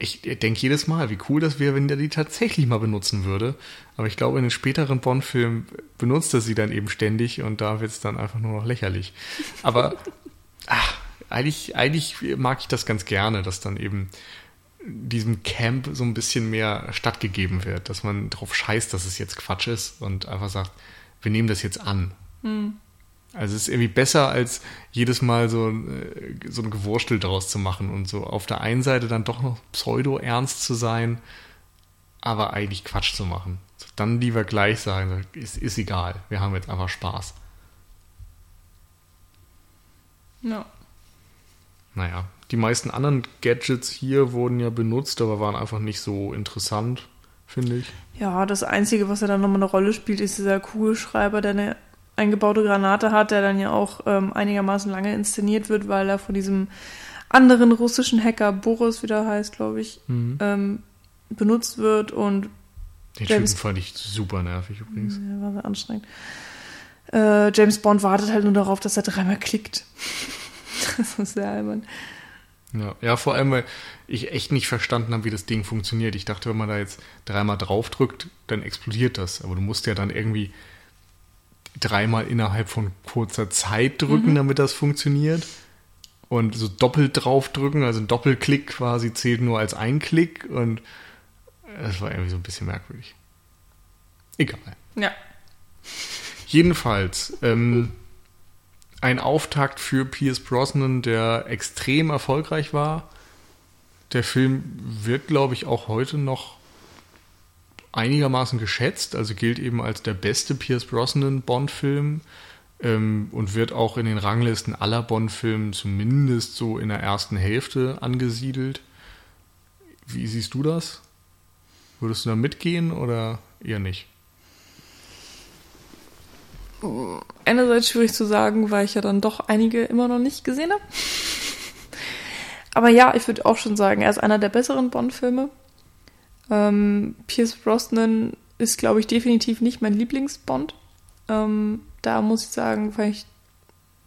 Ich 0.00 0.20
denke 0.22 0.58
jedes 0.58 0.88
Mal, 0.88 1.10
wie 1.10 1.18
cool 1.28 1.40
das 1.40 1.60
wäre, 1.60 1.76
wenn 1.76 1.86
der 1.86 1.96
die 1.96 2.08
tatsächlich 2.08 2.66
mal 2.66 2.78
benutzen 2.80 3.24
würde. 3.24 3.54
Aber 3.96 4.08
ich 4.08 4.16
glaube, 4.16 4.38
in 4.38 4.44
den 4.46 4.50
späteren 4.50 4.98
Bond-Filmen 4.98 5.66
benutzt 5.96 6.34
er 6.34 6.40
sie 6.40 6.56
dann 6.56 6.72
eben 6.72 6.88
ständig 6.88 7.42
und 7.42 7.60
da 7.60 7.80
wird 7.80 7.92
es 7.92 8.00
dann 8.00 8.16
einfach 8.18 8.40
nur 8.40 8.50
noch 8.58 8.66
lächerlich. 8.66 9.12
Aber 9.62 9.94
ach, 10.66 10.98
eigentlich, 11.32 11.76
eigentlich 11.76 12.36
mag 12.36 12.60
ich 12.60 12.68
das 12.68 12.86
ganz 12.86 13.04
gerne, 13.04 13.42
dass 13.42 13.60
dann 13.60 13.76
eben 13.76 14.10
diesem 14.84 15.42
Camp 15.42 15.90
so 15.92 16.04
ein 16.04 16.14
bisschen 16.14 16.50
mehr 16.50 16.88
stattgegeben 16.92 17.64
wird, 17.64 17.88
dass 17.88 18.02
man 18.02 18.30
drauf 18.30 18.54
scheißt, 18.54 18.92
dass 18.92 19.06
es 19.06 19.18
jetzt 19.18 19.36
Quatsch 19.36 19.68
ist 19.68 20.02
und 20.02 20.26
einfach 20.26 20.48
sagt, 20.48 20.72
wir 21.22 21.30
nehmen 21.30 21.48
das 21.48 21.62
jetzt 21.62 21.80
an. 21.80 22.12
Also 23.32 23.56
es 23.56 23.62
ist 23.62 23.68
irgendwie 23.68 23.88
besser, 23.88 24.28
als 24.28 24.60
jedes 24.90 25.22
Mal 25.22 25.48
so, 25.48 25.70
äh, 25.70 26.34
so 26.48 26.62
ein 26.62 26.70
Gewurstel 26.70 27.18
draus 27.18 27.48
zu 27.48 27.58
machen 27.58 27.90
und 27.90 28.08
so 28.08 28.24
auf 28.24 28.46
der 28.46 28.60
einen 28.60 28.82
Seite 28.82 29.08
dann 29.08 29.24
doch 29.24 29.40
noch 29.42 29.58
pseudo-ernst 29.72 30.62
zu 30.62 30.74
sein, 30.74 31.20
aber 32.20 32.52
eigentlich 32.52 32.84
Quatsch 32.84 33.14
zu 33.14 33.24
machen. 33.24 33.58
Dann 33.96 34.20
lieber 34.20 34.44
gleich 34.44 34.80
sagen, 34.80 35.26
ist, 35.32 35.56
ist 35.56 35.78
egal, 35.78 36.16
wir 36.28 36.40
haben 36.40 36.54
jetzt 36.54 36.68
einfach 36.68 36.88
Spaß. 36.88 37.34
Ja. 40.42 40.66
Naja, 41.94 42.24
die 42.50 42.56
meisten 42.56 42.90
anderen 42.90 43.22
Gadgets 43.42 43.90
hier 43.90 44.32
wurden 44.32 44.60
ja 44.60 44.70
benutzt, 44.70 45.20
aber 45.20 45.40
waren 45.40 45.56
einfach 45.56 45.78
nicht 45.78 46.00
so 46.00 46.32
interessant, 46.32 47.08
finde 47.46 47.76
ich. 47.78 47.86
Ja, 48.18 48.46
das 48.46 48.62
Einzige, 48.62 49.08
was 49.08 49.20
ja 49.20 49.26
dann 49.26 49.40
nochmal 49.40 49.56
eine 49.56 49.64
Rolle 49.66 49.92
spielt, 49.92 50.20
ist 50.20 50.38
dieser 50.38 50.60
Kugelschreiber, 50.60 51.40
der 51.40 51.50
eine 51.52 51.76
eingebaute 52.16 52.62
Granate 52.62 53.10
hat, 53.10 53.30
der 53.30 53.40
dann 53.42 53.58
ja 53.58 53.70
auch 53.70 54.00
ähm, 54.06 54.32
einigermaßen 54.32 54.90
lange 54.90 55.14
inszeniert 55.14 55.68
wird, 55.68 55.88
weil 55.88 56.08
er 56.08 56.18
von 56.18 56.34
diesem 56.34 56.68
anderen 57.30 57.72
russischen 57.72 58.22
Hacker, 58.22 58.52
Boris, 58.52 59.02
wie 59.02 59.06
der 59.06 59.26
heißt, 59.26 59.54
glaube 59.56 59.80
ich, 59.80 60.00
ähm, 60.08 60.82
benutzt 61.30 61.78
wird 61.78 62.12
und 62.12 62.50
Den 63.18 63.26
James- 63.26 63.52
Typen 63.52 63.60
fand 63.60 63.78
ich 63.78 63.94
super 63.94 64.42
nervig 64.42 64.80
übrigens. 64.80 65.16
ja, 65.16 65.40
war 65.42 65.52
sehr 65.52 65.64
anstrengend. 65.64 66.06
Äh, 67.12 67.50
James 67.54 67.78
Bond 67.78 68.02
wartet 68.02 68.30
halt 68.30 68.44
nur 68.44 68.52
darauf, 68.52 68.80
dass 68.80 68.96
er 68.98 69.02
dreimal 69.02 69.38
klickt. 69.38 69.84
das 70.96 71.18
ist 71.18 71.34
sehr 71.34 71.50
albern. 71.50 71.86
Ja, 72.74 72.94
ja, 73.02 73.16
vor 73.16 73.34
allem, 73.34 73.50
weil 73.50 73.64
ich 74.06 74.32
echt 74.32 74.50
nicht 74.50 74.66
verstanden 74.66 75.12
habe, 75.12 75.24
wie 75.24 75.30
das 75.30 75.44
Ding 75.44 75.62
funktioniert. 75.62 76.14
Ich 76.14 76.24
dachte, 76.24 76.48
wenn 76.48 76.56
man 76.56 76.68
da 76.68 76.78
jetzt 76.78 77.00
dreimal 77.26 77.58
draufdrückt, 77.58 78.28
dann 78.46 78.62
explodiert 78.62 79.18
das. 79.18 79.42
Aber 79.42 79.54
du 79.54 79.60
musst 79.60 79.86
ja 79.86 79.94
dann 79.94 80.08
irgendwie 80.08 80.52
dreimal 81.78 82.26
innerhalb 82.26 82.68
von 82.68 82.92
kurzer 83.04 83.50
Zeit 83.50 84.00
drücken, 84.00 84.34
damit 84.34 84.58
das 84.58 84.72
funktioniert. 84.72 85.46
Und 86.28 86.56
so 86.56 86.66
doppelt 86.66 87.10
draufdrücken, 87.12 87.82
also 87.82 88.00
ein 88.00 88.08
Doppelklick 88.08 88.68
quasi 88.68 89.12
zählt 89.12 89.42
nur 89.42 89.58
als 89.58 89.74
ein 89.74 89.98
Klick. 89.98 90.46
Und 90.48 90.80
das 91.78 92.00
war 92.00 92.10
irgendwie 92.10 92.30
so 92.30 92.36
ein 92.36 92.42
bisschen 92.42 92.68
merkwürdig. 92.68 93.14
Egal. 94.38 94.58
Ja. 94.94 95.12
Jedenfalls, 96.46 97.36
ähm, 97.42 97.92
ein 99.02 99.18
Auftakt 99.18 99.80
für 99.80 100.04
Pierce 100.04 100.40
Brosnan, 100.40 101.02
der 101.02 101.46
extrem 101.48 102.10
erfolgreich 102.10 102.72
war. 102.72 103.08
Der 104.12 104.22
Film 104.22 104.62
wird, 104.78 105.26
glaube 105.26 105.54
ich, 105.54 105.66
auch 105.66 105.88
heute 105.88 106.18
noch 106.18 106.56
einigermaßen 107.90 108.58
geschätzt, 108.58 109.16
also 109.16 109.34
gilt 109.34 109.58
eben 109.58 109.82
als 109.82 110.02
der 110.02 110.14
beste 110.14 110.54
Pierce 110.54 110.84
Brosnan 110.84 111.42
Bond-Film 111.42 112.20
ähm, 112.80 113.28
und 113.32 113.54
wird 113.54 113.72
auch 113.72 113.98
in 113.98 114.06
den 114.06 114.18
Ranglisten 114.18 114.74
aller 114.74 115.02
Bond-Filme 115.02 115.72
zumindest 115.72 116.54
so 116.54 116.78
in 116.78 116.88
der 116.88 117.00
ersten 117.00 117.36
Hälfte 117.36 117.98
angesiedelt. 118.00 118.82
Wie 120.06 120.28
siehst 120.28 120.54
du 120.54 120.62
das? 120.62 121.00
Würdest 121.98 122.24
du 122.24 122.30
da 122.30 122.36
mitgehen 122.36 122.92
oder 122.92 123.40
eher 123.62 123.80
nicht? 123.80 124.06
Einerseits 127.44 127.88
schwierig 127.88 128.12
zu 128.12 128.24
sagen, 128.24 128.70
weil 128.70 128.84
ich 128.84 128.94
ja 128.94 129.00
dann 129.00 129.20
doch 129.20 129.40
einige 129.40 129.82
immer 129.84 130.08
noch 130.08 130.18
nicht 130.18 130.44
gesehen 130.44 130.70
habe. 130.70 130.82
Aber 132.74 132.88
ja, 132.88 133.14
ich 133.14 133.26
würde 133.26 133.44
auch 133.44 133.56
schon 133.56 133.76
sagen, 133.76 134.02
er 134.02 134.10
ist 134.10 134.18
einer 134.18 134.38
der 134.38 134.48
besseren 134.48 134.90
Bond-Filme. 134.90 135.50
Ähm, 136.50 137.14
Pierce 137.26 137.56
Brosnan 137.56 138.32
ist, 138.58 138.78
glaube 138.78 139.00
ich, 139.00 139.06
definitiv 139.06 139.60
nicht 139.60 139.82
mein 139.82 139.94
Lieblingsbond. 139.94 140.74
Ähm, 141.28 141.80
da 142.00 142.22
muss 142.22 142.44
ich 142.44 142.50
sagen, 142.50 142.92
fand 142.92 143.10
ich 143.10 143.26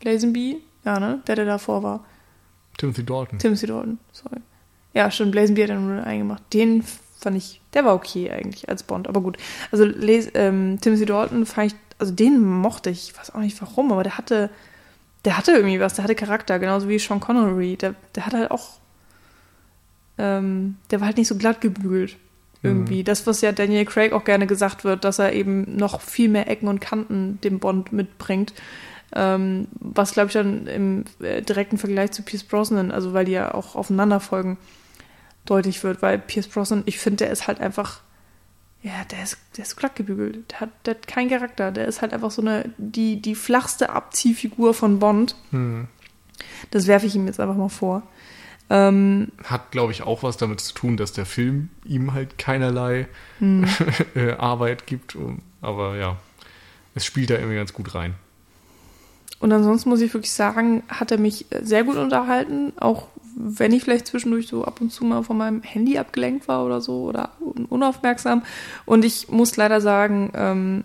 Lazenby, 0.02 0.62
ja, 0.84 1.00
ne? 1.00 1.22
Der, 1.28 1.36
der 1.36 1.46
davor 1.46 1.84
war. 1.84 2.06
Timothy 2.78 3.04
Dalton. 3.04 3.40
Timothy 3.40 3.68
Dalton, 3.68 4.00
sorry. 4.12 4.42
Ja, 4.94 5.12
stimmt, 5.12 5.36
Lazenby 5.36 5.62
hat 5.62 5.70
er 5.70 5.80
nur 5.80 6.04
eingemacht. 6.04 6.44
Den 6.54 6.84
fand 7.20 7.38
ich, 7.38 7.62
der 7.74 7.86
war 7.86 7.96
okay 7.96 8.32
eigentlich 8.32 8.70
als 8.70 8.84
Bond, 8.84 9.08
aber 9.08 9.22
gut. 9.22 9.38
Also 9.72 9.84
Les, 9.84 10.30
ähm, 10.34 10.80
Timothy 10.80 11.06
Dalton 11.06 11.46
fand 11.46 11.74
ich, 11.74 11.78
also 11.98 12.14
den 12.14 12.44
mochte 12.44 12.90
ich, 12.90 13.10
ich 13.10 13.18
weiß 13.18 13.34
auch 13.34 13.40
nicht 13.40 13.60
warum, 13.62 13.92
aber 13.92 14.04
der 14.04 14.18
hatte, 14.18 14.50
der 15.24 15.38
hatte 15.38 15.52
irgendwie 15.52 15.80
was, 15.80 15.96
der 15.96 16.04
hatte 16.04 16.16
Charakter, 16.16 16.60
genauso 16.60 16.90
wie 16.90 17.00
Sean 17.00 17.20
Connery. 17.20 17.78
Der, 17.78 17.96
der 18.16 18.26
hatte 18.26 18.38
halt 18.38 18.52
auch, 18.52 18.80
ähm, 20.18 20.78
der 20.92 21.00
war 21.00 21.08
halt 21.08 21.18
nicht 21.18 21.28
so 21.28 21.36
glatt 21.36 21.62
gebügelt 21.62 22.18
irgendwie. 22.66 23.00
Mhm. 23.00 23.06
Das, 23.06 23.26
was 23.28 23.42
ja 23.42 23.52
Daniel 23.52 23.86
Craig 23.86 24.12
auch 24.12 24.24
gerne 24.24 24.48
gesagt 24.48 24.84
wird, 24.84 25.04
dass 25.04 25.20
er 25.20 25.34
eben 25.34 25.76
noch 25.76 26.02
viel 26.02 26.30
mehr 26.30 26.50
Ecken 26.50 26.68
und 26.68 26.82
Kanten 26.82 27.40
dem 27.42 27.60
Bond 27.60 27.94
mitbringt. 27.94 28.54
Ähm, 29.14 29.68
was, 29.80 30.14
glaube 30.14 30.28
ich, 30.28 30.34
dann 30.34 30.68
im 30.68 31.06
äh, 31.22 31.42
direkten 31.42 31.78
Vergleich 31.78 32.12
zu 32.12 32.24
Pierce 32.24 32.44
Brosnan, 32.44 32.92
also 32.92 33.14
weil 33.14 33.26
die 33.26 33.34
ja 33.34 33.54
auch 33.54 33.76
aufeinander 33.76 34.20
folgen, 34.20 34.58
deutlich 35.46 35.84
wird, 35.84 36.02
weil 36.02 36.18
Pierce 36.18 36.48
Brosnan, 36.48 36.84
ich 36.86 37.00
finde, 37.00 37.18
der 37.18 37.30
ist 37.30 37.48
halt 37.48 37.62
einfach, 37.62 38.02
ja, 38.86 39.04
der 39.10 39.24
ist, 39.24 39.40
der 39.58 39.66
ist 39.66 39.78
glatt 39.78 39.96
gebügelt. 39.96 40.52
Der 40.52 40.60
hat, 40.60 40.70
der 40.86 40.94
hat 40.94 41.08
keinen 41.08 41.28
Charakter. 41.28 41.72
Der 41.72 41.88
ist 41.88 42.04
halt 42.04 42.14
einfach 42.14 42.30
so 42.30 42.44
eine, 42.44 42.70
die, 42.78 43.20
die 43.20 43.34
flachste 43.34 43.90
Abziehfigur 43.90 44.76
von 44.76 45.00
Bond. 45.00 45.36
Mhm. 45.50 45.88
Das 46.70 46.86
werfe 46.86 47.08
ich 47.08 47.16
ihm 47.16 47.26
jetzt 47.26 47.40
einfach 47.40 47.56
mal 47.56 47.70
vor. 47.70 48.04
Ähm, 48.70 49.32
Hat, 49.44 49.72
glaube 49.72 49.92
ich, 49.92 50.04
auch 50.04 50.22
was 50.22 50.38
damit 50.38 50.60
zu 50.60 50.76
tun, 50.76 50.98
dass 50.98 51.14
der 51.14 51.26
Film 51.26 51.70
ihm 51.84 52.14
halt 52.14 52.38
keinerlei 52.38 53.08
hm. 53.40 53.66
Arbeit 54.38 54.86
gibt. 54.86 55.18
Aber 55.62 55.96
ja, 55.96 56.18
es 56.94 57.06
spielt 57.06 57.32
da 57.32 57.36
irgendwie 57.36 57.56
ganz 57.56 57.74
gut 57.74 57.96
rein. 57.96 58.14
Und 59.40 59.52
ansonsten 59.52 59.90
muss 59.90 60.02
ich 60.02 60.14
wirklich 60.14 60.32
sagen, 60.32 60.84
hat 60.90 61.12
er 61.12 61.18
mich 61.18 61.48
sehr 61.62 61.84
gut 61.84 61.98
unterhalten, 61.98 62.72
auch 62.78 63.08
wenn 63.36 63.74
ich 63.74 63.84
vielleicht 63.84 64.08
zwischendurch 64.08 64.48
so 64.48 64.64
ab 64.64 64.80
und 64.82 64.92
zu 64.92 65.04
mal 65.04 65.24
von 65.24 65.38
meinem 65.38 65.62
Handy 65.62 65.98
abgelenkt 65.98 66.48
war 66.48 66.66
oder 66.66 66.82
so 66.82 67.04
oder 67.04 67.32
unaufmerksam. 67.70 68.44
Und 68.86 69.04
ich 69.04 69.30
muss 69.30 69.58
leider 69.58 69.82
sagen, 69.82 70.32
ähm, 70.34 70.84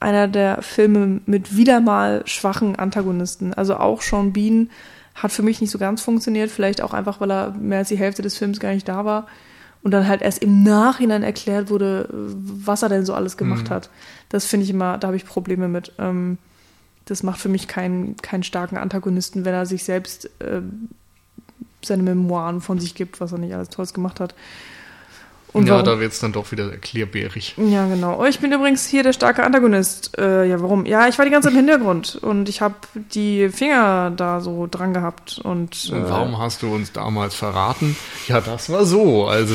einer 0.00 0.28
der 0.28 0.62
Filme 0.62 1.20
mit 1.26 1.56
wieder 1.56 1.80
mal 1.80 2.22
schwachen 2.26 2.76
Antagonisten. 2.76 3.54
Also 3.54 3.76
auch 3.76 4.02
Sean 4.02 4.32
Bean 4.32 4.70
hat 5.14 5.32
für 5.32 5.42
mich 5.42 5.60
nicht 5.60 5.70
so 5.70 5.78
ganz 5.78 6.02
funktioniert, 6.02 6.50
vielleicht 6.50 6.82
auch 6.82 6.92
einfach, 6.92 7.20
weil 7.20 7.30
er 7.30 7.50
mehr 7.52 7.78
als 7.78 7.88
die 7.88 7.98
Hälfte 7.98 8.22
des 8.22 8.36
Films 8.36 8.60
gar 8.60 8.72
nicht 8.72 8.88
da 8.88 9.04
war 9.04 9.26
und 9.82 9.92
dann 9.92 10.08
halt 10.08 10.20
erst 10.22 10.42
im 10.42 10.62
Nachhinein 10.62 11.22
erklärt 11.22 11.70
wurde, 11.70 12.08
was 12.12 12.82
er 12.82 12.88
denn 12.88 13.06
so 13.06 13.14
alles 13.14 13.36
gemacht 13.36 13.70
mhm. 13.70 13.74
hat. 13.74 13.90
Das 14.28 14.44
finde 14.44 14.64
ich 14.64 14.70
immer, 14.70 14.98
da 14.98 15.08
habe 15.08 15.16
ich 15.16 15.24
Probleme 15.24 15.68
mit. 15.68 15.92
Ähm, 15.98 16.38
das 17.06 17.22
macht 17.22 17.40
für 17.40 17.48
mich 17.48 17.68
keinen, 17.68 18.16
keinen 18.16 18.42
starken 18.42 18.76
Antagonisten, 18.76 19.44
wenn 19.44 19.54
er 19.54 19.64
sich 19.64 19.84
selbst 19.84 20.26
äh, 20.40 20.60
seine 21.84 22.02
Memoiren 22.02 22.60
von 22.60 22.78
sich 22.78 22.94
gibt, 22.94 23.20
was 23.20 23.32
er 23.32 23.38
nicht 23.38 23.54
alles 23.54 23.68
Tolles 23.68 23.94
gemacht 23.94 24.20
hat. 24.20 24.34
Und 25.56 25.66
ja, 25.66 25.72
warum? 25.72 25.86
da 25.86 26.00
wird 26.00 26.12
es 26.12 26.20
dann 26.20 26.32
doch 26.32 26.52
wieder 26.52 26.70
erklärbärig. 26.70 27.54
Ja, 27.56 27.86
genau. 27.86 28.20
Oh, 28.20 28.26
ich 28.26 28.40
bin 28.40 28.52
übrigens 28.52 28.86
hier 28.86 29.02
der 29.02 29.14
starke 29.14 29.42
Antagonist. 29.42 30.18
Äh, 30.18 30.44
ja, 30.44 30.60
warum? 30.60 30.84
Ja, 30.84 31.08
ich 31.08 31.16
war 31.16 31.24
die 31.24 31.30
ganze 31.30 31.48
Zeit 31.48 31.58
im 31.58 31.66
Hintergrund 31.66 32.16
und 32.16 32.50
ich 32.50 32.60
habe 32.60 32.74
die 33.14 33.48
Finger 33.48 34.12
da 34.14 34.40
so 34.40 34.68
dran 34.70 34.92
gehabt. 34.92 35.38
Und, 35.42 35.88
und 35.90 36.10
warum 36.10 36.34
äh, 36.34 36.36
hast 36.36 36.62
du 36.62 36.74
uns 36.74 36.92
damals 36.92 37.34
verraten? 37.34 37.96
Ja, 38.28 38.42
das 38.42 38.68
war 38.68 38.84
so, 38.84 39.28
also. 39.28 39.54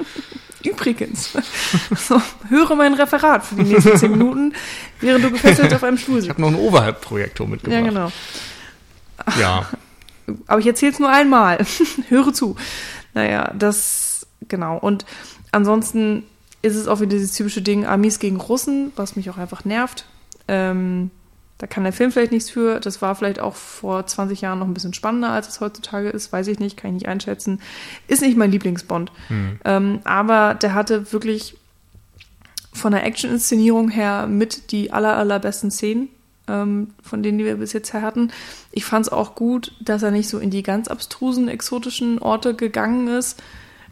Übrigens, 0.64 1.32
so, 1.96 2.20
höre 2.48 2.74
mein 2.74 2.94
Referat 2.94 3.44
für 3.44 3.56
die 3.56 3.62
nächsten 3.62 3.96
zehn 3.96 4.10
Minuten, 4.10 4.54
während 5.00 5.24
du 5.24 5.30
gefesselt 5.30 5.72
auf 5.74 5.84
einem 5.84 5.98
Stuhl 5.98 6.16
sitzt. 6.16 6.26
Ich 6.26 6.30
habe 6.30 6.40
noch 6.40 6.48
einen 6.48 6.58
Overhead-Projektor 6.58 7.46
mitgebracht. 7.46 7.80
Ja, 7.80 7.86
genau. 7.86 8.12
Ja. 9.40 9.66
Aber 10.46 10.60
ich 10.60 10.66
erzähle 10.66 10.92
es 10.92 10.98
nur 10.98 11.10
einmal. 11.10 11.58
höre 12.08 12.32
zu. 12.32 12.56
Naja, 13.14 13.52
das 13.58 14.26
genau. 14.48 14.78
Und 14.78 15.04
ansonsten 15.50 16.24
ist 16.62 16.76
es 16.76 16.86
auch 16.86 17.00
wieder 17.00 17.10
dieses 17.10 17.32
typische 17.32 17.62
Ding, 17.62 17.86
Amis 17.86 18.18
gegen 18.18 18.36
Russen, 18.36 18.92
was 18.96 19.16
mich 19.16 19.28
auch 19.30 19.38
einfach 19.38 19.64
nervt. 19.64 20.06
Ähm, 20.48 21.10
da 21.58 21.66
kann 21.68 21.84
der 21.84 21.92
Film 21.92 22.10
vielleicht 22.10 22.32
nichts 22.32 22.50
für. 22.50 22.80
Das 22.80 23.02
war 23.02 23.14
vielleicht 23.14 23.38
auch 23.38 23.54
vor 23.54 24.04
20 24.04 24.40
Jahren 24.40 24.58
noch 24.58 24.66
ein 24.66 24.74
bisschen 24.74 24.94
spannender, 24.94 25.30
als 25.30 25.48
es 25.48 25.60
heutzutage 25.60 26.08
ist. 26.08 26.32
Weiß 26.32 26.48
ich 26.48 26.58
nicht, 26.58 26.76
kann 26.76 26.90
ich 26.90 26.94
nicht 26.94 27.08
einschätzen. 27.08 27.60
Ist 28.08 28.22
nicht 28.22 28.36
mein 28.36 28.50
Lieblingsbond. 28.50 29.12
Mhm. 29.28 29.60
Ähm, 29.64 30.00
aber 30.02 30.54
der 30.54 30.74
hatte 30.74 31.12
wirklich 31.12 31.56
von 32.72 32.92
der 32.92 33.04
Action-Inszenierung 33.04 33.90
her 33.90 34.26
mit 34.26 34.72
die 34.72 34.92
aller, 34.92 35.16
allerbesten 35.16 35.70
Szenen, 35.70 36.08
ähm, 36.52 36.88
von 37.02 37.22
denen 37.22 37.38
die 37.38 37.44
wir 37.44 37.56
bis 37.56 37.72
jetzt 37.72 37.94
hatten. 37.94 38.30
Ich 38.70 38.84
fand 38.84 39.06
es 39.06 39.12
auch 39.12 39.34
gut, 39.34 39.72
dass 39.80 40.02
er 40.02 40.10
nicht 40.10 40.28
so 40.28 40.38
in 40.38 40.50
die 40.50 40.62
ganz 40.62 40.88
abstrusen, 40.88 41.48
exotischen 41.48 42.18
Orte 42.18 42.54
gegangen 42.54 43.08
ist, 43.08 43.42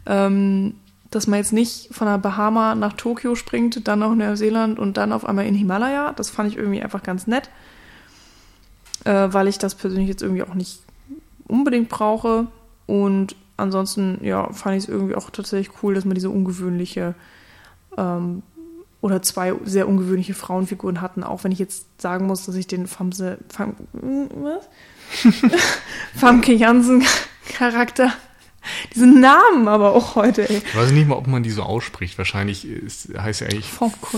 ähm, 0.05 0.75
dass 1.09 1.27
man 1.27 1.39
jetzt 1.39 1.53
nicht 1.53 1.93
von 1.93 2.07
der 2.07 2.19
Bahama 2.19 2.75
nach 2.75 2.93
Tokio 2.93 3.35
springt, 3.35 3.87
dann 3.87 3.99
nach 3.99 4.15
Neuseeland 4.15 4.79
und 4.79 4.97
dann 4.97 5.11
auf 5.11 5.25
einmal 5.25 5.45
in 5.45 5.55
Himalaya. 5.55 6.13
Das 6.13 6.29
fand 6.29 6.49
ich 6.49 6.57
irgendwie 6.57 6.81
einfach 6.81 7.03
ganz 7.03 7.27
nett, 7.27 7.49
äh, 9.03 9.27
weil 9.31 9.47
ich 9.47 9.57
das 9.57 9.75
persönlich 9.75 10.07
jetzt 10.07 10.21
irgendwie 10.21 10.43
auch 10.43 10.53
nicht 10.53 10.83
unbedingt 11.47 11.89
brauche. 11.89 12.47
Und 12.85 13.35
ansonsten, 13.57 14.19
ja, 14.21 14.51
fand 14.53 14.77
ich 14.77 14.83
es 14.83 14.89
irgendwie 14.89 15.15
auch 15.15 15.29
tatsächlich 15.31 15.83
cool, 15.83 15.95
dass 15.95 16.05
man 16.05 16.15
diese 16.15 16.29
ungewöhnliche 16.29 17.15
ähm, 17.97 18.43
oder 19.01 19.21
zwei 19.21 19.53
sehr 19.65 19.87
ungewöhnliche 19.87 20.33
Frauenfiguren 20.33 21.01
hatten, 21.01 21.23
auch 21.23 21.43
wenn 21.43 21.51
ich 21.51 21.59
jetzt 21.59 22.01
sagen 22.01 22.27
muss, 22.27 22.45
dass 22.45 22.55
ich 22.55 22.67
den 22.67 22.87
Famse, 22.87 23.39
Fam, 23.49 23.75
was? 23.91 24.69
Famke 26.15 26.53
Jansen 26.53 27.03
Charakter 27.49 28.13
diesen 28.93 29.19
Namen 29.19 29.67
aber 29.67 29.93
auch 29.95 30.15
heute, 30.15 30.47
ey. 30.47 30.57
Ich 30.57 30.75
weiß 30.75 30.91
nicht 30.91 31.07
mal, 31.07 31.15
ob 31.15 31.27
man 31.27 31.43
die 31.43 31.49
so 31.49 31.63
ausspricht. 31.63 32.17
Wahrscheinlich 32.17 32.67
ist, 32.67 33.09
heißt 33.17 33.41
ja 33.41 33.47
eigentlich 33.47 33.69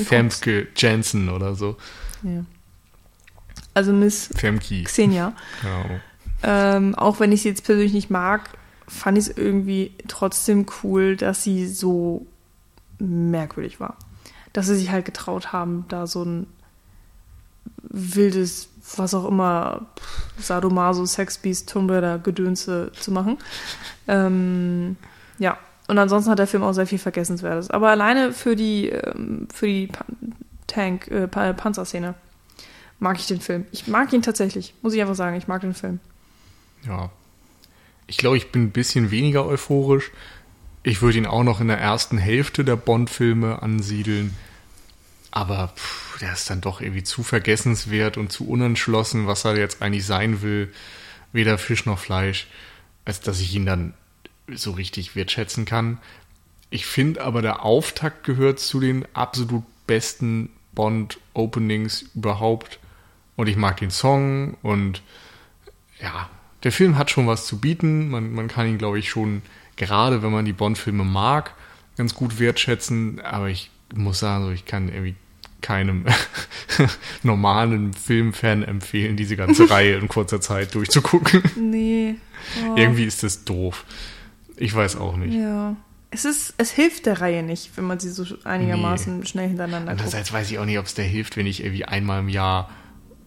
Femke 0.06 0.68
Jensen 0.76 1.30
oder 1.30 1.56
so. 1.56 1.78
Ja. 2.24 2.44
Also 3.74 3.94
Miss 3.94 4.30
Femke. 4.36 4.84
Xenia. 4.84 5.34
Genau. 5.62 6.00
Ähm, 6.44 6.96
auch 6.96 7.20
wenn 7.20 7.32
ich 7.32 7.42
sie 7.42 7.50
jetzt 7.50 7.64
persönlich 7.64 7.94
nicht 7.94 8.10
mag, 8.10 8.50
fand 8.88 9.18
ich 9.18 9.28
es 9.28 9.38
irgendwie 9.38 9.94
trotzdem 10.08 10.66
cool, 10.84 11.16
dass 11.16 11.44
sie 11.44 11.68
so 11.68 12.28
merkwürdig 13.00 13.80
war. 13.80 13.98
Dass 14.54 14.68
sie 14.68 14.76
sich 14.76 14.92
halt 14.92 15.06
getraut 15.06 15.52
haben, 15.52 15.86
da 15.90 16.08
so 16.08 16.24
ein 16.24 16.48
wildes 17.82 18.70
was 18.98 19.14
auch 19.14 19.26
immer, 19.26 19.86
Sadomaso, 20.38 21.06
Sexbeast, 21.06 21.70
Tomb 21.70 21.90
Raider, 21.90 22.20
Gedönse 22.20 22.92
zu 23.00 23.12
machen. 23.12 23.38
Ähm, 24.08 24.98
ja, 25.40 25.58
und 25.88 25.98
ansonsten 25.98 26.32
hat 26.32 26.40
der 26.40 26.48
Film 26.48 26.64
auch 26.64 26.74
sehr 26.74 26.88
viel 26.88 27.00
Vergessenswertes. 27.00 27.70
Aber 27.70 27.90
alleine 27.90 28.34
für 28.34 28.56
die, 28.56 28.90
ähm, 28.90 29.48
für 29.54 29.68
die 29.68 29.90
Tank, 30.68 31.08
äh, 31.10 31.28
Panzerszene 31.28 32.16
mag 33.00 33.18
ich 33.20 33.28
den 33.28 33.42
Film. 33.42 33.66
Ich 33.72 33.88
mag 33.88 34.12
ihn 34.14 34.22
tatsächlich, 34.22 34.74
muss 34.82 34.94
ich 34.94 35.02
einfach 35.02 35.16
sagen, 35.16 35.36
ich 35.36 35.48
mag 35.48 35.62
den 35.62 35.74
Film. 35.74 36.00
Ja. 36.86 37.10
Ich 38.08 38.18
glaube, 38.18 38.38
ich 38.38 38.52
bin 38.52 38.64
ein 38.64 38.72
bisschen 38.72 39.12
weniger 39.12 39.46
euphorisch. 39.46 40.12
Ich 40.84 41.02
würde 41.02 41.18
ihn 41.18 41.26
auch 41.26 41.44
noch 41.44 41.62
in 41.62 41.70
der 41.70 41.80
ersten 41.80 42.18
Hälfte 42.18 42.66
der 42.66 42.76
Bond-Filme 42.76 43.62
ansiedeln. 43.62 44.36
Aber 45.32 45.70
pff, 45.70 46.20
der 46.20 46.34
ist 46.34 46.50
dann 46.50 46.62
doch 46.62 46.82
irgendwie 46.82 47.04
zu 47.04 47.24
vergessenswert 47.24 48.18
und 48.18 48.32
zu 48.32 48.48
unentschlossen, 48.48 49.26
was 49.26 49.46
er 49.46 49.58
jetzt 49.58 49.82
eigentlich 49.82 50.06
sein 50.06 50.42
will. 50.42 50.72
Weder 51.32 51.58
Fisch 51.58 51.86
noch 51.86 52.00
Fleisch, 52.00 52.48
als 53.06 53.22
dass 53.22 53.40
ich 53.40 53.56
ihn 53.56 53.66
dann 53.66 53.94
so 54.48 54.72
richtig 54.72 55.16
wertschätzen 55.16 55.66
kann. 55.66 56.00
Ich 56.70 56.86
finde 56.86 57.22
aber, 57.22 57.42
der 57.42 57.64
Auftakt 57.64 58.26
gehört 58.26 58.60
zu 58.60 58.80
den 58.80 59.06
absolut 59.14 59.64
besten 59.88 60.50
Bond-Openings 60.74 62.06
überhaupt. 62.14 62.80
Und 63.36 63.48
ich 63.48 63.56
mag 63.56 63.78
den 63.78 63.90
Song 63.90 64.56
und 64.62 65.02
ja, 66.00 66.30
der 66.64 66.72
Film 66.72 66.98
hat 66.98 67.10
schon 67.10 67.28
was 67.28 67.48
zu 67.48 67.60
bieten. 67.60 68.10
Man, 68.10 68.34
man 68.34 68.48
kann 68.48 68.68
ihn, 68.68 68.78
glaube 68.78 69.00
ich, 69.00 69.10
schon, 69.10 69.42
gerade 69.78 70.24
wenn 70.24 70.32
man 70.32 70.46
die 70.46 70.54
Bond-Filme 70.54 71.04
mag, 71.04 71.54
ganz 71.98 72.16
gut 72.16 72.40
wertschätzen. 72.40 73.22
Aber 73.22 73.50
ich 73.50 73.72
muss 73.94 74.20
sagen, 74.20 74.52
ich 74.54 74.66
kann 74.66 74.90
irgendwie 74.90 75.16
keinem 75.62 76.06
normalen 77.24 77.94
Filmfan 77.94 78.64
empfehlen, 78.64 79.16
diese 79.16 79.36
ganze 79.36 79.68
Reihe 79.70 79.96
in 79.96 80.08
kurzer 80.08 80.42
Zeit 80.42 80.76
durchzugucken. 80.76 81.42
Nee. 81.56 82.16
Oh. 82.68 82.76
Irgendwie 82.78 83.06
ist 83.06 83.24
das 83.24 83.46
doof. 83.46 83.86
Ich 84.58 84.76
weiß 84.76 84.98
auch 84.98 85.16
nicht. 85.16 85.34
Ja. 85.34 85.76
es 86.12 86.26
ist, 86.26 86.54
es 86.58 86.72
hilft 86.72 87.08
der 87.08 87.22
Reihe 87.22 87.42
nicht, 87.42 87.76
wenn 87.76 87.86
man 87.86 88.00
sie 88.00 88.10
so 88.10 88.26
einigermaßen 88.44 89.20
nee. 89.20 89.26
schnell 89.26 89.48
hintereinander 89.48 89.92
Andererseits 89.92 90.30
guckt. 90.30 90.42
weiß 90.42 90.52
ich 90.52 90.60
auch 90.60 90.66
nicht, 90.66 90.78
ob 90.78 90.86
es 90.86 90.94
der 90.94 91.06
hilft, 91.06 91.38
wenn 91.38 91.48
ich 91.48 91.64
irgendwie 91.64 91.86
einmal 91.86 92.20
im 92.20 92.30
Jahr 92.30 92.70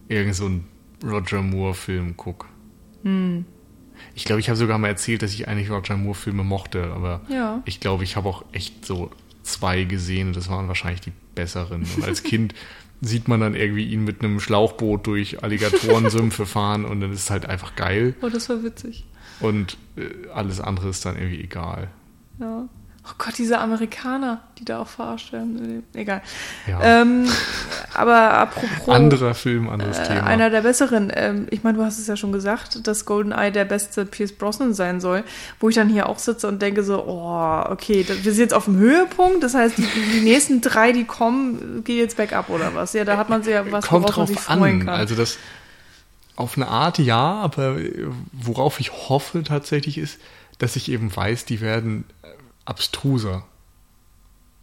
irgend 0.07 0.35
so 0.35 0.45
einen 0.45 0.67
Roger 1.03 1.41
Moore-Film 1.41 2.15
gucke. 2.15 2.47
Hm. 3.03 3.45
Ich 4.17 4.25
glaube, 4.25 4.39
ich 4.39 4.49
habe 4.49 4.57
sogar 4.57 4.79
mal 4.79 4.87
erzählt, 4.87 5.21
dass 5.21 5.31
ich 5.31 5.47
eigentlich 5.47 5.69
Roger 5.69 5.95
Moore-Filme 5.95 6.43
mochte, 6.43 6.85
aber 6.85 7.21
ja. 7.29 7.61
ich 7.65 7.79
glaube, 7.79 8.03
ich 8.03 8.15
habe 8.15 8.27
auch 8.27 8.43
echt 8.51 8.83
so 8.83 9.11
zwei 9.43 9.83
gesehen 9.83 10.29
und 10.29 10.35
das 10.35 10.49
waren 10.49 10.67
wahrscheinlich 10.67 11.01
die 11.01 11.13
besseren. 11.35 11.85
Und 11.95 12.03
als 12.03 12.23
Kind 12.23 12.55
sieht 13.01 13.27
man 13.27 13.41
dann 13.41 13.53
irgendwie 13.53 13.85
ihn 13.85 14.03
mit 14.03 14.23
einem 14.23 14.39
Schlauchboot 14.39 15.05
durch 15.05 15.43
Alligatorensümpfe 15.43 16.45
fahren 16.47 16.83
und 16.83 16.99
dann 16.99 17.11
ist 17.13 17.25
es 17.25 17.29
halt 17.29 17.45
einfach 17.45 17.75
geil. 17.75 18.15
Oh, 18.23 18.29
das 18.29 18.49
war 18.49 18.63
witzig. 18.63 19.05
Und 19.39 19.77
äh, 19.97 20.27
alles 20.33 20.59
andere 20.61 20.89
ist 20.89 21.05
dann 21.05 21.15
irgendwie 21.15 21.43
egal. 21.43 21.91
Ja. 22.39 22.67
Oh 23.09 23.13
Gott, 23.17 23.37
diese 23.37 23.59
Amerikaner, 23.59 24.41
die 24.59 24.65
da 24.65 24.79
auch 24.79 24.87
verarscht 24.87 25.31
werden. 25.31 25.83
Egal. 25.93 26.21
Ja. 26.67 27.01
Ähm, 27.01 27.25
aber 27.93 28.31
apropos. 28.33 28.93
Anderer 28.93 29.33
Film, 29.33 29.69
anderes 29.69 29.97
äh, 29.97 30.07
Thema. 30.07 30.23
Einer 30.23 30.49
der 30.49 30.61
besseren. 30.61 31.09
Ähm, 31.15 31.47
ich 31.49 31.63
meine, 31.63 31.77
du 31.77 31.85
hast 31.85 31.99
es 31.99 32.07
ja 32.07 32.17
schon 32.17 32.33
gesagt, 32.33 32.85
dass 32.85 33.05
GoldenEye 33.05 33.51
der 33.51 33.63
beste 33.63 34.05
Pierce 34.05 34.33
Brosnan 34.33 34.73
sein 34.73 34.99
soll. 34.99 35.23
Wo 35.59 35.69
ich 35.69 35.75
dann 35.75 35.87
hier 35.87 36.09
auch 36.09 36.19
sitze 36.19 36.49
und 36.49 36.61
denke 36.61 36.83
so, 36.83 37.05
oh, 37.05 37.71
okay, 37.71 38.05
wir 38.07 38.33
sind 38.33 38.41
jetzt 38.41 38.53
auf 38.53 38.65
dem 38.65 38.77
Höhepunkt. 38.77 39.41
Das 39.41 39.53
heißt, 39.53 39.77
die, 39.77 39.87
die 40.13 40.21
nächsten 40.21 40.59
drei, 40.59 40.91
die 40.91 41.05
kommen, 41.05 41.83
geht 41.85 41.97
jetzt 41.97 42.17
bergab 42.17 42.49
oder 42.49 42.75
was? 42.75 42.91
Ja, 42.91 43.05
da 43.05 43.15
hat 43.15 43.29
man 43.29 43.41
sich 43.41 43.53
ja 43.53 43.71
was, 43.71 43.85
Kommt 43.85 44.03
worauf 44.03 44.17
man 44.17 44.25
drauf 44.25 44.29
sich 44.29 44.39
freuen 44.39 44.81
an. 44.81 44.85
kann. 44.85 44.95
Also 44.95 45.15
das 45.15 45.37
auf 46.35 46.55
eine 46.55 46.67
Art 46.67 46.99
ja, 46.99 47.33
aber 47.33 47.77
worauf 48.31 48.79
ich 48.79 48.91
hoffe 48.91 49.43
tatsächlich 49.43 49.97
ist, 49.97 50.19
dass 50.59 50.75
ich 50.75 50.91
eben 50.91 51.13
weiß, 51.15 51.45
die 51.45 51.61
werden 51.61 52.05
abstruser. 52.67 53.45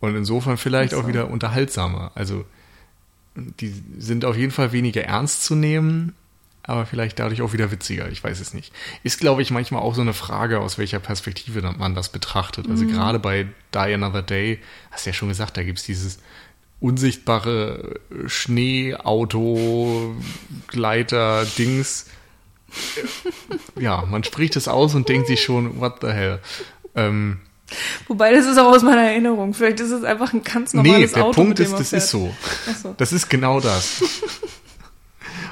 Und 0.01 0.15
insofern 0.17 0.59
vielleicht 0.59 0.93
Ach 0.93 0.99
so. 0.99 1.05
auch 1.05 1.09
wieder 1.09 1.31
unterhaltsamer. 1.31 2.13
Also 2.15 2.45
die 3.35 3.75
sind 3.99 4.25
auf 4.25 4.37
jeden 4.37 4.53
Fall 4.53 4.73
weniger 4.73 5.03
ernst 5.03 5.45
zu 5.45 5.55
nehmen, 5.55 6.15
aber 6.63 6.87
vielleicht 6.87 7.19
dadurch 7.19 7.43
auch 7.43 7.53
wieder 7.53 7.71
witziger. 7.71 8.11
Ich 8.11 8.23
weiß 8.23 8.41
es 8.41 8.55
nicht. 8.55 8.73
Ist, 9.03 9.19
glaube 9.19 9.43
ich, 9.43 9.51
manchmal 9.51 9.83
auch 9.83 9.95
so 9.95 10.03
eine 10.03 10.15
Frage, 10.15 10.61
aus 10.61 10.79
welcher 10.79 10.99
Perspektive 10.99 11.61
man 11.63 11.95
das 11.95 12.11
betrachtet. 12.11 12.69
Also 12.69 12.87
gerade 12.87 13.19
bei 13.19 13.47
Die 13.75 13.79
Another 13.79 14.23
Day, 14.23 14.61
hast 14.91 15.05
du 15.05 15.11
ja 15.11 15.15
schon 15.15 15.29
gesagt, 15.29 15.57
da 15.57 15.63
gibt 15.63 15.79
es 15.79 15.85
dieses 15.85 16.21
unsichtbare 16.81 18.01
Schneeauto, 18.27 20.15
Gleiter, 20.67 21.45
Dings. 21.59 22.07
Ja, 23.79 24.05
man 24.09 24.25
spricht 24.25 24.57
es 24.57 24.69
aus 24.69 24.95
und 24.95 25.09
denkt 25.09 25.29
sich 25.29 25.43
schon, 25.43 25.81
what 25.81 25.99
the 26.01 26.09
hell. 26.09 26.41
Ähm, 26.95 27.41
Wobei, 28.09 28.33
das 28.33 28.47
ist 28.47 28.59
auch 28.59 28.73
aus 28.73 28.83
meiner 28.83 29.03
Erinnerung. 29.03 29.55
Vielleicht 29.55 29.81
ist 29.81 29.91
es 29.91 30.05
einfach 30.05 30.33
ein 30.33 30.43
ganz 30.43 30.75
nee, 30.75 30.83
normales 30.83 31.13
der 31.13 31.25
Auto. 31.25 31.43
Punkt 31.43 31.61
ist, 31.61 31.73
das 31.73 31.91
fährt. 31.91 32.03
ist 32.03 32.11
so. 32.11 32.35
So. 32.83 32.95
Das 32.99 33.13
ist 33.13 33.29
genau 33.29 33.61
das. 33.61 34.03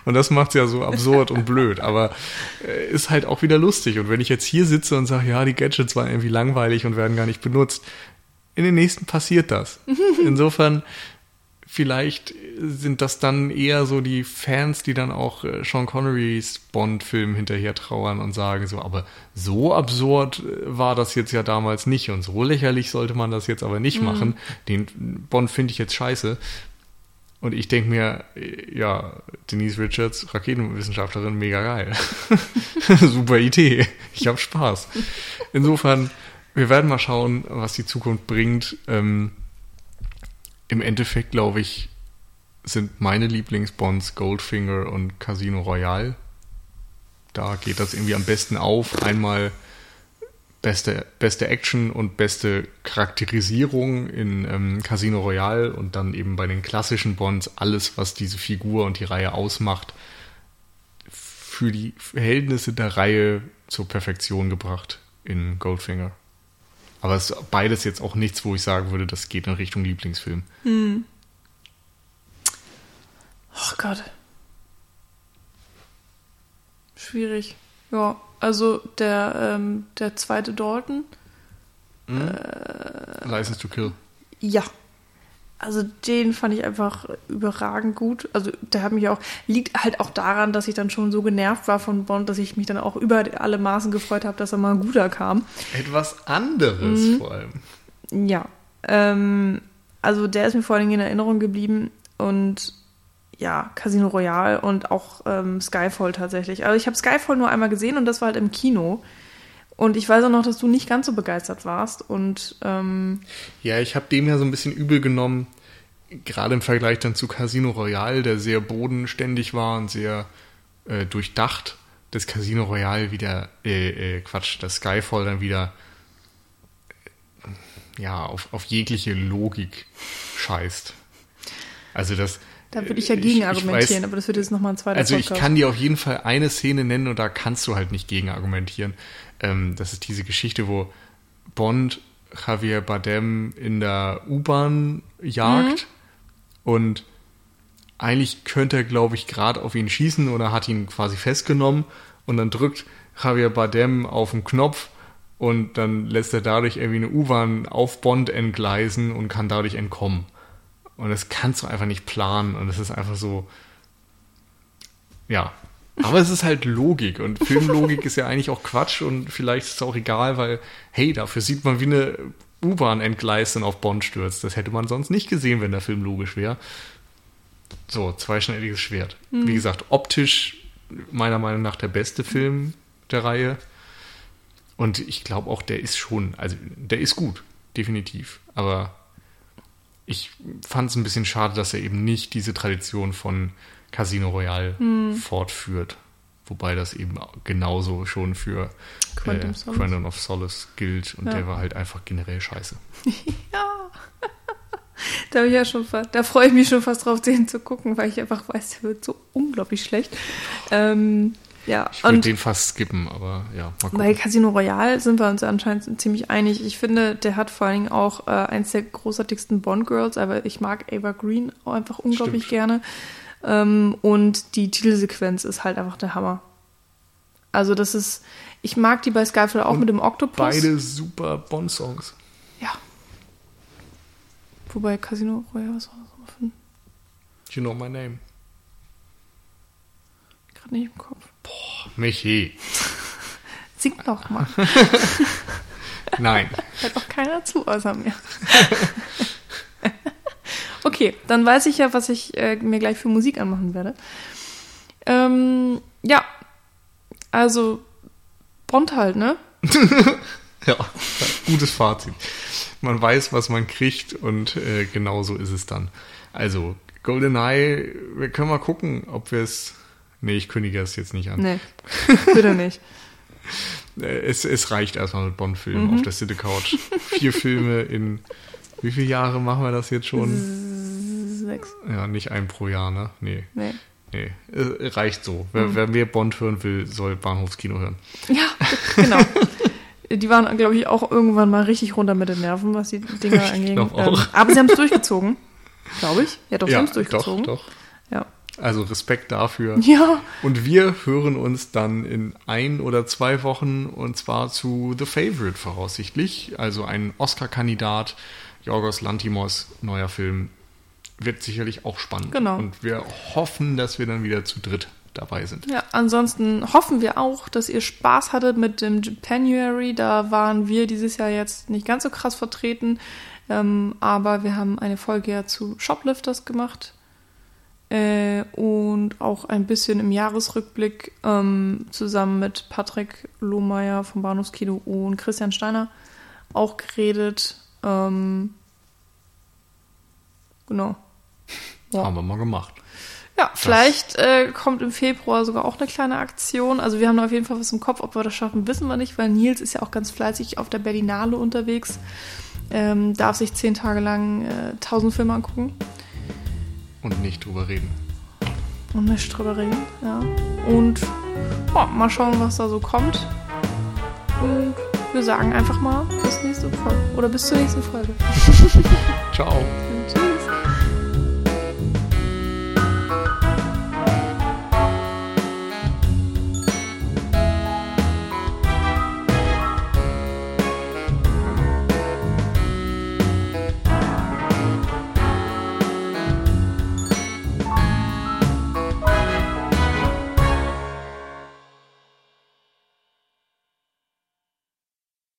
Und 0.05 0.15
das 0.15 0.31
macht 0.31 0.49
es 0.49 0.55
ja 0.55 0.67
so 0.67 0.85
absurd 0.85 1.31
und 1.31 1.45
blöd, 1.45 1.79
aber 1.79 2.11
äh, 2.67 2.91
ist 2.91 3.11
halt 3.11 3.25
auch 3.25 3.43
wieder 3.43 3.59
lustig. 3.59 3.99
Und 4.01 4.09
wenn 4.09 4.21
ich 4.21 4.29
jetzt 4.29 4.45
hier 4.45 4.67
sitze 4.67 4.97
und 4.97 5.07
sage, 5.07 5.29
ja, 5.29 5.45
die 5.45 5.55
Gadgets 5.55 5.95
waren 5.95 6.09
irgendwie 6.09 6.29
langweilig 6.29 6.87
und 6.87 6.97
werden 6.97 7.17
gar 7.17 7.27
nicht 7.27 7.41
benutzt, 7.41 7.85
in 8.55 8.65
den 8.65 8.75
nächsten 8.75 9.07
passiert 9.07 9.51
das. 9.51 9.79
Insofern, 10.25 10.83
vielleicht 11.75 12.35
sind 12.59 13.01
das 13.01 13.19
dann 13.19 13.51
eher 13.51 13.87
so 13.87 14.03
die 14.03 14.25
Fans, 14.25 14.83
die 14.83 14.93
dann 14.93 15.11
auch 15.11 15.43
äh, 15.43 15.65
Sean 15.65 15.87
Connerys 15.87 16.59
Bond-Film 16.59 17.35
hinterher 17.35 17.75
trauern 17.75 18.21
und 18.21 18.35
sagen 18.35 18.67
so, 18.67 18.83
aber 18.83 19.07
so 19.35 19.73
absurd 19.73 20.41
äh, 20.41 20.43
war 20.67 20.95
das 20.95 21.15
jetzt 21.15 21.33
ja 21.33 21.43
damals 21.43 21.87
nicht 21.87 22.11
und 22.11 22.21
so 22.21 22.43
lächerlich 22.43 22.91
sollte 22.91 23.15
man 23.15 23.31
das 23.31 23.47
jetzt 23.47 23.63
aber 23.63 23.81
nicht 23.81 24.03
machen. 24.03 24.37
Den 24.69 24.85
Bond 25.31 25.51
finde 25.51 25.71
ich 25.73 25.79
jetzt 25.79 25.95
scheiße. 25.95 26.37
Und 27.41 27.55
ich 27.55 27.69
denke 27.69 27.89
mir, 27.89 28.25
äh, 28.37 28.79
ja, 28.79 29.15
Denise 29.51 29.79
Richards, 29.79 30.35
Raketenwissenschaftlerin, 30.35 31.39
mega 31.39 31.63
geil. 31.63 31.93
Super 33.01 33.39
Idee. 33.39 33.87
Ich 34.13 34.27
habe 34.27 34.37
Spaß. 34.37 34.89
Insofern, 35.55 36.11
wir 36.53 36.69
werden 36.69 36.91
mal 36.91 36.99
schauen, 36.99 37.45
was 37.49 37.73
die 37.73 37.87
Zukunft 37.87 38.27
bringt. 38.27 38.77
Ähm, 38.89 39.33
Im 40.73 40.81
Endeffekt, 40.81 41.33
glaube 41.33 41.61
ich, 41.61 41.91
sind 42.65 42.99
meine 42.99 43.27
Lieblingsbonds 43.27 44.15
Goldfinger 44.15 44.91
und 44.91 45.21
Casino 45.21 45.61
Royale. 45.61 46.15
Da 47.35 47.57
geht 47.57 47.79
das 47.79 47.93
irgendwie 47.93 48.15
am 48.15 48.25
besten 48.25 48.57
auf. 48.57 49.03
Einmal 49.03 49.53
beste, 50.63 51.05
beste 51.19 51.49
Action 51.49 51.91
und 51.91 52.17
beste 52.17 52.69
Charakterisierung 52.85 54.09
in 54.09 54.47
ähm, 54.47 54.83
Casino 54.83 55.21
Royale 55.21 55.75
und 55.75 55.95
dann 55.95 56.15
eben 56.15 56.37
bei 56.37 56.47
den 56.47 56.63
klassischen 56.63 57.17
Bonds 57.17 57.51
alles, 57.57 57.99
was 57.99 58.15
diese 58.15 58.39
Figur 58.39 58.87
und 58.87 58.99
die 58.99 59.05
Reihe 59.05 59.35
ausmacht, 59.35 59.93
für 61.11 61.71
die 61.71 61.93
Verhältnisse 61.99 62.73
der 62.73 62.97
Reihe 62.97 63.43
zur 63.67 63.87
Perfektion 63.87 64.49
gebracht 64.49 65.01
in 65.23 65.59
Goldfinger. 65.59 66.13
Aber 67.03 67.17
es 67.17 67.31
ist 67.31 67.51
beides 67.51 67.83
jetzt 67.85 68.01
auch 68.01 68.15
nichts, 68.15 68.45
wo 68.45 68.55
ich 68.55 68.63
sagen 68.63 68.93
würde, 68.93 69.07
das 69.07 69.29
geht 69.29 69.49
in 69.49 69.55
Richtung 69.55 69.85
Lieblingsfilm. 69.85 70.45
Oh 73.55 73.75
Gott. 73.77 74.05
Schwierig. 76.95 77.57
Ja, 77.91 78.21
also 78.39 78.79
der, 78.99 79.35
ähm, 79.57 79.87
der 79.99 80.15
zweite 80.17 80.55
Dalton. 80.55 81.05
License 82.07 83.59
to 83.59 83.69
Kill. 83.69 83.93
Ja. 84.41 84.63
Also 85.63 85.85
den 86.09 86.33
fand 86.33 86.55
ich 86.55 86.65
einfach 86.65 87.07
überragend 87.29 87.95
gut. 87.95 88.29
Also 88.33 88.51
der 88.61 88.83
hat 88.83 88.91
mich 88.91 89.09
auch, 89.09 89.21
liegt 89.47 89.81
halt 89.81 90.01
auch 90.01 90.11
daran, 90.11 90.53
dass 90.53 90.67
ich 90.67 90.75
dann 90.75 90.91
schon 90.91 91.13
so 91.13 91.23
genervt 91.23 91.69
war 91.69 91.79
von 91.79 92.05
Bond, 92.05 92.29
dass 92.29 92.39
ich 92.39 92.57
mich 92.57 92.67
dann 92.67 92.79
auch 92.79 92.97
über 92.97 93.25
alle 93.39 93.59
Maßen 93.59 93.93
gefreut 93.93 94.25
habe, 94.25 94.37
dass 94.37 94.51
er 94.51 94.59
mal 94.59 94.73
ein 94.73 94.81
guter 94.81 95.09
kam. 95.09 95.45
Etwas 95.79 96.27
anderes 96.27 97.17
vor 97.17 97.31
allem. 97.31 97.53
Ja. 98.29 98.47
Ähm, 98.89 99.61
also 100.03 100.27
der 100.27 100.49
ist 100.49 100.55
mir 100.55 100.63
vor 100.63 100.75
allen 100.75 100.89
Dingen 100.89 101.01
in 101.01 101.07
Erinnerung 101.07 101.39
geblieben 101.39 101.93
und 102.19 102.75
ja, 103.39 103.71
Casino 103.77 104.09
Royale 104.09 104.61
und 104.61 104.91
auch 104.91 105.21
ähm, 105.27 105.61
Skyfall 105.61 106.11
tatsächlich. 106.11 106.67
Also 106.67 106.77
ich 106.77 106.87
habe 106.87 106.97
Skyfall 106.97 107.37
nur 107.37 107.49
einmal 107.49 107.69
gesehen 107.69 107.97
und 107.97 108.05
das 108.05 108.21
war 108.21 108.27
halt 108.27 108.37
im 108.37 108.51
Kino. 108.51 109.01
Und 109.77 109.97
ich 109.97 110.09
weiß 110.09 110.25
auch 110.25 110.29
noch, 110.31 110.45
dass 110.45 110.59
du 110.59 110.69
nicht 110.69 110.89
ganz 110.89 111.07
so 111.07 111.13
begeistert 111.13 111.65
warst. 111.65 112.09
Und 112.09 112.57
ähm, 112.63 113.21
Ja, 113.63 113.81
ich 113.81 113.97
habe 113.97 114.07
dem 114.11 114.29
ja 114.29 114.39
so 114.39 114.45
ein 114.45 114.51
bisschen 114.51 114.73
übel 114.73 115.01
genommen, 115.01 115.47
gerade 116.25 116.55
im 116.55 116.61
Vergleich 116.63 116.99
dann 116.99 117.15
zu 117.15 117.27
Casino 117.27 117.71
Royale, 117.71 118.23
der 118.23 118.39
sehr 118.39 118.61
bodenständig 118.61 119.55
war 119.55 119.79
und 119.79 119.91
sehr 119.91 120.27
äh, 120.87 121.07
durchdacht. 121.07 121.77
Das 122.11 122.27
Casino 122.27 122.65
Royale 122.65 123.11
wieder, 123.11 123.49
äh, 123.65 124.17
äh, 124.19 124.21
Quatsch, 124.21 124.59
das 124.61 124.75
Skyfall 124.77 125.25
dann 125.25 125.41
wieder 125.41 125.73
äh, 127.99 128.03
ja, 128.03 128.25
auf, 128.25 128.49
auf 128.53 128.65
jegliche 128.67 129.15
Logik 129.15 129.87
scheißt. 130.37 130.93
Also 131.95 132.15
das. 132.15 132.39
da 132.71 132.83
würde 132.83 132.99
ich 133.01 133.09
ja 133.09 133.15
äh, 133.15 133.19
gegen 133.21 133.39
ich 133.39 133.47
argumentieren, 133.47 134.03
weiß- 134.03 134.07
aber 134.07 134.17
das 134.17 134.27
wird 134.29 134.37
jetzt 134.37 134.51
nochmal 134.51 134.75
ein 134.75 134.77
zweiter 134.79 134.99
Also 134.99 135.15
ich 135.17 135.27
Podcast. 135.27 135.41
kann 135.41 135.55
dir 135.55 135.69
auf 135.69 135.77
jeden 135.77 135.97
Fall 135.97 136.21
eine 136.25 136.51
Szene 136.51 136.85
nennen 136.85 137.09
und 137.09 137.19
da 137.19 137.29
kannst 137.29 137.67
du 137.67 137.75
halt 137.77 137.93
nicht 137.93 138.09
gegen 138.09 138.29
argumentieren. 138.29 138.95
Ähm, 139.43 139.77
das 139.77 139.93
ist 139.93 140.09
diese 140.09 140.25
Geschichte, 140.25 140.69
wo 140.69 140.93
Bond 141.55 142.01
Javier 142.47 142.81
Bardem 142.81 143.53
in 143.57 143.81
der 143.81 144.23
U-Bahn 144.27 145.03
jagt 145.21 145.87
und 146.65 147.05
eigentlich 147.99 148.45
könnte 148.45 148.79
er, 148.79 148.85
glaube 148.85 149.15
ich, 149.15 149.27
gerade 149.27 149.63
auf 149.63 149.75
ihn 149.75 149.89
schießen 149.89 150.29
oder 150.29 150.51
hat 150.51 150.69
ihn 150.69 150.87
quasi 150.87 151.17
festgenommen 151.17 151.85
und 152.27 152.37
dann 152.37 152.51
drückt 152.51 152.85
Javier 153.23 153.51
Bardem 153.51 154.07
auf 154.07 154.31
den 154.31 154.45
Knopf 154.45 154.89
und 155.39 155.77
dann 155.77 156.07
lässt 156.07 156.33
er 156.35 156.41
dadurch 156.41 156.77
irgendwie 156.77 156.97
eine 156.97 157.11
U-Bahn 157.11 157.67
auf 157.67 158.01
Bond 158.01 158.31
entgleisen 158.31 159.13
und 159.13 159.29
kann 159.29 159.49
dadurch 159.49 159.75
entkommen. 159.75 160.25
Und 160.97 161.11
das 161.11 161.29
kannst 161.29 161.63
du 161.63 161.67
einfach 161.67 161.87
nicht 161.87 162.07
planen 162.07 162.55
und 162.55 162.69
es 162.69 162.79
ist 162.79 162.91
einfach 162.91 163.17
so, 163.17 163.49
ja. 165.29 165.53
Aber 165.97 166.19
es 166.19 166.31
ist 166.31 166.43
halt 166.43 166.65
Logik 166.65 167.21
und 167.21 167.39
Filmlogik 167.45 168.05
ist 168.05 168.17
ja 168.17 168.27
eigentlich 168.27 168.51
auch 168.51 168.63
Quatsch 168.63 169.03
und 169.03 169.31
vielleicht 169.31 169.67
ist 169.67 169.75
es 169.75 169.83
auch 169.83 169.95
egal, 169.95 170.37
weil, 170.39 170.59
hey, 170.91 171.13
dafür 171.13 171.43
sieht 171.43 171.65
man, 171.65 171.81
wie 171.81 171.85
eine 171.85 172.19
U-Bahn 172.65 173.01
entgleist 173.01 173.57
und 173.57 173.65
auf 173.65 173.81
Bond 173.81 174.05
stürzt. 174.05 174.43
Das 174.43 174.57
hätte 174.57 174.71
man 174.71 174.89
sonst 174.89 175.11
nicht 175.11 175.29
gesehen, 175.29 175.61
wenn 175.61 175.73
der 175.73 175.81
Film 175.81 176.03
logisch 176.03 176.37
wäre. 176.37 176.57
So, 177.89 178.13
zweischneidiges 178.13 178.81
Schwert. 178.81 179.17
Wie 179.31 179.55
gesagt, 179.55 179.87
optisch 179.91 180.57
meiner 181.11 181.39
Meinung 181.39 181.63
nach 181.63 181.77
der 181.77 181.89
beste 181.89 182.25
Film 182.25 182.75
der 183.11 183.25
Reihe. 183.25 183.59
Und 184.77 184.99
ich 184.99 185.25
glaube 185.25 185.51
auch, 185.51 185.63
der 185.63 185.81
ist 185.81 185.97
schon, 185.97 186.35
also 186.37 186.57
der 186.77 187.01
ist 187.01 187.17
gut, 187.17 187.43
definitiv. 187.77 188.41
Aber 188.55 188.95
ich 190.07 190.31
fand 190.67 190.91
es 190.91 190.97
ein 190.97 191.05
bisschen 191.05 191.25
schade, 191.25 191.55
dass 191.55 191.75
er 191.75 191.81
eben 191.81 192.05
nicht 192.05 192.35
diese 192.35 192.55
Tradition 192.55 193.13
von 193.13 193.51
Casino 193.93 194.31
Royale 194.31 194.75
fortführt. 195.21 195.97
wobei 196.47 196.75
das 196.75 196.93
eben 196.95 197.15
genauso 197.45 198.05
schon 198.05 198.35
für 198.35 198.69
Quantum 199.17 199.51
äh, 199.51 199.55
Solace. 199.55 199.77
Quantum 199.79 200.05
of 200.07 200.19
Solace 200.21 200.69
gilt 200.77 201.15
und 201.15 201.27
Ja. 201.27 201.35
der 201.35 201.47
war 201.47 201.59
halt 201.59 201.75
einfach 201.77 202.05
generell 202.05 202.41
scheiße. 202.41 202.77
Ja. 203.53 203.65
Da, 205.31 205.45
ja 205.45 205.65
schon, 205.65 205.85
da 206.13 206.23
freue 206.23 206.47
ich 206.49 206.53
mich 206.53 206.69
schon 206.69 206.81
fast 206.83 207.07
drauf, 207.07 207.21
den 207.21 207.49
zu 207.49 207.59
gucken, 207.59 207.97
weil 207.97 208.09
ich 208.09 208.21
einfach 208.21 208.45
weiß, 208.49 208.81
der 208.81 208.91
wird 208.91 209.05
so 209.05 209.17
unglaublich 209.33 209.83
schlecht. 209.83 210.17
Ähm, 210.71 211.35
ja, 211.67 211.89
Ich 211.93 212.05
würde 212.05 212.21
den 212.21 212.37
fast 212.37 212.69
skippen, 212.75 213.09
aber 213.09 213.45
ja, 213.57 213.65
mal 213.65 213.73
gucken. 213.83 213.99
bei 213.99 214.15
Casino 214.15 214.51
Royale 214.51 215.01
sind 215.01 215.19
wir 215.19 215.29
uns 215.29 215.43
anscheinend 215.43 216.01
ziemlich 216.01 216.31
einig. 216.31 216.65
Ich 216.65 216.79
finde, 216.79 217.15
der 217.17 217.35
hat 217.37 217.51
vor 217.51 217.67
allen 217.67 217.83
Dingen 217.85 217.93
auch 217.93 218.27
äh, 218.29 218.31
eins 218.31 218.73
der 218.73 218.83
großartigsten 218.83 219.61
Bond-Girls, 219.61 220.19
aber 220.19 220.45
ich 220.47 220.61
mag 220.61 220.93
Ava 220.93 221.13
Green 221.13 221.51
einfach 221.65 221.99
unglaublich 221.99 222.49
gerne. 222.49 222.81
Ähm, 223.45 223.97
und 224.03 224.57
die 224.57 224.71
Titelsequenz 224.71 225.45
ist 225.45 225.65
halt 225.65 225.79
einfach 225.79 225.97
der 225.97 226.15
Hammer. 226.15 226.43
Also 227.51 227.75
das 227.75 227.95
ist, 227.95 228.25
ich 228.63 228.77
mag 228.77 229.03
die 229.03 229.11
bei 229.11 229.25
Skyfall 229.25 229.63
auch 229.63 229.73
Und 229.73 229.81
mit 229.81 229.89
dem 229.89 230.01
Oktopus. 230.01 230.37
Beide 230.37 230.79
super 230.79 231.39
Bond-Songs. 231.39 232.15
Ja. 232.61 232.73
Wobei 234.73 234.97
Casino 234.97 235.45
Royale, 235.53 235.77
was 235.77 235.89
war 235.89 235.95
das 236.03 236.11
nochmal 236.11 236.29
für 236.39 236.45
ein 236.47 236.53
You 237.51 237.61
know 237.63 237.75
my 237.75 237.89
name. 237.91 238.19
Gerade 240.55 240.75
nicht 240.75 240.87
im 240.87 240.97
Kopf. 240.97 241.29
Michi. 241.97 242.57
Sing 243.77 243.95
doch 244.05 244.31
mal. 244.31 244.47
Nein. 246.19 246.49
Hört 246.81 246.97
auch 246.97 247.09
keiner 247.09 247.45
zu 247.45 247.67
außer 247.67 247.95
mir. 247.95 248.15
okay, 251.03 251.17
dann 251.27 251.45
weiß 251.45 251.67
ich 251.67 251.79
ja, 251.79 251.93
was 251.93 252.09
ich 252.09 252.37
äh, 252.37 252.57
mir 252.57 252.79
gleich 252.79 252.97
für 252.97 253.09
Musik 253.09 253.41
anmachen 253.41 253.75
werde. 253.75 253.95
Ähm, 255.07 255.81
ja, 256.03 256.25
also 257.31 257.83
Bond 258.67 258.95
halt, 258.95 259.17
ne? 259.17 259.37
Ja, 260.65 260.77
gutes 261.45 261.73
Fazit. 261.73 262.15
Man 262.83 263.03
weiß, 263.03 263.33
was 263.33 263.49
man 263.49 263.67
kriegt 263.67 264.13
und 264.13 264.55
äh, 264.55 264.85
genau 264.85 265.25
so 265.25 265.35
ist 265.35 265.51
es 265.51 265.67
dann. 265.67 265.89
Also, 266.33 266.77
GoldenEye, 267.03 267.93
wir 268.15 268.29
können 268.29 268.49
mal 268.49 268.59
gucken, 268.59 269.09
ob 269.11 269.33
wir 269.33 269.41
es. 269.41 269.75
Nee, 270.21 270.37
ich 270.37 270.49
kündige 270.49 270.79
es 270.79 270.95
jetzt 270.95 271.15
nicht 271.15 271.31
an. 271.31 271.41
Nee, 271.41 271.59
bitte 272.33 272.55
nicht. 272.55 272.81
Äh, 274.01 274.21
Es, 274.21 274.45
es 274.45 274.71
reicht 274.71 274.95
erstmal 274.95 275.27
mit 275.27 275.37
Bond-Filmen 275.37 275.95
auf 275.95 276.03
der 276.03 276.13
City 276.13 276.37
Couch. 276.37 276.77
Vier 277.09 277.33
Filme 277.33 277.83
in. 277.83 278.21
Wie 278.83 278.93
viele 278.93 279.07
Jahre 279.07 279.41
machen 279.41 279.65
wir 279.65 279.73
das 279.73 279.91
jetzt 279.91 280.07
schon? 280.07 280.31
Sechs. 281.43 281.75
Ja, 281.89 282.07
nicht 282.07 282.31
ein 282.31 282.49
pro 282.49 282.69
Jahr, 282.69 282.91
ne? 282.91 283.11
Nee, 283.21 283.45
Nee. 283.55 283.73
nee. 284.13 284.31
Äh, 284.53 284.89
reicht 284.89 285.25
so. 285.25 285.47
Wer, 285.53 285.75
wer 285.75 285.87
mehr 285.89 286.07
Bond 286.07 286.39
hören 286.41 286.63
will, 286.63 286.87
soll 286.87 287.17
Bahnhofskino 287.17 287.79
hören. 287.79 287.97
Ja, 288.29 288.47
genau. 288.97 289.19
Die 290.11 290.29
waren, 290.29 290.57
glaube 290.59 290.77
ich, 290.77 290.87
auch 290.87 291.11
irgendwann 291.11 291.49
mal 291.51 291.63
richtig 291.65 291.97
runter 291.97 292.15
mit 292.15 292.29
den 292.29 292.41
Nerven, 292.41 292.75
was 292.75 292.91
die 292.91 293.01
Dinger 293.01 293.43
auch. 293.95 294.21
Ähm, 294.21 294.27
aber 294.33 294.53
sie 294.53 294.59
haben 294.59 294.67
es 294.69 294.77
durchgezogen, 294.77 295.37
glaube 296.01 296.25
ich. 296.25 296.39
Ja, 296.51 296.59
doch, 296.59 296.69
sie 296.69 296.77
haben 296.77 296.85
es 296.85 296.93
durchgezogen. 296.93 297.45
doch, 297.45 297.65
doch. 297.67 297.73
Ja. 298.11 298.27
Also 298.59 298.83
Respekt 298.83 299.33
dafür. 299.33 299.79
ja, 299.81 300.21
Und 300.43 300.67
wir 300.67 300.95
hören 301.07 301.37
uns 301.37 301.71
dann 301.71 302.05
in 302.05 302.35
ein 302.47 302.81
oder 302.83 303.07
zwei 303.07 303.43
Wochen 303.43 303.87
und 303.87 304.19
zwar 304.19 304.51
zu 304.51 304.95
The 304.99 305.07
Favorite 305.07 305.57
voraussichtlich. 305.57 306.53
Also 306.59 306.85
ein 306.85 307.15
Oscar-Kandidat, 307.17 308.15
Yorgos 308.65 309.01
Lantimos, 309.01 309.69
neuer 309.81 310.11
Film. 310.11 310.51
Wird 311.19 311.43
sicherlich 311.43 311.85
auch 311.85 311.99
spannend. 311.99 312.33
Genau. 312.33 312.57
Und 312.57 312.83
wir 312.83 313.05
hoffen, 313.35 313.77
dass 313.77 313.99
wir 313.99 314.07
dann 314.07 314.23
wieder 314.25 314.45
zu 314.45 314.61
dritt 314.61 314.89
dabei 315.15 315.47
sind. 315.47 315.67
Ja, 315.71 315.85
ansonsten 315.93 316.73
hoffen 316.73 317.01
wir 317.01 317.19
auch, 317.19 317.49
dass 317.49 317.69
ihr 317.69 317.81
Spaß 317.81 318.33
hattet 318.33 318.57
mit 318.57 318.81
dem 318.81 319.03
Japanuary. 319.03 319.95
Da 319.95 320.31
waren 320.31 320.69
wir 320.69 320.87
dieses 320.87 321.17
Jahr 321.17 321.29
jetzt 321.29 321.71
nicht 321.71 321.87
ganz 321.87 322.03
so 322.03 322.11
krass 322.11 322.35
vertreten, 322.35 322.99
ähm, 323.49 323.97
aber 324.01 324.43
wir 324.43 324.57
haben 324.57 324.79
eine 324.79 324.97
Folge 324.97 325.33
ja 325.33 325.47
zu 325.47 325.75
Shoplifters 325.79 326.45
gemacht 326.45 326.95
äh, 327.91 328.45
und 328.53 329.21
auch 329.21 329.45
ein 329.45 329.67
bisschen 329.67 330.01
im 330.01 330.13
Jahresrückblick 330.13 331.13
ähm, 331.25 331.87
zusammen 331.91 332.39
mit 332.39 332.67
Patrick 332.71 333.29
Lohmeier 333.41 334.05
vom 334.05 334.23
Bahnhofskino 334.23 334.81
und 334.85 335.17
Christian 335.17 335.53
Steiner 335.53 335.89
auch 336.55 336.77
geredet. 336.77 337.57
Ähm, 337.83 338.55
genau. 340.73 340.97
Ja. 341.93 342.05
Haben 342.05 342.17
wir 342.17 342.23
mal 342.23 342.39
gemacht. 342.39 342.75
Ja, 343.39 343.51
vielleicht 343.55 344.17
äh, 344.17 344.49
kommt 344.53 344.83
im 344.83 344.91
Februar 344.93 345.45
sogar 345.45 345.65
auch 345.65 345.79
eine 345.79 345.87
kleine 345.87 346.19
Aktion. 346.19 346.81
Also 346.81 347.01
wir 347.01 347.09
haben 347.09 347.17
da 347.17 347.25
auf 347.25 347.33
jeden 347.33 347.45
Fall 347.47 347.59
was 347.59 347.73
im 347.73 347.81
Kopf. 347.81 348.01
Ob 348.01 348.15
wir 348.15 348.23
das 348.23 348.35
schaffen, 348.35 348.67
wissen 348.67 348.87
wir 348.89 348.97
nicht, 348.97 349.17
weil 349.19 349.29
Nils 349.31 349.61
ist 349.61 349.73
ja 349.75 349.83
auch 349.83 349.91
ganz 349.91 350.11
fleißig 350.11 350.59
auf 350.59 350.69
der 350.69 350.79
Berlinale 350.79 351.37
unterwegs. 351.37 351.99
Ähm, 352.71 353.15
darf 353.15 353.37
sich 353.37 353.53
zehn 353.55 353.75
Tage 353.75 354.01
lang 354.01 354.45
äh, 354.47 354.75
tausend 354.81 355.13
Filme 355.15 355.33
angucken 355.35 355.75
Und 357.03 357.21
nicht 357.23 357.45
drüber 357.45 357.69
reden. 357.69 357.91
und 358.95 359.07
nicht 359.07 359.29
drüber 359.37 359.57
reden. 359.57 359.77
Ja. 360.03 360.21
Und 360.67 361.01
ja, 361.75 361.87
mal 361.87 362.09
schauen, 362.11 362.39
was 362.39 362.57
da 362.57 362.69
so 362.69 362.81
kommt. 362.81 363.27
Und 364.43 364.75
wir 365.13 365.23
sagen 365.23 365.53
einfach 365.53 365.81
mal 365.81 366.05
bis 366.23 366.43
nächste 366.43 366.71
Folge. 366.71 366.99
Oder 367.17 367.29
bis 367.29 367.47
zur 367.47 367.59
nächsten 367.59 367.83
Folge. 367.83 368.09
Ciao. 369.35 369.63
Tschüss. 370.07 370.32